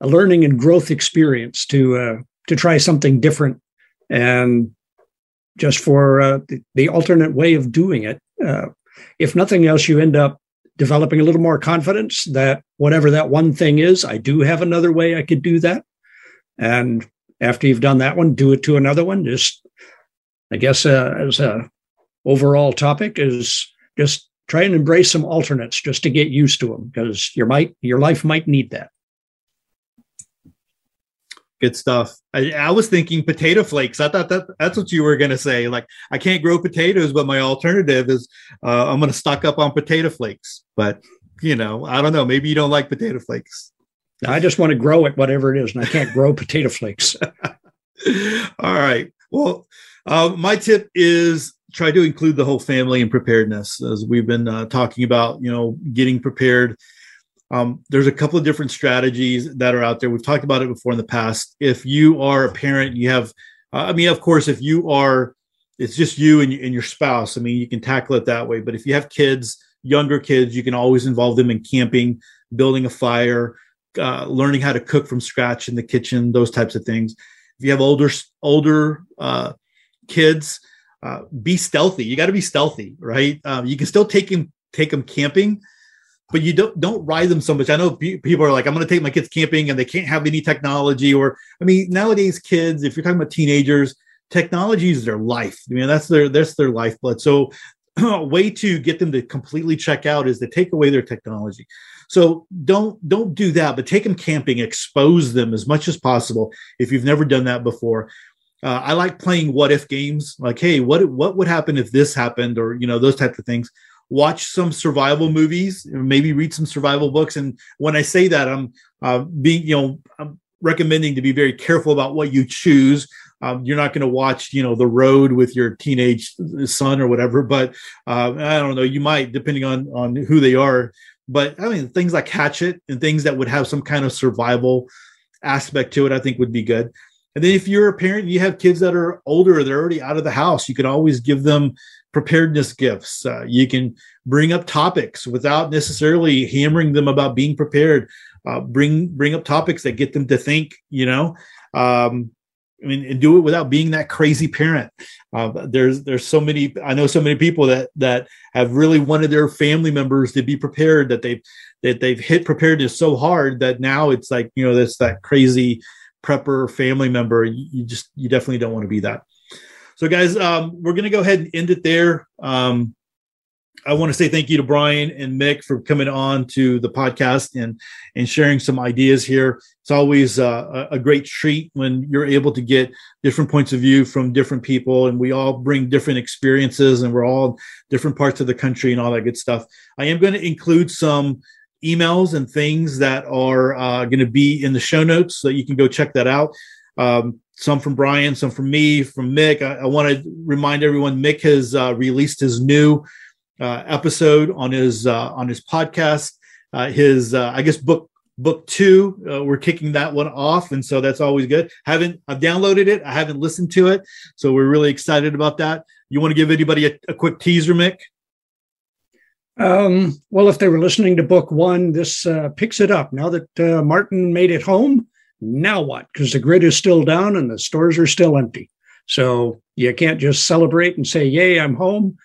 a 0.02 0.08
learning 0.08 0.44
and 0.44 0.60
growth 0.60 0.92
experience 0.92 1.66
to 1.68 1.98
uh, 1.98 2.18
to 2.48 2.56
try 2.58 2.78
something 2.78 3.22
different 3.22 3.62
and 4.10 4.72
just 5.58 5.80
for 5.80 6.22
uh, 6.22 6.40
the, 6.76 6.90
alternate 6.90 7.34
way 7.34 7.54
of 7.56 7.72
doing 7.72 8.04
it. 8.04 8.20
Uh, 8.44 8.68
if 9.20 9.36
nothing 9.36 9.66
else, 9.66 9.88
you 9.88 10.00
end 10.00 10.16
up 10.16 10.40
developing 10.78 11.20
a 11.20 11.24
little 11.24 11.42
more 11.42 11.58
confidence 11.58 12.26
that 12.26 12.64
whatever 12.78 13.12
that 13.12 13.30
one 13.30 13.52
thing 13.52 13.80
is, 13.80 14.06
I 14.06 14.18
do 14.18 14.42
have 14.42 14.62
another 14.62 14.92
way 14.92 15.18
I 15.18 15.24
could 15.24 15.42
do 15.42 15.60
that. 15.60 15.84
And 16.58 17.08
after 17.42 17.68
you've 17.68 17.82
done 17.82 17.98
that 18.00 18.16
one, 18.16 18.36
do 18.36 18.54
it 18.54 18.64
to 18.64 18.78
another 18.78 19.04
one. 19.04 19.26
Just, 19.26 19.66
I 20.52 20.58
guess, 20.58 20.86
uh, 20.86 21.14
as 21.20 21.40
a 21.40 21.70
overall 22.26 22.74
topic 22.74 23.18
is 23.18 23.68
just 23.98 24.30
try 24.48 24.64
and 24.64 24.76
embrace 24.76 25.12
some 25.12 25.26
alternates 25.26 25.82
just 25.82 26.04
to 26.04 26.10
get 26.10 26.30
used 26.30 26.60
to 26.60 26.68
them 26.68 26.92
because 26.94 27.36
your 27.36 27.46
might 27.46 27.76
your 27.82 28.00
life 28.00 28.24
might 28.24 28.48
need 28.48 28.72
that. 28.72 28.90
Good 31.60 31.76
stuff. 31.76 32.16
I, 32.34 32.52
I, 32.52 32.70
was 32.70 32.88
thinking 32.88 33.24
potato 33.24 33.64
flakes. 33.64 34.00
I 34.00 34.10
thought 34.10 34.30
that 34.30 34.46
that's 34.60 34.78
what 34.78 34.92
you 34.92 35.02
were 35.02 35.18
going 35.18 35.32
to 35.32 35.40
say. 35.40 35.68
Like, 35.68 35.88
I 36.12 36.20
can't 36.20 36.44
grow 36.44 36.60
potatoes, 36.60 37.12
but 37.12 37.26
my 37.26 37.40
alternative 37.40 38.10
is 38.10 38.28
uh, 38.64 38.92
I'm 38.92 39.00
going 39.00 39.12
to 39.12 39.18
stock 39.18 39.44
up 39.44 39.58
on 39.58 39.72
potato 39.72 40.12
flakes. 40.12 40.64
But, 40.76 41.04
you 41.42 41.56
know, 41.56 41.84
I 41.86 42.02
don't 42.04 42.14
know. 42.14 42.26
Maybe 42.26 42.48
you 42.48 42.56
don't 42.56 42.70
like 42.70 42.90
potato 42.90 43.20
flakes. 43.20 43.72
I 44.28 44.40
just 44.40 44.60
want 44.60 44.70
to 44.72 44.76
grow 44.76 45.06
it, 45.06 45.18
whatever 45.18 45.56
it 45.56 45.64
is, 45.64 45.76
and 45.76 45.84
I 45.84 45.88
can't 45.88 46.14
grow 46.14 46.34
potato 46.34 46.70
flakes. 46.70 47.16
All 48.60 48.74
right. 48.74 49.12
Well, 49.32 49.68
uh, 50.06 50.34
my 50.38 50.56
tip 50.56 50.90
is 50.96 51.54
try 51.74 51.92
to 51.92 52.04
include 52.04 52.36
the 52.36 52.46
whole 52.46 52.60
family 52.60 53.02
in 53.02 53.10
preparedness, 53.10 53.82
as 53.84 54.06
we've 54.08 54.26
been 54.26 54.48
uh, 54.48 54.66
talking 54.66 55.04
about. 55.04 55.42
You 55.42 55.52
know, 55.52 55.78
getting 55.94 56.20
prepared 56.20 56.78
um, 57.52 57.84
there's 57.90 58.08
a 58.08 58.12
couple 58.12 58.38
of 58.38 58.46
different 58.46 58.72
strategies 58.72 59.56
that 59.56 59.74
are 59.74 59.84
out 59.84 60.00
there. 60.00 60.10
We've 60.10 60.24
talked 60.24 60.44
about 60.44 60.62
it 60.62 60.68
before 60.68 60.92
in 60.92 60.98
the 60.98 61.04
past. 61.04 61.56
If 61.60 61.86
you 61.86 62.22
are 62.22 62.46
a 62.46 62.52
parent, 62.52 62.96
you 62.96 63.10
have, 63.10 63.34
uh, 63.74 63.86
I 63.86 63.94
mean, 63.94 64.10
of 64.10 64.20
course, 64.20 64.48
if 64.48 64.62
you 64.62 64.90
are, 64.90 65.36
it's 65.80 65.96
just 65.96 66.18
you 66.18 66.42
and, 66.42 66.52
and 66.52 66.74
your 66.74 66.84
spouse. 66.84 67.38
I 67.38 67.42
mean, 67.42 67.58
you 67.58 67.68
can 67.68 67.80
tackle 67.80 68.16
it 68.16 68.26
that 68.26 68.48
way. 68.48 68.60
But 68.60 68.76
if 68.76 68.86
you 68.86 68.94
have 68.96 69.10
kids, 69.10 69.58
younger 69.84 70.20
kids, 70.20 70.56
you 70.56 70.64
can 70.64 70.74
always 70.74 71.06
involve 71.06 71.38
them 71.38 71.50
in 71.50 71.64
camping, 71.64 72.22
building 72.56 72.86
a 72.86 72.90
fire, 72.90 73.56
uh, 73.98 74.26
learning 74.26 74.62
how 74.62 74.74
to 74.74 74.80
cook 74.80 75.08
from 75.08 75.22
scratch 75.22 75.70
in 75.70 75.76
the 75.76 75.84
kitchen, 75.84 76.32
those 76.32 76.52
types 76.52 76.76
of 76.76 76.84
things. 76.84 77.16
If 77.60 77.66
you 77.66 77.72
have 77.72 77.82
older 77.82 78.10
older 78.42 79.04
uh, 79.18 79.54
kids, 80.08 80.60
uh, 81.04 81.22
be 81.42 81.58
stealthy. 81.58 82.06
You 82.06 82.16
got 82.16 82.28
to 82.28 82.32
be 82.32 82.42
stealthy, 82.42 82.96
right? 83.00 83.40
Um, 83.46 83.66
you 83.66 83.78
can 83.78 83.88
still 83.88 84.06
take 84.06 84.30
them 84.30 84.52
take 84.74 84.92
them 84.92 85.04
camping, 85.04 85.62
but 86.32 86.42
you 86.42 86.54
don't 86.54 86.80
don't 86.80 87.06
ride 87.06 87.30
them 87.30 87.42
so 87.42 87.54
much. 87.54 87.70
I 87.70 87.76
know 87.76 87.96
people 87.96 88.46
are 88.46 88.52
like, 88.52 88.68
I'm 88.68 88.74
going 88.74 88.86
to 88.86 88.94
take 88.94 89.04
my 89.04 89.10
kids 89.10 89.30
camping 89.30 89.70
and 89.70 89.80
they 89.80 89.86
can't 89.86 90.08
have 90.08 90.28
any 90.28 90.42
technology. 90.42 91.14
Or 91.14 91.38
I 91.62 91.66
mean, 91.66 91.88
nowadays 91.90 92.40
kids, 92.40 92.84
if 92.84 92.96
you're 92.96 93.04
talking 93.04 93.18
about 93.18 93.32
teenagers, 93.32 93.96
technology 94.30 94.92
is 94.92 95.06
their 95.06 95.18
life. 95.18 95.60
I 95.70 95.74
mean, 95.74 95.88
that's 95.88 96.08
their 96.08 96.30
that's 96.30 96.56
their 96.56 96.70
lifeblood. 96.70 97.22
So 97.22 97.52
a 97.98 98.24
way 98.24 98.50
to 98.52 98.80
get 98.80 99.00
them 99.00 99.12
to 99.14 99.22
completely 99.22 99.76
check 99.76 100.06
out 100.06 100.28
is 100.28 100.40
to 100.40 100.48
take 100.48 100.74
away 100.74 100.90
their 100.90 101.02
technology. 101.02 101.66
So 102.10 102.46
don't 102.64 103.08
don't 103.08 103.34
do 103.34 103.52
that, 103.54 103.76
but 103.76 103.88
take 103.88 104.04
them 104.04 104.16
camping, 104.16 104.60
expose 104.60 105.34
them 105.34 105.54
as 105.54 105.68
much 105.68 105.88
as 105.88 105.98
possible 105.98 106.52
if 106.80 106.92
you've 106.92 107.04
never 107.04 107.26
done 107.26 107.46
that 107.46 107.64
before. 107.64 108.10
Uh, 108.64 108.82
I 108.84 108.94
like 108.94 109.20
playing 109.20 109.54
what 109.54 109.72
if 109.72 109.88
games, 109.88 110.36
like, 110.40 110.58
hey, 110.58 110.80
what 110.80 111.06
what 111.06 111.38
would 111.38 111.48
happen 111.48 111.78
if 111.78 111.92
this 111.92 112.14
happened, 112.14 112.58
or 112.58 112.76
you 112.76 112.88
know 112.88 113.00
those 113.00 113.16
types 113.16 113.40
of 113.40 113.46
things 113.46 113.72
watch 114.10 114.46
some 114.46 114.72
survival 114.72 115.32
movies, 115.32 115.86
maybe 115.90 116.34
read 116.34 116.54
some 116.54 116.66
survival 116.66 117.12
books. 117.12 117.38
And 117.38 117.60
when 117.78 117.96
I 117.96 118.02
say 118.02 118.28
that, 118.30 118.48
I'm 118.48 118.74
uh, 119.02 119.20
being, 119.20 119.64
you 119.64 119.76
know, 119.76 120.00
I'm 120.18 120.40
recommending 120.62 121.16
to 121.16 121.22
be 121.22 121.32
very 121.32 121.54
careful 121.54 121.92
about 121.92 122.16
what 122.16 122.34
you 122.34 122.46
choose. 122.46 123.08
Um, 123.42 123.66
you're 123.66 123.78
not 123.78 123.94
going 123.94 124.02
to 124.02 124.08
watch, 124.08 124.54
you 124.54 124.64
know, 124.64 124.74
The 124.74 124.88
Road 124.88 125.32
with 125.32 125.56
your 125.56 125.76
teenage 125.76 126.36
son 126.66 127.00
or 127.00 127.08
whatever, 127.08 127.44
but 127.44 127.76
uh, 128.08 128.32
I 128.32 128.60
don't 128.60 128.76
know. 128.76 128.82
You 128.82 129.00
might, 129.00 129.32
depending 129.32 129.64
on 129.64 129.88
on 129.94 130.16
who 130.16 130.40
they 130.40 130.56
are. 130.56 130.92
But 131.28 131.60
I 131.60 131.68
mean, 131.68 131.90
things 131.90 132.14
like 132.14 132.28
Hatchet 132.28 132.82
and 132.90 133.00
things 133.00 133.24
that 133.24 133.38
would 133.38 133.48
have 133.48 133.68
some 133.68 133.82
kind 133.82 134.06
of 134.06 134.14
survival 134.14 134.88
aspect 135.44 135.94
to 135.94 136.06
it, 136.06 136.12
I 136.12 136.20
think 136.20 136.40
would 136.40 136.52
be 136.52 136.64
good. 136.64 136.92
And 137.36 137.44
then 137.44 137.52
if 137.52 137.68
you're 137.68 137.90
a 137.90 137.94
parent, 137.94 138.28
you 138.28 138.40
have 138.40 138.58
kids 138.58 138.80
that 138.80 138.96
are 138.96 139.22
older, 139.28 139.64
they're 139.64 139.80
already 139.80 140.02
out 140.02 140.18
of 140.18 140.24
the 140.24 140.32
house. 140.32 140.68
You 140.68 140.74
can 140.74 140.88
always 140.88 141.20
give 141.20 141.44
them 141.44 141.76
preparedness 142.18 142.74
gifts. 142.74 143.28
Uh, 143.28 143.44
you 143.48 143.68
can 143.68 143.96
bring 144.26 144.52
up 144.52 144.66
topics 144.66 145.28
without 145.28 145.70
necessarily 145.70 146.48
hammering 146.48 146.94
them 146.94 147.08
about 147.08 147.36
being 147.36 147.56
prepared. 147.56 148.10
uh, 148.48 148.60
bring 148.60 149.08
bring 149.10 149.36
up 149.36 149.44
topics 149.44 149.84
that 149.84 149.92
get 149.92 150.14
them 150.14 150.26
to 150.26 150.36
think. 150.36 150.74
You 150.90 151.06
know, 151.06 151.36
um, 151.76 152.32
I 152.84 152.88
mean, 152.88 153.06
and 153.06 153.22
do 153.22 153.38
it 153.38 153.42
without 153.42 153.70
being 153.70 153.92
that 153.92 154.10
crazy 154.10 154.48
parent. 154.48 154.92
Uh, 155.32 155.68
there's 155.68 156.04
there's 156.04 156.26
so 156.26 156.42
many. 156.42 156.74
I 156.84 156.96
know 156.96 157.06
so 157.06 157.22
many 157.22 157.36
people 157.36 157.68
that 157.68 157.92
that 157.98 158.28
have 158.54 158.72
really 158.72 159.00
wanted 159.00 159.30
their 159.30 159.48
family 159.48 159.92
members 159.92 160.32
to 160.32 160.42
be 160.42 160.58
prepared. 160.58 161.10
That 161.10 161.22
they've 161.22 161.42
that 161.84 162.00
they've 162.00 162.20
hit 162.20 162.46
preparedness 162.46 162.98
so 162.98 163.16
hard 163.16 163.60
that 163.60 163.80
now 163.80 164.10
it's 164.10 164.32
like 164.32 164.50
you 164.56 164.66
know 164.66 164.74
that's 164.74 164.98
that 164.98 165.22
crazy 165.22 165.82
prepper 166.26 166.68
family 166.72 167.10
member. 167.10 167.44
You, 167.44 167.68
you 167.72 167.84
just 167.86 168.10
you 168.16 168.28
definitely 168.28 168.58
don't 168.58 168.74
want 168.74 168.86
to 168.86 168.90
be 168.90 169.02
that. 169.02 169.22
So, 169.98 170.08
guys, 170.08 170.38
um, 170.38 170.84
we're 170.84 170.94
going 170.94 171.06
to 171.06 171.10
go 171.10 171.22
ahead 171.22 171.40
and 171.40 171.50
end 171.56 171.72
it 171.72 171.82
there. 171.82 172.28
Um, 172.40 172.94
I 173.84 173.94
want 173.94 174.12
to 174.12 174.14
say 174.14 174.28
thank 174.28 174.48
you 174.48 174.58
to 174.58 174.64
Brian 174.64 175.10
and 175.10 175.42
Mick 175.42 175.64
for 175.64 175.82
coming 175.82 176.08
on 176.08 176.46
to 176.50 176.80
the 176.80 176.90
podcast 176.90 177.60
and 177.60 177.82
and 178.16 178.30
sharing 178.30 178.60
some 178.60 178.78
ideas 178.78 179.26
here. 179.26 179.60
It's 179.82 179.90
always 179.90 180.38
uh, 180.38 180.88
a 180.92 181.00
great 181.00 181.26
treat 181.26 181.72
when 181.74 182.08
you're 182.12 182.28
able 182.28 182.52
to 182.52 182.62
get 182.62 182.92
different 183.24 183.50
points 183.50 183.74
of 183.74 183.80
view 183.80 184.06
from 184.06 184.34
different 184.34 184.62
people, 184.62 185.08
and 185.08 185.20
we 185.20 185.32
all 185.32 185.54
bring 185.54 185.90
different 185.90 186.20
experiences, 186.20 187.02
and 187.02 187.12
we're 187.12 187.26
all 187.26 187.58
different 187.90 188.20
parts 188.20 188.40
of 188.40 188.46
the 188.46 188.54
country 188.54 188.92
and 188.92 189.02
all 189.02 189.12
that 189.14 189.22
good 189.22 189.38
stuff. 189.38 189.66
I 189.98 190.06
am 190.06 190.20
going 190.20 190.34
to 190.34 190.46
include 190.46 190.92
some 190.92 191.42
emails 191.84 192.36
and 192.36 192.48
things 192.48 193.00
that 193.00 193.26
are 193.26 193.76
uh, 193.76 194.06
going 194.06 194.20
to 194.20 194.28
be 194.28 194.64
in 194.64 194.74
the 194.74 194.80
show 194.80 195.04
notes, 195.04 195.38
so 195.38 195.48
you 195.48 195.66
can 195.66 195.76
go 195.76 195.88
check 195.88 196.14
that 196.14 196.28
out. 196.28 196.54
Um, 196.98 197.40
some 197.58 197.80
from 197.80 197.96
Brian, 197.96 198.36
some 198.36 198.52
from 198.52 198.70
me, 198.70 199.04
from 199.04 199.36
Mick. 199.36 199.62
I, 199.62 199.76
I 199.78 199.86
want 199.86 200.10
to 200.10 200.24
remind 200.46 200.84
everyone 200.84 201.22
Mick 201.22 201.42
has 201.42 201.76
uh, 201.76 201.96
released 201.96 202.40
his 202.40 202.62
new 202.62 203.04
uh, 203.60 203.84
episode 203.88 204.52
on 204.56 204.72
his 204.72 205.08
uh, 205.08 205.34
on 205.34 205.48
his 205.48 205.64
podcast. 205.64 206.34
Uh, 206.72 206.90
his 206.90 207.34
uh, 207.34 207.52
I 207.56 207.64
guess 207.64 207.78
book 207.78 208.10
book 208.38 208.68
two. 208.68 209.20
Uh, 209.30 209.44
we're 209.44 209.58
kicking 209.58 209.94
that 209.94 210.14
one 210.14 210.28
off, 210.28 210.72
and 210.72 210.86
so 210.86 211.02
that's 211.02 211.20
always 211.20 211.48
good. 211.48 211.72
Haven't 211.86 212.22
I've 212.28 212.40
downloaded 212.40 212.88
it. 212.88 213.02
I 213.04 213.12
haven't 213.12 213.40
listened 213.40 213.72
to 213.72 213.88
it, 213.88 214.02
so 214.36 214.54
we're 214.54 214.70
really 214.70 214.92
excited 214.92 215.34
about 215.34 215.58
that. 215.58 215.86
You 216.10 216.22
want 216.22 216.32
to 216.32 216.36
give 216.36 216.52
anybody 216.52 216.86
a, 216.86 217.00
a 217.10 217.14
quick 217.14 217.40
teaser, 217.40 217.74
Mick? 217.74 217.98
Um, 219.60 220.22
well, 220.30 220.50
if 220.50 220.60
they 220.60 220.68
were 220.68 220.80
listening 220.80 221.18
to 221.18 221.24
book 221.24 221.52
one, 221.52 221.92
this 221.92 222.28
picks 222.56 222.80
it 222.80 222.92
up. 222.92 223.12
Now 223.12 223.30
that 223.30 223.84
Martin 223.84 224.32
made 224.32 224.52
it 224.52 224.62
home, 224.62 225.08
now 225.42 225.82
what? 225.82 226.08
Because 226.14 226.34
the 226.34 226.40
grid 226.40 226.64
is 226.64 226.76
still 226.76 227.04
down 227.04 227.36
and 227.36 227.50
the 227.50 227.60
stores 227.60 227.98
are 227.98 228.08
still 228.08 228.38
empty. 228.38 228.70
So 229.06 229.62
you 229.76 229.94
can't 229.94 230.20
just 230.20 230.48
celebrate 230.48 230.98
and 230.98 231.08
say, 231.08 231.26
Yay, 231.26 231.60
I'm 231.60 231.76
home 231.76 232.18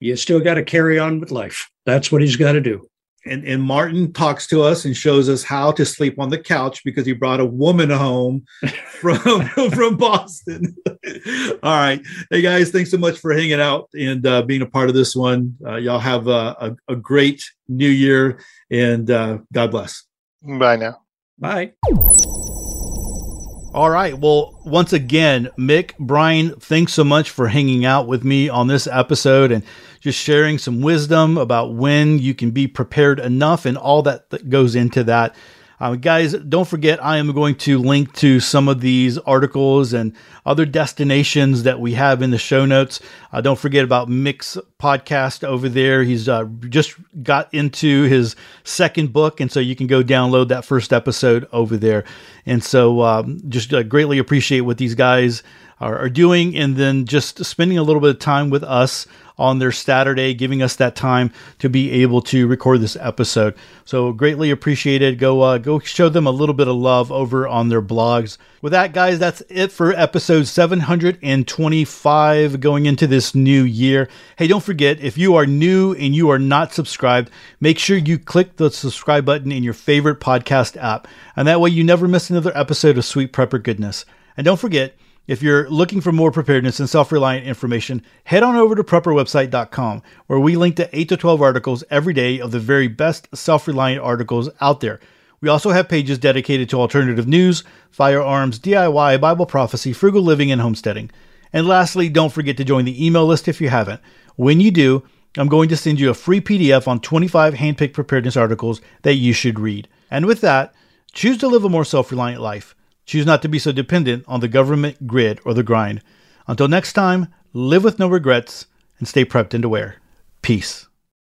you 0.00 0.16
still 0.16 0.40
got 0.40 0.54
to 0.54 0.62
carry 0.62 0.98
on 0.98 1.20
with 1.20 1.30
life. 1.30 1.68
That's 1.86 2.12
what 2.12 2.22
he's 2.22 2.36
got 2.36 2.52
to 2.52 2.60
do. 2.60 2.88
And, 3.26 3.44
and 3.44 3.62
Martin 3.62 4.12
talks 4.12 4.46
to 4.46 4.62
us 4.62 4.84
and 4.84 4.96
shows 4.96 5.28
us 5.28 5.42
how 5.42 5.72
to 5.72 5.84
sleep 5.84 6.18
on 6.18 6.30
the 6.30 6.38
couch 6.38 6.82
because 6.84 7.04
he 7.04 7.12
brought 7.12 7.40
a 7.40 7.44
woman 7.44 7.90
home 7.90 8.44
from 9.00 9.42
from 9.70 9.96
Boston. 9.96 10.74
All 11.62 11.76
right, 11.76 12.00
hey 12.30 12.40
guys, 12.40 12.70
thanks 12.70 12.90
so 12.90 12.96
much 12.96 13.18
for 13.18 13.34
hanging 13.34 13.60
out 13.60 13.90
and 13.92 14.24
uh, 14.24 14.42
being 14.42 14.62
a 14.62 14.66
part 14.66 14.88
of 14.88 14.94
this 14.94 15.16
one. 15.16 15.56
Uh, 15.66 15.76
y'all 15.76 15.98
have 15.98 16.28
a, 16.28 16.56
a, 16.88 16.92
a, 16.92 16.96
great 16.96 17.42
New 17.66 17.90
Year 17.90 18.38
and 18.70 19.10
uh, 19.10 19.38
God 19.52 19.72
bless. 19.72 20.04
Bye 20.42 20.76
now. 20.76 21.02
Bye. 21.38 21.72
All 23.78 23.90
right. 23.90 24.18
Well, 24.18 24.58
once 24.64 24.92
again, 24.92 25.50
Mick, 25.56 25.96
Brian, 26.00 26.58
thanks 26.58 26.92
so 26.92 27.04
much 27.04 27.30
for 27.30 27.46
hanging 27.46 27.84
out 27.84 28.08
with 28.08 28.24
me 28.24 28.48
on 28.48 28.66
this 28.66 28.88
episode 28.88 29.52
and 29.52 29.62
just 30.00 30.18
sharing 30.18 30.58
some 30.58 30.80
wisdom 30.80 31.38
about 31.38 31.74
when 31.74 32.18
you 32.18 32.34
can 32.34 32.50
be 32.50 32.66
prepared 32.66 33.20
enough 33.20 33.66
and 33.66 33.78
all 33.78 34.02
that, 34.02 34.30
that 34.30 34.50
goes 34.50 34.74
into 34.74 35.04
that. 35.04 35.36
Uh, 35.80 35.94
guys, 35.94 36.32
don't 36.32 36.66
forget, 36.66 37.02
I 37.04 37.18
am 37.18 37.32
going 37.32 37.54
to 37.56 37.78
link 37.78 38.12
to 38.14 38.40
some 38.40 38.66
of 38.68 38.80
these 38.80 39.16
articles 39.18 39.92
and 39.92 40.12
other 40.44 40.66
destinations 40.66 41.62
that 41.62 41.78
we 41.78 41.94
have 41.94 42.20
in 42.20 42.30
the 42.30 42.38
show 42.38 42.66
notes. 42.66 43.00
Uh, 43.32 43.40
don't 43.40 43.58
forget 43.58 43.84
about 43.84 44.08
Mick's 44.08 44.58
podcast 44.80 45.44
over 45.44 45.68
there. 45.68 46.02
He's 46.02 46.28
uh, 46.28 46.46
just 46.68 46.96
got 47.22 47.52
into 47.54 48.04
his 48.04 48.34
second 48.64 49.12
book, 49.12 49.40
and 49.40 49.52
so 49.52 49.60
you 49.60 49.76
can 49.76 49.86
go 49.86 50.02
download 50.02 50.48
that 50.48 50.64
first 50.64 50.92
episode 50.92 51.46
over 51.52 51.76
there. 51.76 52.04
And 52.44 52.62
so, 52.64 53.02
um, 53.02 53.40
just 53.48 53.72
uh, 53.72 53.84
greatly 53.84 54.18
appreciate 54.18 54.62
what 54.62 54.78
these 54.78 54.96
guys 54.96 55.44
are, 55.80 55.96
are 55.96 56.10
doing, 56.10 56.56
and 56.56 56.76
then 56.76 57.04
just 57.04 57.44
spending 57.44 57.78
a 57.78 57.84
little 57.84 58.00
bit 58.00 58.10
of 58.10 58.18
time 58.18 58.50
with 58.50 58.64
us 58.64 59.06
on 59.38 59.58
their 59.58 59.72
Saturday, 59.72 60.34
giving 60.34 60.62
us 60.62 60.76
that 60.76 60.96
time 60.96 61.32
to 61.58 61.68
be 61.68 62.02
able 62.02 62.22
to 62.22 62.46
record 62.46 62.80
this 62.80 62.96
episode. 63.00 63.54
So 63.84 64.12
greatly 64.12 64.50
appreciated. 64.50 65.18
Go 65.18 65.42
uh, 65.42 65.58
go 65.58 65.78
show 65.78 66.08
them 66.08 66.26
a 66.26 66.30
little 66.30 66.54
bit 66.54 66.68
of 66.68 66.76
love 66.76 67.12
over 67.12 67.46
on 67.46 67.68
their 67.68 67.82
blogs. 67.82 68.38
With 68.60 68.72
that, 68.72 68.92
guys, 68.92 69.18
that's 69.18 69.42
it 69.48 69.70
for 69.70 69.92
episode 69.92 70.48
725 70.48 72.60
going 72.60 72.86
into 72.86 73.06
this 73.06 73.34
new 73.34 73.62
year. 73.62 74.08
Hey, 74.36 74.48
don't 74.48 74.64
forget 74.64 75.00
if 75.00 75.16
you 75.16 75.36
are 75.36 75.46
new 75.46 75.94
and 75.94 76.14
you 76.14 76.30
are 76.30 76.40
not 76.40 76.72
subscribed, 76.72 77.30
make 77.60 77.78
sure 77.78 77.96
you 77.96 78.18
click 78.18 78.56
the 78.56 78.70
subscribe 78.70 79.24
button 79.24 79.52
in 79.52 79.62
your 79.62 79.74
favorite 79.74 80.18
podcast 80.18 80.76
app, 80.76 81.06
and 81.36 81.46
that 81.46 81.60
way 81.60 81.70
you 81.70 81.84
never 81.84 82.08
miss 82.08 82.30
another 82.30 82.56
episode 82.56 82.98
of 82.98 83.04
Sweet 83.04 83.32
Prepper 83.32 83.62
Goodness. 83.62 84.04
And 84.36 84.44
don't 84.44 84.60
forget 84.60 84.96
if 85.28 85.42
you're 85.42 85.68
looking 85.68 86.00
for 86.00 86.10
more 86.10 86.32
preparedness 86.32 86.80
and 86.80 86.88
self 86.88 87.12
reliant 87.12 87.46
information, 87.46 88.02
head 88.24 88.42
on 88.42 88.56
over 88.56 88.74
to 88.74 88.82
prepperwebsite.com, 88.82 90.02
where 90.26 90.40
we 90.40 90.56
link 90.56 90.76
to 90.76 90.98
8 90.98 91.10
to 91.10 91.16
12 91.18 91.42
articles 91.42 91.84
every 91.90 92.14
day 92.14 92.40
of 92.40 92.50
the 92.50 92.58
very 92.58 92.88
best 92.88 93.28
self 93.36 93.68
reliant 93.68 94.02
articles 94.02 94.48
out 94.62 94.80
there. 94.80 94.98
We 95.42 95.50
also 95.50 95.70
have 95.70 95.88
pages 95.88 96.18
dedicated 96.18 96.70
to 96.70 96.80
alternative 96.80 97.28
news, 97.28 97.62
firearms, 97.90 98.58
DIY, 98.58 99.20
Bible 99.20 99.46
prophecy, 99.46 99.92
frugal 99.92 100.22
living, 100.22 100.50
and 100.50 100.62
homesteading. 100.62 101.10
And 101.52 101.68
lastly, 101.68 102.08
don't 102.08 102.32
forget 102.32 102.56
to 102.56 102.64
join 102.64 102.86
the 102.86 103.06
email 103.06 103.26
list 103.26 103.48
if 103.48 103.60
you 103.60 103.68
haven't. 103.68 104.00
When 104.36 104.60
you 104.60 104.70
do, 104.70 105.04
I'm 105.36 105.48
going 105.48 105.68
to 105.68 105.76
send 105.76 106.00
you 106.00 106.08
a 106.08 106.14
free 106.14 106.40
PDF 106.40 106.88
on 106.88 107.00
25 107.00 107.54
handpicked 107.54 107.92
preparedness 107.92 108.36
articles 108.36 108.80
that 109.02 109.14
you 109.14 109.34
should 109.34 109.60
read. 109.60 109.88
And 110.10 110.24
with 110.24 110.40
that, 110.40 110.74
choose 111.12 111.36
to 111.38 111.48
live 111.48 111.64
a 111.64 111.68
more 111.68 111.84
self 111.84 112.10
reliant 112.10 112.40
life. 112.40 112.74
Choose 113.08 113.24
not 113.24 113.40
to 113.40 113.48
be 113.48 113.58
so 113.58 113.72
dependent 113.72 114.22
on 114.28 114.40
the 114.40 114.48
government 114.48 115.06
grid 115.06 115.40
or 115.46 115.54
the 115.54 115.62
grind. 115.62 116.02
Until 116.46 116.68
next 116.68 116.92
time, 116.92 117.28
live 117.54 117.82
with 117.82 117.98
no 117.98 118.06
regrets 118.06 118.66
and 118.98 119.08
stay 119.08 119.24
prepped 119.24 119.54
and 119.54 119.64
aware. 119.64 119.96
Peace. 120.42 120.87